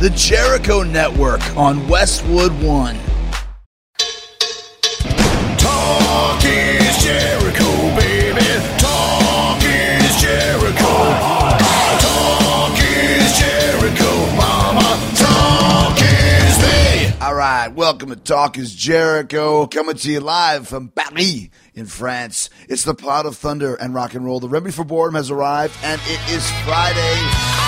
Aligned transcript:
the 0.00 0.08
Jericho 0.08 0.82
Network 0.82 1.42
on 1.58 1.86
Westwood 1.86 2.52
One. 2.62 2.98
Talk 5.58 6.42
is 6.42 7.04
Jericho, 7.04 7.70
baby. 8.00 8.40
Talk 8.78 9.62
is 9.62 10.22
Jericho. 10.22 10.88
Talk 11.98 12.78
is 12.80 13.38
Jericho, 13.38 14.36
mama. 14.36 15.12
Talk 15.16 15.98
is 16.00 16.62
me. 16.62 17.14
All 17.20 17.34
right, 17.34 17.68
welcome 17.68 18.08
to 18.08 18.16
Talk 18.16 18.56
is 18.56 18.74
Jericho, 18.74 19.66
coming 19.66 19.96
to 19.96 20.10
you 20.10 20.20
live 20.20 20.66
from 20.66 20.88
Paris 20.88 21.50
in 21.74 21.84
France. 21.84 22.48
It's 22.70 22.84
the 22.84 22.94
pot 22.94 23.26
of 23.26 23.36
thunder 23.36 23.74
and 23.74 23.92
rock 23.92 24.14
and 24.14 24.24
roll. 24.24 24.40
The 24.40 24.48
remedy 24.48 24.72
for 24.72 24.84
boredom 24.84 25.16
has 25.16 25.30
arrived, 25.30 25.76
and 25.82 26.00
it 26.06 26.32
is 26.32 26.50
Friday. 26.64 27.59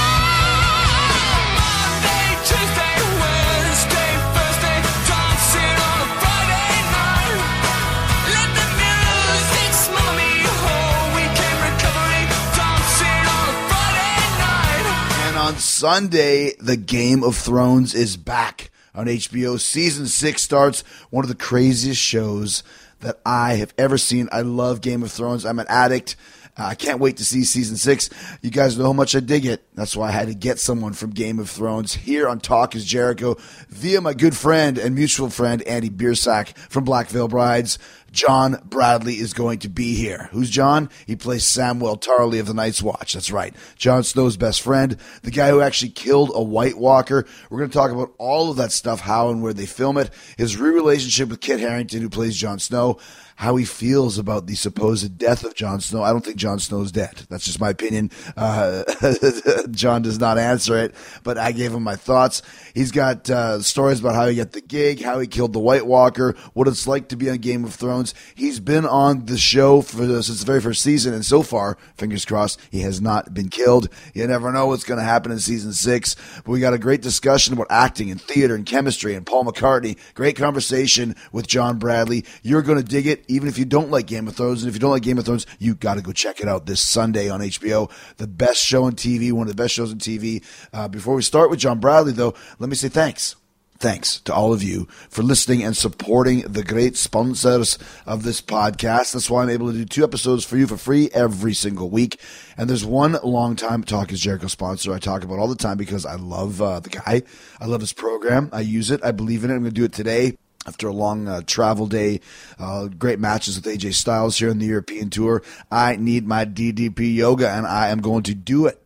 Sunday, 15.82 16.52
the 16.60 16.76
Game 16.76 17.24
of 17.24 17.34
Thrones 17.34 17.92
is 17.92 18.16
back 18.16 18.70
on 18.94 19.06
HBO. 19.06 19.58
Season 19.58 20.06
six 20.06 20.40
starts. 20.40 20.82
One 21.10 21.24
of 21.24 21.28
the 21.28 21.34
craziest 21.34 22.00
shows 22.00 22.62
that 23.00 23.18
I 23.26 23.54
have 23.54 23.74
ever 23.76 23.98
seen. 23.98 24.28
I 24.30 24.42
love 24.42 24.80
Game 24.80 25.02
of 25.02 25.10
Thrones. 25.10 25.44
I'm 25.44 25.58
an 25.58 25.66
addict. 25.68 26.14
Uh, 26.56 26.64
I 26.64 26.74
can't 26.74 27.00
wait 27.00 27.16
to 27.16 27.24
see 27.24 27.44
season 27.44 27.76
six. 27.76 28.10
You 28.42 28.50
guys 28.50 28.76
know 28.76 28.84
how 28.84 28.92
much 28.92 29.16
I 29.16 29.20
dig 29.20 29.46
it. 29.46 29.64
That's 29.74 29.96
why 29.96 30.08
I 30.08 30.10
had 30.10 30.28
to 30.28 30.34
get 30.34 30.58
someone 30.58 30.92
from 30.92 31.10
Game 31.10 31.38
of 31.38 31.48
Thrones 31.48 31.94
here 31.94 32.28
on 32.28 32.40
Talk 32.40 32.74
is 32.74 32.84
Jericho 32.84 33.36
via 33.70 34.02
my 34.02 34.12
good 34.12 34.36
friend 34.36 34.76
and 34.76 34.94
mutual 34.94 35.30
friend 35.30 35.62
Andy 35.62 35.88
Biersack 35.88 36.54
from 36.68 36.84
Black 36.84 37.08
Veil 37.08 37.26
Brides. 37.26 37.78
John 38.10 38.60
Bradley 38.66 39.14
is 39.14 39.32
going 39.32 39.60
to 39.60 39.70
be 39.70 39.94
here. 39.94 40.28
Who's 40.32 40.50
John? 40.50 40.90
He 41.06 41.16
plays 41.16 41.44
Samwell 41.44 41.98
Tarly 41.98 42.38
of 42.40 42.46
the 42.46 42.52
Night's 42.52 42.82
Watch. 42.82 43.14
That's 43.14 43.32
right. 43.32 43.54
Jon 43.76 44.02
Snow's 44.02 44.36
best 44.36 44.60
friend, 44.60 44.98
the 45.22 45.30
guy 45.30 45.48
who 45.48 45.62
actually 45.62 45.92
killed 45.92 46.30
a 46.34 46.42
White 46.42 46.76
Walker. 46.76 47.26
We're 47.48 47.58
going 47.58 47.70
to 47.70 47.76
talk 47.76 47.90
about 47.90 48.12
all 48.18 48.50
of 48.50 48.58
that 48.58 48.72
stuff, 48.72 49.00
how 49.00 49.30
and 49.30 49.42
where 49.42 49.54
they 49.54 49.64
film 49.64 49.96
it, 49.96 50.10
his 50.36 50.58
re 50.58 50.70
relationship 50.70 51.30
with 51.30 51.40
Kit 51.40 51.60
Harington, 51.60 52.02
who 52.02 52.10
plays 52.10 52.36
Jon 52.36 52.58
Snow, 52.58 52.98
how 53.36 53.56
he 53.56 53.64
feels 53.64 54.18
about 54.18 54.46
the 54.46 54.54
supposed 54.54 55.18
death 55.18 55.44
of 55.44 55.54
Jon 55.54 55.80
Snow. 55.80 56.02
I 56.02 56.10
don't 56.10 56.24
think 56.24 56.36
Jon 56.36 56.58
Snow's 56.58 56.92
dead. 56.92 57.22
That's 57.28 57.44
just 57.44 57.60
my 57.60 57.70
opinion. 57.70 58.10
Uh, 58.36 58.84
John 59.70 60.02
does 60.02 60.18
not 60.18 60.38
answer 60.38 60.78
it, 60.78 60.94
but 61.22 61.38
I 61.38 61.52
gave 61.52 61.72
him 61.72 61.82
my 61.82 61.96
thoughts. 61.96 62.42
He's 62.74 62.92
got 62.92 63.28
uh, 63.30 63.60
stories 63.62 64.00
about 64.00 64.14
how 64.14 64.28
he 64.28 64.36
got 64.36 64.52
the 64.52 64.60
gig, 64.60 65.02
how 65.02 65.18
he 65.18 65.26
killed 65.26 65.52
the 65.52 65.60
White 65.60 65.86
Walker, 65.86 66.34
what 66.52 66.68
it's 66.68 66.86
like 66.86 67.08
to 67.08 67.16
be 67.16 67.30
on 67.30 67.38
Game 67.38 67.64
of 67.64 67.74
Thrones. 67.74 68.14
He's 68.34 68.60
been 68.60 68.86
on 68.86 69.26
the 69.26 69.38
show 69.38 69.82
for 69.82 70.06
since 70.22 70.40
the 70.40 70.46
very 70.46 70.60
first 70.60 70.82
season, 70.82 71.14
and 71.14 71.24
so 71.24 71.42
far, 71.42 71.78
fingers 71.96 72.24
crossed, 72.24 72.60
he 72.70 72.80
has 72.80 73.00
not 73.00 73.34
been 73.34 73.48
killed. 73.48 73.88
You 74.14 74.26
never 74.26 74.52
know 74.52 74.66
what's 74.66 74.84
going 74.84 74.98
to 74.98 75.04
happen 75.04 75.32
in 75.32 75.38
season 75.38 75.72
six. 75.72 76.16
But 76.36 76.52
we 76.52 76.60
got 76.60 76.74
a 76.74 76.78
great 76.78 77.02
discussion 77.02 77.54
about 77.54 77.66
acting 77.70 78.10
and 78.10 78.20
theater 78.20 78.54
and 78.54 78.66
chemistry 78.66 79.14
and 79.14 79.26
Paul 79.26 79.44
McCartney. 79.44 79.96
Great 80.14 80.36
conversation 80.36 81.16
with 81.32 81.46
John 81.46 81.78
Bradley. 81.78 82.24
You're 82.42 82.62
going 82.62 82.78
to 82.78 82.84
dig 82.84 83.06
it, 83.06 83.24
even 83.32 83.48
if 83.48 83.58
you 83.58 83.64
don't 83.64 83.90
like 83.90 84.06
Game 84.06 84.28
of 84.28 84.36
Thrones. 84.36 84.62
And 84.62 84.68
if 84.68 84.74
you 84.74 84.80
don't 84.80 84.90
like 84.90 85.02
Game 85.02 85.18
of 85.18 85.24
Thrones, 85.24 85.46
you 85.58 85.74
got 85.74 85.94
to 85.94 86.02
go 86.02 86.12
check 86.12 86.40
it 86.40 86.48
out 86.48 86.66
this 86.66 86.80
Sunday 86.80 87.28
on 87.28 87.40
HBO. 87.40 87.90
The 88.18 88.26
best 88.26 88.62
show 88.62 88.84
on 88.84 88.92
TV, 88.92 89.32
one 89.32 89.48
of 89.48 89.56
the 89.56 89.62
best 89.62 89.74
shows 89.74 89.92
on 89.92 89.98
TV. 89.98 90.44
Uh, 90.72 90.88
before 90.88 91.14
we 91.14 91.22
start 91.22 91.50
with 91.50 91.58
John 91.58 91.80
Bradley, 91.80 92.12
though, 92.12 92.34
let 92.58 92.68
me 92.68 92.76
say 92.76 92.88
thanks 92.88 93.36
thanks 93.82 94.20
to 94.20 94.32
all 94.32 94.52
of 94.52 94.62
you 94.62 94.86
for 95.10 95.24
listening 95.24 95.60
and 95.64 95.76
supporting 95.76 96.42
the 96.42 96.62
great 96.62 96.96
sponsors 96.96 97.78
of 98.06 98.22
this 98.22 98.40
podcast. 98.40 99.12
That's 99.12 99.28
why 99.28 99.42
I'm 99.42 99.50
able 99.50 99.72
to 99.72 99.76
do 99.76 99.84
two 99.84 100.04
episodes 100.04 100.44
for 100.44 100.56
you 100.56 100.68
for 100.68 100.76
free 100.76 101.10
every 101.12 101.52
single 101.52 101.90
week. 101.90 102.20
And 102.56 102.70
there's 102.70 102.84
one 102.84 103.16
long 103.24 103.56
time 103.56 103.82
Talk 103.82 104.12
is 104.12 104.20
Jericho 104.20 104.46
sponsor 104.46 104.92
I 104.92 105.00
talk 105.00 105.24
about 105.24 105.40
all 105.40 105.48
the 105.48 105.56
time 105.56 105.78
because 105.78 106.06
I 106.06 106.14
love 106.14 106.62
uh, 106.62 106.78
the 106.78 106.90
guy. 106.90 107.22
I 107.60 107.66
love 107.66 107.80
his 107.80 107.92
program. 107.92 108.50
I 108.52 108.60
use 108.60 108.92
it. 108.92 109.04
I 109.04 109.10
believe 109.10 109.42
in 109.42 109.50
it. 109.50 109.54
I'm 109.54 109.62
going 109.62 109.74
to 109.74 109.80
do 109.80 109.84
it 109.84 109.92
today. 109.92 110.36
After 110.66 110.86
a 110.86 110.92
long 110.92 111.26
uh, 111.26 111.42
travel 111.44 111.88
day, 111.88 112.20
uh, 112.58 112.86
great 112.86 113.18
matches 113.18 113.56
with 113.56 113.64
AJ 113.64 113.94
Styles 113.94 114.38
here 114.38 114.48
in 114.48 114.58
the 114.58 114.66
European 114.66 115.10
Tour. 115.10 115.42
I 115.70 115.96
need 115.96 116.26
my 116.26 116.44
DDP 116.44 117.14
yoga 117.14 117.50
and 117.50 117.66
I 117.66 117.88
am 117.88 118.00
going 118.00 118.22
to 118.24 118.34
do 118.34 118.66
it 118.66 118.82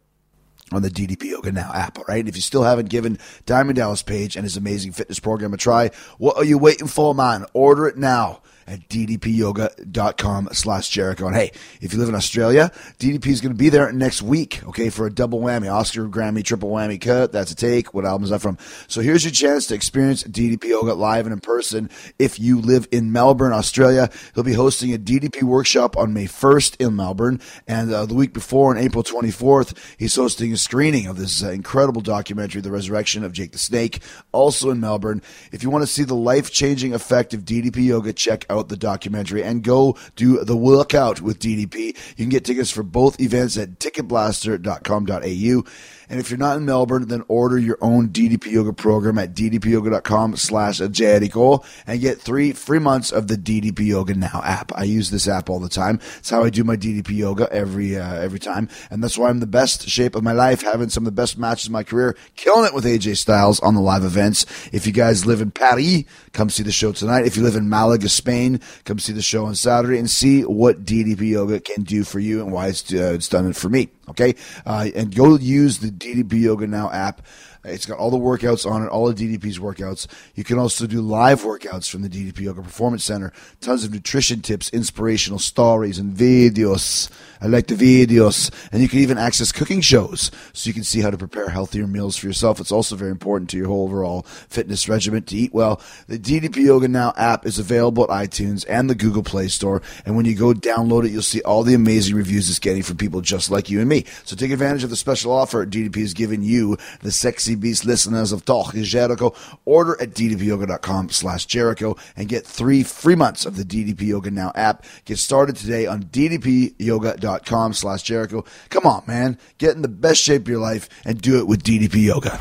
on 0.73 0.83
the 0.83 0.91
DDP 0.91 1.25
Yoga 1.25 1.53
Now 1.53 1.71
app, 1.73 1.99
all 1.99 2.05
right? 2.09 2.27
If 2.27 2.35
you 2.35 2.43
still 2.43 2.65
haven't 2.65 2.89
given 2.89 3.19
Diamond 3.45 3.77
Dallas 3.77 4.03
Page 4.03 4.37
and 4.37 4.45
his 4.45 4.57
amazing 4.57 4.93
fitness 4.93 5.21
program 5.21 5.55
a 5.55 5.57
try, 5.57 5.91
what 6.19 6.37
are 6.37 6.45
you 6.45 6.59
waiting 6.59 6.89
for, 6.89 7.15
man? 7.15 7.47
Order 7.53 7.87
it 7.87 7.97
now 7.97 8.43
at 8.67 8.89
ddpyoga.com 8.89 10.49
slash 10.53 10.89
Jericho. 10.89 11.27
And 11.27 11.37
hey, 11.37 11.53
if 11.81 11.93
you 11.93 11.99
live 11.99 12.09
in 12.09 12.15
Australia, 12.15 12.73
DDP 12.99 13.27
is 13.29 13.41
going 13.41 13.53
to 13.53 13.59
be 13.59 13.69
there 13.69 13.91
next 13.93 14.23
week, 14.23 14.63
okay, 14.69 14.91
for 14.91 15.07
a 15.07 15.13
double 15.13 15.41
whammy, 15.41 15.73
Oscar, 15.73 16.09
Grammy, 16.09 16.45
triple 16.45 16.71
whammy 16.71 17.01
cut. 17.01 17.33
That's 17.33 17.51
a 17.51 17.55
take. 17.55 17.95
What 17.95 18.05
album 18.05 18.25
is 18.25 18.31
that 18.31 18.41
from? 18.41 18.59
So 18.89 19.01
here's 19.01 19.25
your 19.25 19.33
chance 19.33 19.67
to 19.69 19.75
experience 19.75 20.23
DDP 20.25 20.65
Yoga 20.65 20.95
live 20.95 21.27
and 21.27 21.33
in 21.33 21.41
person. 21.41 21.91
If 22.19 22.39
you 22.39 22.61
live 22.61 22.89
in 22.91 23.13
Melbourne, 23.13 23.53
Australia, 23.53 24.11
he'll 24.35 24.45
be 24.45 24.55
hosting 24.55 24.93
a 24.95 24.99
DDP 24.99 25.43
workshop 25.43 25.97
on 25.97 26.13
May 26.13 26.27
1st 26.27 26.85
in 26.85 26.97
Melbourne. 26.97 27.41
And 27.67 27.93
uh, 27.93 28.07
the 28.07 28.15
week 28.15 28.33
before, 28.33 28.71
on 28.71 28.79
April 28.79 29.05
24th, 29.05 29.77
he's 29.99 30.15
hosting 30.15 30.53
a 30.53 30.57
screening 30.57 31.07
of 31.07 31.17
this 31.17 31.43
uh, 31.43 31.51
incredible 31.51 32.01
documentary, 32.01 32.61
The 32.61 32.71
Resurrection 32.71 33.25
of 33.25 33.33
Jake 33.33 33.53
the 33.53 33.59
Snake, 33.59 34.01
also 34.33 34.71
in 34.71 34.81
Melbourne. 34.81 35.23
If 35.53 35.63
you 35.63 35.71
want 35.71 35.83
to 35.83 35.87
see 35.87 36.05
the 36.05 36.15
life 36.15 36.51
changing 36.51 36.95
effect 36.95 37.35
of 37.35 37.43
DDP 37.43 37.85
Yoga, 37.87 38.13
check 38.13 38.45
out 38.51 38.56
the 38.63 38.77
documentary 38.77 39.43
and 39.43 39.63
go 39.63 39.97
do 40.17 40.45
the 40.45 40.57
workout 40.57 41.21
with 41.21 41.39
DDP. 41.39 41.97
You 42.17 42.25
can 42.25 42.29
get 42.29 42.45
tickets 42.45 42.71
for 42.71 42.83
both 42.83 43.21
events 43.21 43.57
at 43.57 43.79
ticketblaster.com.au. 43.79 45.65
And 46.09 46.21
if 46.21 46.31
you're 46.31 46.39
not 46.39 46.57
in 46.57 46.65
Melbourne, 46.65 47.09
then 47.09 47.25
order 47.29 47.59
your 47.59 47.79
own 47.81 48.11
DDP 48.11 48.53
Yoga 48.53 48.73
program 48.73 49.19
at 49.19 49.35
ddpyoga.com 49.35 50.37
slash 50.37 50.79
Jericho 50.79 51.65
and 51.87 52.01
get 52.01 52.21
three 52.21 52.53
free 52.53 52.79
months 52.79 53.11
of 53.11 53.27
the 53.27 53.37
DDP 53.37 53.87
Yoga 53.87 54.15
Now 54.15 54.41
app. 54.45 54.71
I 54.77 54.85
use 54.85 55.11
this 55.11 55.27
app 55.27 55.51
all 55.51 55.59
the 55.59 55.69
time. 55.69 56.01
It's 56.19 56.31
how 56.31 56.45
I 56.45 56.51
do 56.51 56.63
my 56.63 56.77
DDP 56.77 57.17
Yoga 57.17 57.49
every 57.53 57.99
uh, 57.99 58.15
every 58.15 58.39
time. 58.39 58.69
And 58.91 59.03
that's 59.03 59.19
why 59.19 59.31
I'm 59.31 59.41
the 59.41 59.47
best 59.47 59.89
shape 59.89 60.15
of 60.15 60.23
my 60.23 60.33
life, 60.33 60.63
having 60.63 60.91
some 60.91 61.03
of 61.03 61.07
the 61.07 61.21
best 61.21 61.39
matches 61.39 61.67
of 61.67 61.73
my 61.73 61.83
career, 61.83 62.17
killing 62.37 62.67
it 62.67 62.75
with 62.75 62.85
AJ 62.85 63.17
Styles 63.17 63.59
on 63.61 63.75
the 63.75 63.81
live 63.81 64.05
events. 64.05 64.47
If 64.73 64.87
you 64.87 64.93
guys 64.93 65.27
live 65.27 65.41
in 65.41 65.51
Paris, 65.51 66.05
come 66.33 66.51
see 66.51 66.63
the 66.63 66.73
show 66.73 66.93
tonight. 66.93 67.27
If 67.27 67.37
you 67.37 67.43
live 67.43 67.57
in 67.57 67.69
Malaga, 67.69 68.09
Spain, 68.09 68.46
come 68.85 68.99
see 68.99 69.13
the 69.13 69.23
show 69.23 69.47
on 69.47 69.55
Saturday 69.55 69.99
and 69.99 70.11
see 70.11 70.43
what 70.43 70.85
DDP 70.85 71.31
Yoga 71.31 71.61
can 71.61 71.83
do 71.83 72.05
for 72.05 72.19
you 72.21 72.41
and 72.41 72.53
why 72.53 72.69
it's, 72.69 72.93
uh, 72.93 73.13
it's 73.15 73.29
done 73.29 73.49
it 73.49 73.57
for 73.57 73.69
me. 73.69 73.89
Okay, 74.09 74.37
uh, 74.65 74.89
and 74.95 75.13
go 75.15 75.37
use 75.37 75.79
the 75.79 75.91
DDP 75.91 76.41
Yoga 76.43 76.67
Now 76.67 76.91
app. 76.93 77.23
It's 77.65 77.87
got 77.87 77.99
all 77.99 78.11
the 78.11 78.17
workouts 78.17 78.71
on 78.71 78.85
it, 78.85 78.89
all 78.89 79.09
of 79.09 79.17
DDP's 79.17 79.59
workouts. 79.59 80.07
You 80.37 80.45
can 80.45 80.59
also 80.59 80.87
do 80.87 81.01
live 81.01 81.43
workouts 81.43 81.91
from 81.91 82.03
the 82.03 82.09
DDP 82.09 82.43
Yoga 82.43 82.63
Performance 82.63 83.03
Center. 83.03 83.33
Tons 83.61 83.83
of 83.83 83.93
nutrition 83.93 84.41
tips, 84.41 84.69
inspirational 84.71 85.41
stories, 85.41 85.99
and 85.99 86.17
videos. 86.17 87.11
I 87.41 87.47
like 87.47 87.67
the 87.67 87.75
videos. 87.75 88.51
And 88.73 88.83
you 88.83 88.89
can 88.89 89.01
even 89.01 89.19
access 89.19 89.53
cooking 89.53 89.81
shows 89.81 90.31
so 90.53 90.69
you 90.69 90.75
can 90.75 90.85
see 90.85 91.01
how 91.01 91.11
to 91.11 91.19
prepare 91.19 91.49
healthier 91.49 91.87
meals 91.87 92.17
for 92.17 92.27
yourself. 92.27 92.61
It's 92.61 92.73
also 92.73 92.97
very 92.97 93.11
important 93.11 93.51
to 93.51 93.57
your 93.57 93.69
whole 93.69 93.85
overall 93.85 94.23
fitness 94.23 94.89
regimen 94.89 95.23
to 95.25 95.37
eat 95.37 95.53
well. 95.53 95.81
The 96.09 96.19
DDP 96.19 96.57
Yoga 96.65 96.89
Now 96.89 97.13
app 97.17 97.47
is 97.47 97.59
available 97.59 98.05
at 98.05 98.31
iTunes 98.31 98.65
and 98.69 98.89
the 98.89 98.95
Google 98.95 99.23
Play 99.23 99.49
Store. 99.49 99.83
And 100.05 100.17
when 100.17 100.27
you 100.27 100.35
go 100.35 100.53
download 100.53 101.05
it, 101.05 101.11
you'll 101.11 101.23
see 101.23 101.43
all 101.43 101.63
the 101.63 101.75
amazing 101.75 102.17
reviews 102.17 102.49
it's 102.49 102.59
getting 102.59 102.83
from 102.83 102.97
people 102.97 103.21
just 103.21 103.51
like 103.51 103.71
you 103.71 103.81
and 103.81 103.89
me. 103.89 104.05
So 104.25 104.37
take 104.37 104.51
advantage 104.51 104.85
of 104.85 104.91
the 104.91 104.97
special 104.97 105.33
offer 105.33 105.65
DDP 105.67 105.99
is 105.99 106.15
giving 106.15 106.43
you, 106.43 106.77
the 107.03 107.13
Sexy 107.13 107.55
Beast 107.55 107.85
listeners 107.85 108.33
of 108.33 108.45
Talk 108.45 108.75
Jericho. 108.75 109.35
Order 109.65 110.01
at 110.01 110.11
ddpyoga.com 110.11 111.11
slash 111.11 111.47
Jericho 111.47 111.97
and 112.17 112.29
get 112.29 112.47
three 112.47 112.83
free 112.83 113.15
months 113.15 113.47
of 113.47 113.57
the 113.57 113.65
DDP 113.65 114.09
Yoga 114.09 114.31
Now 114.31 114.53
app. 114.55 114.85
Get 115.05 115.19
started 115.19 115.57
today 115.57 115.87
on 115.87 116.05
ddpyoga.com 116.05 117.26
slash 117.73 118.03
Jericho. 118.03 118.45
Come 118.71 118.87
on, 118.87 119.03
man. 119.07 119.39
Get 119.59 119.77
in 119.77 119.83
the 119.83 119.89
best 119.89 120.21
shape 120.23 120.43
of 120.43 120.49
your 120.49 120.61
life 120.61 120.89
and 121.05 121.21
do 121.21 121.39
it 121.39 121.47
with 121.47 121.63
DDP 121.63 122.05
Yoga. 122.05 122.39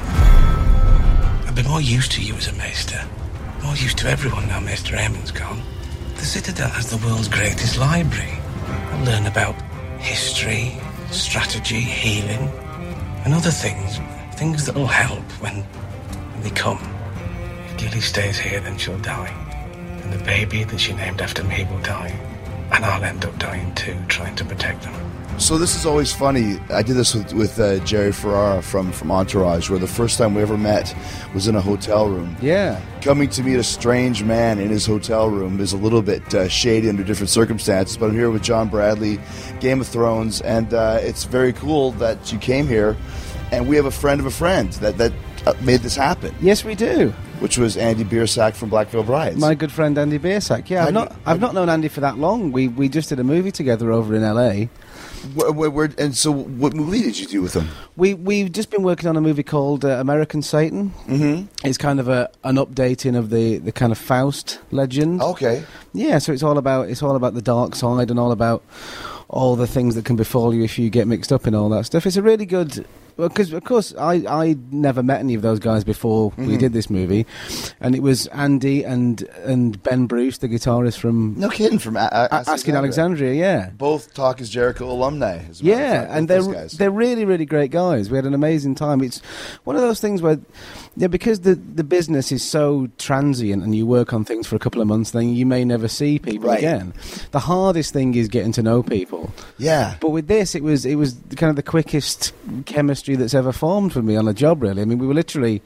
I've 1.47 1.55
been 1.55 1.67
more 1.67 1.81
used 1.81 2.11
to 2.13 2.21
you 2.21 2.35
as 2.35 2.47
a 2.47 2.53
maester. 2.53 3.03
More 3.63 3.75
used 3.75 3.97
to 3.99 4.09
everyone 4.09 4.47
now 4.47 4.59
Maester 4.59 4.95
Aemon's 4.95 5.31
gone. 5.31 5.61
The 6.17 6.25
Citadel 6.25 6.69
has 6.69 6.89
the 6.89 7.05
world's 7.05 7.27
greatest 7.27 7.77
library. 7.77 8.37
I'll 8.67 9.05
learn 9.05 9.25
about 9.25 9.55
history, 9.99 10.77
strategy, 11.11 11.81
healing, 11.81 12.49
and 13.25 13.33
other 13.33 13.51
things. 13.51 13.99
Things 14.35 14.65
that'll 14.65 14.85
help 14.85 15.23
when, 15.41 15.63
when 15.63 16.43
they 16.43 16.51
come. 16.51 16.79
If 17.67 17.77
Gilly 17.77 18.01
stays 18.01 18.37
here, 18.37 18.59
then 18.59 18.77
she'll 18.77 18.99
die. 18.99 19.33
And 20.03 20.13
the 20.13 20.23
baby 20.23 20.63
that 20.63 20.79
she 20.79 20.93
named 20.93 21.21
after 21.21 21.43
me 21.43 21.65
will 21.71 21.81
die. 21.81 22.13
And 22.71 22.83
I'll 22.85 23.03
end 23.03 23.25
up 23.25 23.37
dying 23.37 23.73
too, 23.75 23.97
trying 24.07 24.35
to 24.37 24.45
protect 24.45 24.83
them. 24.83 24.93
So 25.37 25.57
this 25.57 25.75
is 25.75 25.85
always 25.85 26.13
funny. 26.13 26.57
I 26.69 26.81
did 26.81 26.95
this 26.95 27.13
with, 27.13 27.33
with 27.33 27.59
uh, 27.59 27.79
Jerry 27.79 28.13
Ferrara 28.13 28.61
from, 28.61 28.93
from 28.93 29.11
Entourage, 29.11 29.69
where 29.69 29.77
the 29.77 29.87
first 29.87 30.17
time 30.17 30.33
we 30.33 30.41
ever 30.41 30.57
met 30.57 30.95
was 31.33 31.49
in 31.49 31.55
a 31.55 31.61
hotel 31.61 32.07
room. 32.07 32.37
Yeah. 32.41 32.81
Coming 33.01 33.29
to 33.31 33.43
meet 33.43 33.57
a 33.57 33.63
strange 33.63 34.23
man 34.23 34.59
in 34.59 34.69
his 34.69 34.85
hotel 34.85 35.29
room 35.29 35.59
is 35.59 35.73
a 35.73 35.77
little 35.77 36.01
bit 36.01 36.33
uh, 36.33 36.47
shady 36.47 36.87
under 36.87 37.03
different 37.03 37.29
circumstances, 37.29 37.97
but 37.97 38.09
I'm 38.09 38.15
here 38.15 38.31
with 38.31 38.43
John 38.43 38.69
Bradley, 38.69 39.19
Game 39.59 39.81
of 39.81 39.87
Thrones, 39.87 40.39
and 40.39 40.73
uh, 40.73 40.99
it's 41.01 41.25
very 41.25 41.51
cool 41.51 41.91
that 41.93 42.31
you 42.31 42.39
came 42.39 42.65
here. 42.65 42.95
And 43.51 43.67
we 43.67 43.75
have 43.75 43.85
a 43.85 43.91
friend 43.91 44.21
of 44.21 44.25
a 44.25 44.31
friend 44.31 44.71
that, 44.73 44.97
that 44.97 45.11
uh, 45.45 45.53
made 45.61 45.81
this 45.81 45.97
happen, 45.97 46.33
Yes, 46.39 46.63
we 46.63 46.75
do. 46.75 47.13
Which 47.39 47.57
was 47.57 47.77
Andy 47.77 48.03
Biersack 48.03 48.55
from 48.55 48.69
Black 48.69 48.87
Veil 48.89 49.03
Brides. 49.03 49.37
My 49.37 49.55
good 49.55 49.71
friend 49.71 49.97
Andy 49.97 50.19
Biersack. 50.19 50.69
Yeah, 50.69 50.85
I've 50.85 50.93
not 50.93 51.11
you- 51.11 51.17
I've 51.25 51.39
not 51.41 51.53
known 51.53 51.69
Andy 51.69 51.87
for 51.87 52.01
that 52.01 52.17
long. 52.17 52.51
We 52.51 52.67
we 52.67 52.89
just 52.89 53.09
did 53.09 53.19
a 53.19 53.23
movie 53.23 53.51
together 53.51 53.91
over 53.91 54.15
in 54.15 54.21
LA. 54.23 54.67
Where, 55.33 55.51
where, 55.51 55.69
where- 55.71 55.89
and 55.97 56.15
so, 56.15 56.31
what 56.31 56.75
movie 56.75 57.01
did 57.01 57.17
you 57.19 57.25
do 57.25 57.41
with 57.41 57.55
him? 57.55 57.67
We 57.95 58.13
we've 58.13 58.51
just 58.51 58.69
been 58.69 58.83
working 58.83 59.09
on 59.09 59.17
a 59.17 59.21
movie 59.21 59.41
called 59.43 59.83
uh, 59.83 59.89
American 59.99 60.41
Satan. 60.43 60.91
Mm-hmm. 61.07 61.67
It's 61.67 61.77
kind 61.79 61.99
of 61.99 62.07
a 62.07 62.29
an 62.43 62.55
updating 62.57 63.17
of 63.17 63.29
the, 63.31 63.57
the 63.57 63.71
kind 63.71 63.91
of 63.91 63.97
Faust 63.97 64.59
legend. 64.71 65.21
Okay. 65.23 65.63
Yeah, 65.93 66.19
so 66.19 66.31
it's 66.31 66.43
all 66.43 66.57
about 66.59 66.89
it's 66.89 67.01
all 67.01 67.15
about 67.15 67.33
the 67.33 67.41
dark 67.41 67.75
side 67.75 68.11
and 68.11 68.19
all 68.19 68.31
about 68.31 68.63
all 69.27 69.55
the 69.55 69.65
things 69.65 69.95
that 69.95 70.05
can 70.05 70.15
befall 70.15 70.53
you 70.53 70.63
if 70.63 70.77
you 70.77 70.91
get 70.91 71.07
mixed 71.07 71.33
up 71.33 71.47
in 71.47 71.55
all 71.55 71.69
that 71.69 71.85
stuff. 71.85 72.05
It's 72.05 72.17
a 72.17 72.21
really 72.21 72.45
good 72.45 72.85
because 73.17 73.53
of 73.53 73.63
course 73.63 73.93
I 73.97 74.23
I 74.27 74.55
never 74.71 75.01
met 75.03 75.19
any 75.19 75.33
of 75.35 75.41
those 75.41 75.59
guys 75.59 75.83
before 75.83 76.33
we 76.37 76.45
mm-hmm. 76.45 76.57
did 76.57 76.73
this 76.73 76.89
movie, 76.89 77.25
and 77.79 77.95
it 77.95 78.01
was 78.01 78.27
Andy 78.27 78.83
and 78.83 79.21
and 79.43 79.81
Ben 79.83 80.07
Bruce, 80.07 80.39
the 80.39 80.47
guitarist 80.47 80.97
from 80.97 81.35
No 81.37 81.49
kidding, 81.49 81.79
from 81.79 81.95
a- 81.97 82.09
a- 82.11 82.43
Asking 82.47 82.75
Alexandria. 82.75 83.33
Yeah. 83.33 83.69
Both 83.69 84.13
Talk 84.13 84.41
is 84.41 84.49
Jericho 84.49 84.89
alumni. 84.89 85.43
Yeah, 85.59 86.07
and 86.09 86.27
they're 86.27 86.67
they're 86.77 86.91
really 86.91 87.25
really 87.25 87.45
great 87.45 87.71
guys. 87.71 88.09
We 88.09 88.17
had 88.17 88.25
an 88.25 88.33
amazing 88.33 88.75
time. 88.75 89.01
It's 89.01 89.19
one 89.63 89.75
of 89.75 89.81
those 89.81 89.99
things 90.01 90.21
where, 90.21 90.39
yeah, 90.97 91.07
because 91.07 91.41
the 91.41 91.55
the 91.55 91.83
business 91.83 92.31
is 92.31 92.43
so 92.43 92.87
transient, 92.97 93.63
and 93.63 93.75
you 93.75 93.85
work 93.85 94.13
on 94.13 94.25
things 94.25 94.47
for 94.47 94.55
a 94.55 94.59
couple 94.59 94.81
of 94.81 94.87
months, 94.87 95.11
then 95.11 95.33
you 95.33 95.45
may 95.45 95.63
never 95.63 95.87
see 95.87 96.19
people 96.19 96.49
Right. 96.49 96.59
again. 96.59 96.93
The 97.31 97.39
hardest 97.39 97.93
thing 97.93 98.15
is 98.15 98.27
getting 98.27 98.51
to 98.53 98.63
know 98.63 98.83
people. 98.83 99.31
yeah. 99.57 99.95
But 99.99 100.09
with 100.09 100.27
this, 100.27 100.55
it 100.55 100.63
was 100.63 100.85
it 100.85 100.95
was 100.95 101.15
kind 101.37 101.49
of 101.49 101.55
the 101.55 101.63
quickest 101.63 102.33
chemistry 102.65 103.04
that's 103.13 103.35
ever 103.35 103.51
formed 103.51 103.93
for 103.93 104.01
me 104.01 104.15
on 104.15 104.27
a 104.27 104.33
job. 104.33 104.63
Really, 104.63 104.81
I 104.81 104.85
mean, 104.85 104.97
we 104.97 105.05
were 105.05 105.13
literally 105.13 105.61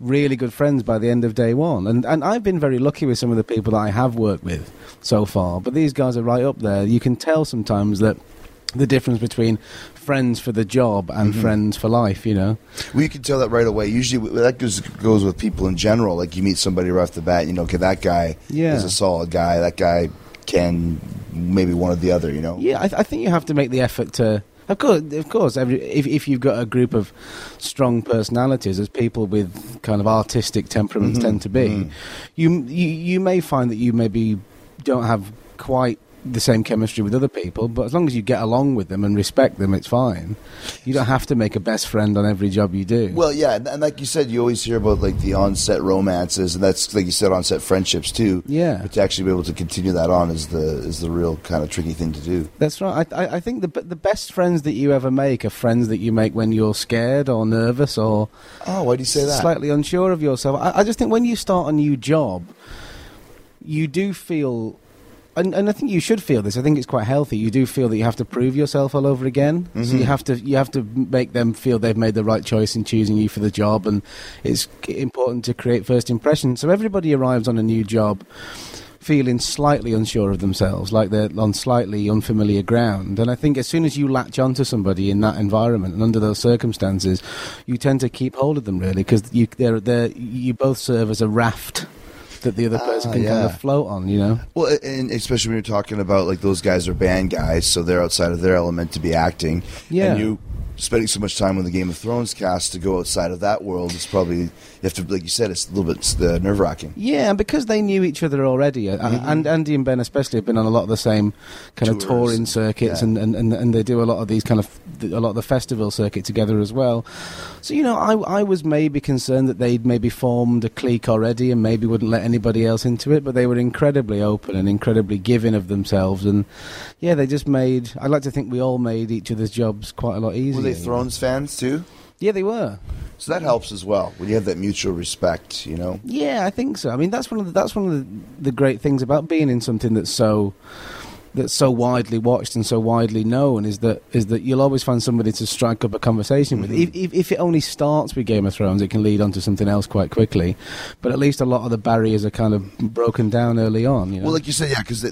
really 0.00 0.34
good 0.34 0.52
friends 0.52 0.82
by 0.82 0.98
the 0.98 1.08
end 1.10 1.24
of 1.24 1.36
day 1.36 1.54
one, 1.54 1.86
and 1.86 2.04
and 2.04 2.24
I've 2.24 2.42
been 2.42 2.58
very 2.58 2.80
lucky 2.80 3.06
with 3.06 3.18
some 3.18 3.30
of 3.30 3.36
the 3.36 3.44
people 3.44 3.70
that 3.70 3.78
I 3.78 3.90
have 3.90 4.16
worked 4.16 4.42
with 4.42 4.68
so 5.00 5.24
far. 5.24 5.60
But 5.60 5.74
these 5.74 5.92
guys 5.92 6.16
are 6.16 6.22
right 6.24 6.42
up 6.42 6.58
there. 6.58 6.82
You 6.84 6.98
can 6.98 7.14
tell 7.14 7.44
sometimes 7.44 8.00
that 8.00 8.16
the 8.74 8.86
difference 8.86 9.18
between 9.20 9.58
friends 9.94 10.38
for 10.40 10.52
the 10.52 10.64
job 10.64 11.10
and 11.10 11.32
Mm-hmm. 11.32 11.40
friends 11.42 11.76
for 11.76 11.88
life. 11.88 12.24
You 12.26 12.34
know, 12.34 12.58
Well, 12.94 13.02
you 13.02 13.08
can 13.08 13.22
tell 13.22 13.38
that 13.40 13.50
right 13.50 13.66
away. 13.66 13.86
Usually, 13.86 14.28
that 14.42 14.58
goes 14.58 14.80
goes 14.80 15.22
with 15.24 15.36
people 15.38 15.66
in 15.68 15.76
general. 15.76 16.16
Like 16.16 16.36
you 16.36 16.42
meet 16.42 16.58
somebody 16.58 16.90
right 16.90 17.02
off 17.02 17.12
the 17.12 17.22
bat, 17.22 17.46
you 17.46 17.52
know, 17.52 17.62
okay, 17.62 17.76
that 17.78 18.00
guy 18.02 18.36
Yeah. 18.48 18.74
is 18.74 18.82
a 18.84 18.90
solid 18.90 19.30
guy. 19.30 19.60
That 19.60 19.76
guy 19.76 20.08
can 20.46 21.00
maybe 21.32 21.72
one 21.74 21.92
or 21.92 21.96
the 21.96 22.12
other. 22.12 22.30
You 22.32 22.40
know. 22.40 22.56
Yeah, 22.58 22.78
I, 22.78 22.88
th- 22.88 22.98
I 23.00 23.02
think 23.02 23.22
you 23.22 23.30
have 23.30 23.44
to 23.46 23.54
make 23.54 23.70
the 23.70 23.80
effort 23.80 24.12
to. 24.14 24.42
Of 24.70 24.78
course, 24.78 25.02
of 25.12 25.28
course. 25.28 25.56
Every, 25.56 25.82
if 25.82 26.06
if 26.06 26.28
you've 26.28 26.40
got 26.40 26.60
a 26.60 26.64
group 26.64 26.94
of 26.94 27.12
strong 27.58 28.02
personalities, 28.02 28.78
as 28.78 28.88
people 28.88 29.26
with 29.26 29.82
kind 29.82 30.00
of 30.00 30.06
artistic 30.06 30.68
temperaments 30.68 31.18
mm-hmm. 31.18 31.26
tend 31.26 31.42
to 31.42 31.48
be, 31.48 31.68
mm-hmm. 31.68 31.90
you, 32.36 32.62
you 32.62 32.88
you 32.88 33.20
may 33.20 33.40
find 33.40 33.68
that 33.72 33.76
you 33.76 33.92
maybe 33.92 34.38
don't 34.84 35.04
have 35.04 35.32
quite 35.56 35.98
the 36.24 36.40
same 36.40 36.62
chemistry 36.64 37.02
with 37.02 37.14
other 37.14 37.28
people, 37.28 37.66
but 37.68 37.82
as 37.86 37.94
long 37.94 38.06
as 38.06 38.14
you 38.14 38.22
get 38.22 38.42
along 38.42 38.74
with 38.74 38.88
them 38.88 39.04
and 39.04 39.16
respect 39.16 39.58
them, 39.58 39.72
it's 39.72 39.86
fine. 39.86 40.36
You 40.84 40.92
don't 40.92 41.06
have 41.06 41.24
to 41.26 41.34
make 41.34 41.56
a 41.56 41.60
best 41.60 41.86
friend 41.88 42.18
on 42.18 42.26
every 42.26 42.50
job 42.50 42.74
you 42.74 42.84
do. 42.84 43.10
Well, 43.14 43.32
yeah, 43.32 43.54
and, 43.54 43.66
and 43.66 43.80
like 43.80 44.00
you 44.00 44.06
said, 44.06 44.30
you 44.30 44.40
always 44.40 44.62
hear 44.62 44.76
about 44.76 45.00
like 45.00 45.18
the 45.20 45.34
on-set 45.34 45.80
romances, 45.80 46.54
and 46.54 46.62
that's 46.62 46.94
like 46.94 47.06
you 47.06 47.10
said, 47.12 47.32
on-set 47.32 47.62
friendships 47.62 48.12
too. 48.12 48.42
Yeah. 48.46 48.80
But 48.82 48.92
to 48.92 49.02
actually 49.02 49.24
be 49.24 49.30
able 49.30 49.44
to 49.44 49.52
continue 49.52 49.92
that 49.92 50.10
on 50.10 50.30
is 50.30 50.48
the 50.48 50.78
is 50.78 51.00
the 51.00 51.10
real 51.10 51.36
kind 51.38 51.62
of 51.64 51.70
tricky 51.70 51.92
thing 51.92 52.12
to 52.12 52.20
do. 52.20 52.48
That's 52.58 52.80
right. 52.80 53.06
I, 53.12 53.24
I, 53.24 53.36
I 53.36 53.40
think 53.40 53.62
the 53.62 53.80
the 53.82 53.96
best 53.96 54.32
friends 54.32 54.62
that 54.62 54.72
you 54.72 54.92
ever 54.92 55.10
make 55.10 55.44
are 55.44 55.50
friends 55.50 55.88
that 55.88 55.98
you 55.98 56.12
make 56.12 56.34
when 56.34 56.52
you're 56.52 56.74
scared 56.74 57.28
or 57.28 57.46
nervous 57.46 57.96
or 57.96 58.28
Oh, 58.66 58.82
why 58.82 58.96
do 58.96 59.00
you 59.00 59.06
say 59.06 59.24
that? 59.24 59.40
slightly 59.40 59.70
unsure 59.70 60.12
of 60.12 60.20
yourself. 60.22 60.60
I, 60.60 60.80
I 60.80 60.84
just 60.84 60.98
think 60.98 61.10
when 61.10 61.24
you 61.24 61.36
start 61.36 61.68
a 61.68 61.72
new 61.72 61.96
job, 61.96 62.44
you 63.64 63.86
do 63.86 64.12
feel, 64.12 64.78
and, 65.36 65.54
and 65.54 65.68
I 65.68 65.72
think 65.72 65.90
you 65.92 66.00
should 66.00 66.22
feel 66.22 66.42
this. 66.42 66.56
I 66.56 66.62
think 66.62 66.76
it's 66.76 66.86
quite 66.86 67.04
healthy. 67.06 67.36
You 67.36 67.50
do 67.50 67.64
feel 67.66 67.88
that 67.88 67.96
you 67.96 68.04
have 68.04 68.16
to 68.16 68.24
prove 68.24 68.56
yourself 68.56 68.94
all 68.94 69.06
over 69.06 69.26
again. 69.26 69.66
So 69.74 69.80
Mm-hmm. 69.80 69.98
you 69.98 70.04
have 70.04 70.24
to 70.24 70.34
you 70.40 70.56
have 70.56 70.70
to 70.72 70.82
make 70.94 71.32
them 71.32 71.52
feel 71.54 71.78
they've 71.78 71.96
made 71.96 72.14
the 72.14 72.24
right 72.24 72.44
choice 72.44 72.74
in 72.76 72.84
choosing 72.84 73.16
you 73.16 73.28
for 73.28 73.40
the 73.40 73.50
job, 73.50 73.86
and 73.86 74.02
it's 74.44 74.68
important 74.88 75.44
to 75.46 75.54
create 75.54 75.86
first 75.86 76.10
impression. 76.10 76.56
So 76.56 76.70
everybody 76.70 77.14
arrives 77.14 77.48
on 77.48 77.58
a 77.58 77.62
new 77.62 77.84
job. 77.84 78.24
Feeling 79.00 79.38
slightly 79.38 79.94
unsure 79.94 80.30
of 80.30 80.40
themselves, 80.40 80.92
like 80.92 81.08
they're 81.08 81.30
on 81.38 81.54
slightly 81.54 82.10
unfamiliar 82.10 82.62
ground. 82.62 83.18
And 83.18 83.30
I 83.30 83.34
think 83.34 83.56
as 83.56 83.66
soon 83.66 83.86
as 83.86 83.96
you 83.96 84.06
latch 84.08 84.38
onto 84.38 84.62
somebody 84.62 85.10
in 85.10 85.20
that 85.22 85.36
environment 85.38 85.94
and 85.94 86.02
under 86.02 86.20
those 86.20 86.38
circumstances, 86.38 87.22
you 87.64 87.78
tend 87.78 88.00
to 88.00 88.10
keep 88.10 88.34
hold 88.34 88.58
of 88.58 88.64
them 88.66 88.78
really 88.78 88.96
because 89.02 89.22
you 89.32 89.46
they're, 89.56 89.80
they're, 89.80 90.08
you 90.08 90.52
both 90.52 90.76
serve 90.76 91.08
as 91.08 91.22
a 91.22 91.28
raft 91.28 91.86
that 92.42 92.56
the 92.56 92.66
other 92.66 92.78
person 92.78 93.10
Ah, 93.10 93.14
can 93.14 93.24
kind 93.24 93.44
of 93.46 93.60
float 93.60 93.86
on. 93.86 94.08
You 94.08 94.18
know. 94.18 94.40
Well, 94.54 94.76
and 94.82 95.10
especially 95.10 95.50
when 95.50 95.56
you're 95.56 95.62
talking 95.62 96.00
about 96.00 96.26
like 96.26 96.40
those 96.40 96.60
guys 96.60 96.88
are 96.88 96.94
band 96.94 97.30
guys, 97.30 97.66
so 97.66 97.82
they're 97.82 98.02
outside 98.02 98.32
of 98.32 98.40
their 98.40 98.56
element 98.56 98.92
to 98.92 99.00
be 99.00 99.14
acting. 99.14 99.62
Yeah. 99.88 100.12
And 100.12 100.20
you 100.20 100.38
spending 100.76 101.06
so 101.06 101.20
much 101.20 101.36
time 101.36 101.58
on 101.58 101.64
the 101.64 101.70
Game 101.70 101.90
of 101.90 101.96
Thrones 101.98 102.32
cast 102.32 102.72
to 102.72 102.78
go 102.78 102.98
outside 102.98 103.30
of 103.30 103.40
that 103.40 103.62
world 103.62 103.92
is 103.92 104.06
probably 104.06 104.50
you 104.82 104.86
have 104.86 104.94
to, 104.94 105.04
like 105.12 105.22
you 105.22 105.28
said, 105.28 105.50
it's 105.50 105.68
a 105.68 105.72
little 105.72 105.92
bit 105.94 106.16
uh, 106.20 106.38
nerve 106.38 106.58
wracking. 106.58 106.92
Yeah, 106.96 107.28
and 107.28 107.36
because 107.38 107.66
they 107.66 107.82
knew 107.82 108.02
each 108.02 108.22
other 108.22 108.44
already, 108.46 108.88
uh, 108.90 108.96
and 109.30 109.46
Andy 109.46 109.74
and 109.74 109.84
Ben 109.84 110.00
especially 110.00 110.38
have 110.38 110.46
been 110.46 110.56
on 110.56 110.66
a 110.66 110.70
lot 110.70 110.82
of 110.84 110.88
the 110.88 110.96
same 110.96 111.32
kind 111.76 111.88
of 111.90 111.98
Mm-hmm. 111.98 112.08
Touring 112.08 112.46
circuits, 112.46 113.00
Yeah. 113.02 113.08
and, 113.08 113.18
and, 113.18 113.36
and, 113.36 113.52
and 113.52 113.74
they 113.74 113.82
do 113.82 114.02
a 114.02 114.04
lot 114.04 114.18
of 114.22 114.28
these 114.28 114.42
kind 114.42 114.58
of 114.58 114.68
a 115.02 115.20
lot 115.20 115.30
of 115.30 115.34
the 115.34 115.42
festival 115.42 115.90
circuit 115.90 116.24
together 116.24 116.60
as 116.60 116.72
well. 116.72 117.04
So 117.62 117.74
you 117.74 117.82
know, 117.82 117.96
I 117.96 118.14
I 118.40 118.42
was 118.42 118.64
maybe 118.64 119.00
concerned 119.00 119.48
that 119.48 119.58
they'd 119.58 119.84
maybe 119.84 120.08
formed 120.08 120.64
a 120.64 120.68
clique 120.70 121.08
already, 121.08 121.50
and 121.50 121.62
maybe 121.62 121.86
wouldn't 121.86 122.10
let 122.10 122.22
anybody 122.22 122.64
else 122.66 122.84
into 122.86 123.12
it, 123.12 123.22
but 123.24 123.34
they 123.34 123.46
were 123.46 123.58
incredibly 123.58 124.22
open 124.22 124.56
and 124.56 124.68
incredibly 124.68 125.18
giving 125.18 125.54
of 125.54 125.68
themselves, 125.68 126.24
and 126.24 126.44
yeah, 127.00 127.14
they 127.14 127.26
just 127.26 127.46
made. 127.46 127.92
I 128.00 128.06
like 128.06 128.22
to 128.22 128.30
think 128.30 128.50
we 128.50 128.60
all 128.62 128.78
made 128.78 129.10
each 129.10 129.30
other's 129.30 129.50
jobs 129.50 129.92
quite 129.92 130.16
a 130.16 130.20
lot 130.20 130.34
easier. 130.34 130.56
Were 130.56 130.62
they. 130.62 130.74
Thrones 130.74 131.18
fans 131.18 131.56
too? 131.56 131.84
Yeah, 132.18 132.32
they 132.32 132.42
were. 132.42 132.78
So 133.20 133.32
that 133.34 133.42
helps 133.42 133.70
as 133.70 133.84
well 133.84 134.14
when 134.16 134.30
you 134.30 134.34
have 134.34 134.46
that 134.46 134.56
mutual 134.56 134.94
respect. 134.94 135.66
You 135.66 135.76
know. 135.76 136.00
Yeah, 136.04 136.46
I 136.46 136.50
think 136.50 136.78
so. 136.78 136.88
I 136.88 136.96
mean, 136.96 137.10
that's 137.10 137.30
one 137.30 137.38
of 137.38 137.46
the, 137.46 137.52
that's 137.52 137.76
one 137.76 137.86
of 137.86 137.92
the, 137.92 138.06
the 138.44 138.52
great 138.52 138.80
things 138.80 139.02
about 139.02 139.28
being 139.28 139.50
in 139.50 139.60
something 139.60 139.92
that's 139.92 140.10
so 140.10 140.54
that's 141.34 141.52
so 141.52 141.70
widely 141.70 142.18
watched 142.18 142.54
and 142.56 142.64
so 142.66 142.80
widely 142.80 143.22
known 143.24 143.64
is 143.64 143.78
that 143.78 144.02
is 144.12 144.26
that 144.26 144.42
you'll 144.42 144.60
always 144.62 144.82
find 144.82 145.02
somebody 145.02 145.32
to 145.32 145.46
strike 145.46 145.84
up 145.84 145.94
a 145.94 145.98
conversation 145.98 146.60
with. 146.60 146.70
Mm-hmm. 146.70 146.82
If, 146.82 147.12
if, 147.12 147.14
if 147.14 147.32
it 147.32 147.36
only 147.36 147.60
starts 147.60 148.14
with 148.16 148.26
Game 148.26 148.46
of 148.46 148.54
Thrones, 148.54 148.82
it 148.82 148.88
can 148.88 149.02
lead 149.02 149.20
on 149.20 149.32
to 149.32 149.40
something 149.40 149.68
else 149.68 149.86
quite 149.86 150.10
quickly. 150.10 150.56
But 151.02 151.12
at 151.12 151.18
least 151.18 151.40
a 151.40 151.44
lot 151.44 151.64
of 151.64 151.70
the 151.70 151.78
barriers 151.78 152.24
are 152.24 152.30
kind 152.30 152.54
of 152.54 152.76
broken 152.78 153.30
down 153.30 153.58
early 153.58 153.86
on. 153.86 154.12
You 154.12 154.20
know? 154.20 154.24
Well, 154.24 154.34
like 154.34 154.46
you 154.46 154.52
said, 154.52 154.70
yeah, 154.70 154.80
because 154.82 155.04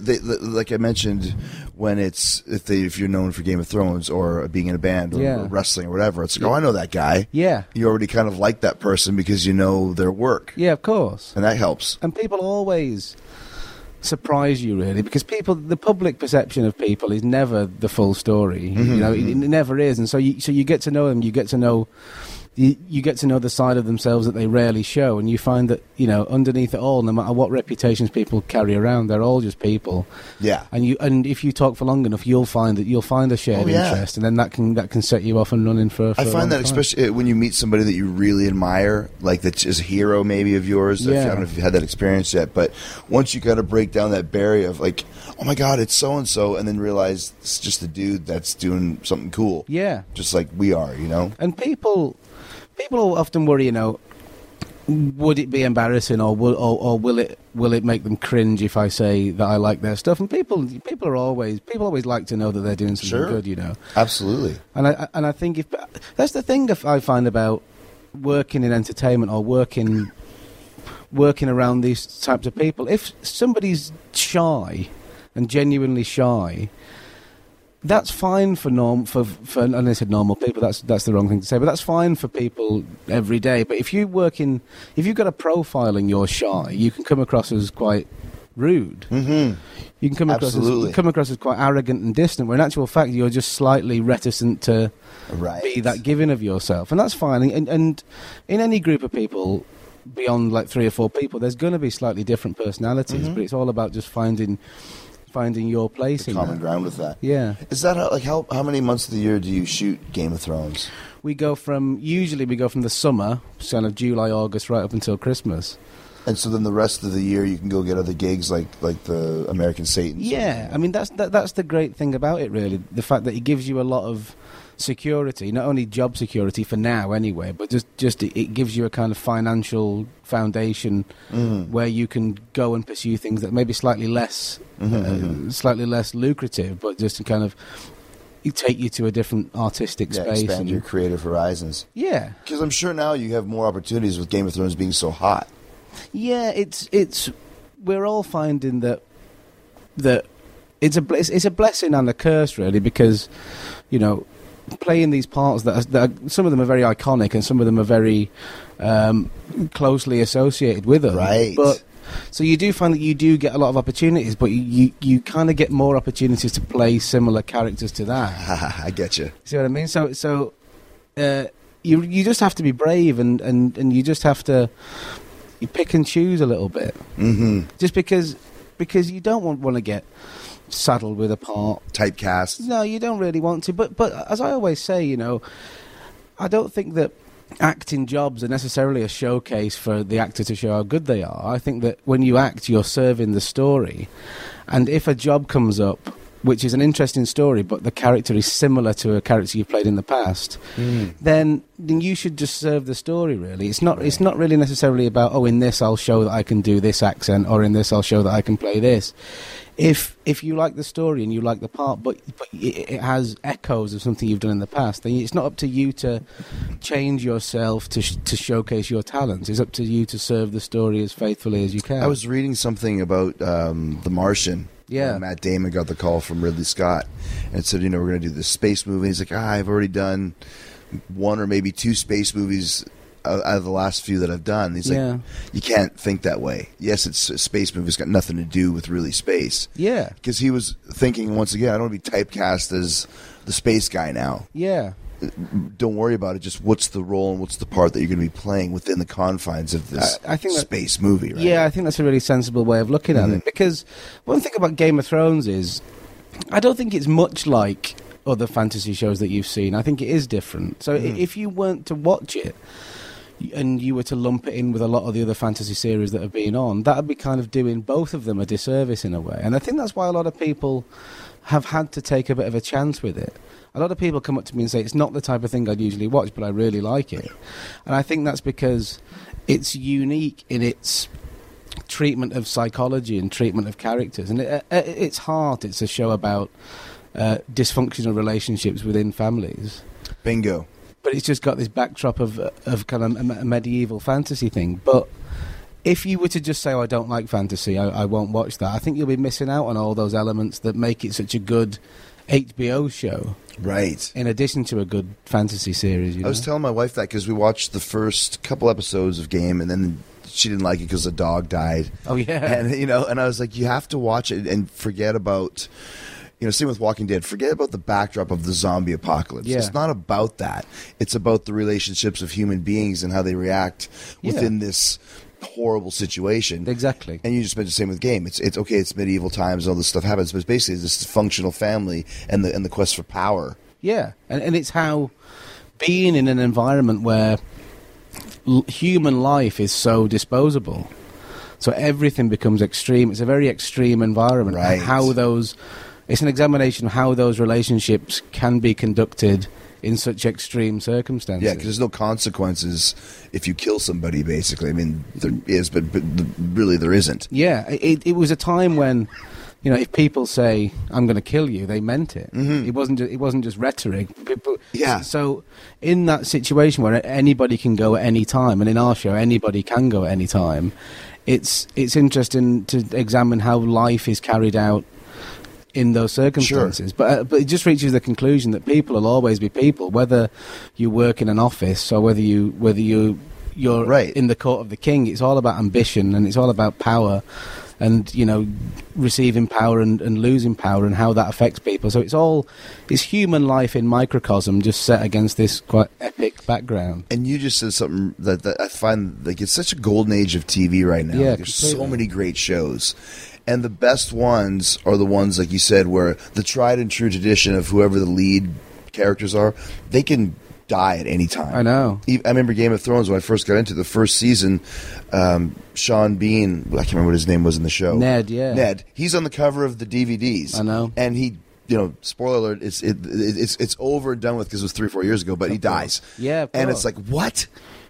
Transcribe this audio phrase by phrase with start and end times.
[0.42, 1.34] like I mentioned,
[1.76, 4.78] when it's if they if you're known for Game of Thrones or being in a
[4.78, 5.40] band or, Yeah.
[5.40, 7.28] or wrestling or whatever, it's like, oh, I know that guy.
[7.32, 10.82] yeah, You already kind of like that person because you know their work, yeah, of
[10.82, 11.32] course.
[11.36, 11.98] and that helps.
[12.02, 13.16] and people always
[14.08, 18.70] surprise you really because people the public perception of people is never the full story.
[18.70, 19.42] Mm-hmm, you know it, mm-hmm.
[19.42, 19.98] it never is.
[19.98, 21.86] And so you so you get to know them you get to know
[22.58, 25.38] you, you get to know the side of themselves that they rarely show and you
[25.38, 29.22] find that you know underneath it all no matter what reputations people carry around they're
[29.22, 30.06] all just people
[30.40, 30.64] Yeah.
[30.72, 33.36] and you and if you talk for long enough you'll find that you'll find a
[33.36, 33.90] shared Oh, yeah.
[33.92, 36.24] interest and then that can that can set you off and running for, for I
[36.24, 36.64] find that time.
[36.64, 40.24] especially uh, when you meet somebody that you really admire, like that is a hero
[40.24, 41.06] maybe of yours.
[41.06, 41.22] Yeah.
[41.22, 42.72] I don't know if you've had that experience yet, but
[43.08, 45.04] once you kind of break down that barrier of like,
[45.38, 48.54] oh my god, it's so and so, and then realize it's just a dude that's
[48.54, 51.30] doing something cool, yeah just like we are, you know.
[51.38, 52.16] And people,
[52.78, 53.98] people often worry, you know,
[54.88, 58.62] would it be embarrassing, or will or, or will it will it make them cringe
[58.62, 60.18] if I say that I like their stuff?
[60.20, 63.28] And people people are always people always like to know that they're doing something Sure.
[63.28, 63.74] good, you know.
[63.96, 64.56] Absolutely.
[64.74, 65.66] And I and I think if
[66.16, 67.62] that's the thing that I find about
[68.22, 70.10] working in entertainment or working
[71.12, 72.88] working around these types of people.
[72.88, 74.88] If somebody's shy
[75.34, 76.68] and genuinely shy,
[77.84, 80.60] that's fine for norm for for and I said normal people.
[80.60, 83.62] That's that's the wrong thing to say, but that's fine for people every day.
[83.62, 84.60] But if you work in
[84.96, 88.06] if you've got a profile and you're shy, you can come across as quite
[88.56, 89.06] rude.
[89.10, 89.58] Mm-hmm.
[90.00, 90.88] You can come across as, Absolutely.
[90.88, 92.48] you come across as quite arrogant and distant.
[92.48, 94.90] Where in actual fact, you're just slightly reticent to
[95.32, 95.62] Right.
[95.62, 97.42] be that giving of yourself, and that's fine.
[97.50, 98.02] And, and
[98.48, 99.64] in any group of people,
[100.14, 103.22] beyond like three or four people, there's going to be slightly different personalities.
[103.26, 103.34] Mm-hmm.
[103.34, 104.58] But it's all about just finding
[105.28, 106.60] finding your place in Common that.
[106.60, 107.18] ground with that.
[107.20, 109.98] Yeah, Is that how, like how how many months of the year do you shoot
[110.12, 110.90] Game of Thrones?
[111.22, 114.92] we go from usually we go from the summer, kind of July, August, right up
[114.92, 115.76] until Christmas.
[116.26, 118.66] And so then the rest of the year you can go get other gigs like
[118.82, 120.20] like the American Satan.
[120.20, 122.80] Yeah, I mean that's that, that's the great thing about it, really.
[122.92, 124.36] The fact that it gives you a lot of
[124.80, 128.90] security, not only job security for now, anyway, but just just it, gives you a
[128.90, 131.68] kind of financial foundation Mm.
[131.70, 135.84] where you can go and pursue things that may be slightly less, Mm-hmm, uh, slightly
[135.86, 137.54] less lucrative, but just to kind of
[138.54, 140.42] take you to a different artistic Yeah, space.
[140.44, 141.84] expand and- your creative horizons.
[141.92, 145.10] yeah, Because I'm sure now you have more opportunities with Game of Thrones being so
[145.10, 145.46] hot.
[146.12, 147.30] Yeah, it's it's
[147.84, 149.02] we're all finding that
[149.98, 150.24] that
[150.80, 153.28] it's a it's a blessing and a curse really because
[153.90, 154.24] you know
[154.80, 157.60] playing these parts that, are, that are, some of them are very iconic and some
[157.60, 158.30] of them are very
[158.78, 159.30] um,
[159.74, 161.16] closely associated with them.
[161.16, 161.54] Right.
[161.56, 161.82] But
[162.30, 164.92] so you do find that you do get a lot of opportunities, but you you,
[165.00, 168.82] you kind of get more opportunities to play similar characters to that.
[168.84, 169.30] I get you.
[169.44, 169.88] See what I mean?
[169.88, 170.52] So so
[171.16, 171.44] uh,
[171.82, 174.70] you you just have to be brave and, and, and you just have to
[175.60, 176.94] you pick and choose a little bit.
[177.16, 177.62] Mm-hmm.
[177.78, 178.36] Just because
[178.78, 180.04] because you don't want want to get
[180.72, 181.82] saddled with a part.
[181.92, 182.60] Typecast.
[182.60, 183.72] No, you don't really want to.
[183.72, 185.42] But but as I always say, you know,
[186.38, 187.12] I don't think that
[187.60, 191.42] acting jobs are necessarily a showcase for the actor to show how good they are.
[191.46, 194.08] I think that when you act, you're serving the story,
[194.66, 195.98] and if a job comes up.
[196.48, 199.86] Which is an interesting story, but the character is similar to a character you've played
[199.86, 200.58] in the past.
[201.20, 203.36] Then, then you should just serve the story.
[203.36, 204.02] Really, it's not.
[204.02, 207.02] It's not really necessarily about oh, in this I'll show that I can do this
[207.02, 209.12] accent, or in this I'll show that I can play this
[209.78, 213.00] if if you like the story and you like the part, but but it, it
[213.00, 215.92] has echoes of something you've done in the past, then it's not up to you
[215.92, 216.22] to
[216.80, 219.48] change yourself to sh- to showcase your talents.
[219.48, 222.02] It's up to you to serve the story as faithfully as you can.
[222.02, 224.68] I was reading something about um, The Martian.
[224.88, 225.18] Yeah.
[225.18, 227.06] Matt Damon got the call from Ridley Scott
[227.52, 229.08] and said, you know, we're going to do this space movie.
[229.08, 230.34] He's like, ah, I've already done
[231.14, 232.84] one or maybe two space movies
[233.24, 234.74] out out of the last few that I've done.
[234.74, 235.12] He's Yeah.
[235.12, 235.20] like,
[235.52, 236.70] you can't think that way.
[236.78, 237.88] Yes, it's a space movie.
[237.88, 239.68] It's got nothing to do with really space.
[239.74, 243.06] yeah, Because he was thinking, once again, I don't want to be typecast as
[243.44, 244.46] the space guy now.
[244.54, 244.92] yeah,
[245.76, 246.40] Don't worry about it.
[246.40, 248.98] Just what's the role and what's the part that you're going to be playing within
[248.98, 251.42] the confines of this I- I think that- space movie, right?
[251.42, 251.64] yeah.
[251.64, 253.44] I think that's a really sensible way of looking at it mm-hmm.
[253.44, 253.84] because
[254.24, 255.82] one thing about Game of Thrones is
[256.50, 257.96] I don't think it's much like
[258.26, 259.74] other fantasy shows that you've seen.
[259.74, 260.82] I think it is different.
[260.82, 261.18] So i mm.
[261.18, 262.54] if you weren't to watch it
[263.54, 266.12] and you were to lump it in with a lot of the other fantasy series
[266.12, 269.04] that have been on, that would be kind of doing both of them a disservice
[269.04, 269.40] in a way.
[269.42, 270.84] And I think that's why a lot of people
[271.48, 273.34] have had to take a bit of a chance with it.
[273.74, 275.50] A lot of people come up to me and say it's not the type of
[275.50, 277.26] thing I'd usually watch, but I really like it.
[277.86, 279.00] And I think that's because
[279.46, 281.08] it's unique in its
[281.88, 284.28] treatment of psychology and treatment of characters.
[284.28, 286.50] And it, at its heart, it's a show about
[287.14, 289.82] uh, dysfunctional relationships within families.
[290.24, 290.66] Bingo.
[291.02, 294.82] But it's just got this backdrop of of kind of a medieval fantasy thing.
[294.84, 295.08] But
[295.84, 298.58] if you were to just say, oh, "I don't like fantasy," I, I won't watch
[298.58, 298.74] that.
[298.74, 301.38] I think you'll be missing out on all those elements that make it such a
[301.38, 301.78] good
[302.28, 303.36] HBO show.
[303.60, 304.12] Right.
[304.14, 306.28] In addition to a good fantasy series, you know?
[306.28, 309.60] I was telling my wife that because we watched the first couple episodes of Game,
[309.60, 311.90] and then she didn't like it because the dog died.
[312.06, 314.70] oh yeah, And you know, and I was like, you have to watch it and
[314.70, 315.66] forget about,
[316.38, 317.24] you know, same with Walking Dead.
[317.24, 319.48] Forget about the backdrop of the zombie apocalypse.
[319.48, 319.56] Yeah.
[319.58, 320.66] It's not about that.
[321.00, 323.88] It's about the relationships of human beings and how they react
[324.22, 324.34] Yeah.
[324.34, 324.98] within this
[325.42, 326.68] horrible situation.
[326.68, 327.20] exactly.
[327.24, 328.26] And you just mentioned the same with game.
[328.26, 328.76] It's it's okay.
[328.76, 329.66] It's medieval times.
[329.66, 332.68] And all this stuff happens, but it's basically this functional family and the and the
[332.68, 333.56] quest for power.
[333.80, 335.10] Yeah, and, and it's how
[335.78, 337.38] being in an environment where
[338.46, 340.88] l- human life is so disposable,
[341.60, 343.10] so everything becomes extreme.
[343.12, 344.56] It's a very extreme environment.
[344.56, 344.80] Right.
[344.80, 345.54] How those,
[346.08, 349.46] it's an examination of how those relationships can be conducted
[349.82, 351.44] in such extreme circumstances.
[351.46, 352.94] Yeah, because there's no consequences
[353.32, 354.22] if you kill somebody.
[354.22, 356.02] Basically, I mean, there is, but, but
[356.52, 357.28] really there isn't.
[357.30, 359.08] Yeah, it, it was a time when,
[359.62, 362.30] you know, if people say "I'm going to kill you," they meant it.
[362.32, 362.68] Mm-hmm.
[362.68, 362.98] It wasn't.
[362.98, 364.08] Ju- it wasn't just rhetoric.
[364.24, 365.00] People, Yeah.
[365.00, 365.44] So
[365.80, 369.62] in that situation where anybody can go at any time, and in our show anybody
[369.62, 370.72] can go at any time,
[371.26, 374.84] it's it's interesting to examine how life is carried out
[375.74, 376.92] in those circumstances.
[376.92, 380.30] But uh, but it just reaches the conclusion that people will always be people, whether
[380.76, 383.18] you work in an office or whether you whether you
[383.54, 384.12] you're Right.
[384.14, 385.06] in the court of the king.
[385.08, 387.22] It's all about ambition and it's all about power.
[387.80, 388.44] And you know,
[388.96, 391.92] receiving power and, and losing power, and how that affects people.
[391.92, 392.48] So it's all
[392.90, 397.04] it's human life in microcosm, just set against this quite epic background.
[397.08, 400.34] And you just said something that, that I find like it's such a golden age
[400.34, 401.18] of TV right now.
[401.20, 402.96] Yeah, There's so many great shows.
[403.48, 407.08] And the best ones are the ones, like you said, where the tried and true
[407.08, 408.50] tradition of whoever the lead
[408.92, 409.54] characters are,
[409.88, 410.36] they can
[410.66, 411.54] die at any time.
[411.54, 411.98] I know.
[412.06, 414.60] I remember Game of Thrones when I first got into the first season.
[415.12, 417.96] Um, Sean Bean, I can't remember what his name was in the show.
[417.96, 418.52] Ned, yeah.
[418.52, 418.84] Ned.
[418.92, 420.58] He's on the cover of the DVDs.
[420.58, 420.92] I know.
[420.94, 421.38] And he,
[421.68, 424.64] you know, spoiler alert, it's it, it, it's it's over and done with because it
[424.64, 425.36] was three four years ago.
[425.36, 426.02] But he dies.
[426.18, 427.46] Yeah, and it's like what?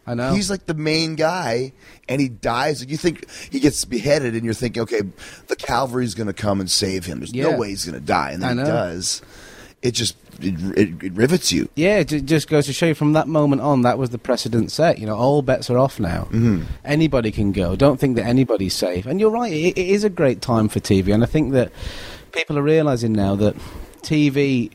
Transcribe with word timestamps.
I 0.08 0.14
know. 0.14 0.32
He's 0.32 0.50
like 0.50 0.66
the 0.66 0.74
main 0.74 1.14
guy, 1.14 1.72
and 2.08 2.20
he 2.20 2.28
dies. 2.28 2.84
You 2.84 2.96
think 2.96 3.28
he 3.50 3.60
gets 3.60 3.84
beheaded, 3.84 4.34
and 4.34 4.44
you're 4.44 4.54
thinking, 4.54 4.82
okay, 4.82 5.02
the 5.48 5.56
cavalry's 5.56 6.14
going 6.14 6.26
to 6.28 6.32
come 6.32 6.60
and 6.60 6.70
save 6.70 7.04
him. 7.06 7.18
There's 7.20 7.34
Yeah. 7.34 7.50
no 7.50 7.58
way 7.58 7.68
he's 7.68 7.84
going 7.84 7.98
to 8.00 8.04
die, 8.06 8.30
and 8.32 8.42
then 8.42 8.58
he 8.58 8.64
does. 8.64 9.22
It 9.80 9.92
just 9.92 10.16
it, 10.40 10.54
it, 10.76 11.02
it 11.04 11.12
rivets 11.12 11.52
you. 11.52 11.68
Yeah, 11.76 11.98
it 11.98 12.06
just 12.24 12.48
goes 12.48 12.66
to 12.66 12.72
show 12.72 12.86
you 12.86 12.94
from 12.94 13.12
that 13.12 13.28
moment 13.28 13.60
on, 13.62 13.82
that 13.82 13.96
was 13.98 14.10
the 14.10 14.18
precedent 14.18 14.72
set. 14.72 14.98
You 14.98 15.06
know, 15.06 15.14
all 15.16 15.40
bets 15.42 15.68
are 15.70 15.78
off 15.78 16.00
now. 16.00 16.22
Mm-hmm. 16.32 16.62
Anybody 16.84 17.30
can 17.30 17.52
go. 17.52 17.76
Don't 17.76 17.98
think 18.00 18.16
that 18.16 18.24
anybody's 18.26 18.74
safe. 18.74 19.06
And 19.06 19.20
you're 19.20 19.30
right, 19.30 19.52
it, 19.52 19.78
it 19.78 19.88
is 19.88 20.02
a 20.04 20.10
great 20.10 20.40
time 20.40 20.68
for 20.68 20.80
TV. 20.80 21.12
And 21.14 21.22
I 21.22 21.26
think 21.26 21.52
that 21.52 21.70
people 22.32 22.58
are 22.58 22.62
realizing 22.62 23.12
now 23.12 23.36
that 23.36 23.54
TV 24.02 24.72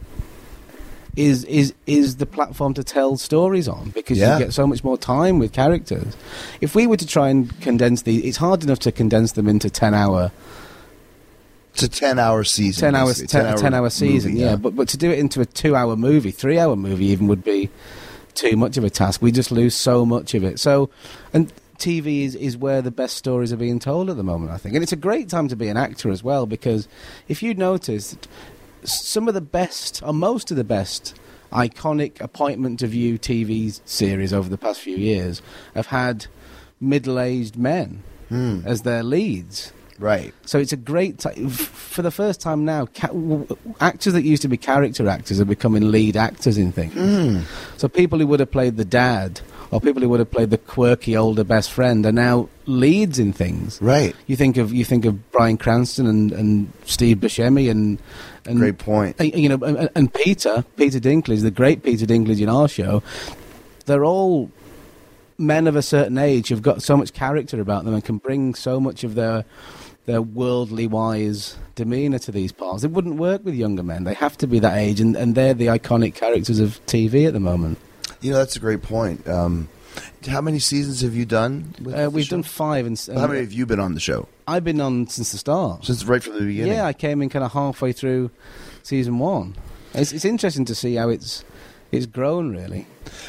is 1.15 1.43
is 1.45 1.73
is 1.85 2.15
the 2.17 2.25
platform 2.25 2.73
to 2.73 2.83
tell 2.83 3.17
stories 3.17 3.67
on 3.67 3.89
because 3.91 4.17
Yeah. 4.17 4.37
you 4.39 4.45
get 4.45 4.53
so 4.53 4.65
much 4.65 4.83
more 4.83 4.97
time 4.97 5.37
with 5.39 5.53
characters. 5.53 6.15
If 6.61 6.73
we 6.75 6.87
were 6.87 6.97
to 6.97 7.05
try 7.07 7.29
and 7.29 7.59
condense 7.61 8.01
these, 8.03 8.23
it's 8.23 8.37
hard 8.37 8.63
enough 8.63 8.79
to 8.79 8.91
condense 8.91 9.33
them 9.33 9.47
into 9.47 9.69
ten 9.69 9.93
hour 9.93 10.31
It's 11.73 11.83
a 11.83 11.87
ten 11.89 12.19
hour 12.19 12.43
season. 12.43 12.81
ten 12.81 12.95
hours, 12.95 13.19
basically. 13.21 13.43
ten, 13.43 13.53
a 13.53 13.57
ten 13.57 13.73
hour 13.73 13.89
season, 13.89 14.31
movie, 14.33 14.43
yeah. 14.43 14.55
But 14.55 14.75
but 14.75 14.87
to 14.89 14.97
do 14.97 15.11
it 15.11 15.19
into 15.19 15.41
a 15.41 15.45
two 15.45 15.75
hour 15.75 15.95
movie, 15.95 16.31
three 16.31 16.57
hour 16.59 16.75
movie, 16.75 17.05
even 17.05 17.27
would 17.27 17.43
be 17.43 17.69
too 18.33 18.57
much 18.57 18.77
of 18.77 18.83
a 18.83 18.89
task. 18.89 19.21
We 19.21 19.31
just 19.31 19.51
lose 19.51 19.75
so 19.75 20.05
much 20.05 20.33
of 20.33 20.43
it. 20.43 20.59
So, 20.59 20.89
and 21.33 21.51
TV 21.77 22.23
is 22.25 22.33
is 22.35 22.57
where 22.57 22.81
the 22.81 22.91
best 22.91 23.17
stories 23.17 23.51
are 23.53 23.57
being 23.57 23.77
told 23.79 24.09
at 24.09 24.17
the 24.17 24.23
moment, 24.23 24.51
I 24.51 24.57
think, 24.57 24.73
and 24.75 24.83
it's 24.83 24.91
a 24.93 24.95
great 25.07 25.29
time 25.29 25.47
to 25.49 25.55
be 25.55 25.67
an 25.67 25.77
actor 25.77 26.09
as 26.11 26.23
well 26.23 26.45
because 26.47 26.87
if 27.27 27.43
you 27.43 27.53
notice, 27.53 28.15
some 28.85 29.27
of 29.27 29.33
the 29.33 29.41
best, 29.41 30.01
or 30.03 30.13
most 30.13 30.51
of 30.51 30.57
the 30.57 30.63
best. 30.63 31.15
Iconic 31.51 32.19
appointment 32.19 32.79
to 32.79 32.87
view 32.87 33.19
TV 33.19 33.79
series 33.85 34.33
over 34.33 34.49
the 34.49 34.57
past 34.57 34.79
few 34.81 34.97
years 34.97 35.39
have 35.75 35.85
had 35.85 36.25
middle-aged 36.81 37.55
men 37.55 38.01
hmm. 38.29 38.61
as 38.65 38.81
their 38.81 39.03
leads. 39.03 39.71
right. 39.99 40.33
So 40.45 40.57
it's 40.57 40.73
a 40.73 40.77
great 40.77 41.19
time. 41.19 41.49
For 41.49 42.01
the 42.01 42.09
first 42.09 42.41
time 42.41 42.65
now, 42.65 42.87
ca- 42.87 43.09
w- 43.09 43.45
actors 43.79 44.13
that 44.13 44.23
used 44.23 44.41
to 44.41 44.47
be 44.47 44.57
character 44.57 45.07
actors 45.07 45.39
are 45.39 45.45
becoming 45.45 45.91
lead 45.91 46.17
actors 46.17 46.57
in 46.57 46.71
things. 46.71 46.93
Hmm. 46.93 47.41
So 47.77 47.87
people 47.87 48.17
who 48.17 48.25
would 48.25 48.39
have 48.39 48.51
played 48.51 48.77
the 48.77 48.85
dad 48.85 49.41
or 49.73 49.81
people 49.81 50.03
who 50.03 50.09
would 50.09 50.19
have 50.19 50.29
played 50.29 50.51
the 50.51 50.59
quirky 50.59 51.17
older 51.17 51.43
best 51.43 51.71
friend 51.71 52.05
are 52.05 52.11
now 52.11 52.47
leads 52.67 53.17
in 53.17 53.33
things. 53.33 53.81
Right. 53.81 54.15
You 54.27 54.35
think 54.35 54.57
of 54.57 54.71
you 54.71 54.85
think 54.85 55.05
of 55.05 55.31
Bryan 55.31 55.57
Cranston 55.57 56.05
and, 56.05 56.31
and 56.31 56.71
Steve 56.85 57.17
Buscemi 57.17 57.71
and, 57.71 57.97
and 58.45 58.57
Great 58.57 58.77
point. 58.77 59.15
and, 59.19 59.33
you 59.33 59.49
know, 59.49 59.63
and, 59.65 59.89
and 59.95 60.13
Peter, 60.13 60.65
Peter 60.75 60.99
Dinklage, 60.99 61.41
the 61.41 61.51
great 61.51 61.83
Peter 61.83 62.05
Dinklage 62.05 62.41
in 62.41 62.49
our 62.49 62.67
show, 62.67 63.01
they're 63.85 64.05
all 64.05 64.49
men 65.37 65.67
of 65.67 65.75
a 65.75 65.81
certain 65.81 66.17
age 66.17 66.49
who've 66.49 66.61
got 66.61 66.81
so 66.81 66.95
much 66.95 67.13
character 67.13 67.59
about 67.59 67.85
them 67.85 67.93
and 67.93 68.03
can 68.03 68.17
bring 68.17 68.53
so 68.55 68.79
much 68.79 69.03
of 69.03 69.15
their 69.15 69.45
their 70.05 70.21
worldly 70.21 70.85
wise 70.85 71.55
demeanour 71.75 72.19
to 72.19 72.31
these 72.31 72.51
parts. 72.51 72.83
It 72.83 72.91
wouldn't 72.91 73.15
work 73.15 73.45
with 73.45 73.55
younger 73.55 73.83
men. 73.83 74.03
They 74.03 74.13
have 74.15 74.37
to 74.39 74.47
be 74.47 74.59
that 74.59 74.77
age, 74.77 74.99
and, 74.99 75.15
and 75.15 75.33
they're 75.33 75.53
the 75.53 75.67
iconic 75.67 76.13
characters 76.13 76.59
of 76.59 76.85
TV 76.87 77.25
at 77.25 77.31
the 77.31 77.39
moment. 77.39 77.77
You 78.19 78.31
know, 78.31 78.37
that's 78.37 78.57
a 78.57 78.59
great 78.59 78.81
point. 78.81 79.25
Um, 79.27 79.69
how 80.27 80.41
many 80.41 80.59
seasons 80.59 81.01
have 81.01 81.13
you 81.15 81.25
done? 81.25 81.75
with 81.81 81.93
Uh, 81.95 82.09
we've 82.11 82.29
done 82.29 82.43
five, 82.43 82.85
and, 82.85 82.93
s- 82.97 83.07
How 83.13 83.27
many 83.27 83.39
have 83.41 83.51
you 83.53 83.65
been 83.65 83.79
on 83.79 83.93
the 83.93 83.99
show 83.99 84.27
I've 84.47 84.63
been 84.63 84.81
on 84.81 85.07
since 85.07 85.31
the 85.31 85.37
start. 85.37 85.85
since 85.85 86.03
right 86.05 86.21
from 86.23 86.33
the 86.33 86.45
beginning? 86.45 86.73
Yeah, 86.73 86.85
I 86.85 86.93
came 86.93 87.21
in 87.21 87.29
kind 87.29 87.45
of 87.45 87.51
halfway 87.53 87.91
through 87.93 88.31
season 88.83 89.19
one. 89.19 89.55
It's, 89.93 90.11
it's 90.11 90.25
interesting 90.25 90.65
to 90.65 90.75
see 90.75 90.95
how 90.95 91.09
it's 91.09 91.43
it's 91.91 92.05
grown 92.07 92.51
really. 92.51 92.87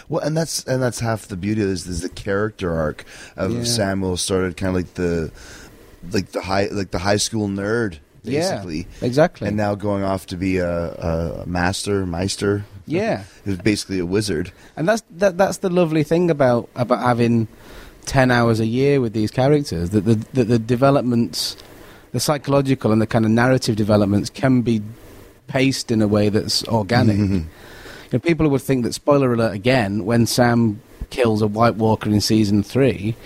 Well, 0.09 0.23
and 0.25 0.37
that's 0.37 0.65
and 0.65 0.83
that's 0.83 1.01
half 1.01 1.27
the 1.29 1.37
beauty 1.37 1.61
of 1.63 1.69
this 1.69 1.87
is 1.87 2.01
the 2.01 2.09
character 2.09 2.73
arc 2.75 3.05
of 3.37 3.53
Yeah. 3.53 3.61
Samwell 3.61 4.19
started 4.19 4.57
kind 4.57 4.71
of 4.71 4.75
like 4.77 4.95
the 4.95 5.31
like 6.11 6.31
the 6.33 6.41
high 6.43 6.67
like 6.73 6.91
the 6.91 6.99
high 7.01 7.17
school 7.19 7.49
nerd 7.49 7.99
basically, 8.25 8.79
yeah, 8.79 9.07
exactly. 9.07 9.47
and 9.49 9.57
now 9.57 9.75
going 9.75 10.03
off 10.03 10.25
to 10.29 10.37
be 10.37 10.57
a, 10.57 10.93
a 10.95 11.45
master 11.47 12.07
maester. 12.07 12.65
Yeah. 12.87 13.25
he 13.45 13.51
was 13.51 13.59
basically 13.59 13.99
a 13.99 14.07
wizard. 14.07 14.53
And 14.77 14.89
that's 14.89 15.03
that, 15.11 15.39
that's 15.39 15.59
the 15.59 15.71
lovely 15.71 16.03
thing 16.03 16.31
about 16.31 16.69
about 16.75 17.01
having 17.01 17.49
ten 18.07 18.31
hours 18.31 18.61
a 18.61 18.67
year 18.67 19.01
with 19.01 19.13
these 19.13 19.31
characters 19.31 19.91
that 19.91 20.03
the 20.03 20.15
that 20.35 20.45
the 20.45 20.59
developments, 20.59 21.57
the 22.13 22.21
psychological 22.21 22.93
and 22.93 23.01
the 23.01 23.07
kind 23.07 23.25
of 23.25 23.31
narrative 23.31 23.77
developments 23.77 24.31
can 24.31 24.63
be 24.63 24.83
paced 25.47 25.91
in 25.91 26.03
a 26.03 26.09
way 26.09 26.29
that's 26.29 26.67
organic. 26.69 27.17
Mm-hmm. 27.17 27.35
You 27.35 27.45
know, 28.13 28.19
people 28.19 28.49
would 28.49 28.63
think 28.63 28.85
that 28.85 28.95
spoiler 28.95 29.33
alert 29.33 29.55
again 29.55 30.05
when 30.05 30.27
Sam 30.27 30.81
kills 31.11 31.43
a 31.43 31.47
White 31.47 31.77
Walker 31.77 32.11
in 32.11 32.21
season 32.21 32.63
three. 32.63 33.17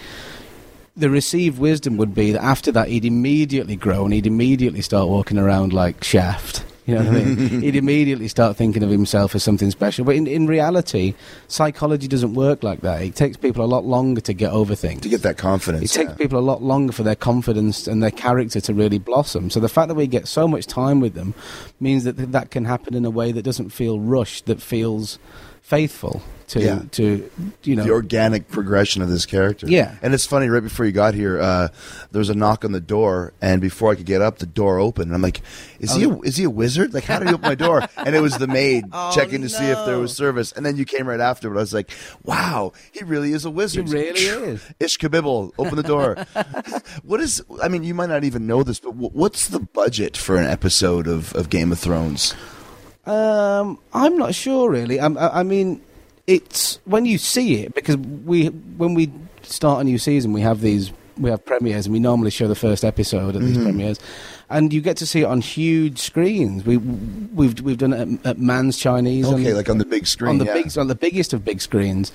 The 0.97 1.11
received 1.11 1.59
wisdom 1.61 1.97
would 1.97 2.15
be 2.15 2.33
that 2.33 2.43
after 2.43 2.73
that 2.73 2.89
he'd 2.89 3.05
immediately 3.05 3.77
grow 3.77 4.05
and 4.05 4.13
he'd 4.13 4.27
immediately 4.27 4.83
start 4.83 5.09
walking 5.09 5.39
around 5.39 5.73
like 5.73 6.03
Shaft. 6.03 6.65
You 6.89 6.95
know 6.95 7.05
what 7.05 7.17
I 7.17 7.25
mean? 7.25 7.37
he'd 7.61 7.77
immediately 7.77 8.29
start 8.29 8.57
thinking 8.57 8.83
of 8.83 8.89
himself 8.89 9.35
as 9.35 9.45
something 9.45 9.71
special. 9.71 10.07
But 10.07 10.17
in, 10.17 10.27
in 10.27 10.47
reality, 10.47 11.13
psychology 11.47 12.09
doesn't 12.09 12.33
work 12.33 12.63
like 12.63 12.81
that. 12.81 13.03
It 13.03 13.15
takes 13.15 13.37
people 13.37 13.63
a 13.63 13.67
lot 13.69 13.85
longer 13.85 14.23
to 14.23 14.33
get 14.33 14.53
over 14.53 14.75
things. 14.75 15.03
To 15.03 15.11
get 15.11 15.21
that 15.21 15.37
confidence, 15.37 15.95
It 15.95 15.99
takes 15.99 16.11
yeah. 16.13 16.17
people 16.17 16.39
a 16.39 16.41
lot 16.41 16.63
longer 16.63 16.95
for 16.95 17.03
their 17.03 17.15
confidence 17.15 17.87
and 17.87 18.03
their 18.03 18.11
character 18.11 18.59
to 18.63 18.73
really 18.73 18.99
blossom. 18.99 19.51
So 19.51 19.61
the 19.61 19.69
fact 19.69 19.89
that 19.89 19.97
we 19.97 20.07
get 20.07 20.27
so 20.29 20.49
much 20.49 20.67
time 20.67 21.01
with 21.01 21.13
them 21.13 21.35
means 21.79 22.05
that 22.05 22.17
th- 22.17 22.31
that 22.31 22.51
can 22.51 22.65
happen 22.65 22.95
in 22.95 23.05
a 23.05 23.11
way 23.11 23.33
that 23.33 23.43
doesn't 23.43 23.69
feel 23.69 24.01
rushed, 24.01 24.47
that 24.47 24.63
feels 24.63 25.19
faithful 25.61 26.23
to 26.49 26.61
Yeah. 26.61 26.83
to 26.93 27.31
you 27.63 27.77
know 27.77 27.85
the 27.85 27.91
organic 27.91 28.49
progression 28.49 29.03
of 29.03 29.09
this 29.11 29.27
character. 29.27 29.67
Yeah. 29.69 29.95
and 30.03 30.15
it's 30.15 30.27
funny. 30.27 30.49
Right 30.49 30.63
before 30.63 30.87
you 30.87 30.93
got 30.93 31.15
here, 31.15 31.41
uh, 31.41 31.69
there 32.11 32.19
was 32.19 32.31
a 32.31 32.35
knock 32.35 32.65
on 32.65 32.73
the 32.73 32.81
door, 32.81 33.33
and 33.41 33.61
before 33.61 33.93
I 33.93 33.95
could 33.95 34.07
get 34.07 34.23
up, 34.23 34.39
the 34.39 34.47
door 34.47 34.79
opened. 34.79 35.07
And 35.09 35.15
I'm 35.15 35.23
like, 35.23 35.41
"Is 35.81 35.95
he? 35.95 36.07
Oh. 36.07 36.15
A, 36.15 36.21
is 36.23 36.37
he 36.37 36.45
a 36.45 36.51
wizard? 36.51 36.95
Like, 36.95 37.05
how 37.05 37.19
did 37.19 37.29
he 37.29 37.35
open 37.35 37.49
my 37.49 37.55
door?" 37.55 37.83
And 37.97 38.15
it 38.17 38.21
was 38.21 38.39
the 38.39 38.47
maid 38.47 38.85
Oh, 38.93 39.13
checking 39.15 39.43
to 39.43 39.49
see 39.49 39.67
if 39.67 39.85
there 39.87 39.99
was 39.99 40.15
service. 40.17 40.53
And 40.53 40.65
then 40.65 40.77
you 40.77 40.85
came 40.85 41.07
right 41.07 41.21
after, 41.21 41.51
but 41.51 41.57
I 41.59 41.61
was 41.61 41.75
like, 41.75 41.91
"Wow, 42.25 42.73
he 42.93 43.05
really 43.05 43.33
is 43.33 43.45
a 43.45 43.51
wizard. 43.51 43.89
He 43.89 43.95
really 43.95 44.21
is. 44.21 44.63
Ish 44.81 44.99
kabibble, 44.99 45.53
open 45.59 45.77
the 45.77 45.83
door. 45.83 46.17
what 47.03 47.21
is? 47.21 47.43
I 47.63 47.69
mean, 47.69 47.85
you 47.85 47.95
might 47.95 48.09
not 48.09 48.25
even 48.25 48.47
know 48.47 48.63
this, 48.63 48.81
but 48.81 48.95
what's 48.95 49.49
the 49.49 49.61
budget 49.61 50.17
for 50.17 50.37
an 50.37 50.47
episode 50.47 51.07
of, 51.07 51.35
of 51.35 51.51
Game 51.51 51.73
of 51.73 51.79
Thrones? 51.79 52.35
Um, 53.07 53.79
I'm 53.95 54.17
not 54.19 54.35
sure 54.35 54.71
really. 54.71 55.01
Um, 55.01 55.17
I, 55.17 55.41
I 55.41 55.43
mean, 55.43 55.81
it's 56.29 56.79
when 56.85 57.07
you 57.07 57.19
see 57.19 57.63
it 57.63 57.75
because 57.75 57.97
we 57.97 58.47
when 58.47 58.95
we 58.95 59.11
start 59.43 59.81
a 59.81 59.85
new 59.85 59.99
season, 59.99 60.33
we 60.33 60.43
have 60.43 60.61
these 60.61 60.93
we 61.17 61.31
have 61.31 61.45
premieres, 61.45 61.87
and 61.87 61.93
we 61.93 61.99
normally 61.99 62.31
show 62.31 62.47
the 62.47 62.55
first 62.55 62.85
episode 62.85 63.35
at 63.35 63.43
Mm-hmm. 63.43 63.47
these 63.47 63.59
premieres, 63.65 63.99
and 64.51 64.73
you 64.73 64.81
get 64.81 64.97
to 64.99 65.07
see 65.07 65.23
it 65.23 65.25
on 65.25 65.41
huge 65.41 65.99
screens. 65.99 66.65
We 66.65 66.77
we've 66.77 67.61
we've 67.61 67.79
done 67.79 67.93
it 67.93 68.21
at, 68.21 68.27
at 68.33 68.39
Mann's 68.39 68.79
Chinese. 68.79 69.27
Okay, 69.27 69.47
and- 69.47 69.57
like 69.57 69.69
on 69.69 69.79
the 69.79 69.85
big 69.85 70.07
screen. 70.07 70.31
on 70.31 70.39
the 70.39 70.45
yeah. 70.45 70.55
big, 70.55 70.79
on 70.79 70.87
the 70.87 70.95
biggest 70.95 71.33
of 71.33 71.45
big 71.45 71.61
screens, 71.61 72.13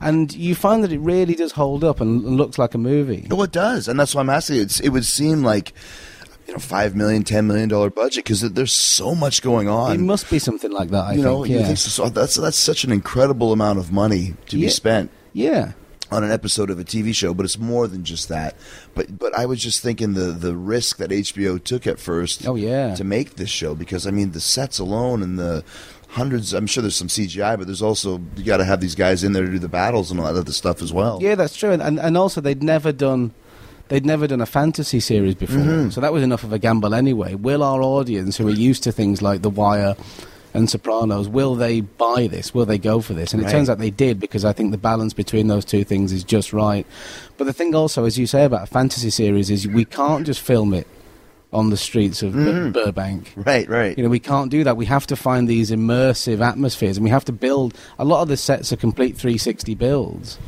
and 0.00 0.32
you 0.34 0.54
find 0.54 0.82
that 0.84 0.92
it 0.92 1.00
really 1.00 1.34
does 1.34 1.52
hold 1.52 1.84
up 1.84 2.00
and, 2.00 2.24
and 2.24 2.36
looks 2.38 2.56
like 2.58 2.72
a 2.74 2.78
movie. 2.78 3.26
oh 3.30 3.42
it 3.42 3.52
does, 3.52 3.86
and 3.88 3.98
that's 4.00 4.14
why 4.14 4.22
I'm 4.22 4.30
asking. 4.30 4.60
It's, 4.60 4.80
it 4.80 4.90
would 4.90 5.04
seem 5.04 5.42
like 5.42 5.74
you 6.48 6.54
know 6.54 6.58
five 6.58 6.96
million, 6.96 7.22
ten 7.22 7.46
million 7.46 7.68
dollar 7.68 7.90
budget 7.90 8.24
because 8.24 8.40
there's 8.40 8.72
so 8.72 9.14
much 9.14 9.42
going 9.42 9.68
on. 9.68 9.92
It 9.92 10.00
must 10.00 10.30
be 10.30 10.38
something 10.38 10.72
like 10.72 10.88
that. 10.90 11.04
I 11.04 11.12
you 11.12 11.22
know, 11.22 11.44
think. 11.44 11.54
you 11.54 11.62
think 11.62 11.76
so, 11.76 12.04
so 12.04 12.08
that's 12.08 12.36
that's 12.36 12.56
such 12.56 12.84
an 12.84 12.90
incredible 12.90 13.52
amount 13.52 13.78
of 13.78 13.92
money 13.92 14.34
to 14.46 14.56
be 14.56 14.68
spent 14.70 15.10
yeah. 15.34 15.72
on 16.10 16.24
an 16.24 16.32
episode 16.32 16.70
of 16.70 16.80
a 16.80 16.84
TV 16.84 17.14
show, 17.14 17.34
but 17.34 17.44
it's 17.44 17.58
more 17.58 17.86
than 17.86 18.02
just 18.02 18.30
that. 18.30 18.56
But 18.94 19.18
but 19.18 19.38
I 19.38 19.44
was 19.44 19.62
just 19.62 19.82
thinking 19.82 20.14
the 20.14 20.32
the 20.32 20.56
risk 20.56 20.96
that 20.96 21.10
HBO 21.10 21.62
took 21.62 21.86
at 21.86 22.00
first. 22.00 22.48
Oh, 22.48 22.54
yeah. 22.54 22.94
to 22.94 23.04
make 23.04 23.36
this 23.36 23.50
show 23.50 23.74
because 23.74 24.06
I 24.06 24.10
mean 24.10 24.32
the 24.32 24.40
sets 24.40 24.78
alone 24.78 25.22
and 25.22 25.38
the 25.38 25.62
hundreds. 26.08 26.54
I'm 26.54 26.66
sure 26.66 26.80
there's 26.80 26.96
some 26.96 27.08
CGI, 27.08 27.58
but 27.58 27.66
there's 27.66 27.82
also 27.82 28.22
you 28.36 28.44
got 28.44 28.56
to 28.56 28.64
have 28.64 28.80
these 28.80 28.94
guys 28.94 29.22
in 29.22 29.34
there 29.34 29.44
to 29.44 29.50
do 29.50 29.58
the 29.58 29.68
battles 29.68 30.10
and 30.10 30.18
all 30.18 30.32
that 30.32 30.38
other 30.38 30.52
stuff 30.52 30.80
as 30.80 30.94
well. 30.94 31.18
Yeah, 31.20 31.34
that's 31.34 31.56
true, 31.56 31.72
and, 31.72 32.00
and 32.00 32.16
also 32.16 32.40
they'd 32.40 32.62
never 32.62 32.90
done. 32.90 33.34
They'd 33.88 34.04
never 34.06 34.26
done 34.26 34.40
a 34.40 34.46
fantasy 34.46 35.00
series 35.00 35.34
before, 35.34 35.56
Mm-hmm. 35.58 35.90
so 35.90 36.00
that 36.00 36.12
was 36.12 36.22
enough 36.22 36.44
of 36.44 36.52
a 36.52 36.58
gamble 36.58 36.94
anyway. 36.94 37.34
Will 37.34 37.62
our 37.62 37.82
audience, 37.82 38.36
who 38.36 38.46
are 38.48 38.52
used 38.52 38.82
to 38.84 38.92
things 38.92 39.22
like 39.22 39.42
The 39.42 39.50
Wire 39.50 39.96
and 40.54 40.68
Sopranos, 40.68 41.28
will 41.28 41.54
they 41.54 41.80
buy 41.80 42.26
this? 42.26 42.52
Will 42.54 42.66
they 42.66 42.78
go 42.78 43.00
for 43.00 43.14
this? 43.14 43.32
And 43.32 43.42
it 43.42 43.50
turns 43.50 43.68
out 43.70 43.78
they 43.78 43.90
did 43.90 44.18
because 44.20 44.44
I 44.44 44.52
think 44.52 44.72
the 44.72 44.78
balance 44.78 45.12
between 45.14 45.48
those 45.48 45.64
two 45.64 45.84
things 45.84 46.12
is 46.12 46.22
just 46.24 46.52
right. 46.52 46.86
But 47.36 47.44
the 47.44 47.52
thing 47.52 47.74
also, 47.74 48.04
as 48.04 48.18
you 48.18 48.26
say 48.26 48.44
about 48.44 48.62
a 48.62 48.66
fantasy 48.66 49.10
series, 49.10 49.50
is 49.50 49.66
we 49.66 49.84
can't 49.84 50.26
just 50.26 50.40
film 50.40 50.74
it 50.74 50.86
on 51.50 51.70
the 51.70 51.76
streets 51.78 52.22
of 52.22 52.34
Mm-hmm. 52.34 52.72
Burbank. 52.72 53.32
Right, 53.36 53.66
right. 53.70 53.96
You 53.96 54.04
know, 54.04 54.10
we 54.10 54.20
can't 54.20 54.50
do 54.50 54.64
that. 54.64 54.76
We 54.76 54.84
have 54.84 55.06
to 55.06 55.16
find 55.16 55.48
these 55.48 55.70
immersive 55.70 56.40
atmospheres, 56.46 56.98
and 56.98 57.04
we 57.04 57.10
have 57.10 57.24
to 57.24 57.32
build. 57.32 57.74
A 57.98 58.04
lot 58.04 58.20
of 58.20 58.28
the 58.28 58.36
sets 58.36 58.70
are 58.70 58.76
complete 58.76 59.16
360 59.16 59.74
builds, 59.74 60.38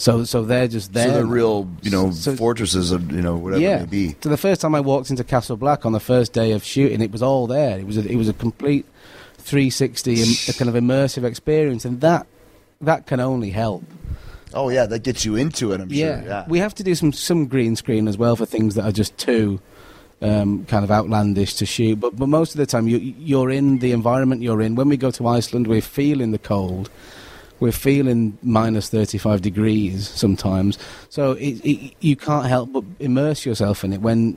so 0.00 0.24
so 0.24 0.44
they're 0.44 0.68
just 0.68 0.92
there. 0.92 1.08
so 1.08 1.14
they're 1.14 1.26
real, 1.26 1.68
you 1.82 1.90
know, 1.90 2.10
So- 2.10 2.34
fortresses 2.36 2.90
of 2.90 3.12
you 3.12 3.20
know 3.20 3.36
whatever 3.36 3.62
yeah. 3.62 3.76
it 3.76 3.80
may 3.80 3.86
be. 3.86 4.16
So 4.22 4.30
the 4.30 4.36
first 4.36 4.60
time 4.60 4.74
I 4.74 4.80
walked 4.80 5.10
into 5.10 5.24
Castle 5.24 5.56
Black 5.56 5.84
on 5.84 5.92
the 5.92 6.00
first 6.00 6.32
day 6.32 6.52
of 6.52 6.64
shooting, 6.64 7.00
it 7.02 7.12
was 7.12 7.22
all 7.22 7.46
there. 7.46 7.78
It 7.78 7.86
was 7.86 7.98
a, 7.98 8.08
it 8.08 8.16
was 8.16 8.28
a 8.28 8.32
complete 8.32 8.86
360 9.38 10.22
a 10.48 10.52
kind 10.54 10.68
of 10.68 10.74
immersive 10.74 11.24
experience, 11.24 11.84
and 11.84 12.00
that 12.00 12.26
that 12.80 13.06
can 13.06 13.20
only 13.20 13.50
help. 13.50 13.84
Oh 14.54 14.68
yeah, 14.70 14.86
that 14.86 15.02
gets 15.02 15.24
you 15.24 15.36
into 15.36 15.72
it. 15.72 15.80
I'm 15.80 15.90
yeah. 15.90 16.20
sure. 16.20 16.28
Yeah, 16.28 16.44
we 16.48 16.58
have 16.60 16.74
to 16.76 16.82
do 16.82 16.94
some 16.94 17.12
some 17.12 17.46
green 17.46 17.76
screen 17.76 18.08
as 18.08 18.16
well 18.16 18.36
for 18.36 18.46
things 18.46 18.74
that 18.76 18.84
are 18.84 18.92
just 18.92 19.16
too. 19.18 19.60
Um, 20.22 20.66
kind 20.66 20.84
of 20.84 20.90
outlandish 20.90 21.54
to 21.54 21.66
shoot, 21.66 21.98
but 21.98 22.14
but 22.14 22.28
most 22.28 22.54
of 22.54 22.58
the 22.58 22.66
time 22.66 22.86
you 22.86 22.98
you're 22.98 23.48
in 23.50 23.78
the 23.78 23.92
environment 23.92 24.42
you're 24.42 24.60
in. 24.60 24.74
When 24.74 24.90
we 24.90 24.98
go 24.98 25.10
to 25.12 25.26
Iceland, 25.26 25.66
we're 25.66 25.80
feeling 25.80 26.30
the 26.30 26.38
cold, 26.38 26.90
we're 27.60 27.72
feeling 27.72 28.38
minus 28.42 28.88
thirty 28.88 29.18
five 29.18 29.42
degrees 29.42 30.08
sometimes. 30.08 30.78
So 31.08 31.32
it, 31.32 31.60
it, 31.64 31.94
you 32.00 32.16
can't 32.16 32.46
help 32.46 32.72
but 32.72 32.84
immerse 32.98 33.46
yourself 33.46 33.84
in 33.84 33.92
it 33.92 34.00
when 34.00 34.36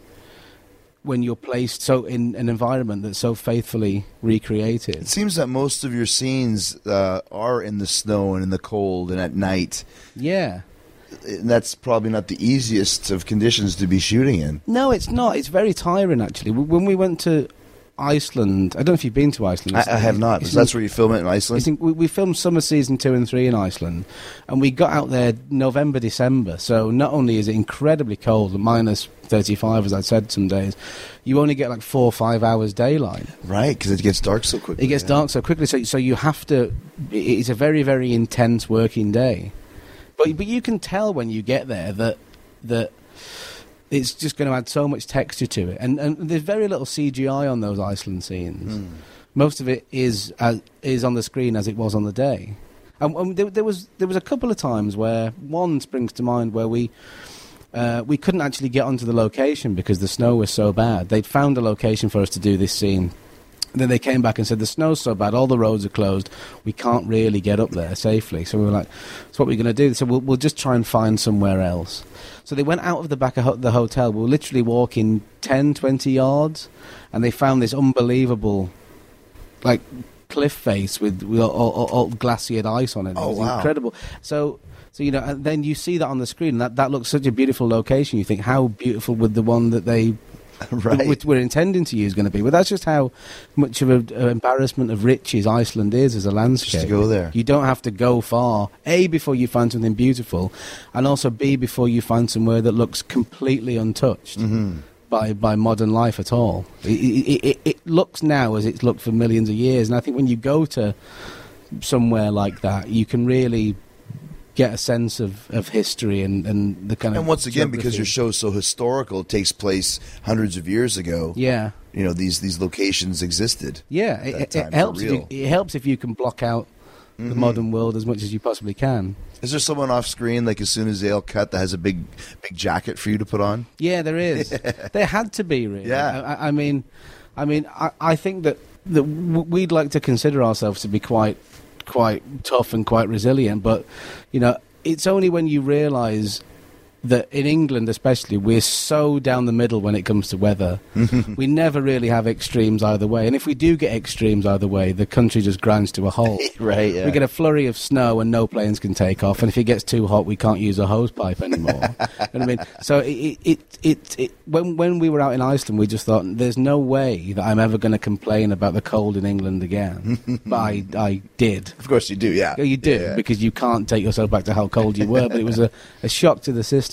when 1.04 1.22
you're 1.22 1.36
placed 1.36 1.82
so 1.82 2.06
in 2.06 2.36
an 2.36 2.48
environment 2.48 3.04
that's 3.04 3.18
so 3.18 3.36
faithfully 3.36 4.06
recreated. 4.22 4.96
It 4.96 5.08
seems 5.08 5.36
that 5.36 5.48
most 5.48 5.84
of 5.84 5.94
your 5.94 6.06
scenes 6.06 6.76
uh, 6.86 7.22
are 7.32 7.62
in 7.62 7.80
the 7.80 7.88
snow 7.88 8.36
and 8.36 8.44
in 8.44 8.50
the 8.52 8.60
cold 8.60 9.12
and 9.12 9.20
at 9.20 9.36
night. 9.36 9.84
Yeah. 10.16 10.62
And 11.28 11.50
that's 11.50 11.76
probably 11.76 12.10
not 12.10 12.28
the 12.28 12.44
easiest 12.44 13.12
of 13.12 13.26
conditions 13.26 13.76
to 13.76 13.88
be 13.88 14.00
shooting 14.00 14.40
in. 14.40 14.62
No, 14.66 14.92
it's 14.92 15.10
not. 15.10 15.36
It's 15.36 15.50
very 15.50 15.74
tiring, 15.74 16.22
actually. 16.22 16.52
When 16.52 16.86
we 16.86 16.96
went 16.96 17.20
to 17.22 17.50
Iceland, 17.98 18.74
I 18.76 18.80
don't 18.80 18.88
know 18.88 18.94
if 18.94 19.06
you've 19.06 19.14
been 19.14 19.32
to 19.34 19.46
Iceland. 19.46 19.78
I, 19.78 19.96
I 19.96 19.98
have 19.98 20.18
not. 20.18 20.44
So 20.46 20.58
that's 20.58 20.74
where 20.74 20.82
you 20.82 20.90
film 20.90 21.14
it 21.14 21.20
in 21.20 21.28
I 21.28 21.34
Iceland. 21.34 21.64
think 21.64 21.80
we, 21.80 21.92
we 21.92 22.08
filmed 22.08 22.36
summer 22.36 22.60
season 22.60 22.98
two 22.98 23.14
and 23.14 23.30
three 23.30 23.46
in 23.46 23.54
Iceland, 23.54 24.06
and 24.48 24.60
we 24.60 24.72
got 24.72 24.92
out 24.92 25.12
there 25.12 25.34
November, 25.52 26.00
December. 26.00 26.58
So 26.58 26.90
not 26.90 27.14
only 27.14 27.38
is 27.38 27.48
it 27.48 27.54
incredibly 27.54 28.16
cold, 28.16 28.60
minus 28.60 29.06
35, 29.24 29.86
as 29.86 29.94
I 29.94 30.02
said 30.02 30.32
some 30.32 30.48
days, 30.48 30.76
you 31.24 31.40
only 31.40 31.54
get 31.54 31.70
like 31.70 31.84
four 31.84 32.06
or 32.06 32.12
five 32.12 32.44
hours 32.44 32.74
daylight. 32.74 33.28
right, 33.44 33.78
because 33.78 33.92
it 33.92 34.02
gets 34.02 34.20
dark 34.20 34.44
so 34.44 34.58
quickly. 34.58 34.86
It 34.86 34.88
gets 34.88 35.04
yeah. 35.04 35.10
dark 35.10 35.30
so 35.30 35.44
quickly, 35.44 35.68
so 35.68 35.84
so 35.84 35.98
you 35.98 36.16
have 36.16 36.48
to. 36.48 36.74
It's 37.12 37.50
a 37.50 37.56
very 37.56 37.84
very 37.84 38.12
intense 38.12 38.68
working 38.68 39.12
day, 39.12 39.52
but 40.18 40.36
but 40.36 40.48
you 40.48 40.62
can 40.62 40.80
tell 40.80 41.14
when 41.14 41.30
you 41.30 41.44
get 41.44 41.68
there 41.68 41.94
that 41.94 42.18
that 42.64 42.92
it's 43.94 44.14
just 44.14 44.38
going 44.38 44.50
to 44.50 44.56
add 44.56 44.70
so 44.70 44.88
much 44.88 45.08
texture 45.08 45.48
to 45.48 45.70
it, 45.70 45.78
and 45.80 46.00
and 46.00 46.30
there's 46.30 46.42
very 46.42 46.68
little 46.68 46.86
CGI 46.86 47.52
on 47.52 47.62
those 47.62 47.80
Iceland 47.80 48.24
scenes. 48.24 48.78
Hmm. 48.78 48.94
Most 49.36 49.60
of 49.60 49.68
it 49.68 49.88
is 49.92 50.32
as, 50.40 50.62
is 50.82 51.04
on 51.04 51.16
the 51.16 51.24
screen 51.24 51.56
as 51.56 51.68
it 51.68 51.76
was 51.76 51.96
on 51.96 52.04
the 52.04 52.14
day, 52.14 52.56
and, 53.00 53.16
and 53.16 53.36
there, 53.36 53.50
there 53.50 53.64
was 53.64 53.88
there 53.98 54.08
was 54.08 54.18
a 54.18 54.22
couple 54.22 54.52
of 54.52 54.58
times 54.58 54.96
where 54.96 55.32
one 55.32 55.80
springs 55.80 56.14
to 56.14 56.24
mind 56.24 56.54
where 56.54 56.68
we. 56.68 56.90
Uh, 57.74 58.04
we 58.06 58.18
couldn't 58.18 58.42
actually 58.42 58.70
get 58.70 58.84
onto 58.84 59.04
the 59.04 59.14
location 59.14 59.74
because 59.74 59.98
the 59.98 60.08
snow 60.08 60.36
was 60.36 60.52
so 60.52 60.72
bad. 60.72 61.10
They'd 61.10 61.26
found 61.26 61.58
a 61.58 61.62
location 61.62 62.08
for 62.08 62.22
us 62.22 62.30
to 62.30 62.40
do 62.40 62.56
this 62.56 62.72
scene, 62.72 63.10
then 63.82 63.90
they 63.90 64.00
came 64.00 64.22
back 64.22 64.38
and 64.38 64.48
said 64.48 64.60
the 64.60 64.66
snow's 64.66 65.02
so 65.02 65.16
bad, 65.16 65.34
all 65.34 65.48
the 65.48 65.58
roads 65.58 65.86
are 65.86 65.90
closed, 65.90 66.30
we 66.66 66.72
can't 66.74 67.08
really 67.08 67.42
get 67.42 67.60
up 67.60 67.72
there 67.72 67.96
safely. 67.96 68.46
So 68.46 68.58
we 68.58 68.66
were 68.66 68.72
like, 68.72 68.88
"So 69.32 69.44
what 69.44 69.48
are 69.48 69.50
we 69.50 69.56
going 69.56 69.66
to 69.66 69.74
do?" 69.74 69.94
So 69.94 70.06
we'll, 70.06 70.22
we'll 70.22 70.38
just 70.38 70.58
try 70.58 70.76
and 70.76 70.86
find 70.86 71.20
somewhere 71.20 71.62
else. 71.62 72.04
So 72.44 72.56
they 72.56 72.64
went 72.64 72.82
out 72.82 73.00
of 73.00 73.10
the 73.10 73.18
back 73.18 73.38
of 73.38 73.44
ho- 73.46 73.56
the 73.56 73.72
hotel. 73.72 74.12
We 74.14 74.22
were 74.22 74.28
literally 74.28 74.62
walking 74.62 75.22
10, 75.42 75.74
20 75.74 76.12
yards, 76.12 76.70
and 77.12 77.24
they 77.24 77.32
found 77.32 77.62
this 77.62 77.74
unbelievable, 77.74 78.70
like 79.64 79.82
cliff 80.30 80.54
face 80.54 81.00
with, 81.00 81.22
with 81.24 81.40
all, 81.40 81.50
all, 81.72 81.86
all 81.88 82.08
glaciered 82.10 82.66
ice 82.66 82.96
on 82.96 83.08
it. 83.08 83.12
It 83.12 83.18
Oh, 83.18 83.30
was 83.30 83.40
wow. 83.40 83.56
incredible. 83.58 83.94
So. 84.22 84.60
So 84.96 85.02
you 85.02 85.10
know, 85.10 85.24
and 85.24 85.44
then 85.44 85.64
you 85.64 85.74
see 85.74 85.98
that 85.98 86.06
on 86.06 86.20
the 86.20 86.28
screen. 86.28 86.60
That 86.60 86.76
that 86.76 86.92
looks 86.92 87.10
such 87.10 87.26
a 87.26 87.32
beautiful 87.32 87.68
location. 87.68 88.20
You 88.20 88.26
think, 88.26 88.42
how 88.42 88.68
beautiful 88.68 89.16
would 89.16 89.34
the 89.34 89.42
one 89.42 89.72
that 89.72 89.86
they 89.86 90.14
Right. 90.72 91.08
which 91.08 91.24
we're 91.26 91.40
intending 91.40 91.86
to 91.86 91.96
use 91.96 92.14
going 92.14 92.26
to 92.26 92.32
be. 92.32 92.42
But 92.42 92.52
that's 92.52 92.70
just 92.70 92.84
how 92.86 93.12
much 93.56 93.82
of 93.82 93.90
an 93.90 94.30
embarrassment 94.30 94.92
of 94.92 95.04
riches 95.06 95.48
Iceland 95.48 95.94
is 95.94 96.16
as 96.16 96.26
a 96.26 96.32
landscape. 96.32 96.72
Just 96.72 96.86
to 96.86 96.90
go 96.90 97.08
there. 97.08 97.32
You 97.34 97.44
don't 97.44 97.66
have 97.66 97.82
to 97.84 97.92
go 97.92 98.22
far. 98.22 98.70
A, 98.86 99.08
before 99.08 99.36
you 99.36 99.48
find 99.48 99.72
something 99.72 99.94
beautiful, 99.94 100.52
and 100.94 101.08
also 101.08 101.30
B, 101.30 101.56
before 101.56 101.88
you 101.88 102.02
find 102.02 102.30
somewhere 102.30 102.62
that 102.62 102.74
looks 102.74 103.02
completely 103.02 103.78
untouched. 103.78 104.40
Mm-hmm. 104.40 104.80
By, 105.10 105.34
by 105.34 105.56
modern 105.56 105.94
life 105.94 106.20
at 106.20 106.34
all. 106.34 106.66
It, 106.82 106.90
it, 106.90 107.46
it, 107.48 107.60
it 107.66 107.88
looks 107.88 108.24
now 108.24 108.56
as 108.56 108.66
it's 108.66 108.82
looked 108.82 109.00
for 109.00 109.12
millions 109.12 109.48
of 109.48 109.54
years. 109.54 109.88
And 109.88 109.96
I 109.96 110.00
think 110.00 110.18
when 110.18 110.26
you 110.26 110.36
go 110.36 110.66
to 110.66 110.96
somewhere 111.82 112.32
like 112.32 112.62
that, 112.62 112.88
you 112.88 113.06
can 113.06 113.28
really 113.28 113.76
get 114.56 114.74
a 114.74 114.78
sense 114.78 115.20
of, 115.20 115.50
of 115.52 115.70
history 115.70 116.22
and, 116.22 116.46
and 116.46 116.90
the 116.90 116.96
kind 116.96 117.16
of. 117.16 117.20
And 117.20 117.28
once 117.28 117.46
again, 117.46 117.72
because 117.72 117.98
your 117.98 118.06
show 118.06 118.28
is 118.28 118.38
so 118.38 118.52
historical, 118.52 119.22
it 119.22 119.30
takes 119.30 119.52
place 119.52 120.00
hundreds 120.24 120.58
of 120.58 120.68
years 120.68 120.98
ago. 120.98 121.34
Yeah. 121.36 121.72
You 121.94 122.04
know, 122.04 122.14
these 122.14 122.40
these 122.40 122.60
locations 122.60 123.22
existed. 123.22 123.82
Yeah, 123.90 124.24
it, 124.24 124.56
it, 124.56 124.74
helps. 124.74 125.02
If 125.02 125.06
you, 125.06 125.12
real. 125.12 125.22
Mm-hmm. 125.22 125.46
it 125.46 125.48
helps 125.48 125.76
if 125.76 125.86
you 125.86 125.98
can 125.98 126.14
block 126.14 126.42
out 126.42 126.68
the 127.18 127.36
modern 127.36 127.72
world 127.72 127.96
as 127.96 128.06
much 128.06 128.24
as 128.24 128.34
you 128.34 128.40
possibly 128.40 128.74
can. 128.74 129.16
Is 129.42 129.52
there 129.52 129.60
someone 129.60 129.92
off 129.92 130.08
screen, 130.08 130.46
like 130.46 130.62
as 130.62 130.70
soon 130.70 130.88
as 130.88 131.02
they'll 131.02 131.22
cut, 131.22 131.52
that 131.52 131.60
has 131.60 131.74
a 131.74 131.78
big 131.78 132.06
big 132.42 132.56
jacket 132.56 132.98
for 132.98 133.10
you 133.10 133.18
to 133.18 133.26
put 133.26 133.42
on? 133.42 133.66
Yeah, 133.78 134.02
there 134.02 134.18
is. 134.18 134.50
there 134.94 135.06
had 135.06 135.34
to 135.34 135.44
be, 135.44 135.68
really. 135.68 135.90
Yeah. 135.90 136.22
I, 136.22 136.48
I 136.48 136.52
mean, 136.52 136.84
I 137.38 137.46
mean, 137.46 137.68
I, 137.70 137.92
I 138.00 138.16
think 138.16 138.44
that 138.44 138.58
that 138.86 139.04
we'd 139.04 139.72
like 139.72 139.92
to 139.92 140.00
consider 140.00 140.44
ourselves 140.44 140.82
to 140.82 140.88
be 140.88 141.00
quite 141.00 141.38
quite 141.86 142.44
tough 142.44 142.74
and 142.74 142.86
quite 142.86 143.10
resilient, 143.10 143.64
but 143.64 143.86
you 144.32 144.40
know, 144.40 144.58
it's 144.84 145.08
only 145.08 145.30
when 145.30 145.48
you 145.48 145.62
realise 145.62 146.42
that 147.04 147.28
in 147.32 147.46
England, 147.46 147.90
especially, 147.90 148.38
we're 148.38 148.62
so 148.62 149.20
down 149.20 149.46
the 149.46 149.52
middle 149.52 149.82
when 149.82 149.94
it 149.96 150.04
comes 150.04 150.30
to 150.30 150.38
weather. 150.38 150.80
we 151.38 151.48
never 151.48 151.82
really 151.82 152.08
have 152.08 152.28
extremes 152.28 152.82
either 152.82 153.08
way, 153.08 153.28
and 153.28 153.36
if 153.36 153.46
we 153.46 153.54
do 153.54 153.76
get 153.76 153.94
extremes 153.94 154.46
either 154.46 154.68
way, 154.68 154.92
the 154.94 155.06
country 155.06 155.42
just 155.42 155.60
grinds 155.62 155.92
to 155.94 156.08
a 156.08 156.10
halt. 156.10 156.42
Right, 156.60 156.94
yeah. 156.94 157.06
We 157.06 157.12
get 157.12 157.24
a 157.24 157.28
flurry 157.28 157.66
of 157.66 157.76
snow 157.78 158.22
and 158.22 158.32
no 158.32 158.48
planes 158.48 158.80
can 158.80 158.94
take 158.94 159.22
off, 159.24 159.42
and 159.42 159.50
if 159.50 159.58
it 159.58 159.66
gets 159.66 159.84
too 159.84 160.08
hot, 160.08 160.26
we 160.26 160.36
can't 160.38 160.60
use 160.60 160.80
a 160.80 160.88
hose 160.88 161.12
pipe 161.12 161.42
anymore. 161.42 161.74
you 162.34 162.40
know 162.40 162.44
I 162.44 162.46
mean? 162.46 162.58
So 162.82 163.00
it, 163.00 163.38
it, 163.44 163.60
it, 163.84 164.20
it, 164.20 164.32
when 164.46 164.78
when 164.78 165.00
we 165.00 165.10
were 165.10 165.20
out 165.20 165.34
in 165.34 165.42
Iceland, 165.42 165.78
we 165.80 165.88
just 165.88 166.06
thought 166.06 166.24
there's 166.26 166.58
no 166.58 166.78
way 166.78 167.34
that 167.34 167.44
I'm 167.44 167.60
ever 167.60 167.78
going 167.78 167.92
to 167.92 167.98
complain 167.98 168.52
about 168.52 168.76
the 168.76 168.82
cold 168.82 169.18
in 169.18 169.26
England 169.26 169.62
again. 169.64 170.20
but 170.46 170.56
I, 170.56 170.86
I 170.96 171.22
did. 171.38 171.74
Of 171.80 171.88
course 171.88 172.10
you 172.10 172.16
do, 172.16 172.30
yeah. 172.32 172.56
Yeah, 172.58 172.64
You 172.64 172.78
do 172.78 172.92
Yeah. 172.92 173.16
because 173.16 173.44
you 173.44 173.52
can't 173.52 173.90
take 173.90 174.04
yourself 174.04 174.30
back 174.32 174.46
to 174.46 174.54
how 174.54 174.68
cold 174.70 174.98
you 174.98 175.08
were. 175.08 175.28
But 175.28 175.40
it 175.40 175.46
was 175.46 175.60
a, 175.60 175.70
a 176.04 176.08
shock 176.10 176.42
to 176.44 176.52
the 176.54 176.64
system 176.64 176.93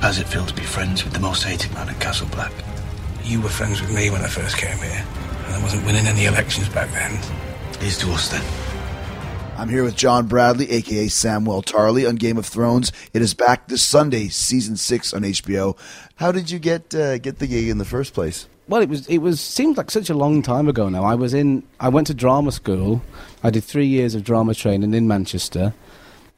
How's 0.00 0.18
it 0.18 0.26
feel 0.26 0.46
to 0.46 0.54
be 0.54 0.62
friends 0.62 1.04
with 1.04 1.12
the 1.12 1.20
most 1.20 1.42
hated 1.42 1.74
man 1.74 1.90
at 1.90 2.00
Castle 2.00 2.26
Black? 2.28 2.52
You 3.22 3.38
were 3.42 3.50
friends 3.50 3.82
with 3.82 3.94
me 3.94 4.08
when 4.08 4.22
I 4.22 4.28
first 4.28 4.56
came 4.56 4.78
here, 4.78 5.04
and 5.44 5.54
I 5.54 5.62
wasn't 5.62 5.84
winning 5.84 6.06
any 6.06 6.24
elections 6.24 6.70
back 6.70 6.90
then. 6.92 7.20
Here's 7.80 7.98
to 7.98 8.10
us 8.12 8.30
then. 8.30 8.42
I'm 9.58 9.68
here 9.68 9.84
with 9.84 9.96
John 9.96 10.26
Bradley, 10.26 10.70
aka 10.70 11.06
Samwell 11.06 11.62
Tarly, 11.62 12.08
on 12.08 12.16
Game 12.16 12.38
of 12.38 12.46
Thrones. 12.46 12.92
It 13.12 13.20
is 13.20 13.34
back 13.34 13.68
this 13.68 13.82
Sunday, 13.82 14.28
season 14.28 14.78
six 14.78 15.12
on 15.12 15.20
HBO. 15.20 15.76
How 16.14 16.32
did 16.32 16.50
you 16.50 16.58
get 16.58 16.94
uh, 16.94 17.18
get 17.18 17.38
the 17.38 17.46
gig 17.46 17.68
in 17.68 17.76
the 17.76 17.84
first 17.84 18.14
place? 18.14 18.48
Well, 18.68 18.80
it 18.80 18.88
was 18.88 19.06
it 19.06 19.18
was 19.18 19.38
seems 19.38 19.76
like 19.76 19.90
such 19.90 20.08
a 20.08 20.14
long 20.14 20.40
time 20.40 20.66
ago 20.66 20.88
now. 20.88 21.04
I 21.04 21.14
was 21.14 21.34
in 21.34 21.62
I 21.78 21.90
went 21.90 22.06
to 22.06 22.14
drama 22.14 22.52
school. 22.52 23.02
I 23.42 23.50
did 23.50 23.64
three 23.64 23.86
years 23.86 24.14
of 24.14 24.24
drama 24.24 24.54
training 24.54 24.94
in 24.94 25.06
Manchester, 25.06 25.74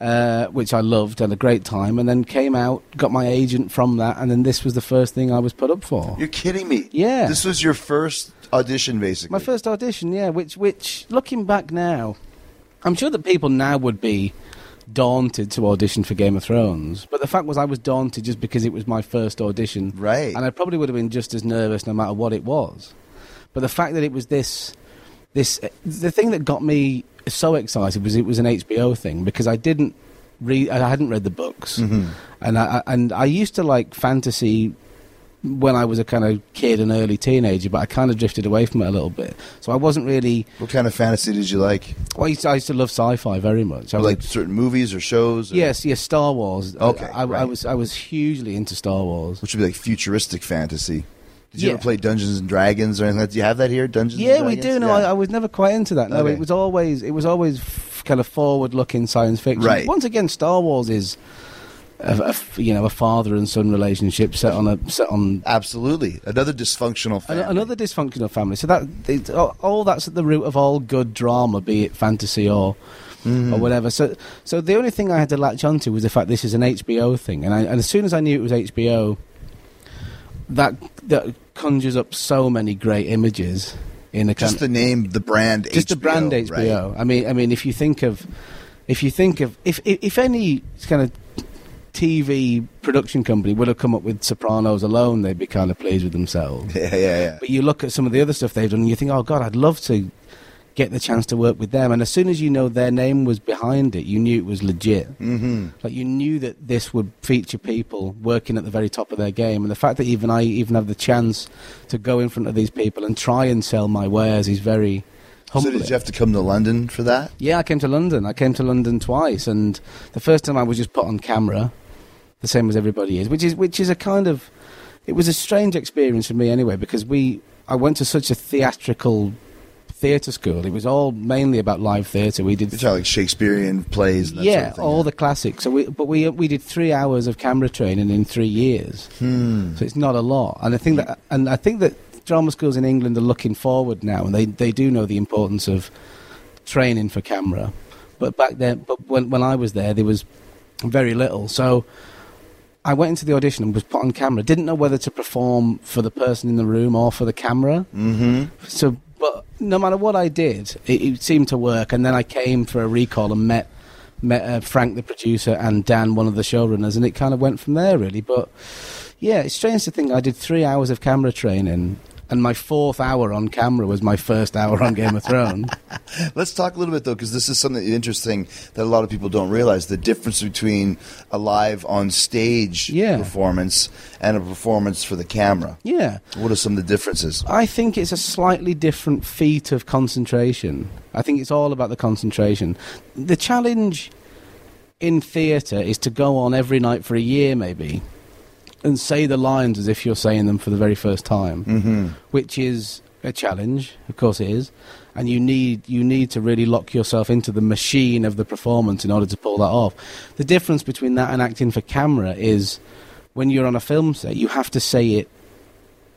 uh, 0.02 0.48
which 0.48 0.74
I 0.74 0.80
loved, 0.80 1.20
had 1.20 1.30
a 1.30 1.36
great 1.36 1.64
time, 1.64 2.00
and 2.00 2.08
then 2.08 2.24
came 2.24 2.56
out, 2.56 2.82
got 2.96 3.12
my 3.12 3.28
agent 3.28 3.70
from 3.70 3.98
that, 3.98 4.18
and 4.18 4.28
then 4.28 4.42
this 4.42 4.64
was 4.64 4.74
the 4.74 4.80
first 4.80 5.14
thing 5.14 5.30
I 5.30 5.38
was 5.38 5.52
put 5.52 5.70
up 5.70 5.84
for. 5.84 6.16
You're 6.18 6.26
kidding 6.26 6.66
me. 6.66 6.88
Yeah. 6.90 7.28
This 7.28 7.44
was 7.44 7.62
your 7.62 7.72
first 7.72 8.32
audition, 8.52 8.98
basically. 8.98 9.32
My 9.32 9.38
first 9.38 9.68
audition, 9.68 10.12
yeah. 10.12 10.30
Which 10.30 10.56
which 10.56 11.06
looking 11.08 11.44
back 11.44 11.70
now, 11.70 12.16
I'm 12.82 12.96
sure 12.96 13.10
that 13.10 13.22
people 13.24 13.48
now 13.48 13.78
would 13.78 14.00
be 14.00 14.32
daunted 14.92 15.52
to 15.52 15.68
audition 15.68 16.02
for 16.02 16.14
Game 16.14 16.36
of 16.36 16.42
Thrones. 16.42 17.06
But 17.08 17.20
the 17.20 17.28
fact 17.28 17.46
was, 17.46 17.56
I 17.56 17.64
was 17.64 17.78
daunted 17.78 18.24
just 18.24 18.40
because 18.40 18.64
it 18.64 18.72
was 18.72 18.88
my 18.88 19.02
first 19.02 19.40
audition, 19.40 19.92
Right. 19.94 20.34
And 20.34 20.44
I 20.44 20.50
probably 20.50 20.78
would 20.78 20.88
have 20.88 20.96
been 20.96 21.10
just 21.10 21.32
as 21.32 21.44
nervous 21.44 21.86
no 21.86 21.92
matter 21.92 22.12
what 22.12 22.32
it 22.32 22.42
was. 22.42 22.92
But 23.52 23.60
the 23.60 23.68
fact 23.68 23.94
that 23.94 24.02
it 24.02 24.10
was 24.10 24.26
this, 24.26 24.74
this, 25.32 25.60
the 25.86 26.10
thing 26.10 26.32
that 26.32 26.44
got 26.44 26.60
me 26.62 27.04
so 27.28 27.54
excited 27.54 28.02
was 28.04 28.16
it 28.16 28.24
was 28.24 28.38
an 28.38 28.46
HBO 28.46 28.96
thing 28.96 29.24
because 29.24 29.46
I 29.46 29.56
didn't 29.56 29.94
read, 30.40 30.68
I 30.70 30.88
hadn't 30.88 31.08
read 31.10 31.24
the 31.24 31.30
books, 31.30 31.78
Mm-hmm. 31.78 32.08
and 32.40 32.58
I 32.58 32.82
and 32.86 33.12
I 33.12 33.24
used 33.26 33.54
to 33.56 33.62
like 33.62 33.94
fantasy 33.94 34.74
when 35.44 35.74
I 35.74 35.84
was 35.84 35.98
a 35.98 36.04
kind 36.04 36.24
of 36.24 36.40
kid 36.52 36.78
and 36.78 36.92
early 36.92 37.16
teenager, 37.16 37.68
but 37.68 37.78
I 37.78 37.86
kind 37.86 38.12
of 38.12 38.16
drifted 38.16 38.46
away 38.46 38.64
from 38.64 38.80
it 38.82 38.86
a 38.86 38.90
little 38.92 39.10
bit. 39.10 39.34
So 39.60 39.72
I 39.72 39.74
wasn't 39.74 40.06
really. 40.06 40.46
What 40.58 40.70
kind 40.70 40.86
of 40.86 40.94
fantasy 40.94 41.32
did 41.32 41.50
you 41.50 41.58
like? 41.58 41.96
Well, 42.14 42.26
I 42.26 42.28
used 42.28 42.42
to, 42.42 42.48
I 42.50 42.54
used 42.54 42.68
to 42.68 42.74
love 42.74 42.90
sci-fi 42.90 43.40
very 43.40 43.64
much. 43.64 43.92
I 43.92 43.98
like 43.98 44.22
certain 44.22 44.52
movies 44.54 44.94
or 44.94 45.00
shows? 45.00 45.50
or- 45.52 45.56
Yes, 45.56 45.84
yes, 45.84 46.00
Star 46.00 46.32
Wars. 46.32 46.76
Okay, 46.76 47.06
I, 47.06 47.22
I, 47.24 47.40
I 47.40 47.44
was 47.44 47.66
I 47.66 47.74
was 47.74 47.92
hugely 47.92 48.54
into 48.54 48.76
Star 48.76 49.02
Wars. 49.02 49.42
Which 49.42 49.52
would 49.54 49.60
be 49.60 49.66
like 49.66 49.74
futuristic 49.74 50.44
fantasy. 50.44 51.04
Did 51.52 51.62
you 51.62 51.68
Yeah. 51.68 51.74
ever 51.74 51.82
play 51.82 51.96
Dungeons 51.96 52.38
and 52.38 52.48
Dragons 52.48 53.00
or 53.00 53.04
anything? 53.04 53.18
like 53.20 53.28
that? 53.28 53.32
Do 53.32 53.38
you 53.38 53.44
have 53.44 53.58
that 53.58 53.70
here? 53.70 53.86
Dungeons. 53.86 54.20
Yeah, 54.20 54.42
we 54.42 54.56
do. 54.56 54.78
No, 54.78 54.90
I, 54.90 55.02
I 55.02 55.12
was 55.12 55.28
never 55.30 55.48
quite 55.48 55.74
into 55.74 55.94
that. 55.96 56.10
No, 56.10 56.16
Okay. 56.18 56.32
it 56.32 56.38
was 56.38 56.50
always 56.50 57.02
it 57.02 57.10
was 57.12 57.26
always 57.26 57.58
f- 57.60 58.02
kind 58.04 58.20
of 58.20 58.26
forward-looking 58.26 59.06
science 59.06 59.38
fiction. 59.40 59.62
Right. 59.62 59.86
Once 59.86 60.04
again, 60.04 60.28
Star 60.28 60.60
Wars 60.60 60.88
is. 60.90 61.16
A, 62.04 62.34
a 62.34 62.60
you 62.60 62.74
know, 62.74 62.84
a 62.84 62.90
father 62.90 63.36
and 63.36 63.48
son 63.48 63.70
relationship 63.70 64.34
set 64.34 64.52
on 64.54 64.66
a 64.66 64.76
set 64.90 65.08
on 65.08 65.40
Absolutely, 65.46 66.20
another 66.24 66.52
dysfunctional 66.52 67.22
family. 67.22 67.44
another 67.44 67.76
dysfunctional 67.76 68.28
family. 68.28 68.56
So 68.56 68.66
that 68.66 68.82
it, 69.06 69.30
all, 69.30 69.54
all 69.60 69.84
that's 69.84 70.08
at 70.08 70.16
the 70.16 70.24
root 70.24 70.42
of 70.42 70.56
all 70.56 70.80
good 70.80 71.14
drama, 71.14 71.60
be 71.60 71.84
it 71.84 71.94
fantasy 71.94 72.48
or 72.50 72.74
Mm-hmm. 73.24 73.54
or 73.54 73.58
whatever. 73.58 73.88
So 73.88 74.16
so 74.42 74.60
the 74.60 74.74
only 74.74 74.90
thing 74.90 75.12
I 75.12 75.18
had 75.20 75.28
to 75.28 75.36
latch 75.36 75.62
onto 75.62 75.92
was 75.92 76.02
the 76.02 76.10
fact 76.10 76.26
this 76.26 76.44
is 76.44 76.54
an 76.54 76.62
HBO 76.62 77.16
thing, 77.16 77.44
and 77.44 77.54
I, 77.54 77.60
and 77.60 77.78
as 77.78 77.86
soon 77.86 78.04
as 78.04 78.12
I 78.12 78.18
knew 78.18 78.36
it 78.36 78.42
was 78.42 78.50
HBO, 78.50 79.16
that 80.48 80.74
that 81.08 81.32
conjures 81.62 81.96
up 81.96 82.12
so 82.14 82.50
many 82.50 82.74
great 82.74 83.06
images 83.06 83.76
in 84.12 84.28
a 84.28 84.34
kind 84.34 84.50
Just 84.50 84.60
the 84.60 84.68
name, 84.68 85.10
the 85.10 85.20
brand. 85.20 85.68
just 85.72 85.88
the 85.88 85.94
HBO, 85.96 86.00
brand 86.00 86.32
right? 86.50 86.66
HBO. 86.66 86.94
I 86.98 87.04
mean, 87.04 87.26
I 87.26 87.32
mean, 87.32 87.52
if 87.52 87.64
you 87.64 87.72
think 87.72 88.02
of, 88.02 88.26
if 88.88 89.02
you 89.02 89.10
think 89.10 89.40
of, 89.40 89.56
if 89.64 89.80
if, 89.84 89.98
if 90.02 90.18
any 90.18 90.62
kind 90.88 91.02
of 91.02 91.12
TV 91.92 92.66
production 92.82 93.22
company 93.22 93.54
would 93.54 93.68
have 93.68 93.78
come 93.78 93.94
up 93.94 94.02
with 94.02 94.22
Sopranos 94.22 94.82
alone, 94.82 95.22
they'd 95.22 95.38
be 95.38 95.46
kind 95.46 95.70
of 95.70 95.78
pleased 95.78 96.04
with 96.04 96.12
themselves. 96.12 96.74
Yeah, 96.82 96.94
yeah, 96.94 97.18
yeah. 97.20 97.36
But 97.38 97.48
you 97.50 97.62
look 97.62 97.84
at 97.84 97.92
some 97.92 98.06
of 98.06 98.12
the 98.12 98.20
other 98.20 98.32
stuff 98.32 98.54
they've 98.54 98.70
done, 98.70 98.80
and 98.80 98.88
you 98.88 98.96
think, 98.96 99.10
oh 99.10 99.22
God, 99.22 99.42
I'd 99.42 99.56
love 99.56 99.80
to 99.82 100.10
get 100.74 100.90
the 100.90 101.00
chance 101.00 101.26
to 101.26 101.36
work 101.36 101.58
with 101.58 101.70
them. 101.70 101.92
And 101.92 102.00
as 102.02 102.08
soon 102.10 102.28
as 102.28 102.40
you 102.40 102.48
know 102.50 102.68
their 102.68 102.90
name 102.90 103.24
was 103.24 103.38
behind 103.38 103.94
it, 103.94 104.04
you 104.06 104.18
knew 104.18 104.38
it 104.38 104.44
was 104.46 104.62
legit. 104.62 105.08
Mm-hmm. 105.18 105.68
Like 105.82 105.92
you 105.92 106.04
knew 106.04 106.38
that 106.38 106.66
this 106.66 106.94
would 106.94 107.12
feature 107.22 107.58
people 107.58 108.12
working 108.22 108.56
at 108.56 108.64
the 108.64 108.70
very 108.70 108.88
top 108.88 109.12
of 109.12 109.18
their 109.18 109.30
game. 109.30 109.62
And 109.62 109.70
the 109.70 109.76
fact 109.76 109.98
that 109.98 110.06
even 110.06 110.30
I 110.30 110.42
even 110.42 110.74
have 110.74 110.86
the 110.86 110.94
chance 110.94 111.48
to 111.88 111.98
go 111.98 112.20
in 112.20 112.28
front 112.28 112.48
of 112.48 112.54
these 112.54 112.70
people 112.70 113.04
and 113.04 113.16
try 113.16 113.44
and 113.46 113.64
sell 113.64 113.88
my 113.88 114.06
wares 114.08 114.48
is 114.48 114.60
very 114.60 115.04
So 115.46 115.52
humbling. 115.54 115.78
did 115.78 115.88
you 115.90 115.94
have 115.94 116.04
to 116.04 116.12
come 116.12 116.32
to 116.32 116.40
London 116.40 116.88
for 116.88 117.02
that? 117.02 117.32
Yeah, 117.38 117.58
I 117.58 117.62
came 117.62 117.78
to 117.80 117.88
London. 117.88 118.24
I 118.24 118.32
came 118.32 118.54
to 118.54 118.62
London 118.62 118.98
twice, 118.98 119.46
and 119.46 119.78
the 120.12 120.20
first 120.20 120.44
time 120.44 120.56
I 120.56 120.62
was 120.62 120.78
just 120.78 120.92
put 120.94 121.04
on 121.04 121.18
camera, 121.18 121.70
the 122.40 122.48
same 122.48 122.68
as 122.70 122.76
everybody 122.76 123.18
is, 123.18 123.28
which 123.28 123.44
is 123.44 123.54
which 123.54 123.78
is 123.78 123.90
a 123.90 123.94
kind 123.94 124.26
of, 124.26 124.50
it 125.06 125.12
was 125.12 125.28
a 125.28 125.32
strange 125.34 125.76
experience 125.76 126.26
for 126.28 126.34
me 126.34 126.48
anyway 126.48 126.76
because 126.76 127.04
we 127.04 127.40
I 127.68 127.76
went 127.76 127.98
to 127.98 128.04
such 128.04 128.30
a 128.30 128.34
theatrical 128.34 129.32
theatre 130.02 130.32
school. 130.32 130.66
It 130.66 130.72
was 130.72 130.84
all 130.84 131.12
mainly 131.12 131.58
about 131.60 131.78
live 131.80 132.08
theatre. 132.08 132.42
We 132.42 132.56
did 132.56 132.82
You're 132.82 132.92
like 132.92 133.06
Shakespearean 133.06 133.84
plays. 133.84 134.30
And 134.30 134.40
that 134.40 134.44
yeah, 134.44 134.52
sort 134.52 134.68
of 134.68 134.76
thing, 134.76 134.84
all 134.84 135.02
the 135.04 135.12
classics. 135.12 135.62
So 135.62 135.70
we, 135.70 135.86
but 135.86 136.06
we 136.08 136.28
we 136.28 136.48
did 136.48 136.60
three 136.60 136.92
hours 136.92 137.28
of 137.28 137.38
camera 137.38 137.68
training 137.68 138.10
in 138.10 138.24
three 138.24 138.52
years. 138.66 139.06
Hmm. 139.20 139.76
So 139.76 139.84
it's 139.84 139.94
not 139.94 140.16
a 140.16 140.20
lot. 140.20 140.58
And 140.60 140.74
I 140.74 140.78
think 140.78 140.96
that 140.96 141.20
and 141.30 141.48
I 141.48 141.56
think 141.56 141.78
that 141.80 141.94
drama 142.24 142.50
schools 142.50 142.76
in 142.76 142.84
England 142.84 143.16
are 143.16 143.22
looking 143.32 143.54
forward 143.54 144.02
now, 144.02 144.24
and 144.24 144.34
they 144.34 144.44
they 144.44 144.72
do 144.72 144.90
know 144.90 145.06
the 145.06 145.16
importance 145.16 145.68
of 145.68 145.90
training 146.66 147.08
for 147.08 147.20
camera. 147.20 147.72
But 148.18 148.36
back 148.36 148.54
then, 148.58 148.80
but 148.80 148.98
when 149.06 149.30
when 149.30 149.42
I 149.42 149.54
was 149.54 149.72
there, 149.72 149.94
there 149.94 150.04
was 150.04 150.24
very 150.84 151.14
little. 151.14 151.48
So. 151.48 151.84
I 152.84 152.94
went 152.94 153.10
into 153.10 153.24
the 153.24 153.34
audition 153.34 153.62
and 153.62 153.72
was 153.72 153.84
put 153.84 154.02
on 154.02 154.10
camera. 154.10 154.42
Didn't 154.42 154.64
know 154.64 154.74
whether 154.74 154.98
to 154.98 155.10
perform 155.12 155.78
for 155.84 156.02
the 156.02 156.10
person 156.10 156.50
in 156.50 156.56
the 156.56 156.66
room 156.66 156.96
or 156.96 157.12
for 157.12 157.24
the 157.24 157.32
camera. 157.32 157.86
Mm-hmm. 157.94 158.46
So, 158.66 158.96
no 159.62 159.78
matter 159.78 159.96
what 159.96 160.16
I 160.16 160.28
did, 160.28 160.76
it, 160.86 161.00
it 161.00 161.22
seemed 161.22 161.48
to 161.48 161.56
work. 161.56 161.92
And 161.92 162.04
then 162.04 162.14
I 162.14 162.22
came 162.22 162.64
for 162.64 162.82
a 162.82 162.88
recall 162.88 163.32
and 163.32 163.46
met 163.48 163.68
met 164.20 164.42
uh, 164.42 164.60
Frank, 164.60 164.94
the 164.94 165.02
producer, 165.02 165.54
and 165.54 165.84
Dan, 165.84 166.14
one 166.14 166.28
of 166.28 166.36
the 166.36 166.42
showrunners, 166.42 166.96
and 166.96 167.04
it 167.04 167.10
kind 167.12 167.34
of 167.34 167.40
went 167.40 167.58
from 167.58 167.74
there, 167.74 167.98
really. 167.98 168.20
But 168.20 168.48
yeah, 169.18 169.40
it's 169.40 169.54
strange 169.54 169.84
to 169.84 169.90
think 169.90 170.12
I 170.12 170.20
did 170.20 170.36
three 170.36 170.64
hours 170.64 170.90
of 170.90 171.00
camera 171.00 171.32
training, 171.32 171.98
and 172.32 172.42
my 172.42 172.54
fourth 172.54 172.98
hour 172.98 173.30
on 173.30 173.48
camera 173.48 173.86
was 173.86 174.00
my 174.02 174.16
first 174.16 174.56
hour 174.56 174.82
on 174.82 174.94
Game 174.94 175.14
of 175.14 175.22
Thrones. 175.22 175.68
Let's 176.34 176.54
talk 176.54 176.74
a 176.74 176.78
little 176.78 176.94
bit 176.94 177.04
though, 177.04 177.14
because 177.14 177.32
this 177.34 177.48
is 177.50 177.58
something 177.58 177.84
interesting 177.86 178.48
that 178.72 178.82
a 178.82 178.86
lot 178.86 179.04
of 179.04 179.10
people 179.10 179.28
don't 179.28 179.50
realize: 179.50 179.86
the 179.86 179.98
difference 179.98 180.42
between 180.42 180.96
a 181.30 181.36
live 181.36 181.84
on 181.84 182.10
stage 182.10 182.88
Yeah. 182.88 183.18
performance 183.18 183.90
and 184.20 184.36
a 184.36 184.40
performance 184.40 185.04
for 185.04 185.14
the 185.14 185.24
camera. 185.24 185.76
Yeah. 185.82 186.18
What 186.38 186.50
are 186.50 186.56
some 186.56 186.72
of 186.72 186.76
the 186.78 186.88
differences? 186.94 187.44
I 187.46 187.66
think 187.66 187.98
it's 187.98 188.12
a 188.12 188.16
slightly 188.16 188.72
different 188.72 189.26
feat 189.26 189.70
of 189.70 189.84
concentration. 189.84 190.88
I 191.12 191.20
think 191.20 191.38
it's 191.40 191.50
all 191.50 191.70
about 191.72 191.90
the 191.90 191.96
concentration. 191.96 192.78
The 193.14 193.36
challenge 193.36 194.10
in 195.00 195.20
theatre 195.20 195.80
is 195.80 195.98
to 195.98 196.08
go 196.10 196.38
on 196.38 196.54
every 196.54 196.80
night 196.80 197.04
for 197.04 197.14
a 197.14 197.20
year, 197.20 197.54
maybe, 197.56 198.00
and 198.84 198.98
say 198.98 199.26
the 199.26 199.36
lines 199.36 199.78
as 199.78 199.88
if 199.88 200.04
you're 200.04 200.16
saying 200.16 200.46
them 200.46 200.58
for 200.58 200.70
the 200.70 200.76
very 200.76 200.94
first 200.94 201.24
time, 201.24 201.64
mm-hmm. 201.64 202.06
which 202.30 202.58
is 202.58 203.00
a 203.24 203.32
challenge. 203.32 203.96
Of 204.08 204.16
course, 204.16 204.40
it 204.40 204.50
is, 204.50 204.72
and 205.14 205.28
you 205.28 205.38
need 205.38 205.88
you 205.88 206.02
need 206.02 206.30
to 206.32 206.40
really 206.40 206.66
lock 206.66 206.92
yourself 206.94 207.30
into 207.30 207.52
the 207.52 207.60
machine 207.60 208.24
of 208.24 208.36
the 208.36 208.44
performance 208.44 209.04
in 209.04 209.10
order 209.10 209.26
to 209.26 209.36
pull 209.36 209.58
that 209.58 209.64
off. 209.64 209.94
The 210.36 210.44
difference 210.44 210.82
between 210.82 211.14
that 211.14 211.30
and 211.30 211.40
acting 211.40 211.70
for 211.70 211.80
camera 211.82 212.32
is 212.32 212.80
when 213.34 213.50
you're 213.50 213.66
on 213.66 213.76
a 213.76 213.80
film 213.80 214.14
set, 214.14 214.36
you 214.36 214.48
have 214.48 214.70
to 214.72 214.80
say 214.80 215.12
it 215.14 215.28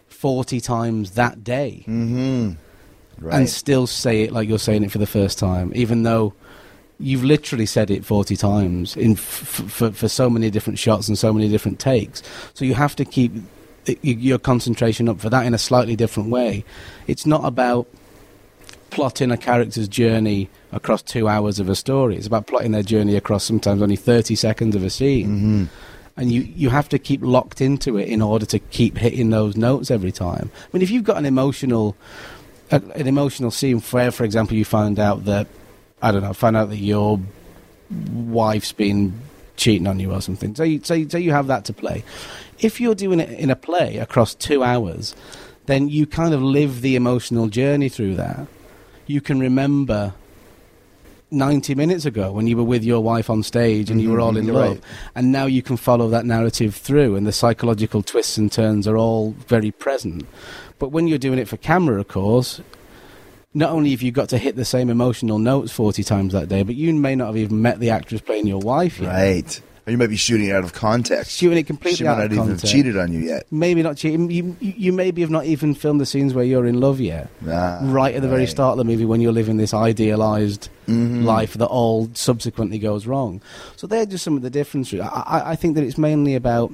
40 0.10 0.60
times 0.60 1.12
that 1.12 1.43
day 1.43 1.84
Right. 3.17 3.34
and 3.34 3.49
still 3.49 3.88
say 3.88 4.23
it 4.23 4.34
like 4.34 4.49
you're 4.49 4.60
saying 4.60 4.84
it 4.84 4.91
for 4.91 4.97
the 4.97 5.08
first 5.08 5.39
time, 5.39 5.71
even 5.75 6.04
though 6.04 6.34
you've 6.99 7.23
literally 7.23 7.65
said 7.65 7.91
it 7.91 8.05
40 8.05 8.36
times 8.36 8.95
in 8.95 9.13
f- 9.13 9.60
f- 9.60 9.71
for, 9.71 9.91
for 9.91 10.08
so 10.08 10.29
many 10.29 10.49
different 10.49 10.79
shots 10.79 11.08
and 11.08 11.17
so 11.17 11.34
many 11.34 11.49
different 11.49 11.79
takes. 11.79 12.23
So 12.53 12.65
you 12.65 12.73
have 12.73 12.95
to 12.95 13.05
keep 13.05 13.34
your 14.01 14.39
concentration 14.39 15.08
up 15.10 15.19
for 15.19 15.29
that 15.29 15.45
in 15.45 15.53
a 15.53 15.58
slightly 15.58 15.95
different 15.95 16.29
way. 16.29 16.65
It's 17.08 17.25
not 17.25 17.45
about 17.45 17.88
plotting 18.89 19.31
a 19.31 19.38
character's 19.38 19.88
journey 19.88 20.49
across 20.71 21.01
two 21.01 21.27
hours 21.27 21.60
of 21.60 21.69
a 21.69 21.75
story. 21.75 22.15
It's 22.15 22.27
about 22.27 22.47
plotting 22.47 22.71
their 22.71 22.84
journey 22.84 23.15
across 23.15 23.43
sometimes 23.43 23.81
only 23.81 23.95
30 23.95 24.36
seconds 24.36 24.75
of 24.75 24.84
a 24.84 24.89
scene. 24.89 25.27
Mm-hmm. 25.27 25.63
And 26.17 26.31
you, 26.31 26.41
you 26.41 26.69
have 26.69 26.88
to 26.89 26.99
keep 26.99 27.21
locked 27.21 27.60
into 27.60 27.97
it 27.97 28.08
in 28.08 28.21
order 28.21 28.45
to 28.45 28.60
keep 28.60 28.97
hitting 28.97 29.31
those 29.31 29.58
notes 29.58 29.91
every 29.91 30.13
time. 30.13 30.49
I 30.63 30.67
mean, 30.71 30.81
if 30.81 30.89
you've 30.89 31.03
got 31.03 31.17
an 31.17 31.25
emotional, 31.25 31.97
an 32.71 33.08
emotional 33.08 33.51
scene 33.51 33.81
where, 33.81 34.12
for 34.12 34.23
example, 34.23 34.55
you 34.55 34.63
find 34.63 34.97
out 34.97 35.25
that, 35.25 35.47
I 36.01 36.12
don't 36.12 36.21
know, 36.23 36.34
find 36.34 36.55
out 36.58 36.69
that 36.69 36.77
your 36.77 37.19
wife's 38.13 38.71
been 38.71 39.13
cheating 39.58 39.88
on 39.88 39.99
you 39.99 40.12
or 40.12 40.21
something. 40.21 40.53
So 40.55 40.63
you, 40.63 40.81
so, 40.84 40.93
you- 40.93 41.10
so 41.10 41.17
you 41.17 41.31
have 41.31 41.47
that 41.47 41.65
to 41.65 41.73
play. 41.73 42.03
If 42.60 42.79
you're 42.81 42.95
doing 42.95 43.19
it 43.19 43.29
in 43.31 43.49
a 43.49 43.55
play 43.55 43.97
across 43.97 44.34
two 44.36 44.63
hours, 44.63 45.15
then 45.65 45.89
you 45.89 46.05
kind 46.05 46.34
of 46.34 46.41
live 46.41 46.81
the 46.81 46.95
emotional 46.95 47.47
journey 47.47 47.89
through 47.89 48.15
that. 48.15 48.47
You 49.08 49.21
can 49.21 49.39
remember 49.39 50.13
90 51.31 51.75
minutes 51.75 52.05
ago 52.05 52.31
when 52.31 52.47
you 52.47 52.55
were 52.55 52.63
with 52.63 52.84
your 52.84 53.01
wife 53.01 53.29
on 53.29 53.43
stage 53.43 53.89
and 53.89 54.01
you 54.01 54.12
were 54.12 54.19
all 54.19 54.38
in 54.38 54.45
Mhm, 54.45 54.53
love. 54.53 54.69
right. 54.71 54.81
And 55.15 55.31
now 55.31 55.45
you 55.47 55.62
can 55.62 55.75
follow 55.75 56.08
that 56.10 56.25
narrative 56.25 56.75
through, 56.75 57.15
and 57.15 57.25
the 57.27 57.31
psychological 57.31 58.03
twists 58.03 58.38
and 58.38 58.51
turns 58.51 58.88
are 58.88 58.97
all 58.97 59.36
very 59.47 59.71
present. 59.71 60.25
But 60.79 60.89
when 60.91 61.08
you're 61.08 61.17
doing 61.17 61.39
it 61.39 61.47
for 61.47 61.58
camera, 61.58 61.99
of 61.99 62.08
course, 62.08 62.62
not 63.55 63.71
only 63.71 63.91
have 63.91 64.01
you 64.03 64.11
got 64.11 64.29
to 64.29 64.37
hit 64.37 64.55
the 64.55 64.65
same 64.65 64.89
emotional 64.89 65.39
notes 65.39 65.71
40 65.71 66.03
times 66.03 66.33
that 66.33 66.49
day, 66.49 66.61
but 66.61 66.75
you 66.75 66.93
may 66.93 67.15
not 67.15 67.27
have 67.27 67.37
even 67.37 67.61
met 67.61 67.79
the 67.79 67.89
actress 67.89 68.21
playing 68.21 68.45
your 68.47 68.59
wife 68.59 68.99
yet. 68.99 69.07
Right. 69.09 69.61
Or 69.87 69.91
you 69.91 69.97
might 69.99 70.09
be 70.09 70.15
shooting 70.15 70.47
it 70.47 70.51
out 70.51 70.63
of 70.63 70.73
context. 70.73 71.31
Shooting 71.37 71.59
it 71.59 71.67
completely 71.67 71.97
She 71.97 72.03
might 72.05 72.09
out 72.13 72.17
not 72.17 72.25
of 72.25 72.31
even 72.33 72.49
have 72.49 72.63
cheated 72.63 72.97
on 72.97 73.13
you 73.13 73.19
yet. 73.19 73.45
Maybe 73.51 73.83
not 73.83 73.97
cheating. 73.97 74.31
You, 74.31 74.57
you, 74.59 74.91
maybe 74.91 75.21
have 75.21 75.29
not 75.29 75.45
even 75.45 75.75
filmed 75.75 76.01
the 76.01 76.07
scenes 76.07 76.33
where 76.33 76.43
you're 76.43 76.65
in 76.65 76.79
love 76.79 76.99
yet. 76.99 77.29
Ah, 77.47 77.79
right 77.83 78.15
at 78.15 78.23
the 78.23 78.27
very 78.27 78.47
start 78.47 78.71
of 78.73 78.77
the 78.79 78.83
movie 78.83 79.05
when 79.05 79.21
you're 79.21 79.31
living 79.31 79.57
this 79.57 79.73
idealized 79.75 80.69
Mhm. 80.87 81.23
life 81.23 81.53
that 81.53 81.67
all 81.67 82.09
subsequently 82.13 82.79
goes 82.79 83.05
wrong. 83.07 83.41
So 83.75 83.85
they're 83.87 84.07
just 84.07 84.23
some 84.23 84.35
of 84.35 84.41
the 84.41 84.49
differences. 84.49 84.99
I, 85.01 85.05
I, 85.07 85.51
I 85.51 85.55
think 85.55 85.75
that 85.75 85.83
it's 85.83 85.97
mainly 85.99 86.33
about 86.35 86.73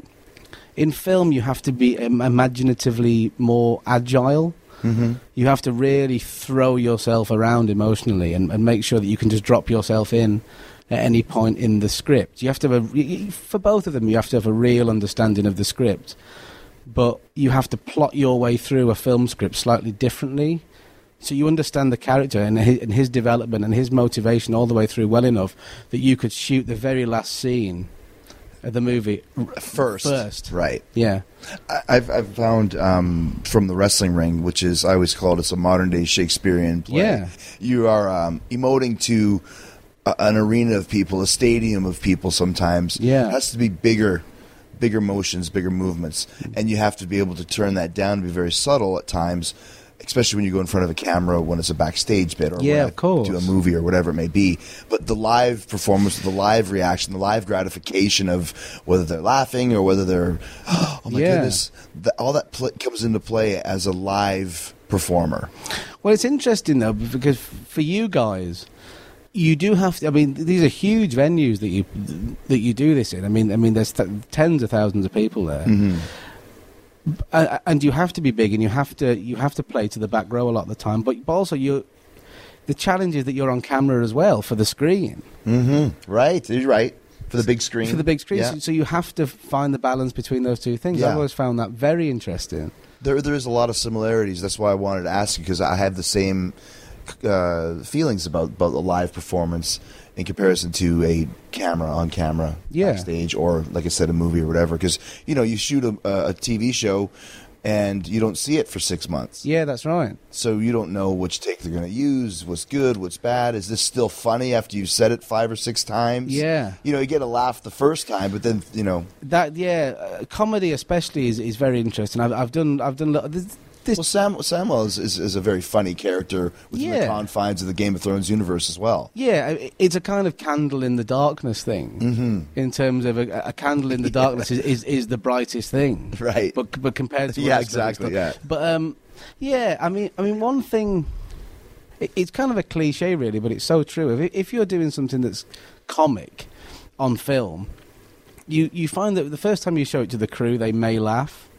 in 0.78 0.92
film 0.94 1.34
you 1.34 1.42
have 1.42 1.62
to 1.64 1.72
be 1.74 1.98
imaginatively 1.98 3.32
more 3.38 3.82
agile. 3.86 4.54
Mm-hmm. 4.82 5.14
You 5.36 5.46
have 5.48 5.62
to 5.64 5.72
really 5.72 6.20
throw 6.20 6.76
yourself 6.76 7.32
around 7.32 7.70
emotionally 7.70 8.34
and, 8.34 8.52
and 8.52 8.66
make 8.66 8.84
sure 8.84 9.00
that 9.00 9.06
you 9.06 9.18
can 9.18 9.30
just 9.30 9.44
drop 9.44 9.70
yourself 9.70 10.14
in 10.14 10.42
at 10.90 11.00
any 11.00 11.24
point 11.24 11.58
in 11.58 11.80
the 11.80 11.90
script. 11.90 12.42
You 12.42 12.50
have 12.50 12.60
to 12.60 12.70
have 12.70 12.96
a, 12.96 13.32
for 13.32 13.60
both 13.60 13.88
of 13.88 13.94
them, 13.94 14.08
you 14.08 14.16
have 14.16 14.30
to 14.30 14.36
have 14.36 14.48
a 14.48 14.54
real 14.54 14.90
understanding 14.90 15.46
of 15.46 15.56
the 15.56 15.64
script, 15.64 16.16
but 16.86 17.20
you 17.36 17.52
have 17.52 17.70
to 17.70 17.78
plot 17.78 18.16
your 18.16 18.40
way 18.40 18.58
through 18.58 18.90
a 18.90 18.96
film 18.96 19.28
script 19.28 19.56
slightly 19.56 19.92
differently. 19.92 20.62
So 21.20 21.36
you 21.36 21.48
understand 21.48 21.94
the 21.94 21.98
character 21.98 22.42
and 22.42 22.58
his, 22.58 22.80
and 22.80 22.94
his 22.94 23.08
development 23.08 23.64
and 23.64 23.76
his 23.76 23.92
motivation 23.92 24.56
all 24.56 24.66
the 24.66 24.74
way 24.74 24.88
through 24.88 25.08
well 25.08 25.24
enough 25.24 25.56
that 25.92 26.00
you 26.00 26.18
could 26.18 26.32
shoot 26.32 26.66
the 26.66 26.76
very 26.76 27.06
last 27.06 27.32
scene 27.32 27.90
of 28.64 28.74
the 28.74 28.82
movie 28.82 29.24
First. 29.60 30.06
First. 30.06 30.52
Right. 30.52 30.84
Yeah, 30.94 31.22
I- 31.70 31.82
I've, 31.90 32.10
I've 32.10 32.28
found 32.36 32.76
um, 32.76 33.42
from 33.46 33.68
the 33.68 33.76
wrestling 33.76 34.14
ring, 34.14 34.44
which 34.44 34.64
is 34.64 34.86
I 34.86 34.94
always 34.94 35.14
call 35.16 35.34
it 35.34 35.40
it's 35.40 35.52
a 35.52 35.56
modern 35.56 35.90
day 35.90 36.06
Shakespearean 36.06 36.84
play. 36.84 36.98
Yeah. 37.02 37.30
you 37.60 37.88
are 37.88 38.10
um, 38.10 38.42
emoting 38.52 39.00
to 39.02 39.42
a, 40.06 40.16
an 40.20 40.38
arena 40.38 40.76
of 40.78 40.90
people, 40.90 41.22
a 41.22 41.28
stadium 41.28 41.86
of 41.86 42.02
people. 42.02 42.32
Sometimes, 42.32 43.00
Yeah. 43.00 43.28
it 43.28 43.32
has 43.32 43.52
to 43.52 43.58
be 43.58 43.70
bigger, 43.70 44.24
bigger 44.80 45.02
motions, 45.02 45.50
bigger 45.50 45.72
movements, 45.72 46.28
and 46.54 46.70
you 46.70 46.78
have 46.78 46.96
to 46.98 47.08
be 47.08 47.20
able 47.20 47.36
to 47.36 47.46
turn 47.46 47.74
that 47.76 47.94
down 47.94 48.18
to 48.18 48.24
be 48.24 48.30
very 48.30 48.52
subtle 48.52 48.98
at 49.00 49.08
times. 49.08 49.54
Especially 50.06 50.38
when 50.38 50.46
you 50.46 50.52
go 50.52 50.60
in 50.60 50.68
front 50.68 50.84
of 50.84 50.90
a 50.90 50.94
camera 50.94 51.42
when 51.42 51.60
it's 51.60 51.70
a 51.70 51.74
backstage 51.76 52.38
bit 52.38 52.52
or 52.52 52.58
Yeah, 52.62 52.86
of 52.86 52.96
course. 52.96 53.28
to 53.28 53.38
a 53.38 53.42
movie 53.42 53.74
or 53.76 53.82
whatever 53.82 54.10
it 54.12 54.16
may 54.16 54.28
be. 54.28 54.58
But 54.90 55.08
the 55.08 55.16
live 55.16 55.68
performance, 55.70 56.20
the 56.20 56.30
live 56.30 56.72
reaction, 56.72 57.14
the 57.14 57.20
live 57.20 57.46
gratification 57.46 58.28
of 58.30 58.52
whether 58.86 59.04
they're 59.06 59.22
laughing 59.22 59.74
or 59.74 59.82
whether 59.84 60.04
they're, 60.06 60.40
oh 60.68 61.00
my 61.06 61.20
Yeah. 61.20 61.36
goodness, 61.36 61.72
the, 62.00 62.12
all 62.20 62.34
that 62.34 62.52
pl- 62.52 62.72
comes 62.80 63.04
into 63.04 63.20
play 63.20 63.58
as 63.62 63.86
a 63.86 63.92
live 63.92 64.74
performer. 64.90 65.50
Well, 66.04 66.14
it's 66.14 66.26
interesting 66.26 66.80
though 66.80 66.94
because 66.94 67.38
for 67.40 67.82
you 67.82 68.10
guys, 68.10 68.66
you 69.34 69.56
do 69.56 69.76
have 69.76 69.98
to. 70.00 70.08
I 70.08 70.10
mean, 70.10 70.34
these 70.34 70.62
are 70.62 70.68
huge 70.68 71.16
venues 71.16 71.60
that 71.62 71.70
you 71.70 71.86
that 72.50 72.58
you 72.60 72.74
do 72.74 72.94
this 72.96 73.14
in. 73.14 73.24
I 73.24 73.30
mean, 73.30 73.50
I 73.54 73.56
mean, 73.56 73.76
there's 73.76 73.94
th- 73.94 74.10
tens 74.32 74.62
of 74.62 74.70
thousands 74.70 75.06
of 75.06 75.14
people 75.14 75.46
there, 75.46 75.66
mm-hmm. 75.66 76.00
A- 77.32 77.60
and 77.66 77.84
you 77.84 77.92
have 77.92 78.14
to 78.14 78.22
be 78.22 78.32
big, 78.32 78.54
and 78.54 78.62
you 78.62 78.70
have 78.70 78.96
to 78.98 79.18
you 79.18 79.36
have 79.38 79.56
to 79.56 79.64
play 79.64 79.88
to 79.90 80.00
the 80.00 80.08
back 80.08 80.28
row 80.30 80.50
a 80.50 80.52
lot 80.52 80.64
of 80.64 80.70
the 80.70 80.76
time. 80.76 81.02
But, 81.02 81.26
but 81.26 81.34
also, 81.34 81.56
you 81.56 81.86
the 82.68 82.74
challenge 82.74 83.16
is 83.16 83.26
that 83.26 83.34
you're 83.34 83.50
on 83.50 83.62
camera 83.62 84.04
as 84.04 84.14
well 84.14 84.42
for 84.42 84.56
the 84.56 84.66
screen, 84.66 85.24
Mm-hmm. 85.46 86.12
Right, 86.12 86.48
you're 86.50 86.68
right. 86.70 86.96
For 87.30 87.38
the 87.38 87.44
big 87.44 87.62
screen. 87.62 87.88
for 87.90 87.96
the 87.96 88.04
big 88.04 88.20
screen. 88.20 88.42
Yeah. 88.42 88.52
So, 88.52 88.60
so 88.60 88.72
you 88.72 88.84
have 88.84 89.16
to 89.16 89.26
find 89.26 89.74
the 89.74 89.80
balance 89.80 90.12
between 90.12 90.44
those 90.44 90.60
two 90.60 90.76
things. 90.78 91.00
Yeah. 91.00 91.08
I've 91.10 91.16
always 91.16 91.32
found 91.32 91.60
that 91.60 91.70
very 91.72 92.10
interesting. 92.10 92.72
There, 93.02 93.22
there 93.22 93.34
is 93.34 93.46
a 93.46 93.50
lot 93.50 93.70
of 93.70 93.78
similarities. 93.78 94.42
That's 94.42 94.60
why 94.60 94.70
I 94.72 94.74
wanted 94.76 95.04
to 95.04 95.10
ask 95.10 95.38
you 95.40 95.44
because 95.46 95.62
I 95.62 95.76
have 95.78 95.96
the 95.96 96.04
same 96.04 96.54
uh, 97.24 97.76
feelings 97.84 98.26
about 98.26 98.50
about 98.50 98.72
the 98.72 98.82
live 98.82 99.14
performance 99.14 99.80
in 100.22 100.26
comparison 100.26 100.72
to 100.74 101.04
a 101.04 101.28
camera 101.52 101.90
on 101.90 102.10
camera 102.10 102.56
Yeah. 102.72 102.94
backstage 102.94 103.36
or 103.36 103.66
like 103.72 103.86
I 103.86 103.90
said 103.90 104.10
a 104.10 104.14
movie 104.14 104.40
or 104.42 104.48
whatever. 104.48 104.76
Because 104.78 104.98
you 105.26 105.36
know 105.36 105.44
you 105.44 105.58
shoot 105.58 105.84
a, 105.84 105.90
a 106.30 106.34
TV 106.34 106.74
show 106.74 107.10
and 107.64 108.08
you 108.08 108.20
don't 108.20 108.40
see 108.40 108.58
it 108.58 108.68
for 108.68 108.80
six 108.80 109.08
months, 109.08 109.46
Yeah, 109.46 109.66
that's 109.66 109.86
right. 109.86 110.18
so 110.32 110.58
you 110.58 110.72
don't 110.72 110.92
know 110.94 111.12
which 111.12 111.42
take 111.42 111.60
they're 111.60 111.72
going 111.72 111.84
to 111.84 111.90
use, 111.92 112.44
what's 112.44 112.66
good, 112.66 112.98
what's 112.98 113.18
bad. 113.18 113.54
Is 113.54 113.68
this 113.68 113.82
still 113.82 114.10
funny 114.10 114.56
after 114.56 114.78
you've 114.78 114.90
said 114.90 115.12
it 115.12 115.24
five 115.24 115.52
or 115.52 115.56
six 115.56 115.84
times? 115.84 116.34
Yeah. 116.36 116.74
you 116.82 116.92
know 116.92 117.00
you 117.00 117.06
get 117.06 117.22
a 117.22 117.28
laugh 117.28 117.62
the 117.62 117.70
first 117.70 118.08
time, 118.08 118.32
but 118.32 118.42
then 118.42 118.64
you 118.74 118.84
know. 118.84 119.06
That 119.22 119.56
yeah, 119.56 119.94
uh, 120.00 120.26
comedy 120.26 120.72
especially 120.72 121.28
is, 121.28 121.38
is 121.40 121.56
very 121.56 121.80
interesting. 121.80 122.20
I've, 122.20 122.32
I've 122.32 122.52
done 122.52 122.82
I've 122.82 122.96
done 122.96 123.12
this. 123.30 123.56
This 123.84 123.98
Well, 123.98 124.04
Sam, 124.04 124.36
Samwell 124.36 124.86
is, 124.86 125.00
is, 125.00 125.18
is 125.18 125.36
a 125.36 125.42
very 125.42 125.62
funny 125.62 125.96
character 125.96 126.54
within 126.70 126.92
the 126.92 127.08
confines 127.08 127.62
of 127.62 127.68
the 127.68 127.74
Game 127.74 127.96
of 127.96 128.02
Thrones 128.02 128.30
universe 128.30 128.70
as 128.70 128.78
well. 128.78 129.10
Yeah, 129.16 129.58
it's 129.80 129.96
a 129.96 130.02
kind 130.02 130.28
of 130.28 130.38
candle 130.38 130.84
in 130.84 130.98
the 130.98 131.04
darkness 131.04 131.64
thing. 131.64 132.00
Mm-hmm. 132.00 132.60
In 132.60 132.72
terms 132.72 133.06
of 133.06 133.18
a, 133.18 133.42
a 133.46 133.54
candle 133.54 133.92
in 133.92 134.04
the 134.04 134.10
darkness 134.10 134.52
is, 134.52 134.60
is, 134.60 134.84
is 134.84 135.08
the 135.08 135.18
brightest 135.18 135.72
thing, 135.72 136.14
Right. 136.20 136.54
But 136.54 136.80
but 136.82 136.96
compared 136.96 137.34
to 137.34 137.42
Yeah, 137.52 137.60
exactly, 137.60 138.14
yeah. 138.14 138.34
But 138.48 138.64
um, 138.64 138.96
yeah, 139.40 139.78
I 139.80 139.90
mean, 139.90 140.12
I 140.18 140.22
mean, 140.22 140.40
one 140.40 140.62
thing. 140.62 141.08
It, 142.00 142.12
it's 142.16 142.32
kind 142.32 142.52
of 142.52 142.58
a 142.58 142.64
cliche, 142.64 143.16
really, 143.16 143.40
but 143.40 143.52
it's 143.52 143.66
so 143.66 143.84
true. 143.84 144.20
If 144.20 144.32
if 144.34 144.54
you're 144.54 144.66
doing 144.66 144.92
something 144.92 145.22
that's 145.22 145.46
comic 145.88 146.48
on 147.00 147.18
film, 147.18 147.68
you 148.48 148.70
you 148.72 148.88
find 148.88 149.18
that 149.18 149.24
the 149.24 149.38
first 149.38 149.64
time 149.64 149.78
you 149.78 149.86
show 149.86 150.02
it 150.02 150.10
to 150.12 150.18
the 150.18 150.28
crew, 150.28 150.58
they 150.58 150.72
may 150.72 151.00
laugh. 151.00 151.50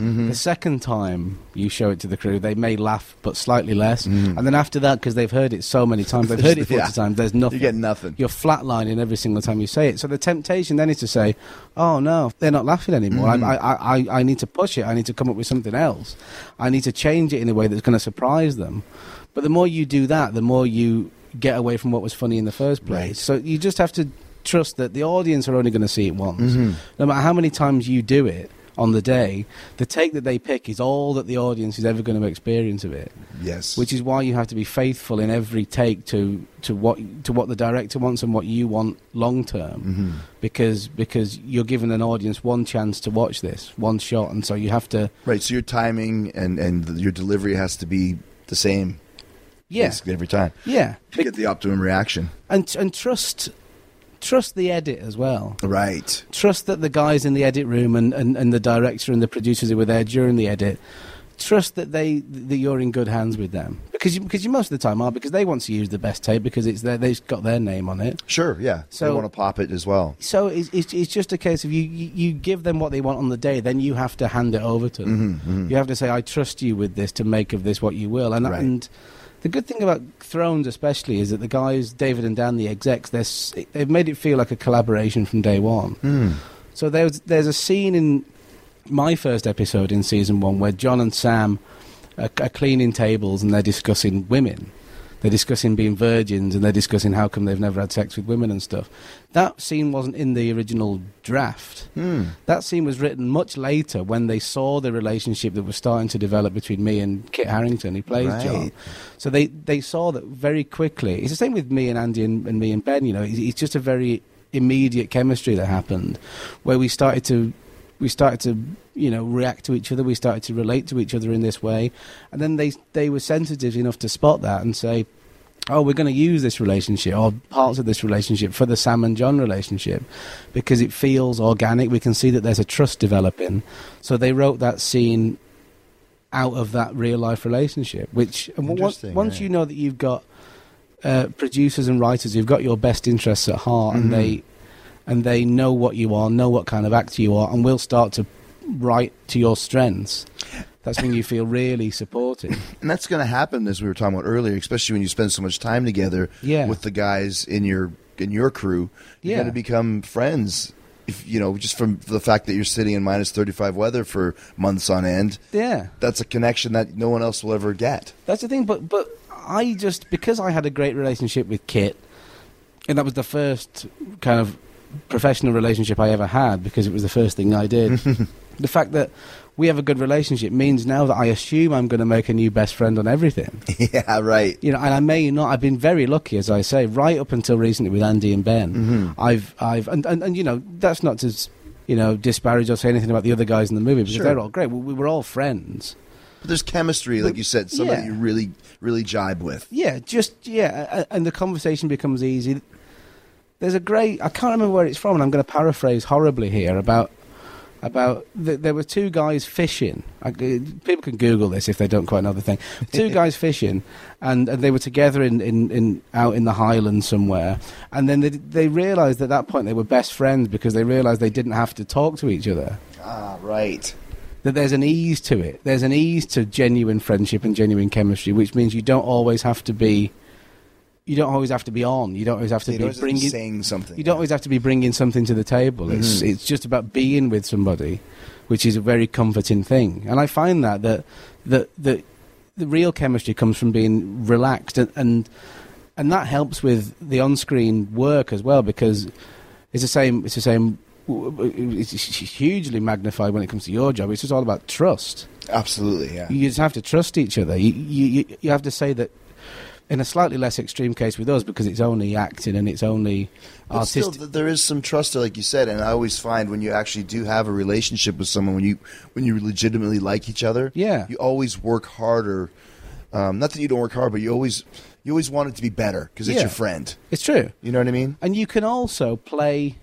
Mm-hmm. 0.00 0.28
The 0.28 0.34
second 0.34 0.80
time 0.80 1.38
you 1.54 1.68
show 1.68 1.90
it 1.90 1.98
to 2.00 2.06
the 2.06 2.16
crew, 2.16 2.38
they 2.38 2.54
may 2.54 2.76
laugh, 2.76 3.16
but 3.22 3.36
slightly 3.36 3.74
less. 3.74 4.06
Mhm. 4.06 4.36
And 4.38 4.46
then 4.46 4.54
after 4.54 4.78
that, 4.80 5.00
because 5.00 5.14
they've 5.16 5.30
heard 5.30 5.52
it 5.52 5.64
so 5.64 5.84
many 5.84 6.04
times, 6.04 6.28
they've 6.28 6.40
heard 6.40 6.56
it 6.58 6.64
40 6.68 6.74
Yeah. 6.76 6.86
times, 6.86 7.16
there's 7.16 7.34
nothing. 7.34 7.58
You 7.58 7.60
get 7.62 7.74
nothing. 7.74 8.14
You're 8.16 8.28
flatlining 8.28 8.98
every 9.00 9.16
single 9.16 9.42
time 9.42 9.60
you 9.60 9.66
say 9.66 9.88
it. 9.88 9.98
So 9.98 10.06
the 10.06 10.18
temptation 10.18 10.76
then 10.76 10.88
is 10.88 10.98
to 10.98 11.06
say, 11.08 11.34
oh 11.76 11.98
no, 12.00 12.30
they're 12.38 12.50
not 12.52 12.64
laughing 12.64 12.94
anymore. 12.94 13.28
Mhm. 13.28 13.42
I, 13.42 13.56
I, 13.56 13.96
I, 13.98 14.20
I 14.20 14.22
need 14.22 14.38
to 14.38 14.46
push 14.46 14.78
it. 14.78 14.84
I 14.86 14.94
need 14.94 15.06
to 15.06 15.14
come 15.14 15.28
up 15.28 15.36
with 15.36 15.46
something 15.48 15.74
else. 15.74 16.16
I 16.60 16.70
need 16.70 16.84
to 16.84 16.92
change 16.92 17.32
it 17.32 17.42
in 17.42 17.48
a 17.48 17.54
way 17.54 17.66
that's 17.66 17.82
going 17.82 17.94
to 17.94 18.00
surprise 18.00 18.56
them. 18.56 18.84
But 19.34 19.42
the 19.42 19.50
more 19.50 19.66
you 19.66 19.84
do 19.84 20.06
that, 20.06 20.34
the 20.34 20.42
more 20.42 20.66
you 20.66 21.10
get 21.38 21.56
away 21.58 21.76
from 21.76 21.90
what 21.90 22.02
was 22.02 22.14
funny 22.14 22.38
in 22.38 22.44
the 22.44 22.52
first 22.52 22.86
place. 22.86 23.08
Right. 23.08 23.16
So 23.16 23.34
you 23.34 23.58
just 23.58 23.78
have 23.78 23.92
to 23.92 24.08
trust 24.44 24.76
that 24.78 24.94
the 24.94 25.02
audience 25.04 25.46
are 25.48 25.54
only 25.56 25.70
going 25.70 25.82
to 25.82 25.88
see 25.88 26.06
it 26.06 26.14
once. 26.14 26.52
Mhm. 26.52 26.74
No 26.98 27.06
matter 27.06 27.20
how 27.20 27.32
many 27.34 27.50
times 27.50 27.86
you 27.88 28.00
do 28.00 28.26
it 28.26 28.50
on 28.78 28.92
the 28.92 29.02
day, 29.02 29.44
the 29.76 29.84
take 29.84 30.12
that 30.12 30.24
they 30.24 30.38
pick 30.38 30.68
is 30.68 30.78
all 30.80 31.12
that 31.14 31.26
the 31.26 31.36
audience 31.36 31.78
is 31.78 31.84
ever 31.84 32.00
going 32.00 32.18
to 32.20 32.26
experience 32.26 32.84
of 32.84 32.92
it. 32.92 33.10
Yes. 33.42 33.76
Which 33.76 33.92
is 33.92 34.02
why 34.02 34.22
you 34.22 34.34
have 34.34 34.46
to 34.46 34.54
be 34.54 34.64
faithful 34.64 35.18
in 35.20 35.28
every 35.30 35.66
take 35.66 36.04
to, 36.06 36.46
to 36.62 36.74
what 36.74 36.98
to 37.24 37.32
what 37.32 37.48
the 37.48 37.56
director 37.56 37.98
wants 37.98 38.22
and 38.22 38.32
what 38.32 38.46
you 38.46 38.68
want 38.68 38.98
long 39.12 39.44
term, 39.44 39.82
Mhm. 39.82 40.12
because 40.40 40.88
because 40.88 41.38
you're 41.40 41.64
giving 41.64 41.90
an 41.90 42.00
audience 42.02 42.42
one 42.44 42.64
chance 42.64 43.00
to 43.00 43.10
watch 43.10 43.40
this, 43.40 43.72
one 43.76 43.98
shot, 43.98 44.30
and 44.30 44.46
so 44.46 44.54
you 44.54 44.70
have 44.70 44.88
to 44.90 45.10
right. 45.26 45.42
So 45.42 45.54
your 45.54 45.62
timing 45.62 46.30
and, 46.34 46.58
and 46.58 46.98
your 47.00 47.12
delivery 47.12 47.54
has 47.56 47.76
to 47.78 47.86
be 47.86 48.18
the 48.46 48.56
same 48.56 49.00
yeah 49.70 49.88
basically 49.88 50.14
every 50.14 50.26
time 50.26 50.50
yeah 50.64 50.94
to 51.10 51.22
get 51.22 51.34
the 51.34 51.44
optimum 51.44 51.78
reaction. 51.80 52.30
and 52.48 52.74
and 52.78 52.94
trust 52.94 53.50
trust 54.20 54.54
the 54.54 54.70
edit 54.70 54.98
as 55.00 55.16
well. 55.16 55.56
Right. 55.62 56.24
Trust 56.32 56.66
that 56.66 56.80
the 56.80 56.88
guys 56.88 57.24
in 57.24 57.34
the 57.34 57.44
edit 57.44 57.66
room 57.66 57.96
and, 57.96 58.12
and, 58.14 58.36
and 58.36 58.52
the 58.52 58.60
director 58.60 59.12
and 59.12 59.22
the 59.22 59.28
producers 59.28 59.70
who 59.70 59.76
were 59.76 59.84
there 59.84 60.04
during 60.04 60.36
the 60.36 60.48
edit. 60.48 60.78
Trust 61.38 61.76
that 61.76 61.92
they 61.92 62.18
that 62.18 62.56
you're 62.56 62.80
in 62.80 62.90
good 62.90 63.06
hands 63.06 63.38
with 63.38 63.52
them 63.52 63.80
because 63.92 64.16
you, 64.16 64.20
because 64.22 64.44
you 64.44 64.50
most 64.50 64.72
of 64.72 64.78
the 64.78 64.82
time 64.82 65.00
are 65.00 65.12
because 65.12 65.30
they 65.30 65.44
want 65.44 65.60
to 65.62 65.72
use 65.72 65.88
the 65.88 65.98
best 65.98 66.24
tape 66.24 66.42
because 66.42 66.66
it's 66.66 66.82
their, 66.82 66.98
they've 66.98 67.24
got 67.28 67.44
their 67.44 67.60
name 67.60 67.88
on 67.88 68.00
it. 68.00 68.24
Sure. 68.26 68.56
Yeah. 68.60 68.82
So 68.90 69.04
they 69.04 69.12
want 69.12 69.24
to 69.24 69.36
pop 69.36 69.60
it 69.60 69.70
as 69.70 69.86
well. 69.86 70.16
So 70.18 70.48
it's, 70.48 70.68
it's, 70.72 70.92
it's 70.92 71.12
just 71.12 71.32
a 71.32 71.38
case 71.38 71.64
of 71.64 71.70
you, 71.72 71.82
you, 71.84 72.32
give 72.32 72.64
them 72.64 72.80
what 72.80 72.90
they 72.90 73.00
want 73.00 73.18
on 73.18 73.28
the 73.28 73.36
day, 73.36 73.60
then 73.60 73.78
you 73.78 73.94
have 73.94 74.16
to 74.16 74.26
hand 74.26 74.56
it 74.56 74.62
over 74.62 74.88
to 74.88 75.02
them. 75.04 75.40
Mhm, 75.46 75.48
mhm. 75.66 75.70
You 75.70 75.76
have 75.76 75.86
to 75.86 75.94
say, 75.94 76.10
I 76.10 76.22
trust 76.22 76.60
you 76.60 76.74
with 76.74 76.96
this 76.96 77.12
to 77.12 77.24
make 77.24 77.52
of 77.52 77.62
this 77.62 77.80
what 77.80 77.94
you 77.94 78.08
will. 78.08 78.32
And, 78.32 78.48
Right. 78.50 78.60
and 78.60 78.88
the 79.42 79.48
good 79.48 79.66
thing 79.66 79.82
about 79.82 80.02
Thrones, 80.20 80.66
especially, 80.66 81.20
is 81.20 81.30
that 81.30 81.38
the 81.38 81.48
guys, 81.48 81.92
David 81.92 82.24
and 82.24 82.36
Dan, 82.36 82.56
the 82.56 82.68
execs, 82.68 83.10
they're, 83.10 83.64
they've 83.72 83.90
made 83.90 84.08
it 84.08 84.16
feel 84.16 84.38
like 84.38 84.50
a 84.50 84.56
collaboration 84.56 85.26
from 85.26 85.42
day 85.42 85.58
one. 85.60 85.94
Mm. 85.96 86.34
So 86.74 86.90
there's, 86.90 87.20
there's 87.20 87.46
a 87.46 87.52
scene 87.52 87.94
in 87.94 88.24
my 88.88 89.14
first 89.14 89.46
episode 89.46 89.92
in 89.92 90.02
season 90.02 90.40
one 90.40 90.58
where 90.58 90.72
Jon 90.72 91.00
and 91.00 91.14
Sam 91.14 91.58
are, 92.16 92.30
are 92.40 92.48
cleaning 92.48 92.92
tables 92.92 93.42
and 93.42 93.52
they're 93.52 93.62
discussing 93.62 94.26
women. 94.28 94.70
They're 95.20 95.30
discussing 95.30 95.74
being 95.74 95.96
virgins 95.96 96.54
and 96.54 96.62
they're 96.62 96.72
discussing 96.72 97.12
how 97.12 97.28
come 97.28 97.44
they've 97.44 97.58
never 97.58 97.80
had 97.80 97.92
sex 97.92 98.16
with 98.16 98.26
women 98.26 98.50
and 98.50 98.62
stuff. 98.62 98.88
That 99.32 99.60
scene 99.60 99.90
wasn't 99.92 100.16
in 100.16 100.34
the 100.34 100.52
original 100.52 101.00
draft. 101.22 101.88
Hmm. 101.94 102.24
That 102.46 102.62
scene 102.64 102.84
was 102.84 103.00
written 103.00 103.28
much 103.28 103.56
later 103.56 104.02
when 104.02 104.28
they 104.28 104.38
saw 104.38 104.80
the 104.80 104.92
relationship 104.92 105.54
that 105.54 105.64
was 105.64 105.76
starting 105.76 106.08
to 106.08 106.18
develop 106.18 106.54
between 106.54 106.84
me 106.84 107.00
and 107.00 107.30
Kit 107.32 107.48
Harington, 107.48 107.94
who 107.94 108.02
plays 108.02 108.28
Right. 108.28 108.44
Jon. 108.44 108.72
So 109.18 109.30
they, 109.30 109.46
they 109.46 109.80
saw 109.80 110.12
that 110.12 110.24
very 110.24 110.64
quickly. 110.64 111.20
It's 111.20 111.30
the 111.30 111.36
same 111.36 111.52
with 111.52 111.70
me 111.72 111.88
and 111.88 111.98
Andy 111.98 112.22
and, 112.24 112.46
and 112.46 112.60
me 112.60 112.72
and 112.72 112.84
Ben. 112.84 113.04
You 113.04 113.12
know, 113.12 113.22
it's, 113.22 113.38
it's 113.38 113.58
just 113.58 113.74
a 113.74 113.80
very 113.80 114.22
immediate 114.52 115.10
chemistry 115.10 115.54
that 115.56 115.66
happened, 115.66 116.18
where 116.62 116.78
we 116.78 116.88
started 116.88 117.24
to 117.24 117.52
we 118.00 118.08
started 118.08 118.40
to 118.40 118.56
you 118.98 119.10
know 119.10 119.24
react 119.24 119.64
to 119.66 119.74
each 119.74 119.90
other. 119.92 120.02
We 120.02 120.14
started 120.14 120.42
to 120.44 120.54
relate 120.54 120.86
to 120.88 120.98
each 121.00 121.14
other 121.14 121.32
in 121.32 121.40
this 121.40 121.62
way, 121.62 121.90
and 122.32 122.40
then 122.40 122.56
they 122.56 122.72
they 122.92 123.08
were 123.10 123.20
sensitive 123.20 123.76
enough 123.76 123.98
to 124.00 124.08
spot 124.08 124.42
that 124.42 124.62
and 124.62 124.76
say. 124.76 125.06
Oh, 125.70 125.82
we're 125.82 125.92
going 125.92 126.06
to 126.06 126.18
use 126.18 126.40
this 126.40 126.60
relationship 126.60 127.14
or 127.14 127.30
parts 127.50 127.78
of 127.78 127.84
this 127.84 128.02
relationship 128.02 128.54
for 128.54 128.64
the 128.64 128.74
Sam 128.74 129.04
and 129.04 129.18
Jon 129.18 129.38
relationship 129.38 130.02
because 130.54 130.80
it 130.80 130.94
feels 130.94 131.40
organic. 131.40 131.90
We 131.90 132.00
can 132.00 132.14
see 132.14 132.30
that 132.30 132.42
there's 132.42 132.58
a 132.58 132.64
trust 132.64 133.00
developing. 133.00 133.62
So 134.00 134.16
they 134.16 134.32
wrote 134.32 134.60
that 134.60 134.80
scene 134.80 135.36
out 136.32 136.54
of 136.54 136.72
that 136.72 136.94
real 136.94 137.18
life 137.18 137.44
relationship. 137.44 138.08
Which 138.14 138.50
once, 138.56 139.02
yeah. 139.04 139.42
you 139.42 139.48
know 139.50 139.66
that 139.66 139.74
you've 139.74 139.98
got 139.98 140.24
uh, 141.04 141.26
producers 141.36 141.86
and 141.86 142.00
writers 142.00 142.32
who've 142.32 142.46
got 142.46 142.62
your 142.62 142.78
best 142.78 143.06
interests 143.06 143.46
at 143.46 143.56
heart, 143.56 143.94
Mhm. 143.96 144.00
and 144.00 144.12
they 144.14 144.42
and 145.06 145.24
they 145.24 145.44
know 145.44 145.72
what 145.72 145.96
you 145.96 146.14
are, 146.14 146.30
know 146.30 146.48
what 146.48 146.64
kind 146.64 146.86
of 146.86 146.94
actor 146.94 147.20
you 147.20 147.34
are, 147.36 147.50
and 147.52 147.62
will 147.62 147.78
start 147.78 148.12
to 148.14 148.24
write 148.68 149.12
to 149.28 149.38
your 149.38 149.56
strengths. 149.56 150.26
That's 150.82 151.00
when 151.02 151.12
you 151.12 151.22
feel 151.22 151.44
really 151.46 151.90
supported. 151.90 152.56
And 152.80 152.88
that's 152.90 153.06
going 153.06 153.20
to 153.20 153.26
happen, 153.26 153.66
as 153.68 153.82
we 153.82 153.88
were 153.88 153.94
talking 153.94 154.14
about 154.18 154.26
earlier, 154.26 154.54
especially 154.56 154.94
when 154.94 155.02
you 155.02 155.08
spend 155.08 155.32
so 155.32 155.42
much 155.42 155.58
time 155.58 155.84
together 155.84 156.30
Yeah. 156.42 156.66
with 156.66 156.82
the 156.82 156.90
guys 156.90 157.44
in 157.44 157.64
your 157.64 157.92
in 158.16 158.30
your 158.32 158.50
crew. 158.50 158.90
You're 159.22 159.32
Yeah. 159.32 159.36
going 159.38 159.46
to 159.48 159.52
become 159.52 160.02
friends. 160.02 160.72
If 161.06 161.26
you 161.26 161.40
know, 161.40 161.56
just 161.56 161.78
from 161.78 162.00
the 162.06 162.20
fact 162.20 162.46
that 162.46 162.54
you're 162.54 162.64
sitting 162.64 162.94
in 162.94 163.02
minus 163.02 163.30
thirty 163.30 163.52
five 163.52 163.76
weather 163.76 164.04
for 164.04 164.34
months 164.56 164.90
on 164.90 165.04
end, 165.04 165.38
Yeah. 165.52 165.88
that's 166.00 166.20
a 166.20 166.24
connection 166.24 166.72
that 166.72 166.96
no 166.96 167.08
one 167.08 167.22
else 167.22 167.42
will 167.44 167.54
ever 167.54 167.72
get. 167.74 168.12
That's 168.26 168.42
the 168.42 168.48
thing, 168.48 168.64
but 168.64 168.88
but 168.88 169.08
I 169.46 169.74
just 169.74 170.08
because 170.10 170.38
I 170.40 170.50
had 170.50 170.66
a 170.66 170.70
great 170.70 170.96
relationship 170.96 171.46
with 171.48 171.66
Kit, 171.66 171.96
and 172.88 172.96
that 172.98 173.04
was 173.04 173.14
the 173.14 173.22
first 173.22 173.86
kind 174.20 174.40
of 174.40 174.56
professional 175.08 175.52
relationship 175.52 175.98
I 176.00 176.10
ever 176.10 176.26
had 176.26 176.62
because 176.64 176.86
it 176.86 176.92
was 176.92 177.02
the 177.02 177.08
first 177.08 177.36
thing 177.36 177.54
I 177.54 177.66
did. 177.66 178.00
the 178.58 178.68
fact 178.68 178.92
that 178.92 179.10
we 179.56 179.66
have 179.66 179.78
a 179.78 179.82
good 179.82 179.98
relationship 179.98 180.52
means 180.52 180.86
now 180.86 181.04
that 181.06 181.16
I 181.16 181.26
assume 181.26 181.72
I'm 181.72 181.88
going 181.88 181.98
to 181.98 182.06
make 182.06 182.28
a 182.28 182.32
new 182.34 182.50
best 182.50 182.74
friend 182.76 182.96
on 182.98 183.08
everything. 183.08 183.60
yeah, 183.92 184.20
right. 184.20 184.56
You 184.62 184.72
know, 184.72 184.78
and 184.78 184.94
I 184.94 185.00
may 185.00 185.30
not. 185.32 185.48
I've 185.50 185.60
been 185.60 185.76
very 185.76 186.06
lucky, 186.06 186.38
as 186.38 186.48
I 186.48 186.60
say, 186.60 186.86
right 186.86 187.18
up 187.18 187.32
until 187.32 187.58
recently 187.58 187.90
with 187.90 188.02
Andy 188.02 188.32
and 188.32 188.44
Ben. 188.44 188.74
Mm-hmm. 188.74 189.20
I've, 189.20 189.54
I've, 189.58 189.88
and, 189.88 190.06
and, 190.06 190.22
and 190.22 190.36
you 190.36 190.44
know, 190.44 190.62
that's 190.78 191.02
not 191.02 191.18
to, 191.20 191.34
you 191.88 191.96
know, 191.96 192.16
disparage 192.16 192.70
or 192.70 192.76
say 192.76 192.88
anything 192.88 193.10
about 193.10 193.24
the 193.24 193.32
other 193.32 193.44
guys 193.44 193.68
in 193.68 193.74
the 193.74 193.80
movie 193.80 194.02
because 194.02 194.14
Sure. 194.14 194.24
they're 194.24 194.38
all 194.38 194.48
great. 194.48 194.70
We, 194.70 194.78
we 194.78 194.94
were 194.94 195.08
all 195.08 195.24
friends. 195.24 195.96
But 196.40 196.48
there's 196.48 196.62
chemistry, 196.62 197.20
like 197.22 197.36
you 197.36 197.42
said, 197.42 197.68
somebody 197.68 198.02
yeah. 198.02 198.06
you 198.06 198.14
really, 198.14 198.52
really 198.80 199.02
jibe 199.02 199.42
with. 199.42 199.66
Yeah, 199.70 199.98
just 199.98 200.46
yeah, 200.46 201.04
and 201.10 201.26
the 201.26 201.32
conversation 201.32 201.88
becomes 201.88 202.22
easy. 202.22 202.62
There's 203.58 203.74
a 203.74 203.80
great. 203.80 204.22
I 204.22 204.28
can't 204.28 204.52
remember 204.52 204.72
where 204.72 204.86
it's 204.86 204.98
from, 204.98 205.16
and 205.16 205.22
I'm 205.24 205.32
going 205.32 205.44
to 205.44 205.50
paraphrase 205.52 206.04
horribly 206.04 206.48
here 206.48 206.78
about 206.78 207.10
about 207.82 208.26
th- 208.42 208.60
there 208.60 208.74
were 208.74 208.82
two 208.82 209.10
guys 209.10 209.44
fishing. 209.44 210.02
I, 210.22 210.32
people 210.32 211.02
can 211.02 211.16
Google 211.16 211.48
this 211.48 211.68
if 211.68 211.78
they 211.78 211.88
don't 211.88 212.06
quite 212.06 212.24
know 212.24 212.32
the 212.32 212.40
thing. 212.40 212.58
Two 212.92 213.10
guys 213.20 213.36
fishing, 213.36 213.82
and, 214.20 214.48
and 214.48 214.62
they 214.62 214.70
were 214.70 214.78
together 214.78 215.22
in, 215.22 215.40
in, 215.40 215.70
in 215.70 216.02
out 216.14 216.34
in 216.34 216.44
the 216.44 216.52
Highlands 216.52 217.06
somewhere. 217.06 217.58
And 217.92 218.08
then 218.08 218.20
they 218.20 218.30
they 218.30 218.68
realised 218.68 219.20
at 219.22 219.28
that 219.28 219.48
point 219.48 219.66
they 219.66 219.74
were 219.74 219.84
best 219.84 220.12
friends 220.14 220.48
because 220.48 220.74
they 220.74 220.84
realised 220.84 221.20
they 221.20 221.30
didn't 221.30 221.52
have 221.52 221.74
to 221.74 221.84
talk 221.84 222.18
to 222.18 222.28
each 222.28 222.48
other. 222.48 222.78
Ah, 223.02 223.38
right. 223.42 223.94
That 224.42 224.52
there's 224.52 224.72
an 224.72 224.82
ease 224.82 225.20
to 225.22 225.40
it. 225.40 225.60
There's 225.64 225.82
an 225.82 225.92
ease 225.92 226.24
to 226.26 226.44
genuine 226.44 227.00
friendship 227.00 227.44
and 227.44 227.56
genuine 227.56 227.90
chemistry, 227.90 228.32
which 228.32 228.54
means 228.54 228.74
you 228.74 228.82
don't 228.82 229.04
always 229.04 229.42
have 229.42 229.64
to 229.64 229.72
be. 229.72 230.12
You 231.08 231.16
don't 231.16 231.32
always 231.32 231.48
have 231.50 231.64
to 231.64 231.70
be 231.70 231.84
on. 231.84 232.14
You 232.14 232.24
don't 232.26 232.36
always 232.36 232.50
have 232.50 232.64
to 232.64 232.72
You 232.72 232.78
be 232.78 232.84
don't 232.84 232.92
to 232.92 232.98
be 232.98 233.00
bringing. 233.00 233.30
saying 233.30 233.62
something. 233.62 233.96
You 233.96 234.04
don't 234.04 234.16
always 234.16 234.30
have 234.30 234.42
to 234.42 234.48
be 234.50 234.58
bringing 234.58 234.92
something 234.92 235.24
to 235.24 235.34
the 235.34 235.42
table. 235.44 235.90
It's 235.90 236.20
Mhm. 236.22 236.30
it's 236.34 236.44
just 236.44 236.64
about 236.66 236.92
being 236.92 237.30
with 237.30 237.46
somebody, 237.46 238.00
which 238.48 238.66
is 238.66 238.76
a 238.76 238.80
very 238.82 239.06
comforting 239.06 239.64
thing. 239.64 240.04
And 240.06 240.20
I 240.20 240.26
find 240.26 240.62
that 240.64 240.82
that 240.82 241.04
that 241.46 241.70
that 241.78 242.04
the 242.58 242.66
real 242.66 242.92
chemistry 242.92 243.32
comes 243.32 243.56
from 243.56 243.70
being 243.72 244.26
relaxed 244.26 244.76
and 244.76 244.90
and, 244.96 245.28
and 245.96 246.12
that 246.12 246.26
helps 246.26 246.62
with 246.62 246.92
the 247.00 247.20
on-screen 247.20 247.88
work 247.94 248.32
as 248.32 248.42
well 248.42 248.62
because 248.62 249.06
it's 249.72 249.82
the 249.82 249.88
same. 249.88 250.24
It's 250.26 250.34
the 250.34 250.40
same. 250.42 250.76
It's 251.08 251.90
hugely 251.92 252.80
magnified 252.80 253.32
when 253.32 253.42
it 253.42 253.46
comes 253.48 253.64
to 253.64 253.72
your 253.72 253.92
job. 253.92 254.10
It's 254.10 254.20
just 254.20 254.32
all 254.32 254.42
about 254.42 254.68
trust. 254.68 255.26
Absolutely, 255.48 256.14
yeah. 256.14 256.30
You 256.30 256.46
just 256.48 256.58
have 256.58 256.74
to 256.74 256.82
trust 256.82 257.16
each 257.16 257.38
other. 257.38 257.56
You, 257.56 257.72
you- 257.72 258.24
you 258.42 258.50
have 258.50 258.62
to 258.62 258.70
say 258.70 258.92
that 258.92 259.10
in 259.90 260.00
a 260.00 260.04
slightly 260.04 260.36
less 260.36 260.58
extreme 260.58 260.92
case 260.94 261.18
with 261.18 261.28
us 261.28 261.42
because 261.42 261.66
it's 261.66 261.80
only 261.80 262.14
acting 262.14 262.54
and 262.56 262.68
it's 262.68 262.82
only 262.82 263.30
But 263.68 263.84
still, 263.86 264.06
artistic. 264.06 264.32
there 264.32 264.46
is 264.46 264.62
some 264.62 264.82
trust 264.82 265.14
there, 265.14 265.22
like 265.22 265.36
you 265.36 265.42
said, 265.42 265.68
and 265.68 265.80
I 265.80 265.88
always 265.92 266.18
find 266.18 266.50
when 266.50 266.60
you 266.60 266.72
actually 266.72 267.04
do 267.04 267.24
have 267.24 267.48
a 267.48 267.52
relationship 267.52 268.18
with 268.18 268.28
someone, 268.28 268.54
when 268.54 268.64
you 268.64 268.78
when 269.14 269.24
you 269.24 269.40
legitimately 269.42 269.98
like 269.98 270.28
each 270.28 270.44
other, 270.44 270.70
Yeah. 270.74 271.06
you 271.08 271.16
always 271.16 271.62
work 271.62 271.86
harder. 271.86 272.50
Um, 273.12 273.38
not 273.38 273.52
that 273.52 273.60
you 273.60 273.68
don't 273.68 273.80
work 273.80 273.92
hard, 273.92 274.12
but 274.12 274.20
you 274.20 274.30
always 274.30 274.64
you 275.04 275.12
always 275.12 275.30
want 275.30 275.48
it 275.48 275.54
to 275.56 275.62
be 275.62 275.70
better 275.70 276.10
because 276.12 276.28
it's 276.28 276.36
Yeah. 276.36 276.42
your 276.42 276.50
friend. 276.50 276.94
It's 277.10 277.22
true. 277.22 277.50
You 277.62 277.72
know 277.72 277.78
what 277.78 277.88
I 277.88 277.92
mean? 277.92 278.16
And 278.20 278.36
you 278.36 278.46
can 278.46 278.64
also 278.64 279.16
play 279.16 279.76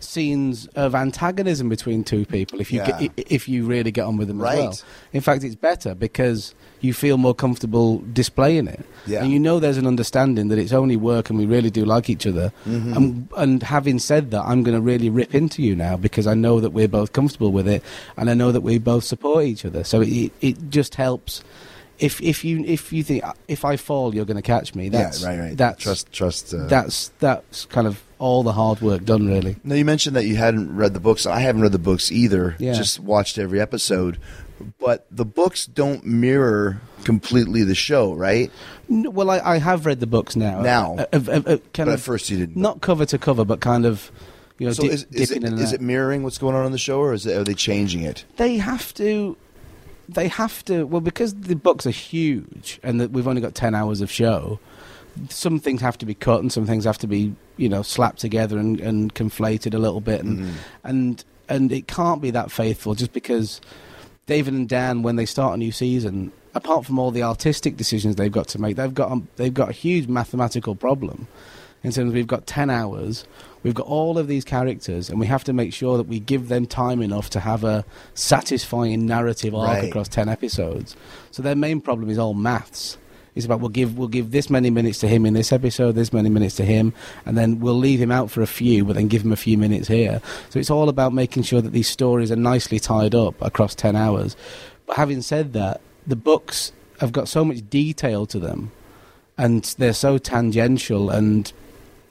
scenes 0.00 0.66
of 0.74 0.94
antagonism 0.94 1.68
between 1.68 2.02
two 2.02 2.24
people 2.24 2.60
if 2.60 2.72
you 2.72 2.80
Yeah. 2.80 2.98
get, 3.00 3.12
if 3.30 3.48
you 3.48 3.66
really 3.66 3.90
get 3.92 4.06
on 4.06 4.16
with 4.16 4.28
them 4.28 4.40
as 4.40 4.56
well. 4.56 4.68
Right. 4.68 4.84
In 5.12 5.20
fact, 5.20 5.44
it's 5.44 5.54
better 5.54 5.94
because 5.94 6.54
you 6.80 6.94
feel 6.94 7.18
more 7.18 7.34
comfortable 7.34 7.98
displaying 8.12 8.66
it. 8.66 8.84
Yeah. 9.06 9.22
And 9.22 9.30
you 9.30 9.38
know 9.38 9.60
there's 9.60 9.76
an 9.76 9.86
understanding 9.86 10.48
that 10.48 10.58
it's 10.58 10.72
only 10.72 10.96
work 10.96 11.30
and 11.30 11.38
we 11.38 11.46
really 11.46 11.70
do 11.70 11.84
like 11.84 12.08
each 12.08 12.26
other. 12.26 12.52
Mm-hmm. 12.66 12.96
And, 12.96 13.28
and 13.36 13.62
having 13.62 13.98
said 13.98 14.30
that, 14.30 14.42
I'm 14.42 14.62
going 14.62 14.74
to 14.76 14.80
really 14.80 15.10
rip 15.10 15.34
into 15.34 15.62
you 15.62 15.76
now 15.76 15.96
because 15.96 16.26
I 16.26 16.34
know 16.34 16.60
that 16.60 16.70
we're 16.70 16.88
both 16.88 17.12
comfortable 17.12 17.52
with 17.52 17.68
it 17.68 17.82
and 18.16 18.30
I 18.30 18.34
know 18.34 18.52
that 18.52 18.62
we 18.62 18.78
both 18.78 19.04
support 19.04 19.44
each 19.44 19.64
other. 19.64 19.84
So 19.84 20.00
it, 20.00 20.32
it 20.40 20.70
just 20.70 20.94
helps. 20.94 21.42
If, 21.98 22.18
if 22.22 22.46
you 22.46 22.64
if 22.64 22.94
you 22.94 23.02
think 23.02 23.22
if 23.46 23.62
I 23.62 23.76
fall 23.76 24.14
you're 24.14 24.24
going 24.24 24.38
to 24.38 24.42
catch 24.42 24.74
me 24.74 24.88
that's 24.88 25.20
yeah, 25.20 25.28
right, 25.28 25.38
right. 25.38 25.56
that's 25.58 25.82
trust, 25.82 26.10
trust. 26.10 26.54
Uh, 26.54 26.64
that's 26.64 27.10
that's 27.18 27.66
kind 27.66 27.86
of 27.86 28.02
all 28.18 28.42
the 28.42 28.54
hard 28.54 28.80
work 28.80 29.04
done 29.04 29.26
really 29.26 29.56
Now 29.64 29.74
you 29.74 29.84
mentioned 29.84 30.16
that 30.16 30.24
you 30.24 30.36
hadn't 30.36 30.74
read 30.74 30.94
the 30.94 31.00
books. 31.00 31.26
I 31.26 31.40
haven't 31.40 31.60
read 31.60 31.72
the 31.72 31.78
books 31.78 32.10
either. 32.10 32.56
Yeah. 32.58 32.72
Just 32.72 33.00
watched 33.00 33.36
every 33.36 33.60
episode. 33.60 34.16
But 34.78 35.06
the 35.10 35.24
books 35.24 35.66
don't 35.66 36.04
mirror 36.04 36.80
completely 37.04 37.62
the 37.64 37.74
show, 37.74 38.12
right? 38.14 38.50
N- 38.90 39.12
well 39.12 39.30
I, 39.30 39.38
I 39.40 39.58
have 39.58 39.86
read 39.86 40.00
the 40.00 40.06
books 40.06 40.36
now 40.36 40.60
Now. 40.60 40.96
Uh, 40.98 41.06
uh, 41.12 41.16
uh, 41.16 41.18
uh, 41.18 41.42
kind 41.42 41.60
But 41.74 41.88
of 41.88 41.94
at 41.94 42.00
first 42.00 42.28
you 42.30 42.38
didn't. 42.38 42.56
not 42.56 42.80
cover 42.80 43.06
to 43.06 43.18
cover 43.18 43.44
but 43.44 43.60
kind 43.60 43.86
of 43.86 44.10
you 44.58 44.66
know 44.66 44.72
so 44.72 44.82
dip, 44.82 44.92
is, 44.92 45.04
is, 45.12 45.30
it, 45.30 45.44
is 45.44 45.72
it 45.72 45.80
mirroring 45.80 46.22
what's 46.22 46.36
going 46.38 46.54
on 46.54 46.66
in 46.66 46.72
the 46.72 46.78
show, 46.78 46.98
or 47.00 47.14
is 47.14 47.24
it, 47.24 47.36
are 47.36 47.44
they 47.44 47.54
changing 47.54 48.02
it? 48.02 48.24
they 48.36 48.56
have 48.58 48.92
to 48.94 49.36
they 50.08 50.28
have 50.28 50.64
to 50.66 50.84
well 50.86 51.00
because 51.00 51.34
the 51.34 51.54
books 51.56 51.86
are 51.86 51.90
huge 51.90 52.80
and 52.82 53.00
that 53.00 53.10
we've 53.12 53.28
only 53.28 53.40
got 53.40 53.54
10 53.54 53.74
hours 53.74 54.00
of 54.00 54.10
show 54.10 54.58
some 55.28 55.58
things 55.58 55.80
have 55.80 55.96
to 55.98 56.06
be 56.06 56.14
cut 56.14 56.40
and 56.40 56.52
some 56.52 56.66
things 56.66 56.84
have 56.84 56.98
to 56.98 57.06
be 57.06 57.34
you 57.56 57.68
know 57.68 57.82
slapped 57.82 58.18
together 58.20 58.58
and, 58.58 58.80
and 58.80 59.14
conflated 59.14 59.72
a 59.74 59.78
little 59.78 60.00
bit 60.00 60.20
and 60.22 60.38
Mm-hmm. 60.40 60.56
and 60.84 61.24
and 61.48 61.72
it 61.72 61.86
can't 61.88 62.20
be 62.22 62.30
that 62.32 62.50
faithful 62.50 62.94
just 62.94 63.12
because 63.12 63.60
David 64.30 64.54
and 64.54 64.68
Dan 64.68 65.02
when 65.02 65.16
they 65.16 65.26
start 65.26 65.54
a 65.54 65.56
new 65.56 65.72
season 65.72 66.30
apart 66.54 66.86
from 66.86 67.00
all 67.00 67.10
the 67.10 67.24
artistic 67.24 67.76
decisions 67.76 68.14
they've 68.14 68.30
got 68.30 68.46
to 68.48 68.60
make 68.60 68.76
they've 68.76 68.94
got 68.94 69.10
um, 69.10 69.26
they've 69.36 69.52
got 69.52 69.68
a 69.70 69.72
huge 69.72 70.06
mathematical 70.06 70.76
problem 70.76 71.26
in 71.82 71.90
terms 71.90 72.08
of 72.10 72.14
we've 72.14 72.26
got 72.28 72.46
10 72.46 72.70
hours 72.70 73.24
we've 73.64 73.74
got 73.74 73.86
all 73.88 74.18
of 74.18 74.28
these 74.28 74.44
characters 74.44 75.10
and 75.10 75.18
we 75.18 75.26
have 75.26 75.42
to 75.42 75.52
make 75.52 75.72
sure 75.74 75.96
that 75.96 76.06
we 76.06 76.20
give 76.20 76.46
them 76.48 76.64
time 76.64 77.02
enough 77.02 77.28
to 77.30 77.40
have 77.40 77.64
a 77.64 77.84
satisfying 78.14 79.04
narrative 79.04 79.52
arc 79.54 79.66
Right. 79.68 79.88
across 79.88 80.06
10 80.08 80.28
episodes 80.28 80.94
so 81.32 81.42
their 81.42 81.56
main 81.56 81.80
problem 81.80 82.08
is 82.08 82.16
all 82.18 82.34
maths 82.34 82.98
it's 83.34 83.46
about 83.46 83.60
we'll 83.60 83.68
give 83.68 83.96
we'll 83.96 84.08
give 84.08 84.30
this 84.30 84.50
many 84.50 84.70
minutes 84.70 84.98
to 85.00 85.08
him 85.08 85.24
in 85.26 85.34
this 85.34 85.52
episode, 85.52 85.92
this 85.92 86.12
many 86.12 86.28
minutes 86.28 86.56
to 86.56 86.64
him, 86.64 86.92
and 87.26 87.36
then 87.36 87.60
we'll 87.60 87.78
leave 87.78 88.00
him 88.00 88.10
out 88.10 88.30
for 88.30 88.42
a 88.42 88.46
few, 88.46 88.84
but 88.84 88.96
then 88.96 89.08
give 89.08 89.24
him 89.24 89.32
a 89.32 89.36
few 89.36 89.56
minutes 89.56 89.88
here. 89.88 90.20
So 90.50 90.58
it's 90.58 90.70
all 90.70 90.88
about 90.88 91.12
making 91.12 91.44
sure 91.44 91.60
that 91.60 91.72
these 91.72 91.88
stories 91.88 92.30
are 92.32 92.36
nicely 92.36 92.78
tied 92.78 93.14
up 93.14 93.40
across 93.40 93.74
ten 93.74 93.96
hours. 93.96 94.36
But 94.86 94.96
having 94.96 95.22
said 95.22 95.52
that, 95.52 95.80
the 96.06 96.16
books 96.16 96.72
have 97.00 97.12
got 97.12 97.28
so 97.28 97.44
much 97.44 97.68
detail 97.70 98.26
to 98.26 98.38
them, 98.38 98.72
and 99.38 99.64
they're 99.78 99.92
so 99.92 100.18
tangential 100.18 101.10
and 101.10 101.52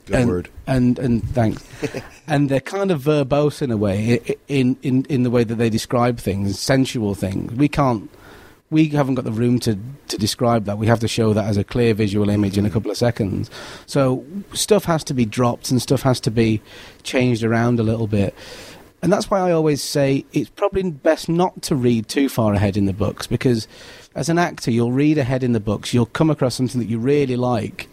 Good 0.09 0.21
and, 0.21 0.29
word. 0.29 0.49
And 0.65 0.97
and 0.97 1.29
thanks. 1.29 1.63
and 2.27 2.49
they're 2.49 2.59
kind 2.59 2.89
of 2.89 3.03
verbose 3.03 3.61
in 3.61 3.69
a 3.71 3.77
way, 3.77 4.37
in 4.47 4.75
in 4.81 5.05
in 5.05 5.23
the 5.23 5.29
way 5.29 5.43
that 5.43 5.55
they 5.55 5.69
describe 5.69 6.17
things, 6.17 6.59
sensual 6.59 7.13
things. 7.13 7.53
We 7.53 7.67
can't 7.67 8.09
we 8.71 8.89
haven't 8.89 9.15
got 9.15 9.25
the 9.25 9.31
room 9.31 9.59
to, 9.61 9.77
to 10.09 10.17
describe 10.17 10.65
that. 10.65 10.77
We 10.77 10.87
have 10.87 10.99
to 10.99 11.07
show 11.07 11.33
that 11.33 11.45
as 11.45 11.57
a 11.57 11.63
clear 11.63 11.93
visual 11.93 12.29
image 12.29 12.57
in 12.57 12.65
a 12.65 12.69
couple 12.69 12.91
of 12.91 12.97
seconds. 12.97 13.49
So 13.87 14.25
stuff 14.53 14.85
has 14.85 15.03
to 15.05 15.13
be 15.13 15.25
dropped 15.25 15.71
and 15.71 15.81
stuff 15.81 16.03
has 16.03 16.19
to 16.21 16.31
be 16.31 16.61
changed 17.03 17.43
around 17.43 17.79
a 17.79 17.83
little 17.83 18.07
bit. 18.07 18.35
And 19.01 19.11
that's 19.11 19.29
why 19.29 19.39
I 19.39 19.51
always 19.51 19.81
say 19.81 20.25
it's 20.33 20.49
probably 20.49 20.91
best 20.91 21.29
not 21.29 21.61
to 21.63 21.75
read 21.75 22.07
too 22.07 22.29
far 22.29 22.53
ahead 22.53 22.77
in 22.77 22.85
the 22.85 22.93
books 22.93 23.27
because 23.27 23.67
as 24.13 24.29
an 24.29 24.37
actor, 24.37 24.71
you'll 24.71 24.91
read 24.91 25.17
ahead 25.17 25.43
in 25.43 25.53
the 25.53 25.59
books, 25.59 25.93
you'll 25.93 26.05
come 26.05 26.29
across 26.29 26.55
something 26.55 26.79
that 26.79 26.89
you 26.89 26.99
really 26.99 27.37
like 27.37 27.87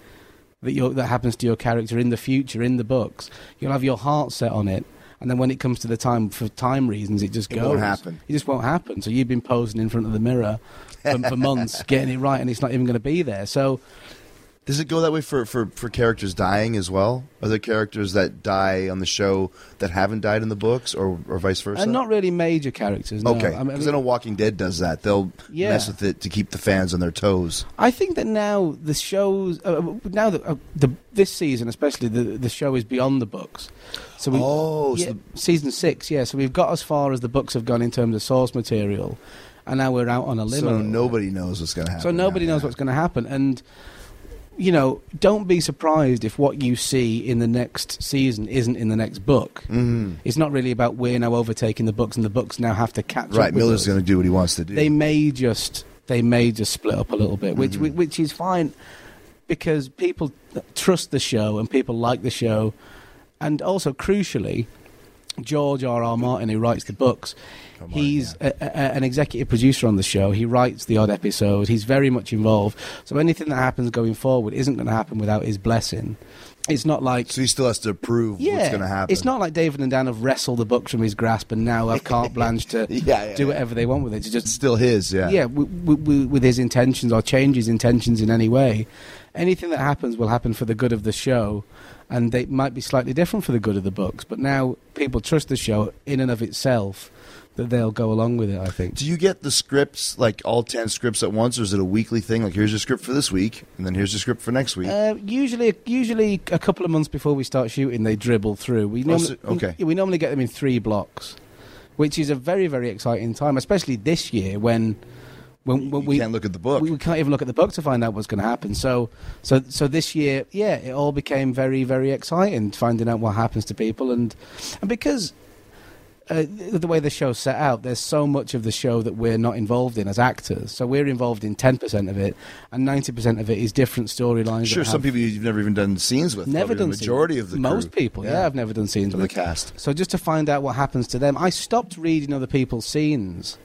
that, 0.62 0.94
that 0.96 1.06
happens 1.06 1.36
to 1.36 1.46
your 1.46 1.56
character 1.56 1.98
in 1.98 2.10
the 2.10 2.16
future 2.16 2.62
in 2.62 2.76
the 2.76 2.84
books. 2.84 3.30
You'll 3.58 3.72
have 3.72 3.84
your 3.84 3.96
heart 3.96 4.32
set 4.32 4.52
on 4.52 4.68
it. 4.68 4.84
And 5.20 5.30
then 5.30 5.38
when 5.38 5.50
it 5.50 5.58
comes 5.60 5.78
to 5.80 5.86
the 5.86 5.96
time, 5.96 6.28
for 6.28 6.48
time 6.48 6.88
reasons, 6.88 7.22
it 7.22 7.32
just 7.32 7.50
It 7.50 7.56
goes. 7.56 7.68
won't 7.68 7.80
happen. 7.80 8.20
It 8.28 8.32
just 8.32 8.46
won't 8.46 8.64
happen. 8.64 9.00
So 9.02 9.10
you've 9.10 9.28
been 9.28 9.40
posing 9.40 9.80
in 9.80 9.88
front 9.88 10.06
of 10.06 10.12
the 10.12 10.20
mirror 10.20 10.58
for, 11.02 11.18
for 11.20 11.36
months, 11.36 11.82
getting 11.86 12.12
it 12.14 12.18
right, 12.18 12.40
and 12.40 12.50
it's 12.50 12.60
not 12.60 12.72
even 12.72 12.84
going 12.84 12.94
to 12.94 13.00
be 13.00 13.22
there. 13.22 13.46
So 13.46 13.80
Does 14.66 14.80
it 14.80 14.88
go 14.88 15.00
that 15.02 15.12
way 15.12 15.20
for, 15.20 15.46
for, 15.46 15.66
for 15.66 15.88
characters 15.88 16.34
dying 16.34 16.74
as 16.76 16.90
well? 16.90 17.22
Are 17.40 17.46
there 17.48 17.60
characters 17.60 18.14
that 18.14 18.42
die 18.42 18.88
on 18.88 18.98
the 18.98 19.06
show 19.06 19.52
that 19.78 19.90
haven't 19.90 20.22
died 20.22 20.42
in 20.42 20.48
the 20.48 20.56
books, 20.56 20.92
or, 20.92 21.20
or 21.28 21.38
vice 21.38 21.60
versa? 21.60 21.82
and 21.82 21.92
not 21.92 22.08
really 22.08 22.32
major 22.32 22.72
characters. 22.72 23.22
No. 23.22 23.36
Okay, 23.36 23.54
I, 23.54 23.58
mean, 23.58 23.68
because 23.68 23.86
I 23.86 23.92
know 23.92 24.00
Walking 24.00 24.34
Dead 24.34 24.56
does 24.56 24.80
that. 24.80 25.02
They'll 25.02 25.30
Yeah. 25.52 25.68
mess 25.70 25.86
with 25.86 26.02
it 26.02 26.20
to 26.22 26.28
keep 26.28 26.50
the 26.50 26.58
fans 26.58 26.92
on 26.92 26.98
their 26.98 27.12
toes. 27.12 27.64
I 27.78 27.92
think 27.92 28.16
that 28.16 28.26
now 28.26 28.74
the 28.82 28.92
shows, 28.92 29.60
uh, 29.64 29.82
now 30.04 30.30
that 30.30 30.44
uh, 30.44 30.56
the 30.74 30.90
this 31.12 31.30
season 31.30 31.68
especially, 31.68 32.08
the 32.08 32.24
the 32.36 32.48
show 32.48 32.74
is 32.74 32.82
beyond 32.82 33.22
the 33.22 33.26
books. 33.26 33.70
So 34.18 34.32
we, 34.32 34.40
Oh, 34.42 34.96
yeah, 34.96 35.10
so- 35.10 35.16
season 35.36 35.70
six, 35.70 36.10
yeah. 36.10 36.24
So 36.24 36.36
we've 36.38 36.52
got 36.52 36.72
as 36.72 36.82
far 36.82 37.12
as 37.12 37.20
the 37.20 37.28
books 37.28 37.54
have 37.54 37.64
gone 37.64 37.82
in 37.82 37.92
terms 37.92 38.16
of 38.16 38.22
source 38.22 38.52
material, 38.52 39.16
and 39.64 39.78
now 39.78 39.92
we're 39.92 40.08
out 40.08 40.24
on 40.24 40.40
a 40.40 40.44
limb. 40.44 40.60
So 40.62 40.76
bit. 40.78 40.86
nobody 40.86 41.30
knows 41.30 41.60
what's 41.60 41.72
going 41.72 41.86
to 41.86 41.92
happen. 41.92 42.02
So 42.02 42.10
nobody 42.10 42.46
now, 42.46 42.54
knows 42.54 42.62
yeah. 42.62 42.66
what's 42.66 42.76
going 42.76 42.88
to 42.88 42.94
happen, 42.94 43.26
and 43.26 43.62
you 44.58 44.72
know, 44.72 45.00
don't 45.20 45.46
be 45.46 45.60
surprised 45.60 46.24
if 46.24 46.38
what 46.38 46.62
you 46.62 46.76
see 46.76 47.18
in 47.18 47.38
the 47.40 47.46
next 47.46 48.02
season 48.02 48.48
isn't 48.48 48.76
in 48.76 48.88
the 48.88 48.96
next 48.96 49.20
book. 49.20 49.64
Mhm. 49.68 50.16
It's 50.24 50.36
not 50.36 50.50
really 50.52 50.70
about 50.70 50.96
we're 50.96 51.18
now 51.18 51.34
overtaking 51.34 51.86
the 51.86 51.92
books, 51.92 52.16
and 52.16 52.24
the 52.24 52.30
books 52.30 52.58
now 52.58 52.72
have 52.74 52.92
to 52.94 53.02
catch 53.02 53.30
up. 53.30 53.36
Right, 53.36 53.54
Miller's 53.54 53.86
going 53.86 53.98
to 53.98 54.04
do 54.04 54.16
what 54.16 54.24
he 54.24 54.30
wants 54.30 54.54
to 54.56 54.64
do. 54.64 54.74
They 54.74 54.88
may 54.88 55.30
just 55.30 55.84
they 56.06 56.22
may 56.22 56.52
just 56.52 56.72
split 56.72 56.94
up 56.94 57.10
a 57.12 57.16
little 57.16 57.36
bit, 57.36 57.56
which 57.56 57.72
Mm-hmm. 57.72 57.96
which 57.96 58.18
is 58.20 58.32
fine 58.32 58.72
because 59.48 59.88
people 59.88 60.32
trust 60.74 61.10
the 61.10 61.18
show 61.18 61.58
and 61.58 61.68
people 61.70 61.96
like 61.98 62.22
the 62.22 62.30
show, 62.30 62.72
and 63.40 63.60
also 63.60 63.92
crucially, 63.92 64.66
George 65.40 65.84
R. 65.84 66.02
R. 66.02 66.16
Martin, 66.16 66.48
who 66.48 66.58
writes 66.58 66.84
the 66.84 66.92
books, 66.92 67.34
he's 67.88 68.34
a, 68.40 68.52
a, 68.60 68.76
an 68.94 69.04
executive 69.04 69.48
producer 69.48 69.86
on 69.86 69.96
the 69.96 70.02
show. 70.02 70.30
He 70.32 70.44
writes 70.44 70.86
the 70.86 70.96
odd 70.98 71.10
episode. 71.10 71.68
He's 71.68 71.84
very 71.84 72.10
much 72.10 72.32
involved. 72.32 72.78
So 73.04 73.16
anything 73.18 73.48
that 73.50 73.56
happens 73.56 73.90
going 73.90 74.14
forward 74.14 74.54
isn't 74.54 74.74
going 74.74 74.86
to 74.86 74.92
happen 74.92 75.18
without 75.18 75.44
his 75.44 75.58
blessing. 75.58 76.16
It's 76.68 76.84
not 76.84 77.00
like 77.00 77.30
so 77.30 77.40
he 77.42 77.46
still 77.46 77.68
has 77.68 77.78
to 77.80 77.90
approve 77.90 78.40
yeah, 78.40 78.56
what's 78.56 78.68
going 78.70 78.80
to 78.80 78.88
happen. 78.88 79.12
It's 79.12 79.24
not 79.24 79.38
like 79.38 79.52
David 79.52 79.80
and 79.80 79.88
Dan 79.88 80.06
have 80.06 80.24
wrestled 80.24 80.58
the 80.58 80.64
books 80.66 80.90
from 80.90 81.00
his 81.00 81.14
grasp 81.14 81.52
and 81.52 81.64
now 81.64 81.88
have 81.90 82.02
carte 82.02 82.34
blanche 82.34 82.66
to 82.66 82.88
Yeah, 82.90 83.24
yeah, 83.24 83.34
do 83.36 83.42
yeah. 83.44 83.48
whatever 83.50 83.72
they 83.76 83.86
want 83.86 84.02
with 84.02 84.12
it. 84.14 84.24
To 84.24 84.32
just 84.32 84.46
It's 84.46 84.54
still 84.54 84.74
his, 84.74 85.12
yeah. 85.12 85.28
yeah, 85.28 85.42
w- 85.42 85.68
w- 85.68 85.96
w- 85.98 86.26
with 86.28 86.42
his 86.42 86.58
intentions 86.58 87.12
or 87.12 87.22
change 87.22 87.54
his 87.54 87.68
intentions 87.68 88.20
in 88.20 88.30
any 88.32 88.48
way. 88.48 88.88
Anything 89.36 89.70
that 89.70 89.78
happens 89.78 90.16
will 90.16 90.26
happen 90.26 90.54
for 90.54 90.64
the 90.64 90.74
good 90.74 90.92
of 90.92 91.04
the 91.04 91.12
show, 91.12 91.62
and 92.10 92.32
they 92.32 92.46
might 92.46 92.74
be 92.74 92.80
slightly 92.80 93.12
different 93.12 93.44
for 93.44 93.52
the 93.52 93.60
good 93.60 93.76
of 93.76 93.84
the 93.84 93.90
books. 93.92 94.24
But 94.24 94.40
now 94.40 94.76
people 94.94 95.20
trust 95.20 95.46
the 95.46 95.56
show 95.56 95.92
in 96.04 96.18
and 96.18 96.32
of 96.32 96.42
itself 96.42 97.12
that 97.56 97.70
they'll 97.70 97.90
go 97.90 98.12
along 98.12 98.36
with 98.36 98.50
it. 98.50 98.58
I 98.58 98.68
think. 98.68 98.94
Do 98.94 99.04
you 99.06 99.16
get 99.16 99.42
the 99.42 99.50
scripts, 99.50 100.18
like 100.18 100.40
all 100.44 100.62
10 100.62 100.88
scripts 100.88 101.22
at 101.22 101.32
once, 101.32 101.58
or 101.58 101.62
is 101.62 101.72
it 101.72 101.80
a 101.80 101.84
weekly 101.84 102.20
thing? 102.20 102.42
Like, 102.44 102.54
here's 102.54 102.72
your 102.72 102.78
script 102.78 103.02
for 103.02 103.12
this 103.12 103.32
week, 103.32 103.64
and 103.76 103.86
then 103.86 103.94
here's 103.94 104.12
your 104.12 104.20
script 104.20 104.40
for 104.40 104.52
next 104.52 104.76
week? 104.76 104.88
Uh, 104.88 105.14
usually, 105.24 105.74
usually 105.84 106.40
a 106.52 106.58
couple 106.58 106.84
of 106.84 106.90
months 106.90 107.08
before 107.08 107.34
we 107.34 107.44
start 107.44 107.70
shooting, 107.70 108.02
they 108.04 108.16
dribble 108.16 108.56
through. 108.56 108.88
We 108.88 109.02
Oh, 109.04 109.06
normally, 109.08 109.26
so- 109.26 109.36
okay. 109.44 109.74
we, 109.78 109.84
we 109.84 109.94
normally 109.94 110.18
get 110.18 110.30
them 110.30 110.40
in 110.40 110.48
three 110.48 110.78
blocks, 110.78 111.36
which 111.96 112.18
is 112.18 112.30
a 112.30 112.34
very, 112.34 112.66
very 112.66 112.88
exciting 112.90 113.34
time, 113.34 113.56
especially 113.56 113.96
this 113.96 114.32
year 114.32 114.58
when 114.58 114.96
when, 115.64 115.90
when 115.90 116.04
we 116.04 116.18
can't 116.20 116.30
look 116.32 116.44
at 116.44 116.52
the 116.52 116.60
book. 116.60 116.80
We, 116.80 116.92
we 116.92 116.98
can't 116.98 117.18
even 117.18 117.32
look 117.32 117.40
at 117.42 117.48
the 117.48 117.52
book 117.52 117.72
to 117.72 117.82
find 117.82 118.04
out 118.04 118.14
what's 118.14 118.28
going 118.28 118.40
to 118.40 118.46
happen. 118.48 118.72
So, 118.76 119.10
so, 119.42 119.60
so 119.68 119.88
this 119.88 120.14
year, 120.14 120.44
yeah, 120.52 120.76
it 120.76 120.92
all 120.92 121.10
became 121.10 121.52
very, 121.52 121.82
very 121.82 122.12
exciting 122.12 122.70
finding 122.70 123.08
out 123.08 123.18
what 123.18 123.34
happens 123.34 123.64
to 123.66 123.74
people, 123.74 124.12
and 124.12 124.34
and 124.80 124.88
because. 124.88 125.32
Uh, 126.28 126.44
the 126.48 126.88
way 126.88 126.98
the 126.98 127.08
show's 127.08 127.38
set 127.38 127.54
out, 127.54 127.82
there's 127.82 128.00
so 128.00 128.26
much 128.26 128.52
of 128.54 128.64
the 128.64 128.72
show 128.72 129.00
that 129.00 129.14
we're 129.14 129.38
not 129.38 129.56
involved 129.56 129.96
in 129.96 130.08
as 130.08 130.18
actors. 130.18 130.72
So 130.72 130.84
we're 130.84 131.06
involved 131.06 131.44
in 131.44 131.54
10% 131.54 132.10
of 132.10 132.18
it, 132.18 132.36
and 132.72 132.86
90% 132.86 133.38
of 133.38 133.48
it 133.48 133.58
is 133.58 133.72
different 133.72 134.08
storylines. 134.08 134.66
sure, 134.66 134.84
some 134.84 135.02
people 135.02 135.20
you've 135.20 135.44
never 135.44 135.60
even 135.60 135.74
done 135.74 135.98
scenes 135.98 136.34
with. 136.34 136.48
Never 136.48 136.74
done 136.74 136.90
the 136.90 136.96
majority 136.96 137.34
scenes. 137.34 137.44
of 137.44 137.50
the 137.52 137.58
most 137.58 137.92
crew. 137.92 138.00
people. 138.00 138.24
Yeah. 138.24 138.44
I've 138.44 138.56
never 138.56 138.72
done 138.72 138.88
scenes 138.88 139.14
with 139.14 139.22
the 139.22 139.28
cast. 139.28 139.78
So 139.78 139.92
just 139.92 140.10
to 140.10 140.18
find 140.18 140.50
out 140.50 140.64
what 140.64 140.74
happens 140.74 141.06
to 141.08 141.18
them, 141.20 141.38
I 141.38 141.50
stopped 141.50 141.96
reading 141.96 142.32
other 142.32 142.48
people's 142.48 142.86
scenes 142.86 143.56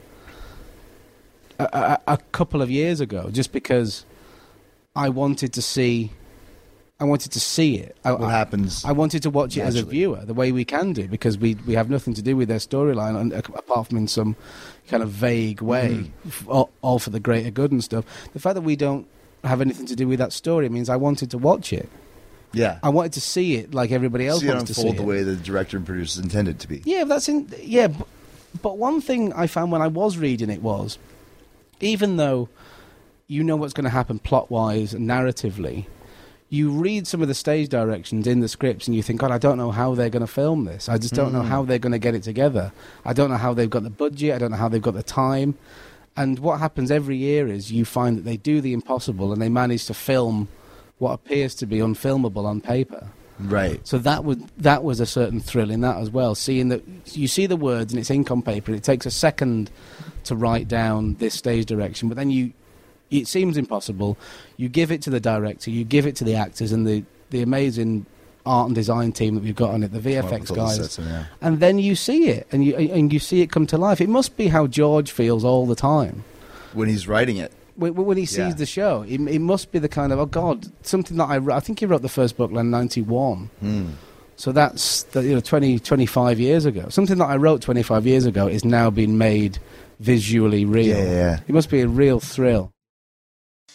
a, 1.57 1.64
a, 2.07 2.14
a 2.14 2.18
couple 2.32 2.62
of 2.62 2.70
years 2.70 2.99
ago, 2.99 3.32
just 3.32 3.51
because 3.51 4.05
I 4.95 5.09
wanted 5.09 5.51
to 5.53 5.62
see. 5.64 6.12
I 7.02 7.06
wanted 7.06 7.32
to 7.34 7.39
see 7.39 7.78
it. 7.80 7.97
I, 8.06 8.12
What 8.14 8.30
happens 8.30 8.86
I 8.86 8.91
wanted 8.91 9.24
to 9.24 9.30
watch 9.32 9.58
it 9.58 9.62
as 9.62 9.76
a 9.76 9.84
viewer, 9.84 10.24
the 10.24 10.34
way 10.36 10.52
we 10.52 10.64
can 10.64 10.93
do, 10.93 11.08
because 11.08 11.38
we 11.38 11.56
we 11.68 11.74
have 11.74 11.89
nothing 11.89 12.14
to 12.14 12.22
do 12.22 12.38
with 12.38 12.47
their 12.47 12.60
storyline, 12.60 13.34
uh, 13.34 13.41
apart 13.58 13.88
from 13.88 13.97
in 13.97 14.08
some 14.08 14.36
kind 14.88 15.02
of 15.04 15.10
vague 15.10 15.62
way, 15.62 15.89
Mm-hmm. 16.28 16.49
all, 16.52 16.70
all 16.82 16.99
for 16.99 17.10
the 17.10 17.20
greater 17.20 17.49
good 17.52 17.72
and 17.72 17.84
stuff. 17.84 18.06
The 18.34 18.39
fact 18.39 18.56
that 18.56 18.62
we 18.62 18.76
don't 18.76 19.06
have 19.43 19.60
anything 19.62 19.88
to 19.88 19.95
do 19.95 20.08
with 20.08 20.20
that 20.20 20.32
story 20.32 20.70
means 20.70 20.88
I 20.89 20.95
wanted 20.97 21.32
to 21.32 21.38
watch 21.39 21.74
it. 21.74 21.89
Yeah. 22.54 22.78
I 22.84 22.89
wanted 22.89 23.14
to 23.14 23.22
see 23.22 23.56
it 23.56 23.74
like 23.74 23.91
everybody 23.91 24.28
else 24.28 24.41
See 24.41 24.47
it 24.49 24.54
wants 24.54 24.68
to 24.68 24.74
see 24.76 24.89
it. 24.89 24.97
the 24.97 25.04
way 25.04 25.24
the 25.24 25.36
director 25.38 25.78
and 25.78 25.86
producers 25.86 26.22
intended 26.24 26.60
to 26.60 26.68
be. 26.68 26.82
Yeah, 26.86 27.06
that's 27.06 27.28
in. 27.30 27.49
Yeah, 27.64 27.88
but, 27.88 28.08
but 28.62 28.78
one 28.78 29.02
thing 29.02 29.32
I 29.34 29.47
found 29.47 29.72
when 29.72 29.82
I 29.82 29.88
was 29.88 30.18
reading 30.18 30.49
it 30.52 30.62
was, 30.62 30.99
even 31.80 32.18
though 32.18 32.49
you 33.28 33.43
know 33.43 33.56
what's 33.56 33.74
going 33.74 33.86
to 33.86 33.89
happen 33.89 34.20
plot 34.20 34.52
wise 34.52 34.93
and 34.93 35.10
narratively, 35.10 35.86
you 36.52 36.70
read 36.70 37.08
some 37.08 37.22
of 37.22 37.30
the 37.30 37.34
stage 37.34 37.70
directions 37.70 38.28
in 38.28 38.41
the 38.41 38.47
scripts 38.49 38.86
and 38.86 38.93
you 38.93 39.02
think, 39.02 39.22
God, 39.22 39.32
I 39.32 39.38
don't 39.38 39.58
know 39.58 39.72
how 39.72 39.95
they're 39.95 40.10
going 40.10 40.20
to 40.20 40.28
film 40.28 40.66
this. 40.66 40.89
I 40.89 40.97
just 40.97 41.14
don't 41.14 41.32
know 41.32 41.43
how 41.43 41.64
mm. 41.64 41.68
they're 41.68 41.80
going 41.80 41.93
to 41.93 41.97
get 41.97 42.14
it 42.14 42.24
together. 42.24 42.74
I 43.06 43.14
don't 43.14 43.30
know 43.30 43.38
how 43.38 43.54
they've 43.54 43.70
got 43.70 43.84
the 43.84 43.89
budget. 43.89 44.36
I 44.36 44.38
don't 44.38 44.52
know 44.52 44.58
how 44.58 44.68
they've 44.68 44.82
got 44.82 44.93
the 44.93 45.02
time. 45.02 45.58
And 46.18 46.39
what 46.39 46.60
happens 46.60 46.91
every 46.91 47.16
year 47.16 47.47
is 47.47 47.72
you 47.72 47.86
find 47.86 48.18
that 48.18 48.24
they 48.24 48.36
do 48.36 48.60
the 48.60 48.74
impossible 48.74 49.32
and 49.32 49.41
they 49.41 49.47
manage 49.47 49.86
to 49.86 49.93
film 49.93 50.49
what 50.97 51.14
appears 51.14 51.56
to 51.56 51.66
be 51.66 51.78
unfilmable 51.78 52.43
on 52.43 52.60
paper. 52.60 53.08
Right. 53.39 53.80
So 53.88 53.97
that 53.99 54.26
was 54.26 54.38
that 54.58 54.84
was 54.84 54.99
a 54.99 55.06
certain 55.06 55.39
thrill 55.39 55.72
in 55.72 55.80
that 55.82 55.97
as 55.97 56.10
well. 56.10 56.36
Seeing 56.36 56.68
that 56.68 56.84
you 57.16 57.30
see 57.30 57.45
the 57.45 57.56
words 57.56 57.93
and 57.93 57.99
it's 57.99 58.12
ink 58.12 58.30
on 58.30 58.41
paper. 58.41 58.72
and 58.72 58.78
It 58.78 58.84
takes 58.84 59.06
a 59.06 59.12
second 59.12 59.72
to 60.26 60.36
write 60.36 60.68
down 60.68 61.16
this 61.16 61.34
stage 61.34 61.66
direction, 61.66 62.10
but 62.10 62.18
then 62.18 62.30
you 62.30 62.52
it 63.12 63.28
seems 63.28 63.57
impossible. 63.57 64.18
You 64.57 64.70
give 64.70 64.91
it 64.91 65.01
to 65.03 65.09
the 65.09 65.20
director, 65.20 65.70
you 65.70 65.84
give 65.84 66.05
it 66.07 66.16
to 66.18 66.24
the 66.24 66.36
actors 66.36 66.72
and 66.72 66.88
the 66.88 67.03
the 67.30 67.41
amazing 67.41 68.05
art 68.45 68.66
and 68.68 68.76
design 68.76 69.12
team 69.12 69.36
that 69.36 69.43
we've 69.43 69.55
got 69.55 69.70
on 69.70 69.84
it, 69.84 69.91
the 69.93 69.99
VFX 69.99 70.55
guys, 70.55 70.97
yeah. 70.97 71.26
and 71.41 71.59
then 71.59 71.78
you 71.78 71.95
see 71.95 72.30
it 72.30 72.47
and 72.51 72.66
you 72.66 72.76
and 72.76 73.14
you 73.14 73.20
see 73.20 73.41
it 73.41 73.51
come 73.51 73.68
to 73.68 73.78
life. 73.78 74.01
It 74.01 74.09
must 74.09 74.36
be 74.36 74.47
how 74.47 74.66
George 74.68 75.12
feels 75.12 75.43
all 75.43 75.66
the 75.68 75.76
time 75.76 76.24
When 76.74 76.89
he's 76.89 77.07
writing 77.07 77.38
it. 77.38 77.51
when, 77.76 77.93
when 77.95 78.18
he 78.18 78.26
sees 78.26 78.38
Yeah. 78.39 78.53
the 78.53 78.66
show. 78.66 79.03
It, 79.03 79.22
it 79.22 79.39
must 79.39 79.72
be 79.72 79.80
the 79.80 79.88
kind 79.89 80.12
of 80.12 80.20
oh 80.20 80.26
god, 80.26 80.68
something 80.86 81.18
that 81.18 81.30
I 81.30 81.38
wrote. 81.38 81.55
I 81.55 81.59
think 81.59 81.80
he 81.80 81.86
wrote 81.86 82.01
the 82.01 82.09
first 82.09 82.36
book 82.38 82.51
in 82.51 82.72
'91. 82.72 83.49
Hmm. 83.59 83.89
So 84.38 84.51
that's 84.51 85.03
the, 85.03 85.22
you 85.24 85.36
know 85.36 85.39
20, 85.39 85.78
25 85.78 86.39
years 86.39 86.66
ago. 86.66 86.89
Something 86.89 87.20
that 87.20 87.30
I 87.30 87.36
wrote 87.36 87.62
25 87.62 88.07
years 88.07 88.26
ago 88.26 88.47
is 88.47 88.66
now 88.66 88.89
being 88.89 89.18
made 89.20 89.59
visually 89.99 90.66
real. 90.66 90.97
Yeah, 90.97 91.03
yeah. 91.03 91.39
It 91.47 91.53
must 91.53 91.70
be 91.70 91.82
a 91.82 91.88
real 91.88 92.20
thrill. 92.20 92.72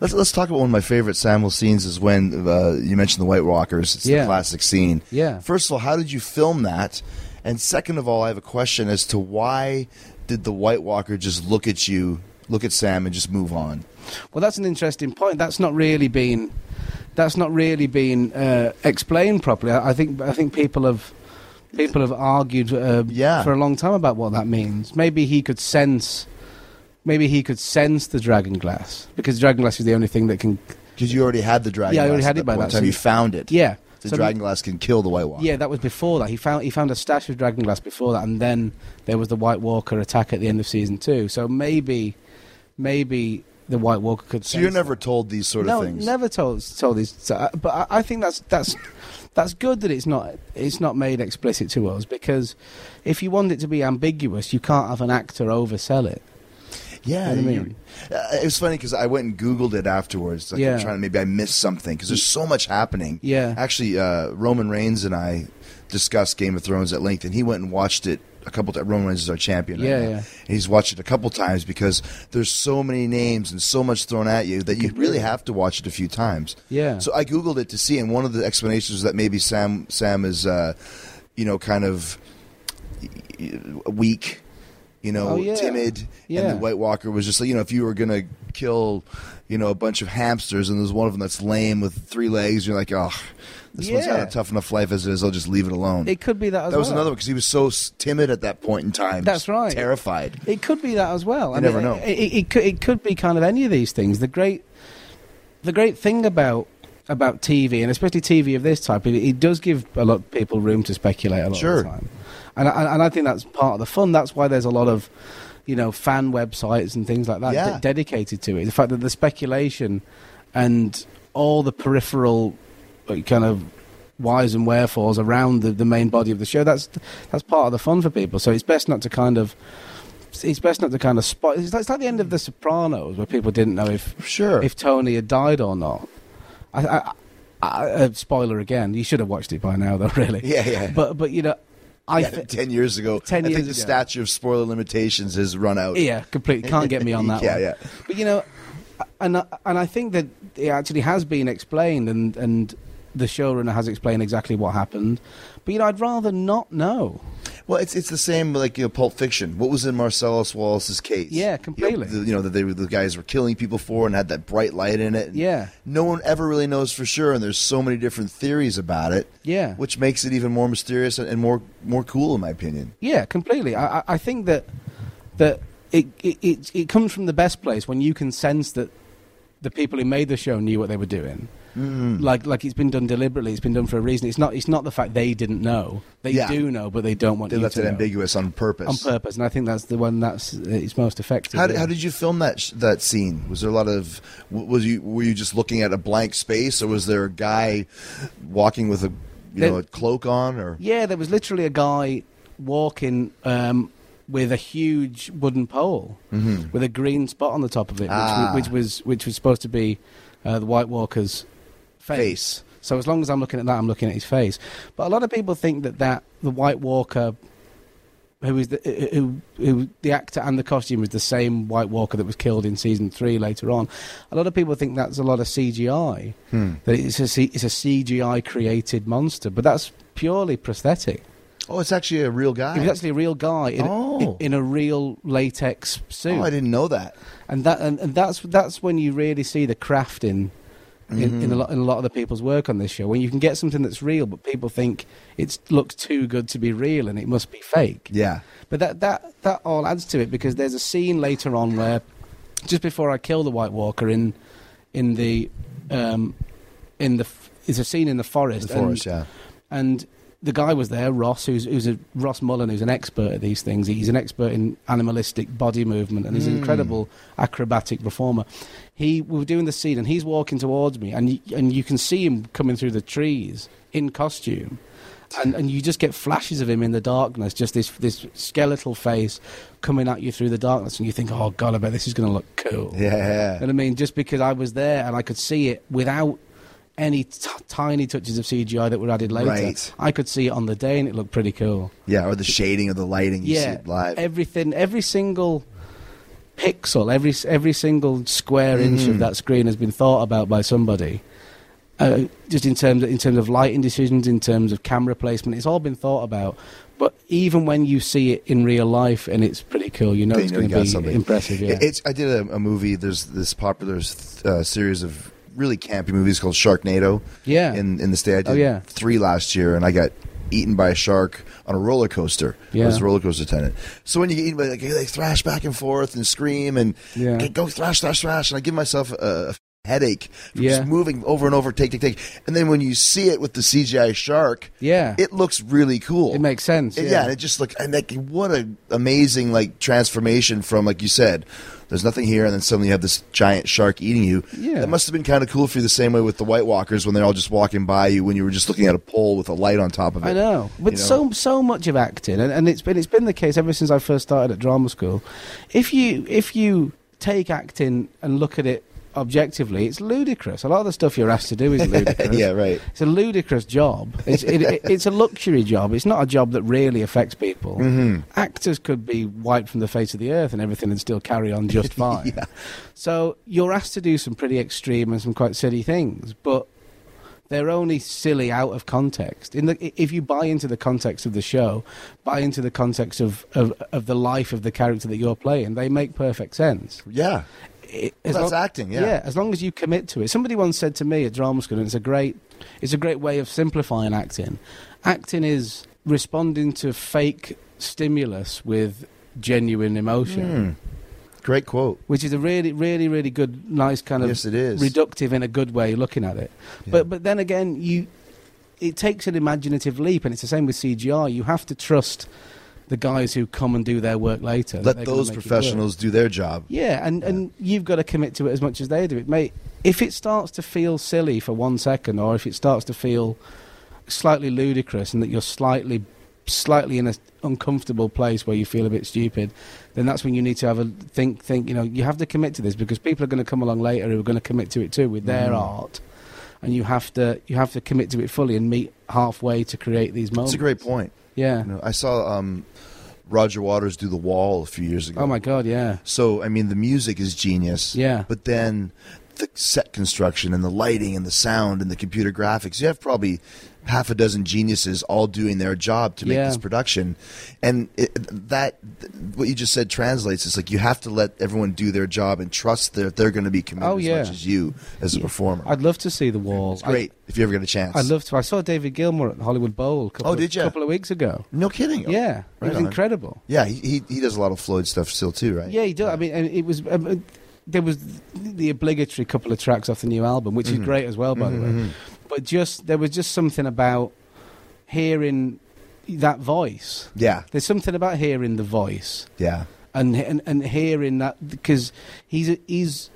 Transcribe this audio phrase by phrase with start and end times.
[0.00, 3.22] Let's let's talk about one of my favorite Samwell scenes is when uh, you mentioned
[3.22, 3.94] the White Walkers.
[3.94, 4.20] It's Yeah.
[4.20, 5.02] the classic scene.
[5.10, 5.38] Yeah.
[5.40, 7.00] First of all, how did you film that?
[7.44, 9.86] And second of all, I have a question as to why
[10.26, 13.84] did the White Walker just look at you, look at Sam, and just move on?
[14.32, 15.38] Well, that's an interesting point.
[15.38, 16.50] That's not really been
[17.14, 19.72] that's not really been uh, explained properly.
[19.72, 21.10] I, I think I think people have
[21.74, 23.42] people have argued uh, Yeah.
[23.42, 24.94] for a long time about what that means.
[24.94, 26.26] Maybe he could sense.
[27.06, 30.40] Maybe he could sense the dragon glass because dragon glass is the only thing that
[30.40, 30.58] can.
[30.94, 31.94] Because you already had the dragon.
[31.94, 32.84] Yeah, I glass already at had it by that time.
[32.84, 33.50] You found it.
[33.50, 35.44] Yeah, The So- dragon glass can kill the White Walker.
[35.44, 36.28] Yeah, that was before that.
[36.30, 38.72] He found he found a stash of dragon glass before that, and then
[39.06, 41.28] there was the White Walker attack at the end of season two.
[41.28, 42.16] So maybe,
[42.76, 44.44] maybe the White Walker could.
[44.44, 45.00] So you're never that.
[45.00, 46.04] told these sort no, of things.
[46.04, 47.14] never told told these.
[47.18, 48.74] So, uh, but I, I think that's that's
[49.34, 52.54] that's good that it's not it's not made explicit to us because
[53.04, 56.22] if you want it to be ambiguous, you can't have an actor oversell it.
[57.06, 57.76] Yeah, You know I you- mean?
[58.10, 60.52] uh, it was funny because I went and Googled it afterwards.
[60.52, 60.74] Like, Yeah.
[60.74, 63.20] I'm trying to maybe I missed something because there's so much happening.
[63.22, 63.54] Yeah.
[63.56, 65.46] actually, uh, Roman Reigns and I
[65.88, 68.86] discussed Game of Thrones at length, and he went and watched it a couple times.
[68.86, 69.80] Roman Reigns is our champion.
[69.80, 70.08] right Yeah, now.
[70.08, 70.16] yeah.
[70.16, 72.02] And he's watched it a couple times because
[72.32, 75.52] there's so many names and so much thrown at you that you really have to
[75.52, 76.54] watch it a few times.
[76.68, 76.98] Yeah.
[76.98, 79.86] So I googled it to see, and one of the explanations was that maybe Sam
[79.88, 80.74] Sam is, uh,
[81.36, 82.18] you know, kind of
[83.86, 84.40] weak,
[85.06, 85.54] you know, Oh, yeah.
[85.54, 89.04] timid, and the White Walker was just like, you know, if you were gonna kill,
[89.48, 92.28] you know, a bunch of hamsters, and there's one of them that's lame with three
[92.28, 93.12] legs, you're like, oh,
[93.74, 94.24] this one's got Yeah.
[94.24, 95.22] a tough enough life as it is.
[95.22, 96.08] I'll just leave it alone.
[96.08, 96.96] It could be that as that was well.
[96.96, 99.22] another one because he was so timid at that point in time.
[99.24, 99.72] That's right.
[99.72, 100.40] Terrified.
[100.46, 101.54] It could be that as well.
[101.54, 101.94] You never know.
[101.96, 104.18] It, it, it, could, it could be kind of any of these things.
[104.18, 104.64] The great,
[105.62, 106.66] the great thing about
[107.08, 110.30] about TV and especially TV of this type, it, it does give a lot of
[110.32, 111.78] people room to speculate a lot Sure.
[111.78, 112.08] of the time,
[112.56, 114.12] and I, and I think that's part of the fun.
[114.12, 115.08] That's why there's a lot of,
[115.66, 117.74] you know, fan websites and things like that Yeah.
[117.74, 118.64] de- dedicated to it.
[118.64, 120.02] The fact that the speculation
[120.54, 121.04] and
[121.34, 122.56] all the peripheral
[123.26, 123.62] kind of
[124.18, 126.64] whys and wherefores around the, the main body of the show.
[126.64, 126.88] That's
[127.30, 128.38] that's part of the fun for people.
[128.38, 129.54] So it's best not to kind of
[130.42, 131.58] it's best not to kind of spot.
[131.58, 134.62] It's like, it's like the end of The Sopranos, where people didn't know if Sure.
[134.62, 136.08] if Tony had died or not.
[136.74, 137.12] I, I,
[137.62, 138.92] I, uh, spoiler again.
[138.94, 140.10] You should have watched it by now, though.
[140.16, 140.40] Really.
[140.44, 140.90] Yeah, yeah.
[140.90, 141.54] But but you know,
[142.08, 143.18] I Yeah, ten years ago.
[143.18, 143.80] 10 I years think the ago.
[143.80, 145.96] statute of spoiler limitations has run out.
[145.96, 146.68] Yeah, completely.
[146.70, 147.62] Can't get me on that Yeah, one.
[147.62, 147.74] yeah.
[148.06, 148.44] But you know,
[149.20, 150.26] and I- and I think that
[150.56, 152.74] it actually has been explained, and and
[153.14, 155.20] the showrunner has explained exactly what happened.
[155.66, 157.20] But you know, I'd rather not know.
[157.66, 159.58] Well, it's it's the same like you know, Pulp Fiction.
[159.58, 161.32] What was in Marcellus Wallace's case?
[161.32, 162.06] Yeah, completely.
[162.06, 164.14] You know, the, you know that they were the guys were killing people for and
[164.14, 165.26] had that bright light in it.
[165.28, 165.68] and Yeah.
[165.84, 169.28] No one ever really knows for sure, and there's so many different theories about it.
[169.42, 169.74] Yeah.
[169.74, 172.94] Which makes it even more mysterious and, and more more cool, in my opinion.
[173.00, 173.74] Yeah, completely.
[173.74, 174.66] I, I- I think that
[175.38, 175.60] that
[175.90, 178.90] it, it it it comes from the best place when you can sense that
[179.62, 181.48] the people who made the show knew what they were doing.
[181.76, 182.22] Mm.
[182.22, 183.50] Like like it's been done deliberately.
[183.52, 184.28] It's been done for a reason.
[184.28, 186.02] It's not it's not the fact they didn't know.
[186.22, 186.48] They Yeah.
[186.48, 187.90] do know, but they don't want They left it know.
[187.90, 188.88] ambiguous on purpose.
[188.88, 189.34] on purpose.
[189.36, 191.60] And I think that's the one that's it's most effective.
[191.60, 191.80] How did, yeah.
[191.80, 193.44] how did you film that sh- that scene?
[193.50, 194.20] Was there a lot of
[194.50, 197.84] was you were you just looking at a blank space, or was there a guy
[198.48, 199.08] walking with a
[199.54, 202.22] you There- know a cloak on, or Yeah, there was literally a guy
[202.58, 203.90] walking um,
[204.28, 206.16] with a huge wooden pole
[206.72, 208.44] with a green spot on the top of it, which, Mm-hmm.
[208.50, 208.54] Ah.
[208.54, 209.98] which was which was supposed to be
[210.44, 211.44] uh, the White Walker's
[212.06, 212.62] face.
[212.80, 214.58] So as long as I'm looking at that, I'm looking at his face.
[214.94, 217.34] But a lot of people think that that the White Walker.
[218.42, 218.78] Who is the
[219.14, 222.66] who, who the actor and the costume is the same White Walker that was killed
[222.66, 223.88] in season three later on.
[224.30, 226.34] A lot of people think that's a lot of CGI.
[226.50, 226.74] Hmm.
[226.84, 231.22] That it's a it's a CGI created monster, but that's purely prosthetic.
[231.70, 232.74] oh, it's actually a real guy.
[232.74, 234.20] He was actually a real guy in, Oh.
[234.38, 237.16] in, in a real latex suit, oh, I didn't know that.
[237.48, 240.50] and that and, and that's that's when you really see the craft in.
[241.08, 241.42] In, Mm-hmm.
[241.42, 243.30] in, a lot, in a lot of the people's work on this show, when you
[243.30, 247.06] can get something that's real, but people think it looks too good to be real
[247.06, 248.08] and it must be fake.
[248.10, 248.40] Yeah.
[248.70, 252.02] But that, that, that all adds to it because there's a scene later on where,
[252.66, 254.34] just before I kill the White Walker in,
[254.94, 255.48] in the,
[255.92, 256.34] um,
[256.98, 257.26] in the,
[257.66, 258.66] there's a scene in the forest.
[258.66, 259.24] The forest, and, yeah.
[259.70, 260.06] And
[260.42, 263.62] the guy was there, Ross, who's, who's a Ross Mullan, who's an expert at these
[263.62, 263.86] things.
[263.86, 266.58] He's an expert in animalistic body movement, and he's an hmm.
[266.58, 267.08] incredible
[267.38, 268.44] acrobatic performer.
[268.94, 271.82] He we were doing the scene, and he's walking towards me, and you, and you
[271.82, 274.78] can see him coming through the trees in costume.
[275.42, 278.94] And, and you just get flashes of him in the darkness, just this this skeletal
[278.94, 279.40] face
[279.80, 282.14] coming at you through the darkness, and you think, "Oh God, I bet this is
[282.14, 283.58] going to look cool." Yeah.
[283.60, 286.38] And I mean, just because I was there and I could see it without
[286.98, 289.92] any t- tiny touches of CGI that were added later, Right.
[289.98, 291.90] I could see it on the day and it looked pretty cool.
[292.06, 293.42] Yeah, or the shading of the lighting.
[293.44, 294.18] You see yeah, it live.
[294.18, 295.64] everything, every single
[296.56, 299.10] pixel, every every single square inch Mm-hmm.
[299.12, 301.20] of that screen has been thought about by somebody.
[301.98, 305.56] uh, just in terms of, in terms of lighting decisions, in terms of camera placement.
[305.56, 306.56] It's all been thought about.
[306.98, 310.36] But even when you see it in real life, and it's pretty cool, you know
[310.36, 311.14] They it's going to be something.
[311.14, 311.58] impressive.
[311.60, 311.78] Yeah.
[311.80, 312.00] It's.
[312.06, 312.96] I did a, a movie.
[312.96, 313.96] There's this popular
[314.44, 317.20] uh, series of really campy movies called Sharknado.
[317.44, 317.74] Yeah.
[317.74, 318.80] In in the state, I oh, did Oh, yeah.
[318.80, 320.12] three last year, and I got
[320.52, 322.56] eaten by a shark on a roller coaster.
[322.72, 322.86] I Yeah.
[322.86, 323.74] was a roller coaster attendant.
[324.04, 326.94] So when you get eaten by like they thrash back and forth and scream and
[327.16, 327.48] Yeah.
[327.48, 329.54] Go thrash thrash thrash, and I give myself a, a
[329.86, 330.70] headache from Yeah.
[330.76, 333.54] just moving over and over, take take take, and then when you see it with
[333.54, 335.14] the CGI shark, Yeah.
[335.18, 336.34] it looks really cool.
[336.34, 337.22] It makes sense, Yeah, yeah.
[337.22, 341.46] and it just look and like what a amazing like transformation from like you said.
[341.88, 344.42] There's nothing here, and then suddenly you have this giant shark eating you.
[344.58, 344.80] Yeah.
[344.80, 345.82] that must have been kind of cool for you.
[345.82, 348.34] The same way with the White Walkers when they're all just walking by you when
[348.36, 350.30] you were just looking at a pole with a light on top of it.
[350.30, 351.04] I know, but you know?
[351.04, 353.92] so so much of acting, and, and it's been it's been the case ever since
[353.92, 355.22] I first started at drama school.
[355.72, 358.82] If you if you take acting and look at it
[359.16, 360.64] objectively, it's ludicrous.
[360.64, 362.28] A lot of the stuff you're asked to do is ludicrous.
[362.36, 362.80] yeah, right.
[362.90, 364.20] It's a ludicrous job.
[364.26, 365.92] It's, it, it, it's a luxury job.
[365.92, 367.76] It's not a job that really affects people.
[367.76, 368.20] Mm-hmm.
[368.36, 371.52] Actors could be wiped from the face of the earth and everything and still carry
[371.52, 372.32] on just fine.
[372.36, 372.44] Yeah.
[372.94, 376.66] So you're asked to do some pretty extreme and some quite silly things, but
[377.48, 379.54] they're only silly out of context.
[379.54, 381.84] In the, if you buy into the context of the show,
[382.24, 385.74] buy into the context of, of, of the life of the character that you're playing,
[385.74, 387.02] they make perfect sense.
[387.06, 387.44] Yeah,
[387.88, 389.00] It- Well, that's long- acting, yeah.
[389.00, 390.28] Yeah, as long as you commit to it.
[390.28, 392.36] Somebody once said to me at drama school, and it's a great,
[392.82, 394.58] it's a great way of simplifying acting.
[395.04, 399.06] Acting is responding to fake stimulus with
[399.40, 401.42] genuine emotion, hmm.
[401.42, 402.00] great quote.
[402.06, 404.80] which is a really, really, really good, nice kind of Yes, it is.
[404.80, 406.50] reductive in a good way looking at it.
[406.86, 408.06] But but then again, you
[408.80, 411.32] it takes an imaginative leap, and it's the same with CGI.
[411.32, 412.28] You have to trust
[412.88, 414.80] the guys who come and do their work later.
[414.80, 415.46] Let those make it work.
[415.46, 416.64] professionals do their job.
[416.68, 419.18] Yeah, and, and you've got to commit to it as much as they do.
[419.18, 419.52] It mate,
[419.84, 423.36] if it starts to feel silly for one second, or if it starts to feel
[424.06, 426.04] slightly ludicrous, and that you're slightly
[426.48, 429.52] slightly in an uncomfortable place where you feel a bit stupid,
[429.94, 431.42] then that's when you need to have a think.
[431.42, 433.62] Think, you know, you have to commit to this because people are going to come
[433.62, 435.58] along later who are going to commit to it too with their mm.
[435.58, 436.00] art,
[436.62, 439.76] and you have to you have to commit to it fully and meet halfway to
[439.76, 440.52] create these moments.
[440.52, 441.12] That's a great point.
[441.36, 441.58] Yeah.
[441.58, 442.66] You know, I saw um,
[443.28, 445.20] Roger Waters do The Wall a few years ago.
[445.20, 445.66] Oh my God.
[445.66, 445.98] Yeah.
[446.02, 447.94] So I mean, the music is genius.
[447.94, 448.24] Yeah.
[448.26, 448.90] But then
[449.36, 452.80] the set construction and the lighting and the sound and the computer graphics.
[452.80, 453.40] You have probably
[453.86, 456.48] half a dozen geniuses all doing their job to make Yeah.
[456.48, 457.16] this production,
[457.62, 458.12] and it,
[458.48, 458.78] that
[459.36, 460.44] what you just said translates.
[460.44, 463.44] It's like you have to let everyone do their job and trust that they're going
[463.44, 464.18] to be committed Oh, as yeah.
[464.18, 465.62] much as you as a performer.
[465.66, 466.74] I'd love to see the wall.
[466.74, 467.94] it's great if you ever get a chance.
[467.96, 468.36] I, would love to.
[468.36, 470.08] I saw David Gilmour at the Hollywood Bowl.
[470.08, 470.64] A couple Oh, of, did ya?
[470.64, 471.44] couple of weeks ago.
[471.52, 472.10] No kidding.
[472.10, 472.86] Yeah, Right it was on.
[472.86, 473.42] incredible.
[473.46, 475.70] Yeah, he, he he does a lot of Floyd stuff still too, right?
[475.70, 476.08] Yeah, he does.
[476.12, 476.82] I mean, and it was.
[476.90, 477.14] Um, uh,
[477.68, 477.98] there was
[478.34, 480.82] the obligatory couple of tracks off the new album, which Mm-hmm.
[480.82, 481.90] is great as well, by the way.
[482.28, 484.12] But just there was just something about
[484.86, 485.60] hearing
[486.08, 487.08] that voice.
[487.14, 489.64] Yeah, There's something about hearing the voice yeah.
[489.94, 491.92] and and, and hearing that because
[492.26, 493.10] he's a, he's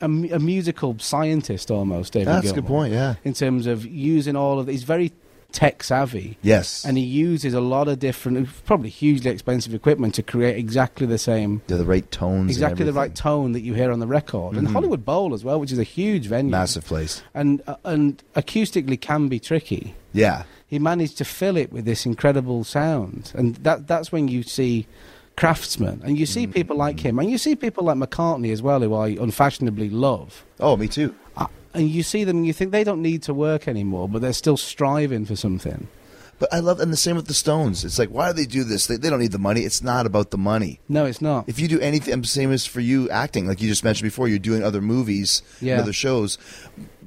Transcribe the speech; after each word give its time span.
a, 0.00 0.06
a 0.06 0.38
musical 0.38 0.98
scientist 0.98 1.70
almost. 1.70 2.12
David 2.12 2.28
That's 2.28 2.50
a 2.50 2.54
good 2.54 2.66
point. 2.66 2.92
Yeah. 2.92 3.14
In 3.24 3.32
terms 3.32 3.66
of 3.66 3.86
using 3.86 4.36
all 4.36 4.58
of, 4.58 4.66
he's 4.66 4.82
very 4.84 5.12
tech 5.54 5.82
savvy. 5.82 6.36
Yes. 6.42 6.84
and 6.84 6.98
he 6.98 7.04
uses 7.04 7.54
a 7.54 7.60
lot 7.60 7.88
of 7.88 7.98
different, 8.00 8.48
probably 8.66 8.90
hugely 8.90 9.30
expensive 9.30 9.72
equipment 9.72 10.14
to 10.16 10.22
create 10.22 10.56
exactly 10.58 11.06
the 11.06 11.16
same, 11.16 11.62
They're 11.68 11.78
the 11.78 11.84
right 11.86 12.10
tones. 12.10 12.50
exactly 12.50 12.84
the 12.84 12.92
right 12.92 13.14
tone 13.14 13.52
that 13.52 13.60
you 13.62 13.72
hear 13.74 13.90
on 13.92 14.00
the 14.00 14.06
record. 14.06 14.56
And 14.56 14.68
Hollywood 14.68 15.04
Bowl 15.04 15.32
as 15.32 15.44
well, 15.44 15.58
which 15.60 15.72
is 15.72 15.78
a 15.78 15.82
huge 15.84 16.26
venue, 16.26 16.50
Massive 16.50 16.84
place. 16.84 17.22
and 17.32 17.62
uh, 17.66 17.76
and 17.84 18.22
acoustically 18.34 19.00
can 19.00 19.28
be 19.28 19.38
tricky. 19.40 19.94
Yeah. 20.12 20.42
He 20.66 20.78
managed 20.78 21.18
to 21.18 21.24
fill 21.24 21.56
it 21.56 21.72
with 21.72 21.84
this 21.84 22.04
incredible 22.04 22.64
sound, 22.64 23.32
and 23.34 23.54
that 23.56 23.86
that's 23.86 24.10
when 24.10 24.26
you 24.28 24.42
see 24.42 24.86
craftsmen, 25.36 26.00
and 26.04 26.18
you 26.18 26.26
see 26.26 26.46
people 26.46 26.76
like 26.76 27.00
him, 27.00 27.18
and 27.18 27.30
you 27.30 27.38
see 27.38 27.54
people 27.56 27.84
like 27.84 27.96
McCartney 27.96 28.52
as 28.52 28.62
well, 28.62 28.80
who 28.80 28.94
I 28.94 29.08
unfashionably 29.20 29.90
love. 29.90 30.44
Oh, 30.60 30.76
me 30.76 30.88
too. 30.88 31.14
And 31.74 31.88
you 31.90 32.02
see 32.02 32.24
them, 32.24 32.38
and 32.38 32.46
you 32.46 32.52
think 32.52 32.70
they 32.70 32.84
don't 32.84 33.02
need 33.02 33.22
to 33.24 33.34
work 33.34 33.66
anymore, 33.68 34.08
but 34.08 34.22
they're 34.22 34.32
still 34.32 34.56
striving 34.56 35.24
for 35.24 35.34
something. 35.36 35.88
But 36.38 36.52
I 36.52 36.58
love, 36.60 36.80
and 36.80 36.92
the 36.92 36.96
same 36.96 37.14
with 37.16 37.26
the 37.28 37.34
Stones. 37.34 37.84
It's 37.84 37.98
like, 37.98 38.08
why 38.08 38.28
do 38.30 38.36
they 38.36 38.44
do 38.46 38.64
this? 38.64 38.86
They, 38.88 38.96
they 38.96 39.08
don't 39.08 39.20
need 39.20 39.30
the 39.32 39.38
money. 39.38 39.60
It's 39.62 39.82
not 39.82 40.04
about 40.04 40.30
the 40.32 40.38
money. 40.38 40.80
No, 40.88 41.04
it's 41.04 41.20
not. 41.22 41.48
If 41.48 41.60
you 41.60 41.68
do 41.68 41.78
anything, 41.80 42.22
same 42.24 42.50
as 42.52 42.66
for 42.66 42.80
you 42.80 43.08
acting, 43.10 43.46
like 43.46 43.60
you 43.62 43.68
just 43.68 43.84
mentioned 43.84 44.06
before, 44.06 44.26
you're 44.26 44.40
doing 44.40 44.62
other 44.64 44.80
movies, 44.80 45.42
and 45.60 45.68
Yeah. 45.68 45.80
other 45.80 45.92
shows. 45.92 46.36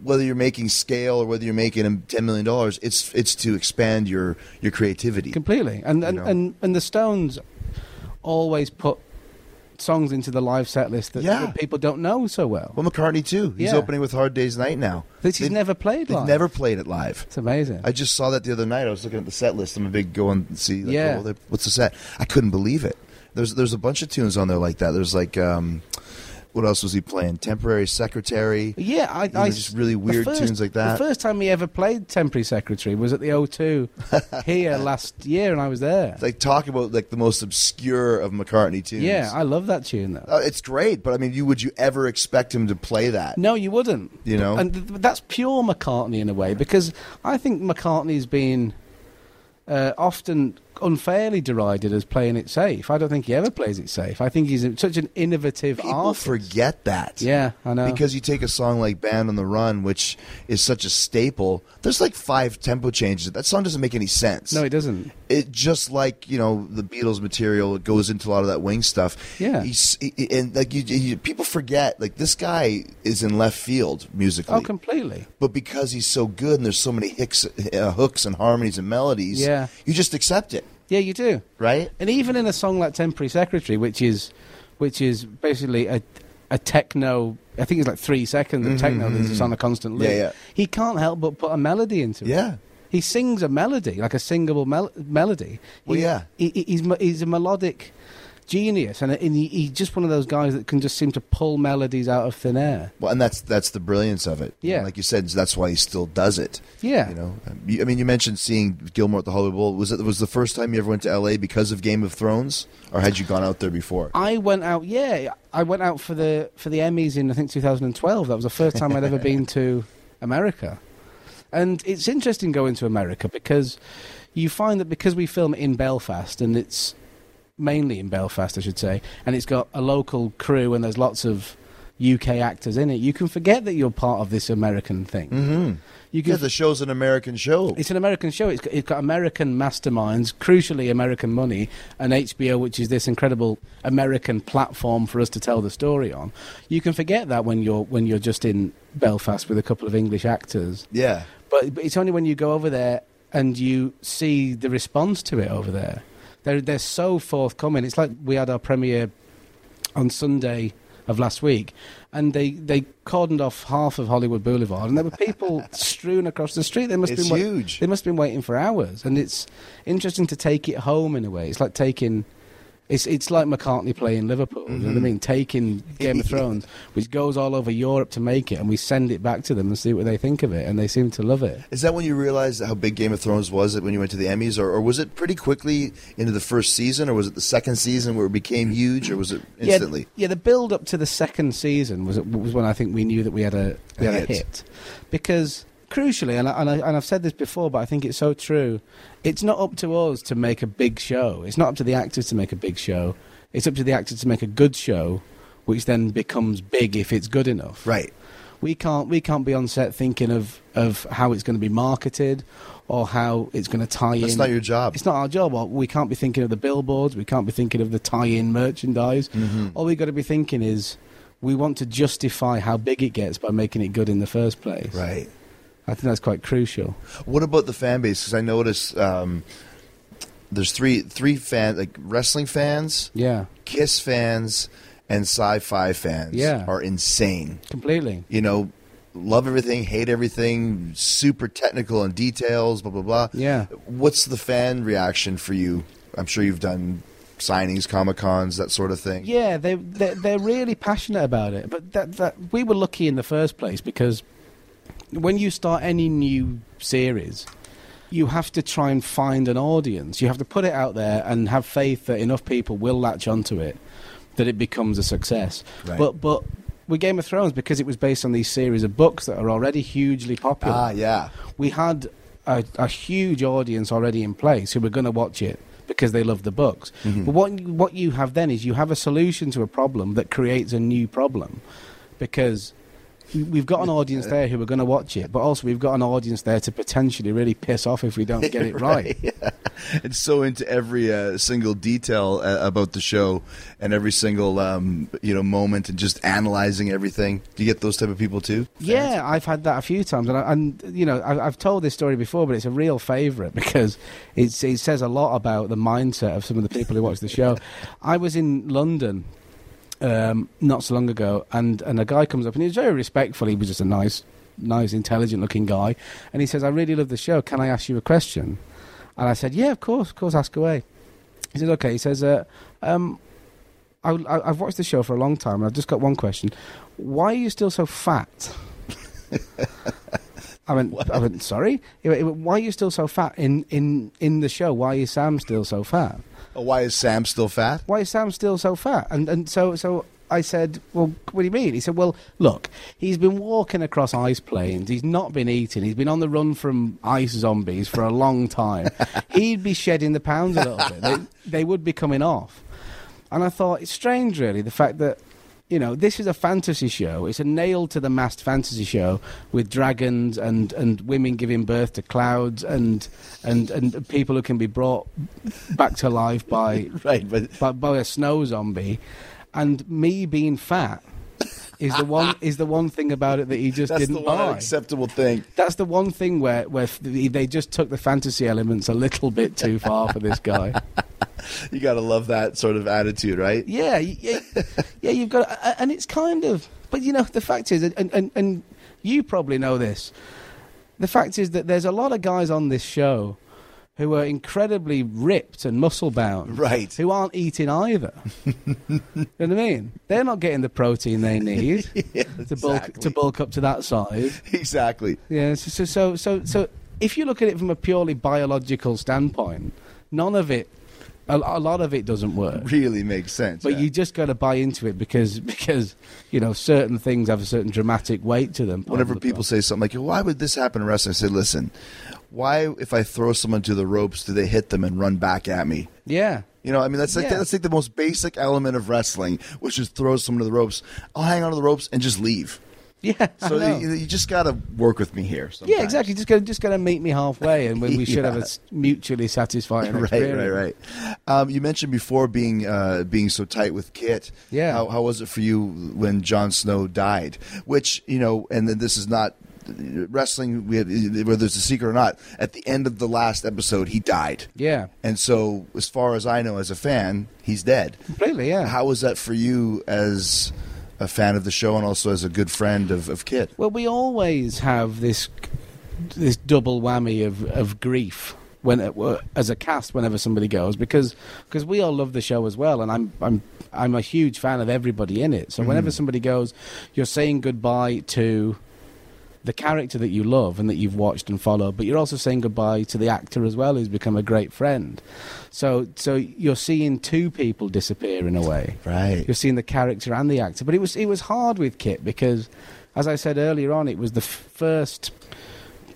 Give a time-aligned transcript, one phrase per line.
[0.03, 4.07] Whether you're making scale or whether you're making ten million dollars, it's it's to expand
[4.07, 5.31] your your creativity.
[5.31, 5.81] completely.
[5.85, 6.23] And and, know?
[6.23, 7.37] and and the Stones
[8.23, 8.97] always put
[9.81, 11.45] songs into the live set list that, Yeah.
[11.47, 12.73] that people don't know so well.
[12.75, 13.53] Well, McCartney too.
[13.57, 13.77] He's Yeah.
[13.77, 15.05] opening with Hard Day's Night now.
[15.21, 16.27] That he's never played live.
[16.27, 17.23] never played it live.
[17.27, 17.81] It's amazing.
[17.83, 18.87] I just saw that the other night.
[18.87, 19.77] I was looking at the set list.
[19.77, 20.83] I'm a big go and see.
[20.83, 21.21] Like, Yeah.
[21.25, 21.93] oh, what's the set?
[22.19, 22.97] I couldn't believe it.
[23.35, 24.91] There's there's a bunch of tunes on there like that.
[24.91, 25.81] There's like um,
[26.57, 27.37] what else was he playing?
[27.37, 28.73] Temporary Secretary.
[28.77, 30.97] yeah, I, I just really weird first- tunes like that.
[30.97, 35.51] The first time he ever played Temporary Secretary was at the O2 here last year,
[35.53, 36.13] and I was there.
[36.13, 39.03] It's like talk about like the most obscure of McCartney tunes.
[39.03, 40.25] Yeah, I love that tune though.
[40.27, 43.37] Uh, it's great, but I mean, you would you ever expect him to play that?
[43.37, 44.19] No, you wouldn't.
[44.23, 44.57] You know?
[44.57, 46.91] and th- that's pure McCartney in a way because
[47.23, 48.73] I think McCartney's been
[49.67, 52.89] uh, often unfairly derided as playing it safe.
[52.89, 54.21] I don't think he ever plays it safe.
[54.21, 56.25] I think he's such an innovative People artist.
[56.25, 57.21] forget that.
[57.21, 57.91] Yeah, I know.
[57.91, 60.17] Because you take a song like Band on the Run, which
[60.47, 63.31] is such a staple, there's like five tempo changes.
[63.31, 64.53] That song doesn't make any sense.
[64.53, 65.11] no, it doesn't.
[65.29, 68.61] it just like you know the Beatles material it goes into a lot of that
[68.61, 69.39] wing stuff.
[69.39, 69.63] Yeah.
[69.63, 74.07] He's, he, and like you, you, people forget like this guy is in left field
[74.13, 75.25] musically, Oh, completely.
[75.39, 78.87] but because he's so good and there's so many hicks, uh, hooks and harmonies and
[78.89, 79.67] melodies, Yeah.
[79.85, 81.41] you just accept it, Yeah, you do.
[81.57, 81.89] right?
[81.99, 84.31] And even in a song like "Temporary Secretary," which is,
[84.77, 86.01] which is basically a,
[86.49, 87.37] a techno.
[87.59, 90.07] I think it's like three seconds of techno that's just on a constant loop.
[90.07, 90.31] Mm-hmm, Yeah, yeah.
[90.53, 92.29] He can't help but put a melody into it.
[92.29, 92.57] Yeah.
[92.89, 95.59] He sings a melody, like a singable mel- melody.
[95.85, 96.23] Well, yeah.
[96.37, 97.91] he, he- he's he's a melodic
[98.47, 101.21] genius, and, and he, he's just one of those guys that can just seem to
[101.21, 102.91] pull melodies out of thin air.
[102.99, 104.55] Well, and that's that's the brilliance of it.
[104.61, 104.81] Yeah.
[104.81, 106.61] like you said, that's why he still does it.
[106.81, 107.09] Yeah.
[107.09, 107.35] you know.
[107.45, 109.75] Um, I mean, you mentioned seeing Gilmour at the Hollywood Bowl.
[109.75, 111.37] Was it was the first time you ever went to L.A.
[111.37, 114.09] because of Game of Thrones, or had you gone out there before?
[114.15, 114.85] I went out.
[114.85, 118.27] Yeah, I went out for the for the Emmys in I think 2012.
[118.27, 119.83] That was the first time I'd ever been to
[120.21, 120.79] America,
[121.51, 123.77] and it's interesting going to America because
[124.33, 126.93] you find that because we film in Belfast and it's
[127.57, 131.25] mainly in Belfast, I should say, and it's got a local crew and there's lots
[131.25, 131.57] of
[131.99, 132.95] UK actors in it.
[132.95, 135.29] You can forget that you're part of this American thing.
[135.29, 135.73] Mm-hmm.
[136.11, 137.73] You can Yeah, the show's an American show.
[137.75, 138.49] it's an American show.
[138.49, 143.57] It's got, it's got American masterminds, crucially American money, and HBO, which is this incredible
[143.83, 146.31] American platform for us to tell the story on.
[146.69, 149.95] You can forget that when you're when you're just in Belfast with a couple of
[149.95, 150.87] English actors.
[150.91, 153.01] yeah, But, but it's only when you go over there
[153.33, 156.03] and you see the response to it over there.
[156.43, 157.83] They're they're so forthcoming.
[157.83, 159.11] It's like we had our premiere
[159.95, 160.73] on Sunday
[161.07, 161.73] of last week,
[162.11, 166.53] and they, they cordoned off half of Hollywood Boulevard, and there were people strewn across
[166.53, 166.87] the street.
[166.87, 167.79] They must It's have been wait- huge.
[167.79, 169.47] They must have been waiting for hours, and it's
[169.85, 171.49] interesting to take it home in a way.
[171.49, 172.25] It's like taking.
[172.89, 174.63] It's it's like McCartney playing Liverpool.
[174.63, 174.87] You know Mm-hmm.
[174.93, 175.19] what I mean?
[175.19, 179.11] Taking Game of Thrones, which goes all over Europe to make it, and we send
[179.11, 181.21] it back to them and see what they think of it, and they seem to
[181.23, 181.61] love it.
[181.69, 183.79] is that when you realized how big Game of Thrones was?
[183.81, 186.73] When you went to the Emmys, or, or was it pretty quickly into the first
[186.75, 190.01] season, or was it the second season where it became huge, or was it instantly?
[190.15, 190.27] Yeah, yeah.
[190.29, 193.31] The build up to the second season was was when I think we knew that
[193.31, 194.37] we had a we A had a hit.
[194.37, 194.63] hit,
[195.11, 198.17] because crucially, and I, and, I, and I've said this before, but I think it's
[198.17, 198.81] so true.
[199.23, 201.43] It's not up to us to make a big show.
[201.43, 203.15] It's not up to the actors to make a big show.
[203.53, 205.21] It's up to the actors to make a good show,
[205.65, 207.85] which then becomes big if it's good enough.
[207.87, 208.13] Right.
[208.59, 211.69] We can't we can't be on set thinking of of how it's going to be
[211.69, 212.43] marketed
[212.87, 214.29] or how it's going to tie That's in.
[214.29, 214.95] It's not your job.
[214.95, 215.53] It's not our job.
[215.53, 217.15] Or We can't be thinking of the billboards.
[217.15, 219.29] We can't be thinking of the tie-in merchandise.
[219.29, 219.69] Mm-hmm.
[219.75, 220.97] All we've got to be thinking is
[221.41, 224.61] we want to justify how big it gets by making it good in the first
[224.61, 224.93] place.
[224.95, 225.29] Right.
[225.87, 226.95] I think that's quite crucial.
[227.25, 228.21] What about the fan base?
[228.21, 229.43] Because I noticed um,
[230.51, 234.69] there's three three fan like wrestling fans, Yeah, Kiss fans,
[235.09, 236.33] and sci-fi fans.
[236.35, 236.65] Yeah.
[236.67, 237.59] are insane.
[237.69, 238.23] completely.
[238.29, 238.69] You know,
[239.13, 243.27] love everything, hate everything, super technical and details, blah blah blah.
[243.33, 243.65] Yeah.
[243.85, 245.83] What's the fan reaction for you?
[246.17, 247.03] I'm sure you've done
[247.39, 249.23] signings, comic cons, that sort of thing.
[249.25, 251.69] Yeah, they they're, they're really passionate about it.
[251.69, 254.23] But that that we were lucky in the first place because
[255.11, 257.45] when you start any new series,
[258.09, 260.21] you have to try and find an audience.
[260.21, 263.27] You have to put it out there and have faith that enough people will latch
[263.27, 263.77] onto it
[264.37, 265.63] that it becomes a success.
[265.85, 265.97] Right.
[265.97, 266.43] But but
[266.87, 269.49] with Game of Thrones because it was based on these series of books that are
[269.49, 270.73] already hugely popular.
[270.75, 271.29] Ah, yeah.
[271.57, 272.07] we had
[272.45, 276.23] a, a huge audience already in place who were going to watch it because they
[276.23, 276.91] love the books.
[277.03, 280.31] But what what you have then is you have a solution to a problem that
[280.31, 281.61] creates a new problem
[282.19, 282.73] because
[283.33, 285.93] we've got an audience there who are going to watch it, but also we've got
[285.93, 289.17] an audience there to potentially really piss off if we don't get it right.
[290.03, 293.43] It's so into every uh, single detail uh, about the show
[293.79, 297.41] and every single um, you know moment and just analyzing everything.
[297.55, 298.67] Do you get those type of people too?
[298.79, 301.83] Yeah, I've had that a few times, and, I, and you know, I, I've told
[301.83, 303.97] this story before, but it's a real favourite because
[304.35, 307.19] it's, it says a lot about the mindset of some of the people who watch
[307.19, 307.57] the show.
[308.01, 309.25] I was in London
[310.01, 313.47] um, not so long ago, and, and a guy comes up, and he's very respectful.
[313.47, 314.23] He was just a nice,
[314.57, 315.95] nice, intelligent-looking guy,
[316.33, 317.41] and he says, "I really love the show.
[317.41, 318.57] Can I ask you a question?"
[319.17, 320.83] And I said, "Yeah, of course, of course, ask away."
[321.53, 322.43] He says, "Okay." He says, uh,
[322.81, 323.19] um,
[324.03, 326.15] I, I, "I've watched the show for a long time, and I've just got one
[326.15, 326.51] question.
[326.97, 328.55] Why are you still so fat?"
[330.67, 331.81] I went, I went, sorry.
[332.01, 334.73] He went, he went, Why are you still so fat in, in, in the show?
[334.73, 336.19] Why is Sam still so fat?
[336.57, 337.83] Oh, why is Sam still fat?
[337.85, 339.05] Why is Sam still so fat?
[339.11, 342.69] And and so so I said, "Well, what do you mean?" He said, "Well, look,
[342.97, 344.89] he's been walking across ice plains.
[344.89, 345.83] He's not been eating.
[345.83, 348.89] He's been on the run from ice zombies for a long time.
[349.29, 351.01] He'd be shedding the pounds a little bit.
[351.01, 352.63] They, they would be coming off."
[353.31, 355.19] And I thought it's strange, really, the fact that
[355.69, 357.25] you know this is a fantasy show.
[357.25, 359.19] It's a nailed to the mast fantasy show
[359.51, 363.07] with dragons and, and women giving birth to clouds and
[363.43, 365.07] and and people who can be brought
[365.75, 368.99] back to life by Right, but by, by a snow zombie,
[369.53, 371.03] and me being fat
[371.79, 374.21] is the one is the one thing about it that he just that's didn't the
[374.21, 374.55] one buy.
[374.55, 375.43] acceptable thing.
[375.55, 379.55] That's the one thing where where they just took the fantasy elements a little bit
[379.57, 380.81] too far for this guy.
[381.71, 383.65] You got to love that sort of attitude, right?
[383.67, 384.39] Yeah, yeah,
[385.01, 385.11] yeah.
[385.11, 388.63] You've got, and it's kind of, but you know, the fact is, and and, and
[389.01, 390.11] you probably know this.
[390.99, 393.37] The fact is that there's a lot of guys on this show
[393.97, 396.93] who are incredibly ripped and muscle bound, Right.
[396.93, 398.13] Who aren't eating either.
[398.45, 398.53] you
[398.87, 399.91] know what I mean?
[400.07, 401.83] They're not getting the protein they need
[402.47, 404.41] to bulk to bulk up to that size.
[404.53, 405.17] Exactly.
[405.29, 405.55] Yeah.
[405.55, 406.69] So so so so, so
[406.99, 409.73] if you look at it from a purely biological standpoint,
[410.11, 410.69] none of it,
[411.27, 412.71] a, a lot of it doesn't work.
[412.71, 413.63] Really makes sense.
[413.63, 413.79] But yeah.
[413.79, 415.95] you just got to buy into it because because
[416.31, 418.83] you know certain things have a certain dramatic weight to them.
[418.87, 421.71] Whenever people say something like, "Why would this happen in wrestling?" I say, "Listen,
[422.29, 425.47] why if I throw someone to the ropes, do they hit them and run back
[425.47, 427.37] at me?" yeah, You know, I mean, that's like Yeah.
[427.37, 430.83] that's like the most basic element of wrestling, which is throw someone to the ropes.
[431.15, 432.59] I'll hang on to the ropes and just leave.
[433.01, 435.51] yeah, So you, you just got to work with me here.
[435.65, 436.13] yeah, exactly.
[436.15, 439.27] Just got just got to meet me halfway, and when we should have a mutually
[439.27, 440.51] satisfying right, experience.
[440.51, 440.75] right,
[441.05, 441.17] right.
[441.27, 444.31] Um, you mentioned before being uh, being so tight with Kit.
[444.51, 444.73] Yeah.
[444.73, 447.37] How, how was it for you when Jon Snow died?
[447.65, 449.35] Which you know, and then this is not
[450.09, 450.67] wrestling.
[450.67, 450.87] We had,
[451.27, 452.19] whether it's a secret or not.
[452.39, 454.45] At the end of the last episode, he died.
[454.55, 457.97] Yeah, And so, as far as I know, as a fan, he's dead.
[458.05, 458.49] completely.
[458.49, 458.67] Yeah.
[458.67, 460.51] How was that for you as
[460.99, 463.51] a fan of the show and also as a good friend of, of Kit?
[463.57, 465.29] Well, we always have this
[466.15, 470.75] this double whammy of, of grief when it, uh, as a cast whenever somebody goes
[470.75, 471.15] because
[471.45, 473.41] because we all love the show as well, and I'm I'm
[473.73, 475.51] I'm a huge fan of everybody in it.
[475.51, 476.53] So whenever somebody goes,
[476.93, 478.55] you're saying goodbye to
[479.47, 482.41] the character that you love and that you've watched and followed, but you're also saying
[482.41, 485.01] goodbye to the actor as well, who's become a great friend.
[485.49, 488.75] So so you're seeing two people disappear in a way.
[488.85, 489.25] Right.
[489.27, 492.03] You're seeing the character and the actor, but it was it was hard with Kit
[492.03, 492.49] because,
[492.95, 495.11] as I said earlier on, it was the f- first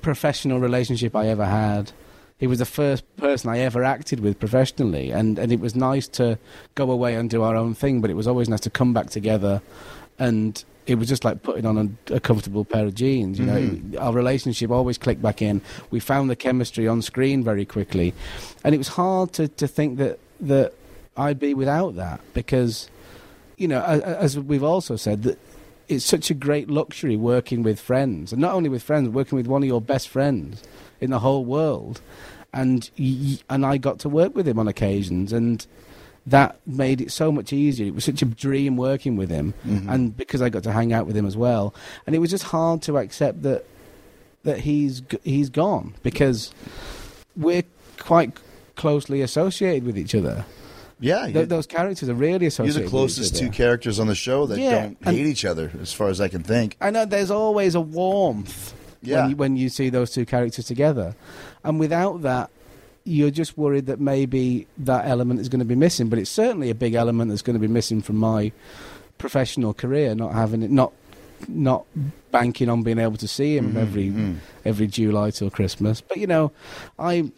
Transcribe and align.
professional 0.02 0.60
relationship 0.60 1.16
I 1.16 1.28
ever 1.28 1.46
had. 1.46 1.92
He 2.40 2.48
was 2.48 2.58
the 2.58 2.66
first 2.66 3.04
person 3.18 3.52
I 3.52 3.60
ever 3.60 3.84
acted 3.84 4.20
with 4.20 4.40
professionally, 4.40 5.12
and, 5.12 5.38
and 5.38 5.52
it 5.52 5.60
was 5.60 5.76
nice 5.76 6.08
to 6.08 6.40
go 6.74 6.90
away 6.90 7.14
and 7.14 7.30
do 7.30 7.44
our 7.44 7.56
own 7.56 7.76
thing. 7.76 8.02
But 8.02 8.10
it 8.10 8.16
was 8.16 8.28
always 8.28 8.50
nice 8.50 8.62
to 8.62 8.72
come 8.72 8.94
back 8.94 9.12
together, 9.12 9.62
and 10.18 10.64
it 10.88 10.96
was 10.96 11.08
just 11.08 11.24
like 11.24 11.44
putting 11.44 11.66
on 11.66 11.78
a, 12.10 12.16
a 12.16 12.20
comfortable 12.20 12.66
pair 12.66 12.86
of 12.86 12.96
jeans. 12.96 13.40
You 13.40 13.46
know, 13.46 13.60
mm-hmm. 13.60 13.98
our 14.00 14.14
relationship 14.14 14.72
always 14.72 14.98
clicked 14.98 15.22
back 15.22 15.42
in. 15.42 15.62
We 15.92 16.00
found 16.00 16.30
the 16.30 16.36
chemistry 16.36 16.88
on 16.88 17.02
screen 17.02 17.44
very 17.44 17.66
quickly, 17.66 18.14
and 18.64 18.74
it 18.74 18.78
was 18.78 18.90
hard 18.90 19.34
to, 19.34 19.48
to 19.48 19.68
think 19.68 19.98
that 19.98 20.20
that 20.40 20.74
I'd 21.16 21.40
be 21.40 21.54
without 21.54 21.96
that 21.96 22.20
because, 22.34 22.90
you 23.58 23.68
know, 23.68 23.84
as, 23.84 24.02
as 24.02 24.40
we've 24.40 24.64
also 24.64 24.96
said 24.96 25.24
that 25.24 25.38
it's 25.88 26.06
such 26.06 26.30
a 26.32 26.34
great 26.34 26.70
luxury 26.70 27.18
working 27.18 27.64
with 27.64 27.80
friends, 27.80 28.32
and 28.32 28.42
not 28.42 28.54
only 28.54 28.70
with 28.70 28.82
friends, 28.82 29.10
working 29.10 29.36
with 29.36 29.48
one 29.48 29.62
of 29.62 29.68
your 29.68 29.82
best 29.82 30.08
friends 30.10 30.64
in 31.00 31.10
the 31.10 31.20
whole 31.20 31.46
world. 31.46 32.02
And 32.54 32.90
y- 33.00 33.40
and 33.50 33.66
I 33.66 33.78
got 33.78 34.00
to 34.00 34.10
work 34.10 34.36
with 34.36 34.48
him 34.48 34.60
on 34.60 34.68
occasions, 34.68 35.32
and 35.32 35.66
that 36.28 36.60
made 36.68 37.02
it 37.02 37.12
so 37.12 37.32
much 37.32 37.52
easier. 37.52 37.88
It 37.88 37.96
was 37.96 38.06
such 38.06 38.22
a 38.22 38.26
dream 38.26 38.78
working 38.78 39.16
with 39.16 39.30
him, 39.30 39.54
mm-hmm. 39.66 39.90
and 39.90 40.16
because 40.16 40.42
I 40.42 40.50
got 40.50 40.64
to 40.64 40.72
hang 40.72 40.94
out 40.94 41.08
with 41.08 41.18
him 41.18 41.26
as 41.26 41.36
well, 41.36 41.74
and 42.06 42.16
it 42.16 42.20
was 42.20 42.30
just 42.30 42.46
hard 42.46 42.82
to 42.84 42.98
accept 42.98 43.44
that 43.44 43.66
that 44.44 44.60
he's 44.60 45.02
he's 45.24 45.50
gone 45.50 45.96
because 46.04 46.52
we're 47.36 47.64
quite 48.00 48.32
closely 48.76 49.22
associated 49.22 49.84
with 49.84 49.98
each 49.98 50.16
other. 50.16 50.46
Yeah. 51.00 51.28
Th- 51.28 51.50
those 51.50 51.66
characters 51.66 52.10
are 52.10 52.14
really 52.14 52.42
You're 52.44 52.48
associated. 52.50 52.76
the 52.76 52.84
with 52.84 52.92
closest 52.92 53.36
two 53.36 53.50
characters 53.50 54.00
on 54.00 54.08
the 54.08 54.16
show 54.16 54.46
that 54.46 54.60
Yeah, 54.60 54.82
don't 54.82 55.04
hate 55.04 55.26
each 55.26 55.46
other, 55.46 55.72
as 55.82 55.92
far 55.92 56.10
as 56.10 56.22
I 56.22 56.28
can 56.28 56.44
think. 56.44 56.78
I 56.80 56.92
know 56.92 57.06
there's 57.06 57.32
always 57.32 57.76
a 57.76 57.82
warmth 57.82 58.74
Yeah. 59.02 59.22
when, 59.22 59.30
you, 59.30 59.36
when 59.36 59.58
you 59.58 59.70
see 59.70 59.90
those 59.90 60.12
two 60.12 60.26
characters 60.26 60.66
together, 60.66 61.16
and 61.64 61.80
without 61.80 62.22
that, 62.22 62.52
you're 63.04 63.32
just 63.32 63.58
worried 63.58 63.88
that 63.88 64.00
maybe 64.00 64.68
that 64.78 65.08
element 65.08 65.40
is 65.40 65.50
going 65.50 65.60
to 65.60 65.66
be 65.66 65.76
missing. 65.76 66.10
But 66.10 66.20
it's 66.20 66.30
certainly 66.30 66.70
a 66.70 66.76
big 66.76 66.94
element 66.94 67.30
that's 67.30 67.42
going 67.42 67.56
to 67.56 67.60
be 67.60 67.68
missing 67.68 68.02
from 68.02 68.18
my 68.18 68.52
professional 69.18 69.74
career, 69.74 70.16
not 70.16 70.34
having 70.34 70.64
it, 70.64 70.72
not 70.72 70.94
not 71.48 71.86
banking 72.32 72.70
on 72.70 72.84
being 72.84 73.00
able 73.00 73.18
to 73.18 73.28
see 73.28 73.58
him 73.58 73.76
every 73.78 74.14
every 74.66 74.88
July 74.88 75.32
till 75.32 75.50
Christmas. 75.50 76.02
But 76.02 76.18
you 76.18 76.28
know, 76.28 76.52
I. 77.00 77.32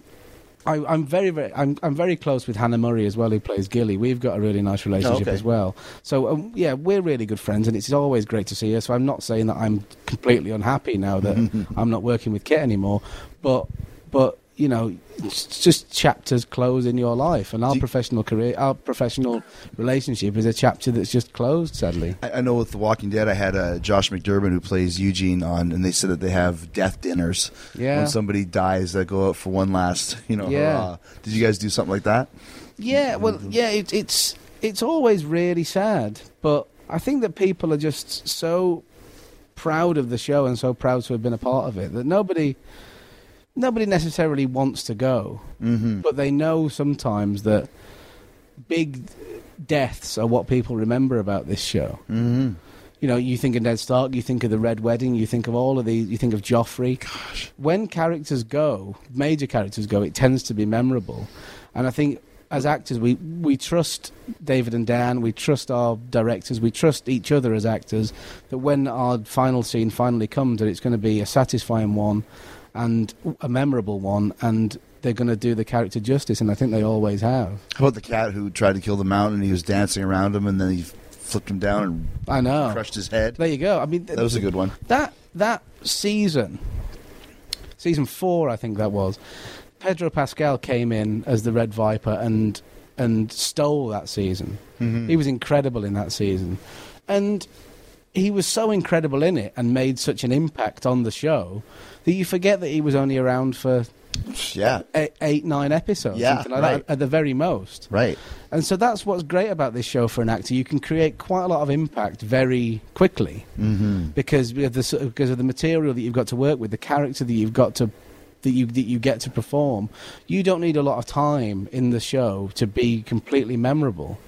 I, 0.66 0.76
I'm 0.86 1.06
very, 1.06 1.30
very, 1.30 1.54
I'm, 1.54 1.78
I'm 1.84 1.94
very 1.94 2.16
close 2.16 2.48
with 2.48 2.56
Hannah 2.56 2.78
Murray 2.78 3.06
as 3.06 3.18
well, 3.18 3.30
who 3.30 3.42
plays 3.42 3.68
Gilly. 3.68 3.98
We've 3.98 4.22
got 4.22 4.38
a 4.38 4.40
really 4.40 4.62
nice 4.62 4.86
relationship 4.86 5.24
okay. 5.24 5.32
as 5.32 5.44
well. 5.44 5.76
So 6.04 6.30
um, 6.30 6.54
yeah, 6.56 6.72
we're 6.72 7.02
really 7.02 7.26
good 7.26 7.42
friends, 7.42 7.68
and 7.68 7.76
it's 7.76 7.92
always 7.92 8.24
great 8.24 8.48
to 8.48 8.56
see 8.56 8.72
her. 8.72 8.80
So 8.80 8.94
I'm 8.94 9.06
not 9.06 9.24
saying 9.24 9.48
that 9.48 9.58
I'm 9.58 9.86
completely 10.06 10.52
unhappy 10.52 10.98
now 10.98 11.20
that 11.20 11.68
I'm 11.76 11.90
not 11.90 12.02
working 12.02 12.32
with 12.32 12.46
Kit 12.46 12.60
anymore, 12.60 13.02
but 13.42 13.68
but 14.10 14.38
you 14.56 14.68
know, 14.70 14.96
it's 15.18 15.64
just 15.64 15.92
chapters 15.92 16.46
close 16.46 16.86
in 16.86 16.98
your 16.98 17.16
life, 17.16 17.54
and 17.54 17.64
our 17.66 17.74
you- 17.74 17.80
professional 17.80 18.24
career, 18.24 18.54
our 18.58 18.74
professional 18.76 19.42
relationship 19.78 20.38
is 20.38 20.46
a 20.46 20.54
chapter 20.54 20.92
that's 20.92 21.12
just 21.12 21.34
closed. 21.34 21.76
Sadly, 21.76 22.16
I, 22.22 22.32
I 22.34 22.42
know 22.42 22.54
with 22.56 22.72
The 22.72 22.78
Walking 22.78 23.10
Dead, 23.10 23.28
I 23.28 23.34
had 23.34 23.56
uh, 23.56 23.80
Josh 23.80 24.12
McDermitt 24.12 24.50
who 24.52 24.60
plays 24.60 25.00
Eugene 25.00 25.42
on, 25.42 25.72
and 25.72 25.84
they 25.84 25.92
said 25.92 26.10
that 26.12 26.20
they 26.20 26.30
have 26.30 26.72
death 26.72 27.02
dinners 27.02 27.50
Yeah. 27.76 27.98
when 27.98 28.08
somebody 28.08 28.46
dies. 28.46 28.94
they 28.94 29.06
go 29.06 29.30
out 29.30 29.36
for 29.38 29.50
one 29.52 29.74
last, 29.74 30.18
you 30.28 30.36
know, 30.36 30.48
Yeah. 30.50 30.60
hurrah. 30.78 30.98
Did 31.24 31.34
you 31.34 31.44
guys 31.44 31.58
do 31.58 31.70
something 31.70 31.92
like 31.92 32.04
that? 32.04 32.28
Yeah, 32.78 33.16
well, 33.18 33.40
yeah, 33.50 33.70
it, 33.70 33.94
it's 33.94 34.36
it's 34.62 34.82
always 34.82 35.26
really 35.26 35.64
sad, 35.64 36.22
but 36.42 36.68
I 36.90 36.98
think 37.00 37.22
that 37.22 37.36
people 37.36 37.74
are 37.74 37.78
just 37.78 38.28
so 38.28 38.84
proud 39.56 39.98
of 39.98 40.10
the 40.10 40.18
show 40.18 40.46
and 40.46 40.58
so 40.58 40.74
proud 40.74 41.04
to 41.04 41.14
have 41.14 41.22
been 41.22 41.34
a 41.34 41.38
part 41.38 41.68
of 41.68 41.78
it 41.78 41.94
that 41.94 42.06
nobody 42.06 42.56
nobody 43.56 43.86
necessarily 43.86 44.46
wants 44.46 44.84
to 44.84 44.96
go, 44.96 45.42
mm-hmm. 45.62 46.02
but 46.02 46.16
they 46.16 46.32
know 46.32 46.68
sometimes 46.68 47.44
that 47.44 47.70
big 48.68 49.08
deaths 49.66 50.18
are 50.18 50.28
what 50.28 50.48
people 50.48 50.76
remember 50.76 51.20
about 51.20 51.48
this 51.48 51.62
show. 51.62 52.00
Mm-hmm. 52.10 52.54
You 53.00 53.08
know, 53.08 53.18
you 53.18 53.38
think 53.38 53.58
of 53.58 53.64
Ned 53.64 53.80
Stark, 53.80 54.16
you 54.16 54.22
think 54.22 54.46
of 54.46 54.52
the 54.52 54.58
Red 54.58 54.80
Wedding, 54.80 55.14
you 55.14 55.28
think 55.28 55.48
of 55.48 55.56
all 55.56 55.78
of 55.78 55.86
these, 55.86 56.08
you 56.08 56.18
think 56.18 56.34
of 56.34 56.42
Joffrey. 56.42 57.00
Gosh. 57.00 57.52
When 57.58 57.88
characters 57.88 58.44
go, 58.44 58.96
major 59.14 59.46
characters 59.46 59.88
go, 59.88 60.02
it 60.02 60.16
tends 60.16 60.42
to 60.44 60.54
be 60.54 60.66
memorable. 60.66 61.28
And 61.76 61.86
I 61.86 61.90
think 61.90 62.22
as 62.50 62.68
actors, 62.68 63.00
we 63.00 63.16
we 63.16 63.58
trust 63.58 64.14
David 64.44 64.76
and 64.76 64.86
Dan. 64.86 65.22
We 65.22 65.32
trust 65.32 65.72
our 65.72 65.98
directors. 66.12 66.62
We 66.62 66.70
trust 66.70 67.10
each 67.10 67.32
other 67.32 67.54
as 67.56 67.66
actors. 67.66 68.14
That 68.52 68.60
when 68.60 68.88
our 68.88 69.18
final 69.20 69.64
scene 69.64 69.90
finally 69.90 70.28
comes, 70.28 70.60
that 70.60 70.68
it's 70.68 70.80
going 70.80 70.92
to 70.92 71.00
be 71.00 71.20
a 71.20 71.26
satisfying 71.26 71.96
one, 71.96 72.24
and 72.74 73.14
a 73.42 73.50
memorable 73.50 74.00
one, 74.00 74.34
and 74.42 74.78
they're 75.02 75.14
going 75.14 75.28
to 75.28 75.36
do 75.36 75.54
the 75.56 75.66
character 75.66 76.00
justice. 76.00 76.42
And 76.42 76.50
I 76.50 76.56
think 76.56 76.72
they 76.72 76.84
always 76.84 77.22
have. 77.22 77.50
How 77.76 77.86
about 77.86 77.94
the 77.96 78.02
cat 78.02 78.32
who 78.34 78.50
tried 78.50 78.74
to 78.76 78.82
kill 78.82 78.96
the 78.96 79.04
mountain? 79.04 79.36
and 79.36 79.44
He 79.44 79.52
was 79.52 79.64
dancing 79.64 80.04
around 80.04 80.36
him, 80.36 80.48
and 80.48 80.60
then 80.60 80.72
he 80.72 80.82
flipped 81.12 81.50
him 81.50 81.60
down 81.60 81.84
and 81.84 82.08
I 82.28 82.42
know. 82.42 82.72
crushed 82.74 82.96
his 82.96 83.08
head. 83.08 83.36
There 83.36 83.48
you 83.48 83.58
go. 83.58 83.80
I 83.80 83.86
mean, 83.86 84.06
th- 84.06 84.18
That 84.18 84.24
was 84.24 84.36
a 84.36 84.40
good 84.40 84.56
one. 84.56 84.72
that 84.88 85.14
that 85.36 85.64
season, 85.84 86.60
season 87.78 88.06
four, 88.06 88.50
I 88.50 88.56
think 88.56 88.78
that 88.78 88.92
was. 88.92 89.18
Pedro 89.80 90.10
Pascal 90.10 90.58
came 90.58 90.92
in 90.92 91.24
as 91.26 91.44
the 91.44 91.52
Red 91.52 91.74
Viper 91.74 92.18
and 92.22 92.62
and 92.98 93.32
stole 93.32 93.88
that 93.90 94.08
season. 94.08 94.58
Mm-hmm. 94.80 95.08
He 95.10 95.16
was 95.18 95.28
incredible 95.28 95.84
in 95.84 95.94
that 95.94 96.12
season, 96.12 96.58
and 97.08 97.46
he 98.14 98.30
was 98.32 98.46
so 98.46 98.72
incredible 98.72 99.24
in 99.24 99.38
it 99.38 99.54
and 99.58 99.74
made 99.74 99.98
such 100.00 100.24
an 100.24 100.32
impact 100.32 100.86
on 100.86 101.04
the 101.04 101.12
show 101.12 101.64
that 102.06 102.14
you 102.14 102.26
forget 102.26 102.60
that 102.60 102.68
he 102.70 102.82
was 102.82 102.96
only 102.96 103.18
around 103.18 103.56
for 103.56 103.86
Yeah, 104.54 104.84
eight, 104.94 105.14
eight 105.22 105.46
nine 105.46 105.72
episodes, 105.72 106.20
Yeah, 106.20 106.36
something 106.36 106.52
like 106.52 106.62
right. 106.62 106.88
that 106.88 106.94
at 106.94 107.00
the 107.00 107.08
very 107.08 107.34
most. 107.34 107.88
right. 107.90 108.18
And 108.52 108.64
so 108.64 108.76
that's 108.76 109.04
what's 109.06 109.24
great 109.24 109.50
about 109.50 109.74
this 109.74 109.86
show 109.86 110.08
for 110.08 110.22
an 110.22 110.30
actor. 110.30 110.54
You 110.54 110.64
can 110.64 110.80
create 110.80 111.18
quite 111.18 111.44
a 111.44 111.48
lot 111.48 111.62
of 111.62 111.70
impact 111.72 112.22
very 112.22 112.82
quickly 112.94 113.46
Mm-hmm. 113.60 114.10
because 114.10 114.52
of 114.52 114.74
the 114.74 115.00
because 115.06 115.30
of 115.32 115.38
the 115.40 115.44
material 115.44 115.94
that 115.94 116.02
you've 116.02 116.14
got 116.14 116.28
to 116.28 116.36
work 116.36 116.60
with, 116.60 116.70
the 116.72 116.78
character 116.78 117.24
that 117.24 117.34
you've 117.34 117.54
got 117.54 117.74
to 117.76 117.90
that 118.44 118.52
you 118.52 118.66
that 118.68 118.82
you 118.82 119.00
get 119.00 119.22
to 119.22 119.30
perform. 119.32 119.90
You 120.28 120.44
don't 120.44 120.62
need 120.62 120.76
a 120.78 120.84
lot 120.84 120.98
of 121.00 121.06
time 121.08 121.68
in 121.72 121.90
the 121.90 122.00
show 122.00 122.52
to 122.56 122.68
be 122.68 123.02
completely 123.02 123.58
memorable. 123.58 124.20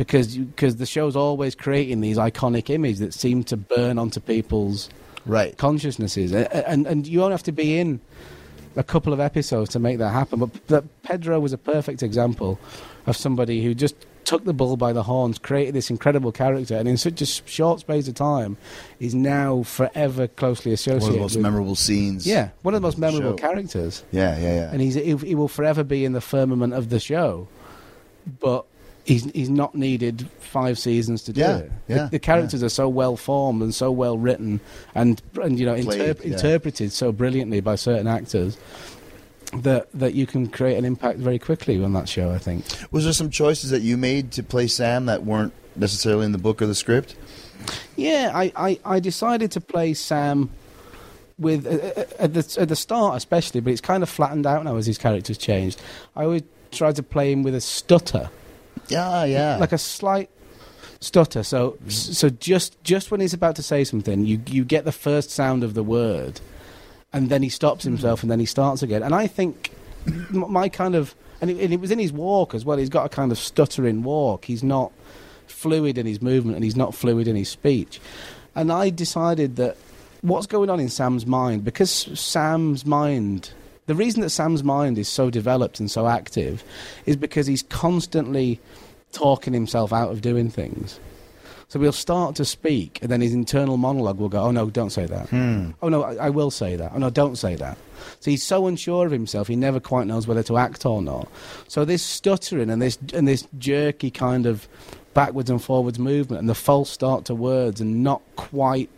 Because 0.00 0.34
because 0.38 0.76
the 0.76 0.86
show's 0.86 1.14
always 1.14 1.54
creating 1.54 2.00
these 2.00 2.16
iconic 2.16 2.70
images 2.70 3.00
that 3.00 3.12
seem 3.12 3.44
to 3.44 3.56
burn 3.58 3.98
onto 3.98 4.18
people's 4.18 4.88
Right. 5.26 5.54
consciousnesses, 5.58 6.32
A- 6.32 6.48
a- 6.50 6.66
and 6.70 6.86
and 6.86 7.06
you 7.06 7.18
don't 7.18 7.32
have 7.32 7.42
to 7.42 7.52
be 7.52 7.78
in 7.78 8.00
a 8.76 8.82
couple 8.82 9.12
of 9.12 9.20
episodes 9.20 9.68
to 9.72 9.78
make 9.78 9.98
that 9.98 10.08
happen. 10.14 10.38
But 10.38 10.66
that 10.68 10.84
Pedro 11.02 11.38
was 11.38 11.52
a 11.52 11.58
perfect 11.58 12.02
example 12.02 12.58
of 13.06 13.14
somebody 13.14 13.62
who 13.62 13.74
just 13.74 13.94
took 14.24 14.44
the 14.44 14.54
bull 14.54 14.78
by 14.78 14.94
the 14.94 15.02
horns, 15.02 15.38
created 15.38 15.74
this 15.74 15.90
incredible 15.90 16.32
character, 16.32 16.76
and 16.76 16.88
in 16.88 16.96
such 16.96 17.20
a 17.20 17.26
short 17.26 17.80
space 17.80 18.08
of 18.08 18.14
time, 18.14 18.56
is 19.00 19.14
now 19.14 19.62
forever 19.64 20.28
closely 20.28 20.72
associated. 20.72 21.02
One 21.02 21.10
of 21.10 21.14
the 21.16 21.20
most 21.20 21.36
with, 21.36 21.42
memorable 21.42 21.74
scenes. 21.76 22.26
Yeah, 22.26 22.48
one 22.62 22.72
of 22.72 22.80
the 22.80 22.86
most 22.88 22.96
memorable 22.96 23.34
characters, 23.34 24.02
Yeah, 24.12 24.38
yeah, 24.38 24.54
yeah. 24.54 24.70
and 24.72 24.80
he's 24.80 24.94
he, 24.94 25.14
he 25.16 25.34
will 25.34 25.48
forever 25.48 25.84
be 25.84 26.06
in 26.06 26.14
the 26.14 26.22
firmament 26.22 26.72
of 26.72 26.88
the 26.88 26.98
show. 27.00 27.48
But. 28.40 28.64
He's, 29.04 29.24
he's 29.32 29.50
not 29.50 29.74
needed 29.74 30.28
five 30.40 30.78
seasons 30.78 31.22
to 31.24 31.32
do 31.32 31.40
Yeah, 31.40 31.56
it. 31.58 31.72
yeah, 31.88 32.04
the, 32.04 32.10
the 32.10 32.18
characters 32.18 32.62
are 32.62 32.68
so 32.68 32.88
well 32.88 33.16
formed 33.16 33.62
and 33.62 33.74
so 33.74 33.90
well 33.90 34.18
written, 34.18 34.60
and 34.94 35.20
and 35.42 35.58
you 35.58 35.66
know 35.66 35.74
Played, 35.82 36.00
interp- 36.16 36.24
yeah. 36.24 36.32
interpreted 36.34 36.92
so 36.92 37.10
brilliantly 37.10 37.60
by 37.60 37.74
certain 37.76 38.06
actors 38.06 38.56
that 39.54 39.88
that 39.92 40.14
you 40.14 40.26
can 40.26 40.48
create 40.48 40.76
an 40.76 40.84
impact 40.84 41.18
very 41.18 41.38
quickly 41.38 41.82
on 41.82 41.92
that 41.94 42.08
show. 42.08 42.30
I 42.30 42.38
think. 42.38 42.64
Was 42.90 43.04
there 43.04 43.12
some 43.12 43.30
choices 43.30 43.70
that 43.70 43.80
you 43.82 43.96
made 43.96 44.32
to 44.32 44.42
play 44.42 44.66
Sam 44.66 45.06
that 45.06 45.24
weren't 45.24 45.52
necessarily 45.76 46.26
in 46.26 46.32
the 46.32 46.38
book 46.38 46.60
or 46.62 46.66
the 46.66 46.74
script? 46.74 47.16
Yeah, 47.96 48.30
I, 48.34 48.52
I, 48.56 48.78
I 48.84 49.00
decided 49.00 49.50
to 49.52 49.60
play 49.60 49.94
Sam 49.94 50.50
with 51.38 51.66
at 51.66 52.34
the 52.34 52.56
at 52.60 52.68
the 52.68 52.76
start 52.76 53.16
especially, 53.16 53.60
but 53.60 53.72
it's 53.72 53.80
kind 53.80 54.02
of 54.02 54.08
flattened 54.08 54.46
out 54.46 54.64
now 54.64 54.76
as 54.76 54.86
his 54.86 54.98
character's 54.98 55.38
changed. 55.38 55.80
I 56.14 56.24
always 56.24 56.42
tried 56.70 56.96
to 56.96 57.02
play 57.02 57.32
him 57.32 57.42
with 57.42 57.54
a 57.54 57.60
stutter, 57.60 58.30
Yeah, 58.90 59.24
yeah. 59.24 59.56
like 59.56 59.72
a 59.72 59.78
slight 59.78 60.30
stutter. 61.00 61.42
So 61.42 61.78
so 61.88 62.28
just 62.30 62.82
just 62.84 63.10
when 63.10 63.20
he's 63.20 63.34
about 63.34 63.56
to 63.56 63.62
say 63.62 63.84
something, 63.84 64.24
you 64.24 64.40
you 64.46 64.64
get 64.64 64.84
the 64.84 64.92
first 64.92 65.30
sound 65.30 65.64
of 65.64 65.74
the 65.74 65.82
word, 65.82 66.40
and 67.12 67.28
then 67.28 67.42
he 67.42 67.48
stops 67.48 67.84
himself, 67.84 68.22
and 68.22 68.30
then 68.30 68.40
he 68.40 68.46
starts 68.46 68.82
again. 68.82 69.02
And 69.02 69.14
I 69.14 69.26
think 69.26 69.72
my 70.30 70.68
kind 70.68 70.94
of 70.94 71.14
and 71.40 71.50
it, 71.50 71.58
and 71.58 71.72
it 71.72 71.80
was 71.80 71.90
in 71.90 71.98
his 71.98 72.12
walk 72.12 72.54
as 72.54 72.64
well. 72.64 72.78
He's 72.78 72.88
got 72.88 73.06
a 73.06 73.08
kind 73.08 73.32
of 73.32 73.38
stuttering 73.38 74.02
walk. 74.02 74.44
He's 74.44 74.62
not 74.62 74.92
fluid 75.46 75.98
in 75.98 76.06
his 76.06 76.22
movement, 76.22 76.56
and 76.56 76.64
he's 76.64 76.76
not 76.76 76.94
fluid 76.94 77.26
in 77.26 77.36
his 77.36 77.48
speech. 77.48 78.00
And 78.54 78.70
I 78.72 78.90
decided 78.90 79.56
that 79.56 79.76
what's 80.22 80.46
going 80.46 80.70
on 80.70 80.80
in 80.80 80.88
Sam's 80.88 81.26
mind 81.26 81.64
because 81.64 81.90
Sam's 81.90 82.84
mind. 82.84 83.52
The 83.86 83.94
reason 83.96 84.20
that 84.20 84.30
Sam's 84.30 84.62
mind 84.62 84.98
is 84.98 85.08
so 85.08 85.30
developed 85.30 85.80
and 85.80 85.90
so 85.90 86.06
active 86.06 86.62
is 87.06 87.16
because 87.16 87.48
he's 87.48 87.64
constantly 87.64 88.60
talking 89.12 89.52
himself 89.52 89.92
out 89.92 90.10
of 90.10 90.20
doing 90.20 90.50
things. 90.50 91.00
So 91.70 91.78
he'll 91.78 91.92
start 91.92 92.34
to 92.34 92.44
speak, 92.44 92.98
and 93.00 93.08
then 93.12 93.20
his 93.20 93.32
internal 93.32 93.76
monologue 93.76 94.18
will 94.18 94.28
go, 94.28 94.42
"Oh 94.42 94.50
no, 94.50 94.70
don't 94.70 94.90
say 94.90 95.06
that. 95.06 95.28
Hmm. 95.28 95.70
Oh 95.80 95.88
no, 95.88 96.02
I, 96.02 96.26
I 96.26 96.30
will 96.30 96.50
say 96.50 96.74
that. 96.74 96.90
Oh 96.92 96.98
no, 96.98 97.10
don't 97.10 97.36
say 97.36 97.54
that." 97.54 97.78
So 98.18 98.32
he's 98.32 98.42
so 98.42 98.66
unsure 98.66 99.06
of 99.06 99.12
himself, 99.12 99.46
he 99.46 99.54
never 99.54 99.78
quite 99.78 100.08
knows 100.08 100.26
whether 100.26 100.42
to 100.44 100.56
act 100.56 100.84
or 100.84 101.00
not. 101.00 101.28
So 101.68 101.84
this 101.84 102.02
stuttering 102.02 102.70
and 102.70 102.82
this 102.82 102.98
and 103.14 103.28
this 103.28 103.46
jerky 103.56 104.10
kind 104.10 104.46
of 104.46 104.68
backwards 105.14 105.48
and 105.48 105.62
forwards 105.62 106.00
movement, 106.00 106.40
and 106.40 106.48
the 106.48 106.56
false 106.56 106.90
start 106.90 107.24
to 107.26 107.36
words, 107.36 107.80
and 107.80 108.02
not 108.02 108.20
quite 108.34 108.90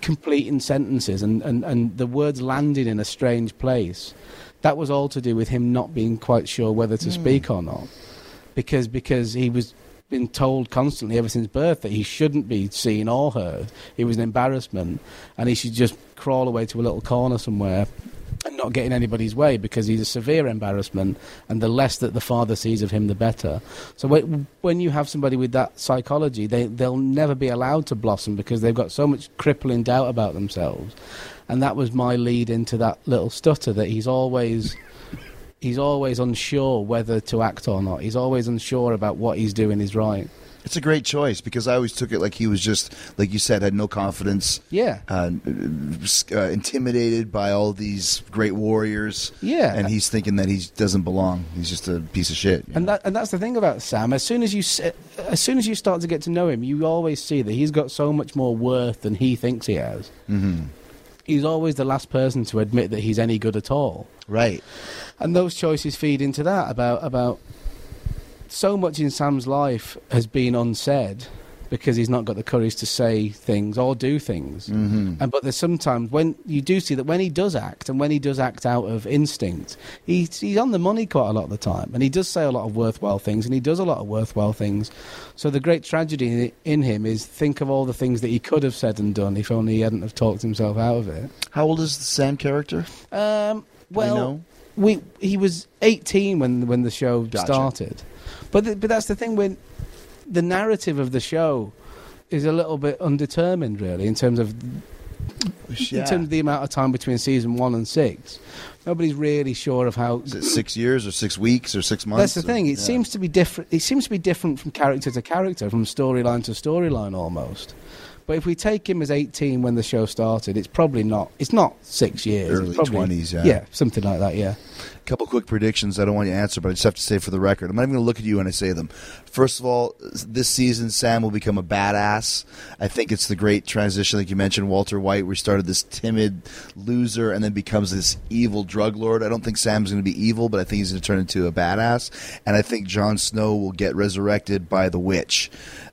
completing 0.00 0.60
sentences, 0.60 1.22
and, 1.22 1.42
and, 1.42 1.64
and 1.64 1.98
the 1.98 2.06
words 2.06 2.40
landing 2.40 2.86
in 2.86 2.98
a 2.98 3.04
strange 3.04 3.56
place. 3.58 4.14
That 4.62 4.78
was 4.78 4.90
all 4.90 5.10
to 5.10 5.20
do 5.20 5.36
with 5.36 5.48
him 5.48 5.70
not 5.72 5.92
being 5.92 6.16
quite 6.16 6.48
sure 6.48 6.72
whether 6.72 6.96
to 6.96 7.04
hmm. 7.06 7.10
speak 7.10 7.50
or 7.50 7.62
not 7.62 7.88
because 8.54 8.88
because 8.88 9.32
he 9.32 9.50
was 9.50 9.74
been 10.10 10.28
told 10.28 10.70
constantly 10.70 11.16
ever 11.16 11.28
since 11.28 11.46
birth 11.46 11.82
that 11.82 11.92
he 11.92 12.02
shouldn't 12.02 12.48
be 12.48 12.68
seen 12.68 13.08
or 13.08 13.30
heard. 13.30 13.70
He 13.96 14.04
was 14.04 14.16
an 14.16 14.22
embarrassment, 14.24 15.00
and 15.38 15.48
he 15.48 15.54
should 15.54 15.72
just 15.72 15.96
crawl 16.16 16.48
away 16.48 16.66
to 16.66 16.80
a 16.80 16.82
little 16.82 17.00
corner 17.00 17.38
somewhere 17.38 17.86
and 18.44 18.56
not 18.56 18.72
get 18.72 18.86
in 18.86 18.92
anybody's 18.92 19.34
way 19.34 19.56
because 19.56 19.86
he's 19.86 20.00
a 20.00 20.04
severe 20.04 20.46
embarrassment. 20.46 21.18
And 21.48 21.62
the 21.62 21.68
less 21.68 21.98
that 21.98 22.14
the 22.14 22.20
father 22.20 22.56
sees 22.56 22.82
of 22.82 22.90
him, 22.90 23.06
the 23.06 23.14
better. 23.14 23.60
So 23.96 24.08
when 24.08 24.80
you 24.80 24.90
have 24.90 25.08
somebody 25.08 25.36
with 25.36 25.52
that 25.52 25.78
psychology, 25.78 26.46
they 26.46 26.66
they'll 26.66 26.96
never 26.96 27.34
be 27.34 27.48
allowed 27.48 27.86
to 27.86 27.94
blossom 27.94 28.36
because 28.36 28.60
they've 28.60 28.74
got 28.74 28.92
so 28.92 29.06
much 29.06 29.34
crippling 29.36 29.82
doubt 29.82 30.08
about 30.08 30.34
themselves. 30.34 30.94
And 31.48 31.62
that 31.62 31.76
was 31.76 31.92
my 31.92 32.16
lead 32.16 32.48
into 32.48 32.76
that 32.78 32.98
little 33.06 33.30
stutter 33.30 33.72
that 33.72 33.86
he's 33.86 34.06
always 34.06 34.76
he's 35.60 35.78
always 35.78 36.18
unsure 36.18 36.84
whether 36.84 37.20
to 37.20 37.42
act 37.42 37.68
or 37.68 37.82
not. 37.82 38.00
He's 38.00 38.16
always 38.16 38.48
unsure 38.48 38.92
about 38.92 39.16
what 39.16 39.38
he's 39.38 39.52
doing 39.52 39.80
is 39.80 39.94
right. 39.94 40.28
It's 40.64 40.76
a 40.76 40.80
great 40.80 41.06
choice 41.06 41.40
because 41.40 41.66
I 41.66 41.74
always 41.74 41.94
took 41.94 42.12
it 42.12 42.18
like 42.18 42.34
he 42.34 42.46
was 42.46 42.60
just, 42.60 42.94
like 43.18 43.32
you 43.32 43.38
said, 43.38 43.62
had 43.62 43.72
no 43.72 43.88
confidence. 43.88 44.60
Yeah. 44.68 45.00
Uh, 45.08 45.30
uh, 46.32 46.40
intimidated 46.42 47.32
by 47.32 47.50
all 47.50 47.72
these 47.72 48.22
great 48.30 48.52
warriors. 48.52 49.32
Yeah. 49.40 49.74
And 49.74 49.88
he's 49.88 50.10
thinking 50.10 50.36
that 50.36 50.48
he 50.48 50.66
doesn't 50.76 51.02
belong. 51.02 51.46
He's 51.54 51.70
just 51.70 51.88
a 51.88 52.00
piece 52.00 52.28
of 52.28 52.36
shit. 52.36 52.66
And 52.74 52.86
know? 52.86 52.92
that 52.92 53.02
and 53.04 53.16
that's 53.16 53.30
the 53.30 53.38
thing 53.38 53.56
about 53.56 53.80
Sam. 53.80 54.12
As 54.12 54.22
soon 54.22 54.42
as 54.42 54.52
you 54.52 54.60
as 55.28 55.40
soon 55.40 55.56
as 55.56 55.66
you 55.66 55.74
start 55.74 56.02
to 56.02 56.06
get 56.06 56.22
to 56.22 56.30
know 56.30 56.48
him, 56.48 56.62
you 56.62 56.84
always 56.84 57.22
see 57.22 57.40
that 57.40 57.52
he's 57.52 57.70
got 57.70 57.90
so 57.90 58.12
much 58.12 58.36
more 58.36 58.54
worth 58.54 59.00
than 59.00 59.14
he 59.14 59.36
thinks 59.36 59.64
he 59.64 59.74
has. 59.74 60.10
Mm-hmm. 60.28 60.64
He's 61.30 61.44
always 61.44 61.76
the 61.76 61.84
last 61.84 62.10
person 62.10 62.44
to 62.46 62.58
admit 62.58 62.90
that 62.90 63.00
he's 63.00 63.18
any 63.18 63.38
good 63.38 63.56
at 63.56 63.70
all. 63.70 64.08
right. 64.26 64.62
and 65.20 65.36
those 65.36 65.54
choices 65.54 65.94
feed 65.96 66.20
into 66.20 66.42
that 66.42 66.70
about 66.70 67.04
about 67.04 67.38
so 68.48 68.76
much 68.76 68.98
in 68.98 69.10
Sam's 69.10 69.46
life 69.46 69.96
has 70.10 70.26
been 70.26 70.54
unsaid 70.54 71.26
because 71.70 71.96
he's 71.96 72.10
not 72.10 72.24
got 72.24 72.36
the 72.36 72.42
courage 72.42 72.76
to 72.76 72.86
say 72.86 73.28
things 73.28 73.78
or 73.78 73.94
do 73.94 74.18
things. 74.18 74.68
Mm-hmm. 74.68 75.14
And 75.20 75.30
but 75.30 75.42
there's 75.42 75.56
sometimes 75.56 76.10
when 76.10 76.34
you 76.44 76.60
do 76.60 76.80
see 76.80 76.94
that 76.96 77.04
when 77.04 77.20
he 77.20 77.30
does 77.30 77.54
act 77.54 77.88
and 77.88 77.98
when 77.98 78.10
he 78.10 78.18
does 78.18 78.38
act 78.38 78.66
out 78.66 78.84
of 78.84 79.06
instinct, 79.06 79.76
he's 80.04 80.40
he's 80.40 80.58
on 80.58 80.72
the 80.72 80.78
money 80.78 81.06
quite 81.06 81.28
a 81.28 81.32
lot 81.32 81.44
of 81.44 81.50
the 81.50 81.56
time, 81.56 81.90
and 81.94 82.02
he 82.02 82.08
does 82.08 82.28
say 82.28 82.42
a 82.42 82.50
lot 82.50 82.66
of 82.66 82.76
worthwhile 82.76 83.18
things, 83.18 83.46
and 83.46 83.54
he 83.54 83.60
does 83.60 83.78
a 83.78 83.84
lot 83.84 83.98
of 83.98 84.08
worthwhile 84.08 84.52
things. 84.52 84.90
So 85.36 85.48
the 85.48 85.60
great 85.60 85.84
tragedy 85.84 86.52
in 86.64 86.82
him 86.82 87.06
is 87.06 87.24
think 87.24 87.60
of 87.60 87.70
all 87.70 87.86
the 87.86 87.94
things 87.94 88.20
that 88.20 88.28
he 88.28 88.38
could 88.38 88.62
have 88.64 88.74
said 88.74 88.98
and 88.98 89.14
done 89.14 89.36
if 89.36 89.50
only 89.50 89.74
he 89.74 89.80
hadn't 89.80 90.02
have 90.02 90.14
talked 90.14 90.42
himself 90.42 90.76
out 90.76 90.96
of 90.96 91.08
it. 91.08 91.30
How 91.50 91.64
old 91.64 91.80
is 91.80 91.96
the 91.96 92.04
Sam 92.04 92.36
character? 92.36 92.84
Um, 93.12 93.64
well, 93.90 94.40
we 94.76 95.00
he 95.20 95.36
was 95.36 95.68
18 95.82 96.38
when 96.38 96.66
when 96.66 96.82
the 96.82 96.90
show 96.90 97.22
Gotcha. 97.22 97.46
started, 97.46 98.02
but 98.50 98.64
th- 98.64 98.80
but 98.80 98.88
that's 98.88 99.06
the 99.06 99.14
thing 99.14 99.36
when 99.36 99.56
the 100.30 100.42
narrative 100.42 100.98
of 100.98 101.12
the 101.12 101.20
show 101.20 101.72
is 102.30 102.44
a 102.44 102.52
little 102.52 102.78
bit 102.78 103.00
undetermined, 103.00 103.80
really, 103.80 104.06
in 104.06 104.14
terms 104.14 104.38
of 104.38 104.54
in 105.68 106.04
terms 106.06 106.24
of 106.24 106.30
the 106.30 106.40
amount 106.40 106.62
of 106.64 106.70
time 106.70 106.92
between 106.92 107.18
season 107.18 107.56
one 107.56 107.74
and 107.74 107.86
six. 107.86 108.38
Nobody's 108.86 109.14
really 109.14 109.52
sure 109.52 109.86
of 109.86 109.94
how. 109.94 110.20
Is 110.20 110.34
it 110.34 110.44
six 110.44 110.76
years 110.76 111.06
or 111.06 111.12
six 111.12 111.36
weeks 111.36 111.74
or 111.74 111.82
six 111.82 112.06
months? 112.06 112.20
That's 112.20 112.34
the 112.34 112.50
or- 112.50 112.54
thing. 112.54 112.66
It 112.66 112.70
yeah. 112.70 112.76
seems 112.76 113.10
to 113.10 113.18
be 113.18 113.28
different. 113.28 113.72
It 113.72 113.80
seems 113.80 114.04
to 114.04 114.10
be 114.10 114.18
different 114.18 114.58
from 114.58 114.70
character 114.70 115.10
to 115.10 115.22
character, 115.22 115.68
from 115.68 115.84
storyline 115.84 116.44
to 116.44 116.52
storyline, 116.52 117.14
almost. 117.16 117.74
But 118.26 118.36
if 118.36 118.46
we 118.46 118.54
take 118.54 118.88
him 118.88 119.02
as 119.02 119.10
18 119.10 119.62
when 119.62 119.74
the 119.74 119.82
show 119.82 120.06
started, 120.06 120.56
it's 120.56 120.68
probably 120.68 121.02
not. 121.02 121.30
It's 121.38 121.52
not 121.52 121.74
six 121.82 122.24
years. 122.24 122.58
Early 122.60 122.74
probably- 122.74 122.96
20s, 123.16 123.32
yeah. 123.32 123.44
Yeah, 123.44 123.64
something 123.70 124.04
like 124.04 124.20
that. 124.20 124.36
Yeah. 124.36 124.54
A 124.96 125.04
couple 125.10 125.26
quick 125.26 125.46
predictions. 125.46 125.98
I 125.98 126.04
don't 126.04 126.14
want 126.14 126.28
you 126.28 126.34
to 126.34 126.40
answer, 126.40 126.60
but 126.60 126.68
I 126.68 126.72
just 126.72 126.84
have 126.84 126.94
to 126.94 127.02
say 127.02 127.18
for 127.18 127.30
the 127.30 127.40
record. 127.40 127.68
I'm 127.70 127.76
not 127.76 127.82
even 127.82 127.94
going 127.94 128.02
to 128.02 128.06
look 128.06 128.18
at 128.18 128.24
you 128.24 128.36
when 128.36 128.46
I 128.46 128.50
say 128.50 128.72
them. 128.72 128.88
First 129.26 129.58
of 129.58 129.66
all, 129.66 129.96
this 130.00 130.48
season, 130.48 130.90
Sam 130.90 131.22
will 131.22 131.30
become 131.32 131.58
a 131.58 131.62
badass. 131.62 132.44
I 132.78 132.86
think 132.88 133.10
it's 133.10 133.26
the 133.26 133.34
great 133.36 133.66
transition, 133.66 134.18
like 134.18 134.30
you 134.30 134.36
mentioned, 134.36 134.68
Walter 134.68 135.00
White, 135.00 135.26
where 135.26 135.34
he 135.34 135.38
started 135.38 135.66
this 135.66 135.82
timid 135.82 136.42
loser 136.76 137.32
and 137.32 137.42
then 137.42 137.52
becomes 137.52 137.90
this 137.90 138.16
evil 138.30 138.62
drug 138.62 138.94
lord. 138.96 139.22
I 139.22 139.28
don't 139.28 139.44
think 139.44 139.56
Sam's 139.56 139.90
going 139.90 140.02
to 140.02 140.08
be 140.10 140.22
evil, 140.24 140.48
but 140.48 140.60
I 140.60 140.64
think 140.64 140.78
he's 140.78 140.92
going 140.92 141.00
to 141.00 141.06
turn 141.06 141.18
into 141.18 141.46
a 141.46 141.52
badass. 141.52 142.38
And 142.46 142.54
I 142.56 142.62
think 142.62 142.86
Jon 142.86 143.18
Snow 143.18 143.56
will 143.56 143.72
get 143.72 143.96
resurrected 143.96 144.68
by 144.68 144.88
the 144.88 144.98
witch. 145.00 145.50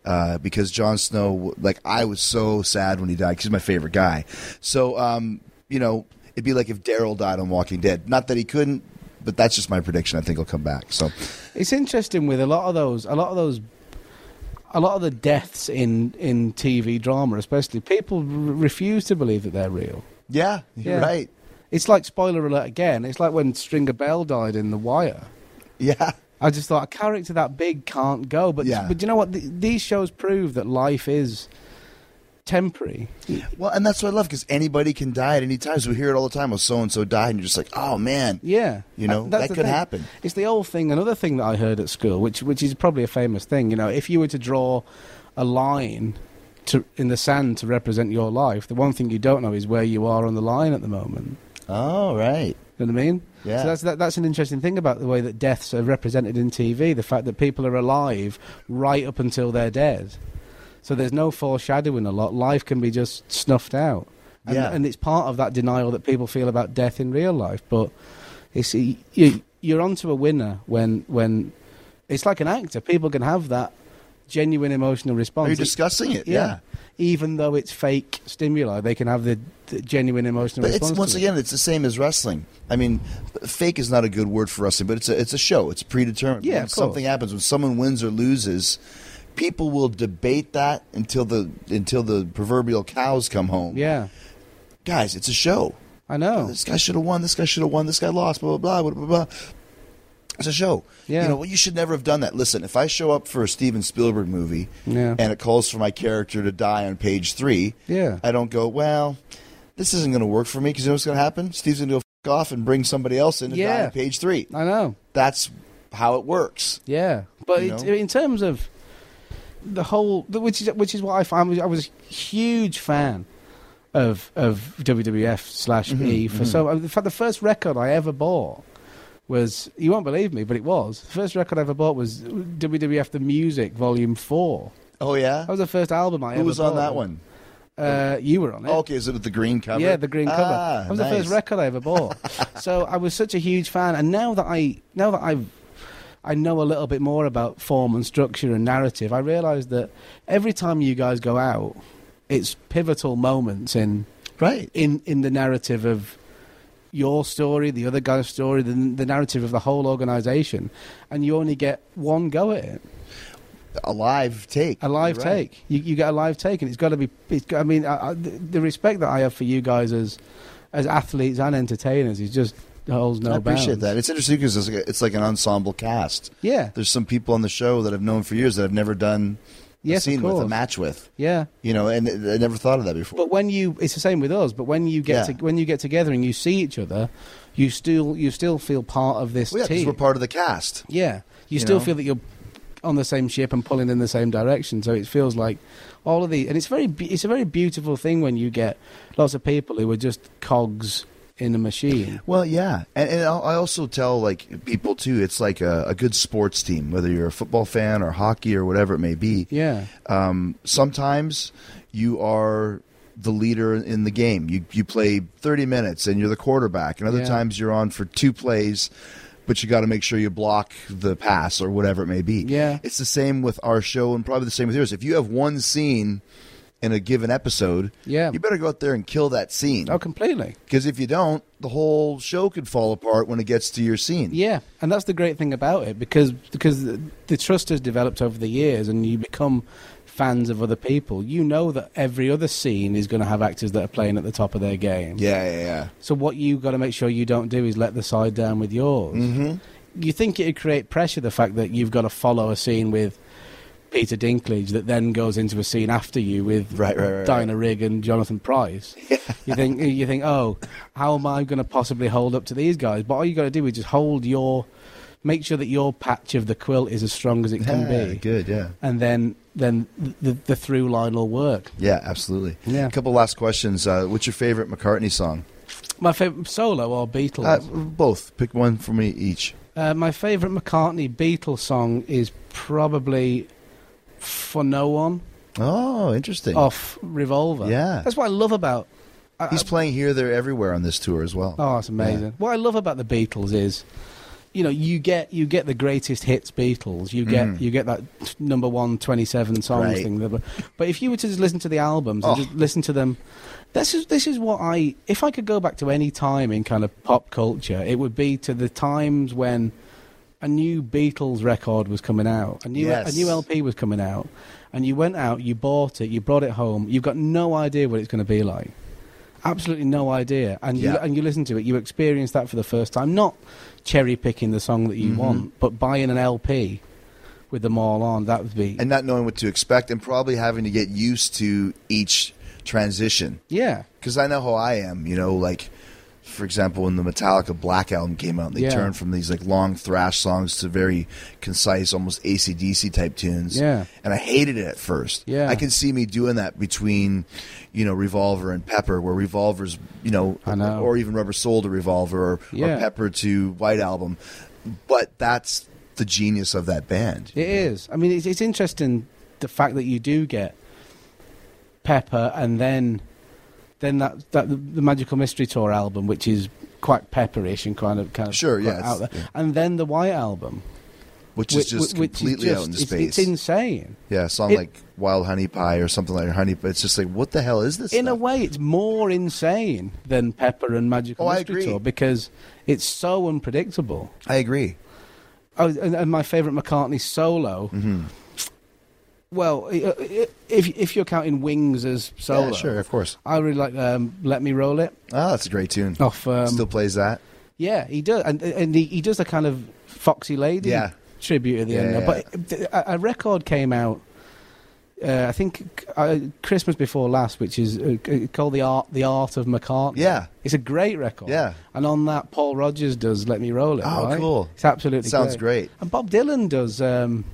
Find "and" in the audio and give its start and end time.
33.72-33.86, 36.82-36.92, 37.32-37.40, 64.46-64.56, 64.72-64.86, 105.18-105.32, 112.52-112.66, 143.96-144.12, 147.96-148.06, 148.54-148.66, 161.12-161.24, 166.62-166.70, 171.40-171.56, 181.88-182.08, 186.12-186.26, 193.54-193.64, 196.48-196.58, 202.96-203.10, 203.12-203.22, 216.08-216.20, 217.00-217.08, 224.14-224.26, 228.94-229.08, 234.80-234.92, 238.90-239.08, 257.82-258.04, 268.82-269.00, 302.26-302.34, 314.74-314.86, 320.64-320.78, 320.98-321.16, 328.78-328.90, 329.90-330.02, 344.04-344.14, 348.52-348.66, 362.36-362.60, 367.66-367.76, 369.34-369.54, 380.76-380.90, 385.68-385.96, 385.96-386.12, 398.24-398.42, 398.42-398.74, 411.74-411.86, 415.82-415.92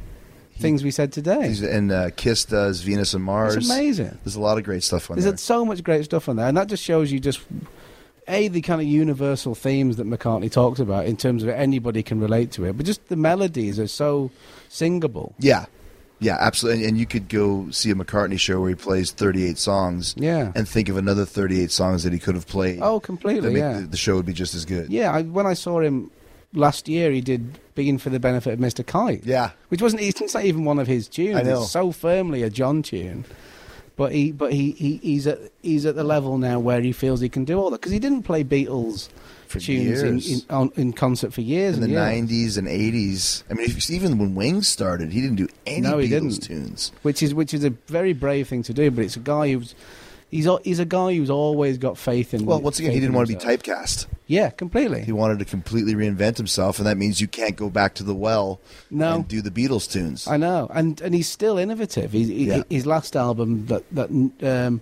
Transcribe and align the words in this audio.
things 0.57 0.83
we 0.83 0.91
said 0.91 1.11
today. 1.11 1.55
And 1.63 1.91
uh, 1.91 2.09
Kiss 2.15 2.45
does 2.45 2.81
Venus 2.81 3.13
and 3.13 3.23
Mars. 3.23 3.55
It's 3.55 3.69
amazing. 3.69 4.17
There's 4.23 4.35
a 4.35 4.41
lot 4.41 4.57
of 4.57 4.63
great 4.63 4.83
stuff 4.83 5.09
on 5.09 5.17
There's 5.17 5.25
there. 5.25 5.37
so 5.37 5.65
much 5.65 5.83
great 5.83 6.05
stuff 6.05 6.29
on 6.29 6.35
there, 6.37 6.47
and 6.47 6.55
that 6.57 6.67
just 6.67 6.83
shows 6.83 7.11
you 7.11 7.19
just 7.19 7.41
a 8.27 8.47
the 8.47 8.61
kind 8.61 8.79
of 8.79 8.87
universal 8.87 9.53
themes 9.55 9.97
that 9.97 10.07
McCartney 10.07 10.49
talks 10.51 10.79
about 10.79 11.05
in 11.05 11.17
terms 11.17 11.43
of 11.43 11.49
anybody 11.49 12.01
can 12.03 12.19
relate 12.21 12.51
to 12.53 12.63
it, 12.65 12.77
but 12.77 12.85
just 12.85 13.05
the 13.09 13.15
melodies 13.17 13.77
are 13.79 13.87
so 13.87 14.31
singable. 14.69 15.35
yeah, 15.39 15.65
yeah, 16.19 16.37
absolutely. 16.39 16.83
And, 16.83 16.91
and 16.91 16.97
you 16.97 17.05
could 17.05 17.27
go 17.27 17.69
see 17.71 17.91
a 17.91 17.95
McCartney 17.95 18.39
show 18.39 18.61
where 18.61 18.69
he 18.69 18.75
plays 18.75 19.11
38 19.11 19.57
songs, 19.57 20.15
Yeah. 20.17 20.53
and 20.55 20.65
think 20.69 20.87
of 20.87 20.95
another 20.95 21.25
38 21.25 21.69
songs 21.69 22.03
that 22.03 22.13
he 22.13 22.19
could 22.19 22.35
have 22.35 22.47
played. 22.47 22.79
Oh, 22.81 23.01
completely. 23.01 23.49
make 23.49 23.57
Yeah, 23.59 23.81
the, 23.81 23.87
the 23.87 23.97
show 23.97 24.15
would 24.15 24.25
be 24.25 24.31
just 24.33 24.55
as 24.55 24.63
good. 24.63 24.89
yeah. 24.89 25.11
I, 25.11 25.23
when 25.23 25.45
I 25.45 25.53
saw 25.53 25.81
him 25.81 26.09
last 26.53 26.87
year, 26.87 27.11
he 27.11 27.21
did 27.21 27.59
"Being 27.75 27.97
for 27.97 28.09
the 28.09 28.19
Benefit 28.19 28.53
of 28.53 28.59
Mr. 28.59 28.85
Kite," 28.85 29.25
Yeah. 29.25 29.51
which 29.69 29.81
wasn't. 29.81 30.01
It's 30.01 30.33
not 30.33 30.45
even 30.45 30.65
one 30.65 30.79
of 30.79 30.87
his 30.87 31.07
tunes. 31.07 31.35
I 31.37 31.41
know. 31.43 31.61
It's 31.63 31.71
so 31.71 31.91
firmly 31.91 32.43
a 32.43 32.49
John 32.49 32.81
tune. 32.83 33.25
But 33.95 34.11
he, 34.11 34.31
but 34.31 34.51
he, 34.53 34.71
he, 34.71 34.97
he's 34.97 35.27
at 35.27 35.39
he's 35.61 35.85
at 35.85 35.95
the 35.95 36.03
level 36.03 36.39
now 36.39 36.59
where 36.59 36.81
he 36.81 36.91
feels 36.91 37.19
he 37.21 37.29
can 37.29 37.45
do 37.45 37.59
all 37.59 37.69
that 37.69 37.79
because 37.79 37.91
he 37.91 37.99
didn't 37.99 38.23
play 38.23 38.43
Beatles 38.43 39.09
For 39.47 39.59
tunes 39.59 40.01
in, 40.01 40.19
in, 40.19 40.41
on, 40.49 40.71
in 40.75 40.93
concert 40.93 41.31
for 41.31 41.41
years 41.41 41.75
in 41.77 41.81
the 41.81 41.87
90s 41.95 42.57
and 42.57 42.67
80s. 42.67 43.43
I 43.51 43.53
mean, 43.53 43.65
if, 43.69 43.91
even 43.91 44.17
when 44.17 44.33
Wings 44.33 44.67
started, 44.67 45.11
he 45.11 45.21
didn't 45.21 45.35
do 45.35 45.47
any 45.67 45.81
No, 45.81 45.99
he 45.99 46.07
Beatles 46.09 46.39
didn't. 46.39 46.43
tunes. 46.43 46.91
which 47.03 47.21
is 47.21 47.35
which 47.35 47.53
is 47.53 47.63
a 47.63 47.69
very 47.85 48.13
brave 48.13 48.47
thing 48.47 48.63
to 48.63 48.73
do. 48.73 48.89
But 48.89 49.05
it's 49.05 49.15
a 49.15 49.19
guy 49.19 49.53
who's 49.53 49.75
he's 50.33 50.45
a- 50.47 50.59
he's 50.63 50.79
a 50.79 50.85
guy 50.85 51.13
who's 51.15 51.29
always 51.29 51.77
got 51.77 51.97
faith 51.97 52.33
in. 52.33 52.45
Well, 52.45 52.59
once 52.61 52.79
again, 52.79 52.91
he 52.91 52.99
didn't 52.99 53.13
want 53.15 53.27
to 53.29 53.33
be 53.37 53.39
typecast. 53.39 54.07
Yeah, 54.27 54.49
completely. 54.49 55.01
He 55.03 55.11
wanted 55.11 55.39
to 55.39 55.45
completely 55.45 55.93
reinvent 55.95 56.37
himself, 56.37 56.79
and 56.79 56.87
that 56.87 56.97
means 56.97 57.19
you 57.21 57.27
can't 57.27 57.55
go 57.55 57.69
back 57.69 57.93
to 57.95 58.03
the 58.03 58.15
well 58.15 58.59
No. 58.89 59.15
and 59.15 59.27
do 59.27 59.41
the 59.41 59.51
Beatles 59.51 59.89
tunes. 59.91 60.27
I 60.27 60.37
know, 60.37 60.69
and 60.73 60.99
and 61.01 61.13
he's 61.13 61.27
still 61.29 61.57
innovative. 61.57 62.11
He, 62.11 62.23
he, 62.25 62.45
Yeah. 62.47 62.63
His 62.69 62.85
last 62.85 63.15
album 63.15 63.65
that 63.67 63.83
that 63.91 64.09
um, 64.41 64.81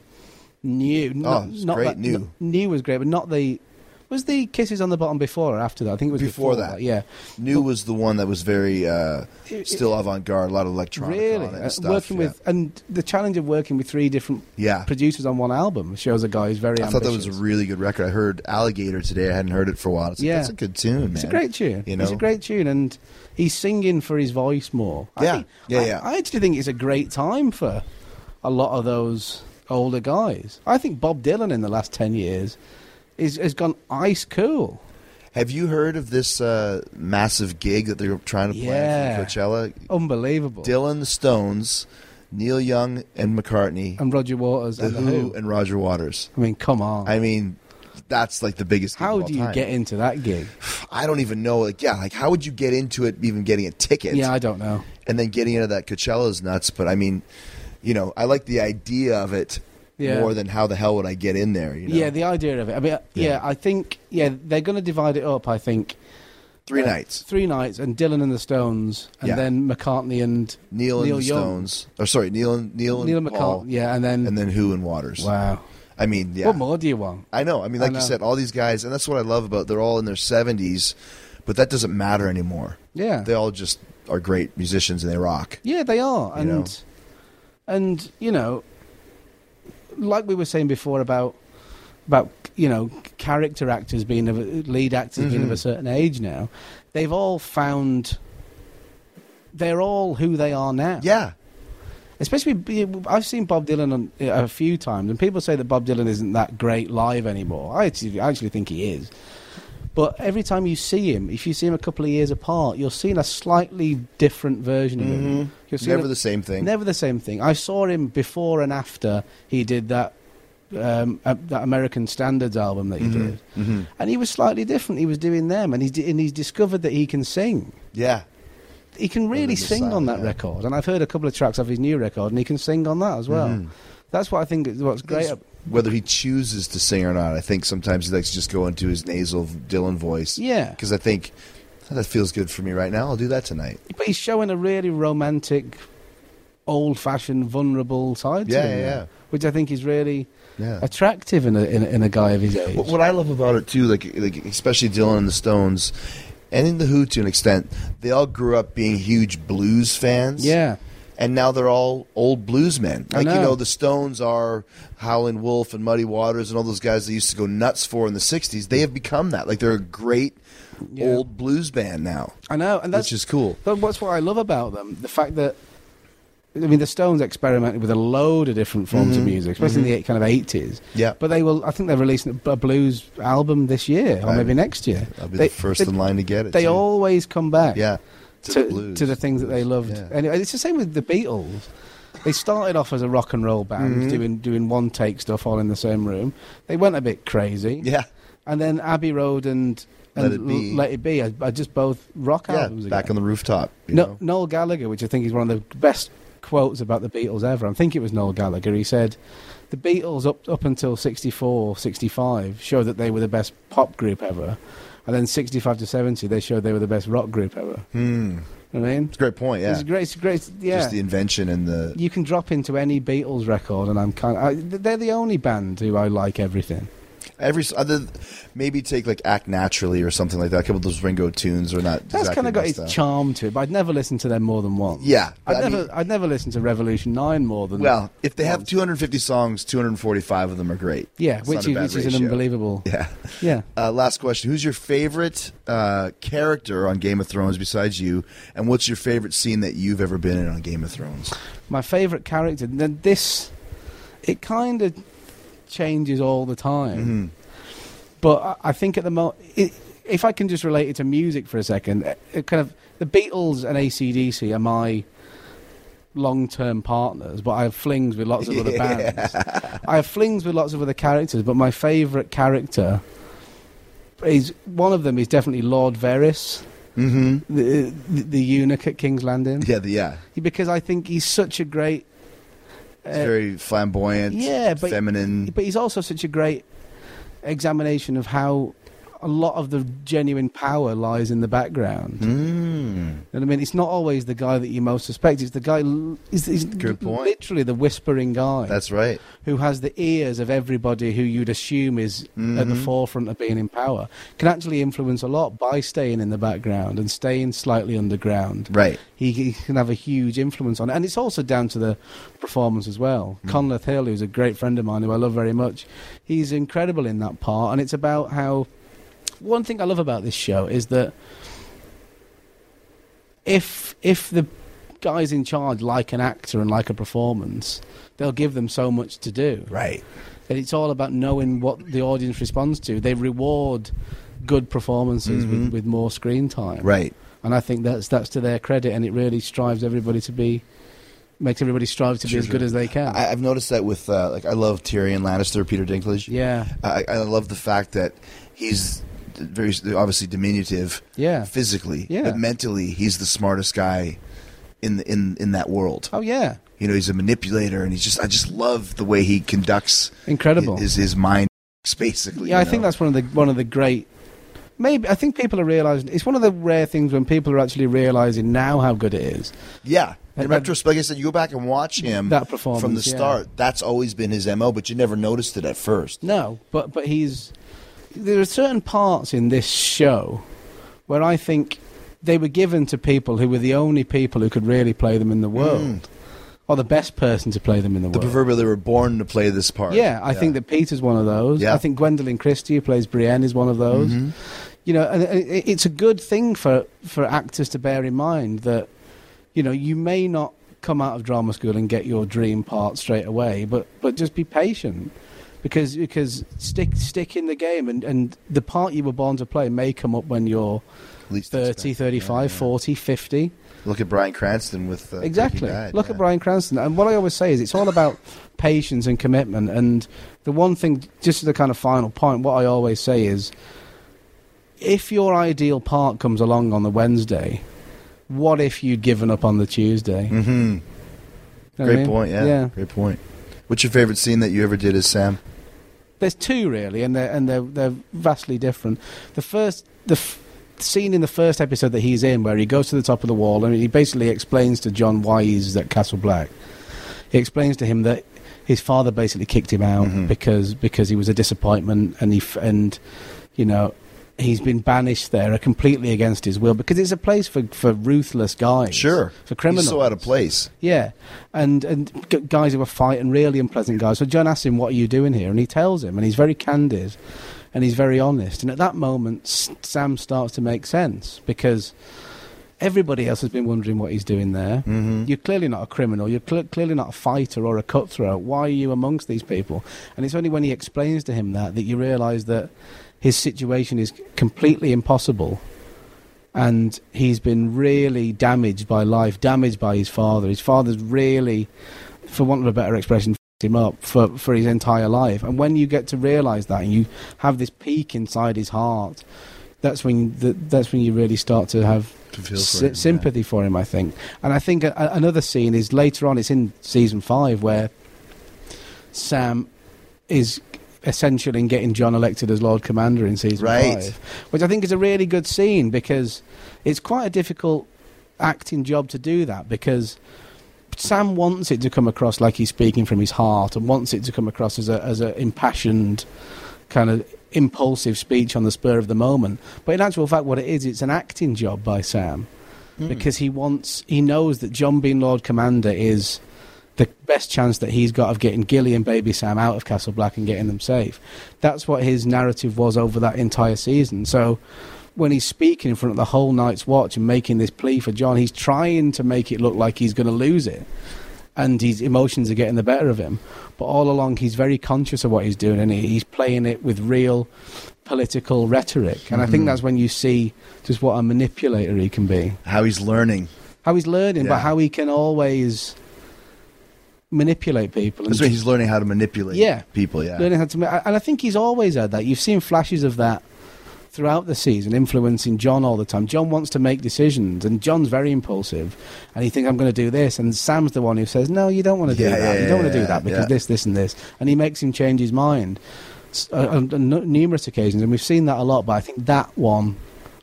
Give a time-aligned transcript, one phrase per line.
[0.63, 2.29] new, not, not great, that, New.
[2.39, 3.59] new was great, but not the.
[4.11, 5.93] Was the kisses on the bottom before or after that?
[5.93, 6.81] I think it was Before before, that.
[6.81, 7.01] Yeah,
[7.39, 11.17] New was the one that was very uh, It- still avant-garde, a lot of electronic
[11.17, 11.45] really.
[11.47, 11.89] on it Uh, and stuff.
[11.91, 12.27] working yeah.
[12.27, 14.83] with and the challenge of working with three different Yeah.
[14.83, 16.83] producers on one album shows a guy who's very.
[16.83, 18.05] I thought that was a really good record.
[18.05, 19.29] I heard Alligator today.
[19.31, 20.11] I hadn't heard it for a while.
[20.11, 20.35] It's like, Yeah.
[20.35, 21.11] that's a good tune, man.
[21.15, 21.83] It's a great tune.
[21.87, 22.97] You know, It's a great tune, and
[23.33, 25.07] he's singing for his voice more.
[25.21, 25.31] Yeah.
[25.35, 25.99] think- Yeah, I, yeah.
[26.03, 27.81] I actually think it's a great time for
[28.43, 30.59] a lot of those older guys.
[30.67, 32.57] I think Bob Dylan in the last ten years
[33.21, 34.81] is, has gone ice cool.
[35.33, 39.17] Have you heard of this uh, massive gig that they're trying to plan Yeah.
[39.17, 39.73] for Coachella?
[39.89, 40.63] Unbelievable.
[40.63, 41.87] Dylan, the Stones,
[42.33, 46.29] Neil Young, and McCartney, and Roger Waters the and the Who, and Roger Waters.
[46.35, 47.07] I mean, come on.
[47.07, 47.55] I mean,
[48.09, 48.95] that's like the biggest.
[48.95, 49.53] How do you time.
[49.53, 50.47] get into that gig?
[50.91, 51.59] I don't even know.
[51.59, 53.15] Like, yeah, like how would you get into it?
[53.23, 54.83] Even getting a ticket, Yeah, I don't know.
[55.07, 56.69] and then getting into that Coachella's nuts.
[56.71, 57.21] But I mean,
[57.81, 59.61] you know, I like the idea of it
[60.01, 60.19] Yeah.
[60.19, 61.75] more than how the hell would I get in there?
[61.75, 61.95] You know?
[61.95, 62.73] Yeah, the idea of it.
[62.73, 63.39] I mean, yeah, Yeah.
[63.41, 65.47] I think yeah they're going to divide it up.
[65.47, 65.95] I think
[66.65, 67.21] three Uh, nights.
[67.21, 69.35] three nights, and Dylan and the Stones, and Yeah.
[69.35, 71.39] then McCartney and Neil and Neil the Young.
[71.67, 73.71] Stones, or sorry, Neil and Neil and Neil Paul, McCartney.
[73.71, 75.23] Yeah, and then and then Who and Waters.
[75.25, 75.59] wow.
[75.99, 77.27] I mean, yeah, What more do you want?
[77.31, 77.63] I know.
[77.63, 79.67] I mean, I like you said, all these guys, and that's what I love about.
[79.67, 80.95] They're all in their seventies,
[81.45, 82.77] but that doesn't matter anymore.
[82.95, 83.77] Yeah, They all just
[84.09, 85.59] are great musicians and they rock.
[85.63, 86.65] yeah, they are, and know.
[87.67, 88.63] and you know,
[90.01, 91.35] like we were saying before about
[92.07, 95.55] about you know, character actors being of a, lead actors being of a mm-hmm.
[95.55, 96.49] certain age now,
[96.93, 98.17] they've all found.
[99.53, 101.01] They're all who they are now.
[101.03, 101.33] Yeah.
[102.19, 102.55] Especially,
[103.07, 106.57] I've seen Bob Dylan a few times, and people say that Bob Dylan isn't that
[106.57, 107.75] great live anymore.
[107.75, 109.09] I actually, I actually think he is.
[109.93, 112.77] But every time you see him, if you see him a couple of years apart,
[112.77, 115.51] you're seeing a slightly different version of him.
[115.69, 116.63] You're seeing Never a- the same thing.
[116.63, 117.41] Never the same thing.
[117.41, 120.13] I saw him before and after he did that
[120.77, 124.99] um, uh, that American Standards album that he did, and he was slightly different.
[124.99, 127.73] He was doing them, and he's di- and he's discovered that he can sing.
[127.91, 128.23] Yeah.
[128.97, 130.25] He can really sing on that yeah.
[130.25, 132.57] record, and I've heard a couple of tracks of his new record, and he can
[132.57, 133.65] sing on that as well.
[134.11, 134.67] That's what I think.
[134.67, 135.31] is What's great.
[135.69, 138.65] Whether he chooses to sing or not, I think sometimes he likes to just go
[138.67, 140.37] into his nasal Dylan voice.
[140.39, 140.71] Yeah.
[140.71, 141.31] Because I think
[141.91, 143.07] "Oh, that feels good for me right now.
[143.07, 143.79] I'll do that tonight.
[143.95, 145.77] But he's showing a really romantic,
[146.67, 149.05] old-fashioned, vulnerable side Yeah, to him, yeah, yeah.
[149.29, 150.27] which I think is really
[150.57, 150.79] Yeah.
[150.81, 152.75] attractive in a, in a in a guy of his age.
[152.75, 155.91] What, what I love about it too, like like especially Dylan and the Stones,
[156.51, 157.71] and in the Who to an extent,
[158.01, 160.45] they all grew up being huge blues fans.
[160.45, 160.75] yeah,
[161.21, 163.13] and now they're all old bluesmen.
[163.13, 163.41] I Like you know.
[163.41, 164.65] know, the Stones are
[164.97, 168.07] Howlin' Wolf and Muddy Waters and all those guys that used to go nuts for
[168.07, 168.67] in the '60s.
[168.67, 169.47] They have become that.
[169.47, 170.35] Like they're a great
[170.93, 171.05] Yeah.
[171.05, 173.55] old blues band now, I know, and that's which is cool.
[173.63, 174.97] But what's what I love about them?
[174.99, 175.55] The fact that
[176.53, 179.95] I mean, the Stones experimented with a load of different forms of music, especially in
[179.97, 180.81] the kind of eighties.
[180.81, 180.99] Mm-hmm.
[180.99, 181.13] Yeah.
[181.17, 181.63] but they will.
[181.63, 184.37] I think they're releasing a, blues album this year, or Right.
[184.37, 185.07] maybe next year.
[185.21, 186.51] I'll be They- the first they, in line to get it.
[186.51, 186.69] They too.
[186.69, 187.77] always come back.
[187.77, 187.97] yeah,
[188.43, 189.91] to, to, the to the things that they loved.
[189.91, 190.07] Yeah.
[190.11, 191.67] And it's the same with the Beatles.
[192.23, 194.09] They started off as a rock and roll band, Mm-hmm.
[194.09, 196.33] doing doing one take stuff all in the same room.
[196.67, 198.03] They went a bit crazy, Yeah,
[198.45, 199.83] and then Abbey Road and,
[200.15, 200.73] and Let It Be.
[200.75, 202.63] Let It Be are, are just both rock yeah.
[202.63, 202.85] albums.
[202.87, 203.17] Back again.
[203.17, 203.71] on the rooftop.
[203.87, 204.17] You No, know?
[204.19, 206.11] Noel Gallagher, which I think is one of the best
[206.41, 207.65] quotes about the Beatles ever.
[207.67, 208.73] I think it was Noel Gallagher.
[208.73, 209.15] He said,
[209.69, 214.21] The Beatles up, up until 64, 65 showed that they were the best pop group
[214.21, 214.57] ever.
[215.07, 217.79] And then 65 to 70, they showed they were the best rock group ever.
[217.91, 218.37] Hmm.
[218.73, 219.03] You know what I mean?
[219.05, 219.63] It's a great point.
[219.63, 220.03] Yeah, It's a great.
[220.03, 220.49] It's great.
[220.61, 220.77] Yeah.
[220.77, 224.37] just the invention and the you can drop into any Beatles record, and I'm kind
[224.37, 224.83] of.
[224.83, 226.87] They're the only band who I like everything.
[227.41, 228.05] Every other
[228.55, 230.59] maybe take like Act Naturally or something like that.
[230.59, 231.99] A couple of those Ringo tunes or not.
[232.09, 234.43] That's exactly kind of got its charm to it, but I'd never listen to them
[234.43, 235.03] more than once.
[235.03, 238.35] Yeah, I'd I never, mean- I'd never listen to Revolution Nine more than Well, if
[238.35, 241.09] they have 250 songs, 245 of them are great.
[241.17, 242.83] yeah, It's which is which is an unbelievable.
[242.91, 243.07] Yeah.
[243.41, 243.61] Yeah.
[243.77, 248.23] Uh, last question: Who's your favorite uh, character on Game of Thrones besides you,
[248.55, 251.33] and what's your favorite scene that you've ever been in on Game of Thrones?
[251.69, 252.67] My favourite character.
[252.67, 253.51] Then this,
[254.23, 254.93] it kind of
[255.71, 256.97] changes all the time.
[256.99, 257.25] Mm-hmm.
[258.21, 259.39] But I- think at the moment,
[260.05, 262.73] if I can just relate it to music for a second, it, it kind of
[262.99, 265.03] the Beatles and ACDC are my
[266.13, 269.33] long-term partners, but I have flings with lots of other bands.
[269.87, 273.01] I have flings with lots of other characters, but my favourite character
[274.25, 276.63] is one of them is definitely Lord Varys,
[276.97, 277.55] Mm-hmm.
[277.55, 280.17] the, the the eunuch at King's Landing, Yeah, the, yeah.
[280.41, 282.05] because I think he's such a great.
[283.05, 285.47] Uh, very flamboyant, yeah, but feminine.
[285.47, 286.63] but he's also such a great
[287.43, 288.75] examination of how
[289.21, 292.19] a lot of the genuine power lies in the background.
[292.21, 293.17] Mm.
[293.33, 295.41] And I mean, it's not always the guy that you most suspect.
[295.41, 295.83] It's the guy.
[296.31, 297.23] Is Good point.
[297.23, 299.19] literally the whispering guy That's right.
[299.45, 302.83] who has the ears of everybody who you'd assume is at the Mhm.
[302.85, 304.07] forefront of being in power.
[304.37, 308.69] Can actually influence a lot by staying in the background and staying slightly underground.
[308.71, 308.99] Right.
[309.15, 310.93] He, he can have a huge influence on it.
[310.93, 311.97] And it's also down to the
[312.39, 313.39] performance as well.
[313.45, 313.51] Mm.
[313.51, 315.85] Conleth Hill, who's a great friend of mine who I love very much,
[316.23, 317.71] he's incredible in that part.
[317.73, 318.67] And it's about how.
[319.41, 321.13] One thing I love about this show is that
[323.45, 324.45] if if the
[325.01, 327.81] guys in charge like an actor and like a performance,
[328.17, 329.65] they'll give them so much to do.
[329.69, 330.03] Right.
[330.49, 332.99] And it's all about knowing what the audience responds to.
[332.99, 333.89] They reward
[334.45, 336.79] good performances with, with more screen time.
[336.79, 336.87] Mm-hmm.
[336.87, 337.13] Right.
[337.43, 340.61] And I think that's that's to their credit, and it really strives everybody to be,
[341.39, 342.51] makes everybody strive to be Sure, as sure.
[342.51, 343.15] good as they can.
[343.15, 346.27] I, I've noticed that with uh, like I love Tyrion Lannister, Peter Dinklage.
[346.27, 348.13] yeah, I, I love the fact that
[348.53, 349.01] he's
[349.37, 351.43] very obviously diminutive yeah.
[351.43, 352.23] physically, Yeah.
[352.23, 354.17] but mentally he's the smartest guy
[354.81, 356.09] in the, in in that world.
[356.13, 359.23] Oh yeah, You know, he's a manipulator, and he's just I just love the way
[359.23, 360.77] he conducts incredible.
[360.77, 361.47] his his mind
[361.97, 362.49] basically.
[362.49, 364.07] yeah, I you think that's one of the one of the great.
[364.77, 367.59] Maybe I think people are realizing it's one of the rare things when people are
[367.59, 369.53] actually realizing now how good it is.
[369.83, 370.15] yeah.
[370.37, 372.95] In And- retrospect, like I said, you go back and watch him That performance, from
[372.95, 373.15] the yeah.
[373.17, 373.47] start.
[373.57, 376.23] That's always been his mo, but you never noticed it at first.
[376.23, 377.51] No, but but he's
[378.15, 380.41] there are certain parts in this show
[381.07, 381.79] where I think
[382.23, 385.31] they were given to people who were the only people who could really play them
[385.31, 386.07] in the world.
[386.67, 388.23] or the best person to play them in the, The world.
[388.23, 389.93] The proverbial they were born to play this part.
[389.93, 391.61] Yeah, I think that Peter's one of those.
[391.61, 391.73] Yeah.
[391.73, 394.09] I think Gwendoline Christie, who plays Brienne, is one of those.
[394.11, 394.29] Mm-hmm.
[394.85, 398.87] You know, and it's a good thing for, for actors to bear in mind that,
[399.53, 402.97] you know, you may not come out of drama school and get your dream part
[402.97, 405.11] straight away, but, but just be patient.
[405.61, 409.45] Because because stick stick in the game and, and the part you were born to
[409.45, 410.81] play may come up when you're
[411.29, 411.97] Least 30, expect.
[411.97, 412.59] 35, Yeah, yeah.
[412.59, 413.51] 40, 50.
[413.85, 415.69] Look at Bryan Cranston with uh, Exactly.
[415.69, 416.11] Bad, Look yeah.
[416.13, 416.77] at Bryan Cranston.
[416.77, 418.17] And what I always say is it's all about
[418.57, 419.69] patience and commitment.
[419.69, 420.07] And
[420.43, 423.51] the one thing, just as a kind of final point, what I always say is
[424.79, 427.61] if your ideal part comes along on the Wednesday,
[428.27, 430.27] what if you'd given up on the Tuesday?
[430.31, 430.73] Mm-hmm.
[430.75, 430.81] know
[431.77, 432.07] what I Great mean?
[432.07, 432.31] point.
[432.31, 432.45] Yeah.
[432.45, 432.67] Yeah.
[432.75, 433.19] Great point.
[433.67, 435.39] What's your favorite scene that you ever did as Sam?
[436.21, 438.99] There's two really, and they're and they're they're vastly different.
[439.33, 440.39] The first, the f-
[440.77, 443.27] scene in the first episode that he's in, where he goes to the top of
[443.27, 446.49] the wall and he basically explains to Jon why he's at Castle Black.
[447.31, 448.23] He explains to him that
[448.65, 450.27] his father basically kicked him out Mhm.
[450.27, 452.97] because because he was a disappointment, and he f- and
[453.55, 453.93] you know
[454.41, 458.55] he's been banished there completely against his will because it's a place for for ruthless
[458.55, 459.31] guys, Sure.
[459.45, 459.85] for criminals.
[459.85, 460.69] He's so out of place.
[460.79, 461.11] Yeah,
[461.53, 464.19] and and g- guys who are fighting really unpleasant guys.
[464.19, 466.35] So Jon asks him, "What are you doing here?" And he tells him, and he's
[466.35, 467.15] very candid,
[467.73, 468.61] and he's very honest.
[468.63, 471.93] And at that moment, S- Sam starts to make sense because
[472.79, 474.77] everybody else has been wondering what he's doing there.
[474.77, 475.25] Mm-hmm.
[475.27, 476.27] You're clearly not a criminal.
[476.27, 478.41] You're cl- clearly not a fighter or a cutthroat.
[478.41, 479.83] Why are you amongst these people?
[480.17, 482.69] And it's only when he explains to him that that you realise that
[483.21, 485.61] his situation is completely impossible.
[486.53, 490.49] And he's been really damaged by life, damaged by his father.
[490.49, 491.69] His father's really,
[492.27, 495.43] for want of a better expression, f***ed him up for, for his entire life.
[495.43, 497.05] And when you get to realise that and you
[497.37, 499.23] have this peak inside his heart,
[499.79, 502.93] that's when the, that's when you really start to have To sy- him, yeah.
[502.95, 504.13] sympathy for him, I think.
[504.43, 506.37] And I think a, a- another scene is later on.
[506.37, 507.91] It's in season five where
[509.13, 509.69] Sam
[510.27, 510.59] is
[511.03, 514.03] essential in getting Jon elected as Lord Commander in season Right.
[514.03, 514.15] five,
[514.51, 516.41] which I think is a really good scene because
[516.85, 517.87] it's quite a difficult
[518.39, 520.17] acting job to do that because.
[520.97, 524.25] Sam wants it to come across like he's speaking from his heart, and wants it
[524.25, 526.25] to come across as a as an impassioned,
[526.89, 529.59] kind of impulsive speech on the spur of the moment.
[529.85, 532.47] But in actual fact, what it is, it's an acting job by Sam
[532.97, 533.07] hmm.
[533.07, 536.39] because he wants, he knows that Jon being Lord Commander is
[537.01, 540.13] the best chance that he's got of getting Gilly and Baby Sam out of Castle
[540.13, 541.19] Black and getting them safe.
[541.59, 544.25] That's what his narrative was over that entire season.
[544.25, 544.59] So
[545.15, 548.11] when he's speaking in front of the whole night's watch and making this plea for
[548.11, 550.85] Jon, he's trying to make it look like he's going to lose it.
[551.57, 553.39] And his emotions are getting the better of him.
[553.77, 556.99] But all along, he's very conscious of what he's doing and he's playing it with
[556.99, 557.47] real
[558.05, 559.31] political rhetoric.
[559.31, 559.65] And I think mm-hmm.
[559.65, 560.53] that's when you see
[560.83, 563.47] just what a manipulator he can be How he's learning.
[563.81, 565.95] how he's learning, but how he can always
[567.31, 568.25] manipulate people.
[568.25, 569.81] That's why he's learning how to manipulate Yeah.
[569.93, 570.23] people.
[570.23, 570.37] Yeah.
[570.37, 572.25] learning how to, ma- and I think he's always had that.
[572.25, 573.41] You've seen flashes of that
[574.11, 576.27] throughout the season, influencing Jon all the time.
[576.27, 578.97] Jon wants to make decisions, and Jon's very impulsive,
[579.33, 581.69] and he thinks I'm going to do this, and Sam's the one who says, "No,
[581.69, 582.55] you don't want to do Yeah, that.
[582.55, 584.83] yeah, you don't want to do that because this, this, and this," and he makes
[584.83, 585.79] him change his mind
[586.51, 588.85] uh, on, on numerous occasions, and we've seen that a lot.
[588.85, 589.95] But I think that one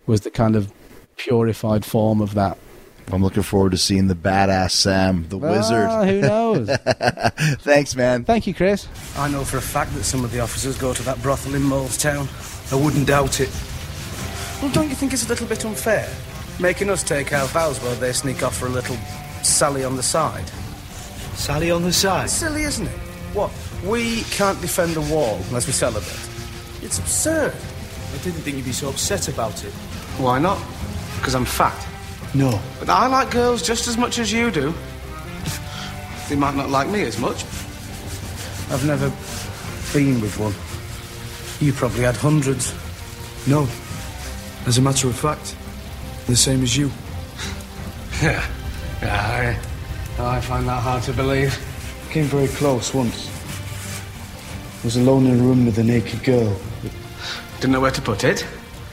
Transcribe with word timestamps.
was 0.07 0.23
the 0.23 0.31
kind 0.31 0.57
of 0.57 0.73
purified 1.19 1.85
form 1.85 2.23
of 2.23 2.33
that. 2.35 2.57
I'm 3.11 3.23
looking 3.23 3.43
forward 3.43 3.73
to 3.73 3.79
seeing 3.79 4.07
the 4.09 4.15
badass 4.15 4.73
Sam, 4.73 5.27
the 5.29 5.39
Ah, 5.39 5.51
wizard. 5.51 6.09
who 6.09 6.21
knows? 6.21 6.69
Thanks, 7.63 7.97
man. 7.97 8.25
Thank 8.25 8.47
you, 8.47 8.55
Chris. 8.55 8.87
I 9.17 9.29
know 9.29 9.45
for 9.45 9.57
a 9.57 9.63
fact 9.63 9.95
that 9.95 10.05
some 10.05 10.25
of 10.25 10.31
the 10.33 10.41
officers 10.41 10.77
go 10.79 10.93
to 10.93 11.03
that 11.05 11.21
brothel 11.23 11.55
in 11.55 11.63
Mole's 11.63 11.97
Town. 11.97 12.29
I 12.71 12.75
wouldn't 12.75 13.07
doubt 13.07 13.41
it. 13.41 13.51
Well, 14.61 14.71
don't 14.73 14.89
you 14.91 14.95
think 14.95 15.13
it's 15.13 15.25
a 15.25 15.29
little 15.29 15.47
bit 15.47 15.65
unfair? 15.65 16.09
Making 16.61 16.91
us 16.91 17.03
take 17.03 17.33
our 17.33 17.47
vows 17.47 17.79
while 17.81 17.95
they 17.95 18.13
sneak 18.13 18.43
off 18.43 18.57
for 18.59 18.67
a 18.67 18.71
little 18.71 18.97
sally 19.43 19.85
on 19.85 19.97
the 19.97 20.03
side. 20.03 20.47
Sally 21.35 21.71
on 21.71 21.83
the 21.83 21.93
side. 21.93 22.25
It's 22.25 22.35
silly, 22.35 22.63
isn't 22.65 22.87
it? 22.89 22.99
What? 23.33 23.51
We 23.87 24.23
can't 24.25 24.61
defend 24.61 24.95
the 24.95 25.01
wall 25.13 25.37
unless 25.49 25.67
we 25.67 25.73
celebrate. 25.73 26.29
It's 26.83 26.99
absurd. 26.99 27.55
I 27.55 28.19
didn't 28.25 28.41
think 28.41 28.57
you'd 28.57 28.65
be 28.67 28.73
so 28.73 28.89
upset 28.89 29.29
about 29.29 29.63
it. 29.65 29.73
Why 30.19 30.39
not? 30.41 30.59
Because 31.17 31.35
I'm 31.35 31.45
fat. 31.45 31.87
No. 32.35 32.61
But 32.79 32.89
I 32.89 33.07
like 33.07 33.31
girls 33.31 33.63
just 33.63 33.89
as 33.89 33.97
much 33.97 34.19
as 34.19 34.33
you 34.33 34.51
do. 34.51 34.75
They 36.29 36.37
might 36.37 36.55
not 36.55 36.69
like 36.69 36.89
me 36.89 37.03
as 37.03 37.19
much. 37.19 37.45
I've 38.71 38.85
never 38.87 39.09
been 39.93 40.21
with 40.21 40.39
one. 40.39 40.55
You 41.61 41.73
probably 41.73 42.03
had 42.03 42.17
hundreds. 42.17 42.75
No. 43.47 43.67
As 44.67 44.77
a 44.79 44.83
matter 44.83 45.09
of 45.09 45.17
fact, 45.17 45.57
the 46.27 46.37
same 46.37 46.63
as 46.63 46.77
you. 46.77 46.91
Yeah. 48.21 48.45
I, 49.01 49.57
I 50.19 50.41
find 50.41 50.67
that 50.67 50.83
hard 50.83 51.05
to 51.05 51.13
believe. 51.13 51.57
Came 52.11 52.25
very 52.25 52.49
close 52.49 52.93
once. 52.93 53.31
Was 54.83 54.97
alone 54.97 55.27
in 55.27 55.39
a 55.39 55.43
room 55.43 55.67
with 55.67 55.79
a 55.79 55.85
naked 55.85 56.25
girl. 56.25 56.59
Didn't 57.61 57.73
know 57.73 57.81
where 57.81 57.93
to 57.93 58.03
put 58.03 58.25
it. 58.25 58.45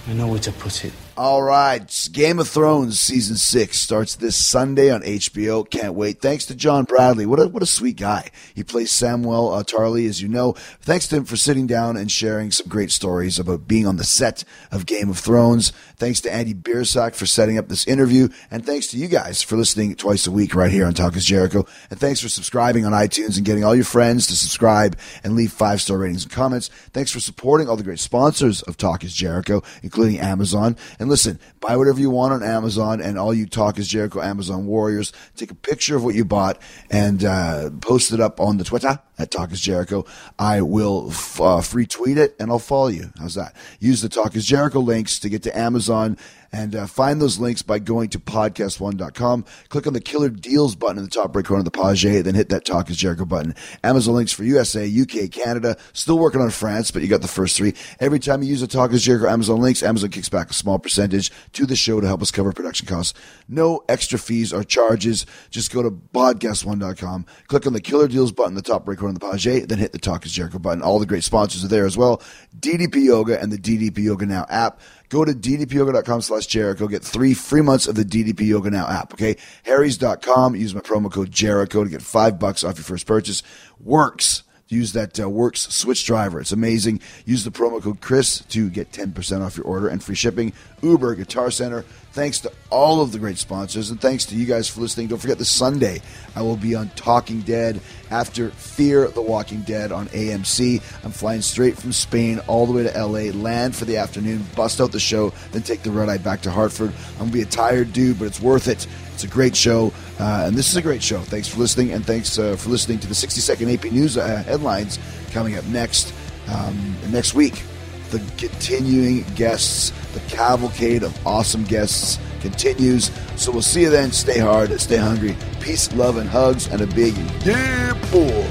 I 0.07 0.13
know 0.13 0.27
where 0.27 0.39
to 0.39 0.51
put 0.51 0.85
it. 0.85 0.93
All 1.17 1.41
right, 1.41 2.09
Game 2.11 2.39
of 2.39 2.49
Thrones 2.49 2.99
season 2.99 3.37
six 3.37 3.79
starts 3.79 4.15
this 4.15 4.35
Sunday 4.35 4.91
on 4.91 5.01
HBO. 5.01 5.69
Can't 5.69 5.93
wait. 5.93 6.19
Thanks 6.19 6.45
to 6.47 6.55
John 6.55 6.83
Bradley. 6.83 7.25
What 7.25 7.39
a 7.39 7.47
what 7.47 7.63
a 7.63 7.65
sweet 7.65 7.95
guy. 7.95 8.31
He 8.53 8.65
plays 8.65 8.91
Samuel 8.91 9.53
uh, 9.53 9.63
Tarly, 9.63 10.09
as 10.09 10.21
you 10.21 10.27
know. 10.27 10.51
Thanks 10.81 11.07
to 11.07 11.15
him 11.15 11.23
for 11.23 11.37
sitting 11.37 11.67
down 11.67 11.95
and 11.95 12.11
sharing 12.11 12.51
some 12.51 12.67
great 12.67 12.91
stories 12.91 13.39
about 13.39 13.65
being 13.65 13.87
on 13.87 13.95
the 13.95 14.03
set 14.03 14.43
of 14.73 14.85
Game 14.85 15.09
of 15.09 15.17
Thrones. 15.17 15.71
Thanks 15.95 16.19
to 16.19 16.33
Andy 16.33 16.53
Biersack 16.53 17.15
for 17.15 17.25
setting 17.25 17.57
up 17.57 17.69
this 17.69 17.87
interview, 17.87 18.27
and 18.51 18.65
thanks 18.65 18.87
to 18.87 18.97
you 18.97 19.07
guys 19.07 19.41
for 19.41 19.55
listening 19.55 19.95
twice 19.95 20.27
a 20.27 20.31
week 20.31 20.53
right 20.53 20.69
here 20.69 20.85
on 20.85 20.93
Talk 20.93 21.15
is 21.15 21.23
Jericho. 21.23 21.65
And 21.89 21.97
thanks 21.97 22.19
for 22.19 22.27
subscribing 22.27 22.85
on 22.85 22.91
iTunes 22.91 23.37
and 23.37 23.45
getting 23.45 23.63
all 23.63 23.73
your 23.73 23.85
friends 23.85 24.27
to 24.27 24.35
subscribe 24.35 24.97
and 25.23 25.37
leave 25.37 25.53
five 25.53 25.81
star 25.81 25.97
ratings 25.97 26.23
and 26.23 26.33
comments. 26.33 26.67
Thanks 26.91 27.13
for 27.13 27.21
supporting 27.21 27.69
all 27.69 27.77
the 27.77 27.83
great 27.83 27.99
sponsors 27.99 28.63
of 28.63 28.75
Talk 28.75 29.05
is 29.05 29.13
Jericho, 29.13 29.63
including 29.81 30.19
Amazon. 30.19 30.75
And 30.99 31.04
And 31.05 31.11
listen, 31.11 31.39
buy 31.59 31.77
whatever 31.77 31.99
you 31.99 32.09
want 32.09 32.33
on 32.33 32.41
Amazon, 32.41 32.99
and 32.99 33.19
all 33.19 33.31
you 33.31 33.45
Talk 33.45 33.77
is 33.77 33.87
Jericho 33.87 34.23
Amazon 34.23 34.65
warriors, 34.65 35.13
take 35.35 35.51
a 35.51 35.55
picture 35.55 35.95
of 35.95 36.03
what 36.03 36.15
you 36.15 36.25
bought 36.25 36.59
and 36.89 37.23
uh, 37.23 37.69
post 37.79 38.11
it 38.11 38.19
up 38.19 38.39
on 38.39 38.57
the 38.57 38.63
Twitter 38.63 38.99
at 39.19 39.29
Talk 39.29 39.51
is 39.51 39.61
Jericho. 39.61 40.03
I 40.39 40.61
will 40.61 41.11
f- 41.11 41.39
uh, 41.39 41.61
free 41.61 41.85
tweet 41.85 42.17
it 42.17 42.35
and 42.39 42.49
I'll 42.49 42.57
follow 42.57 42.87
you. 42.87 43.11
How's 43.19 43.35
that? 43.35 43.55
Use 43.79 44.01
the 44.01 44.09
Talk 44.09 44.35
is 44.35 44.47
Jericho 44.47 44.79
links 44.79 45.19
to 45.19 45.29
get 45.29 45.43
to 45.43 45.55
Amazon 45.55 46.17
and 46.55 46.73
uh, 46.73 46.87
find 46.87 47.21
those 47.21 47.37
links 47.37 47.61
by 47.61 47.79
going 47.79 48.07
to 48.07 48.17
podcast1.com. 48.17 49.43
Click 49.67 49.87
on 49.87 49.91
the 49.91 49.99
Killer 49.99 50.29
Deals 50.29 50.73
button 50.73 50.97
in 50.97 51.03
the 51.03 51.09
top 51.09 51.35
right 51.35 51.43
corner 51.43 51.59
of 51.59 51.65
the 51.65 51.71
page, 51.71 52.03
then 52.03 52.33
hit 52.33 52.47
that 52.47 52.63
Talk 52.63 52.89
is 52.89 52.95
Jericho 52.95 53.25
button. 53.25 53.53
Amazon 53.83 54.15
links 54.15 54.31
for 54.31 54.45
USA, 54.45 54.89
UK, 54.89 55.29
Canada. 55.29 55.75
Still 55.91 56.17
working 56.17 56.39
on 56.39 56.49
France, 56.51 56.91
but 56.91 57.01
you 57.01 57.09
got 57.09 57.21
the 57.21 57.27
first 57.27 57.57
three. 57.57 57.73
Every 57.99 58.19
time 58.19 58.41
you 58.41 58.47
use 58.47 58.61
a 58.61 58.67
Talk 58.67 58.93
is 58.93 59.03
Jericho 59.03 59.27
Amazon 59.27 59.59
links, 59.59 59.83
Amazon 59.83 60.11
kicks 60.11 60.29
back 60.29 60.49
a 60.49 60.53
small 60.53 60.79
percentage 60.79 61.29
to 61.53 61.65
the 61.65 61.75
show 61.75 61.99
to 61.99 62.07
help 62.07 62.21
us 62.21 62.31
cover 62.31 62.53
production 62.53 62.87
costs. 62.87 63.19
No 63.49 63.83
extra 63.89 64.17
fees 64.17 64.53
or 64.53 64.63
charges. 64.63 65.25
Just 65.49 65.73
go 65.73 65.83
to 65.83 65.91
podcast1.com, 65.91 67.25
click 67.47 67.67
on 67.67 67.73
the 67.73 67.81
Killer 67.81 68.07
Deals 68.07 68.31
button 68.31 68.51
in 68.51 68.55
the 68.55 68.61
top 68.61 68.87
right 68.87 68.97
corner 68.97 69.13
of 69.13 69.19
the 69.19 69.29
page, 69.29 69.67
then 69.67 69.77
hit 69.77 69.91
the 69.91 69.99
Talk 69.99 70.25
is 70.25 70.31
Jericho 70.31 70.59
button. 70.59 70.81
All 70.81 70.99
the 70.99 71.05
great 71.05 71.25
sponsors 71.25 71.65
are 71.65 71.69
there 71.69 71.85
as 71.85 71.97
well. 71.97 72.21
DDP 72.57 73.03
Yoga 73.03 73.41
and 73.41 73.51
the 73.51 73.57
DDP 73.57 74.05
Yoga 74.05 74.25
Now 74.25 74.45
app. 74.49 74.79
Go 75.15 75.23
to 75.23 75.33
ddpyoga.com 75.33 76.19
slash 76.19 76.45
Jericho. 76.45 76.89
Get 76.89 77.01
three 77.01 77.33
free 77.33 77.61
months 77.61 77.87
of 77.87 77.95
the 77.95 78.03
DDP 78.03 78.47
Yoga 78.47 78.69
Now 78.69 78.85
app. 78.85 79.13
Okay. 79.13 79.37
Harry's.com. 79.63 80.57
Use 80.57 80.75
my 80.75 80.81
promo 80.81 81.09
code 81.09 81.31
Jericho 81.31 81.85
to 81.85 81.89
get 81.89 82.01
five 82.01 82.37
bucks 82.37 82.65
off 82.65 82.75
your 82.75 82.83
first 82.83 83.07
purchase. 83.07 83.41
Worx. 83.81 84.43
Use 84.67 84.93
that 84.93 85.19
uh, 85.19 85.23
Worx 85.23 85.71
Switch 85.71 86.05
driver. 86.05 86.39
It's 86.39 86.51
amazing. 86.51 86.99
Use 87.25 87.43
the 87.43 87.51
promo 87.51 87.81
code 87.81 88.01
Chris 88.01 88.39
to 88.45 88.69
get 88.69 88.91
10% 88.91 89.45
off 89.45 89.57
your 89.57 89.65
order 89.65 89.87
and 89.87 90.03
free 90.03 90.15
shipping. 90.15 90.53
Uber, 90.81 91.15
Guitar 91.15 91.51
Center. 91.51 91.83
Thanks 92.13 92.39
to 92.39 92.51
all 92.69 93.01
of 93.01 93.11
the 93.11 93.19
great 93.19 93.37
sponsors 93.37 93.91
and 93.91 93.99
thanks 93.99 94.25
to 94.27 94.35
you 94.35 94.45
guys 94.45 94.69
for 94.69 94.81
listening. 94.81 95.07
Don't 95.07 95.19
forget 95.19 95.37
this 95.37 95.49
Sunday, 95.49 96.01
I 96.35 96.41
will 96.41 96.55
be 96.55 96.73
on 96.73 96.89
Talking 96.95 97.41
Dead 97.41 97.81
after 98.09 98.49
Fear 98.51 99.09
the 99.09 99.21
Walking 99.21 99.61
Dead 99.63 99.91
on 99.91 100.07
AMC. 100.07 100.81
I'm 101.03 101.11
flying 101.11 101.41
straight 101.41 101.77
from 101.77 101.91
Spain 101.91 102.39
all 102.47 102.65
the 102.65 102.73
way 102.73 102.83
to 102.83 103.05
LA, 103.05 103.31
land 103.37 103.75
for 103.75 103.83
the 103.85 103.97
afternoon, 103.97 104.45
bust 104.55 104.79
out 104.79 104.93
the 104.93 104.99
show, 104.99 105.31
then 105.51 105.61
take 105.61 105.83
the 105.83 105.91
red 105.91 106.07
eye 106.07 106.17
back 106.17 106.41
to 106.43 106.51
Hartford. 106.51 106.93
I'm 107.13 107.17
going 107.17 107.29
to 107.31 107.33
be 107.33 107.41
a 107.41 107.45
tired 107.45 107.91
dude, 107.91 108.17
but 108.17 108.25
it's 108.25 108.41
worth 108.41 108.69
it. 108.69 108.87
It's 109.15 109.23
a 109.23 109.27
great 109.29 109.55
show, 109.55 109.93
uh, 110.19 110.43
and 110.45 110.57
this 110.57 110.67
is 110.67 110.75
a 110.75 110.81
great 110.81 111.01
show. 111.01 111.21
Thanks 111.21 111.47
for 111.47 111.57
listening, 111.57 111.93
and 111.93 112.05
thanks 112.05 112.37
uh, 112.37 112.57
for 112.57 112.69
listening 112.69 112.99
to 112.99 113.07
the 113.07 113.15
60 113.15 113.39
second 113.39 113.69
AP 113.69 113.85
News 113.85 114.17
uh, 114.17 114.43
headlines 114.43 114.99
coming 115.31 115.55
up 115.55 115.63
next 115.67 116.13
um, 116.53 116.97
next 117.11 117.33
week. 117.33 117.63
The 118.09 118.19
continuing 118.37 119.23
guests, 119.35 119.91
the 120.13 120.19
cavalcade 120.27 121.01
of 121.01 121.25
awesome 121.25 121.63
guests 121.63 122.19
continues. 122.41 123.09
So 123.37 123.53
we'll 123.53 123.61
see 123.61 123.83
you 123.83 123.89
then. 123.89 124.11
Stay 124.11 124.37
hard, 124.37 124.77
stay 124.81 124.97
hungry. 124.97 125.37
Peace, 125.61 125.93
love, 125.93 126.17
and 126.17 126.29
hugs, 126.29 126.67
and 126.67 126.81
a 126.81 126.87
big 126.87 127.15
yeah, 127.45 127.93
boy. 128.11 128.45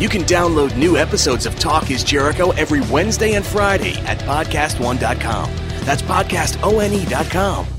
You 0.00 0.08
can 0.08 0.22
download 0.22 0.76
new 0.76 0.96
episodes 0.96 1.46
of 1.46 1.56
Talk 1.60 1.92
is 1.92 2.02
Jericho 2.02 2.50
every 2.50 2.80
Wednesday 2.90 3.34
and 3.34 3.46
Friday 3.46 3.94
at 4.06 4.18
podcastone.com. 4.18 5.50
That's 5.84 6.02
podcastone.com. 6.02 7.73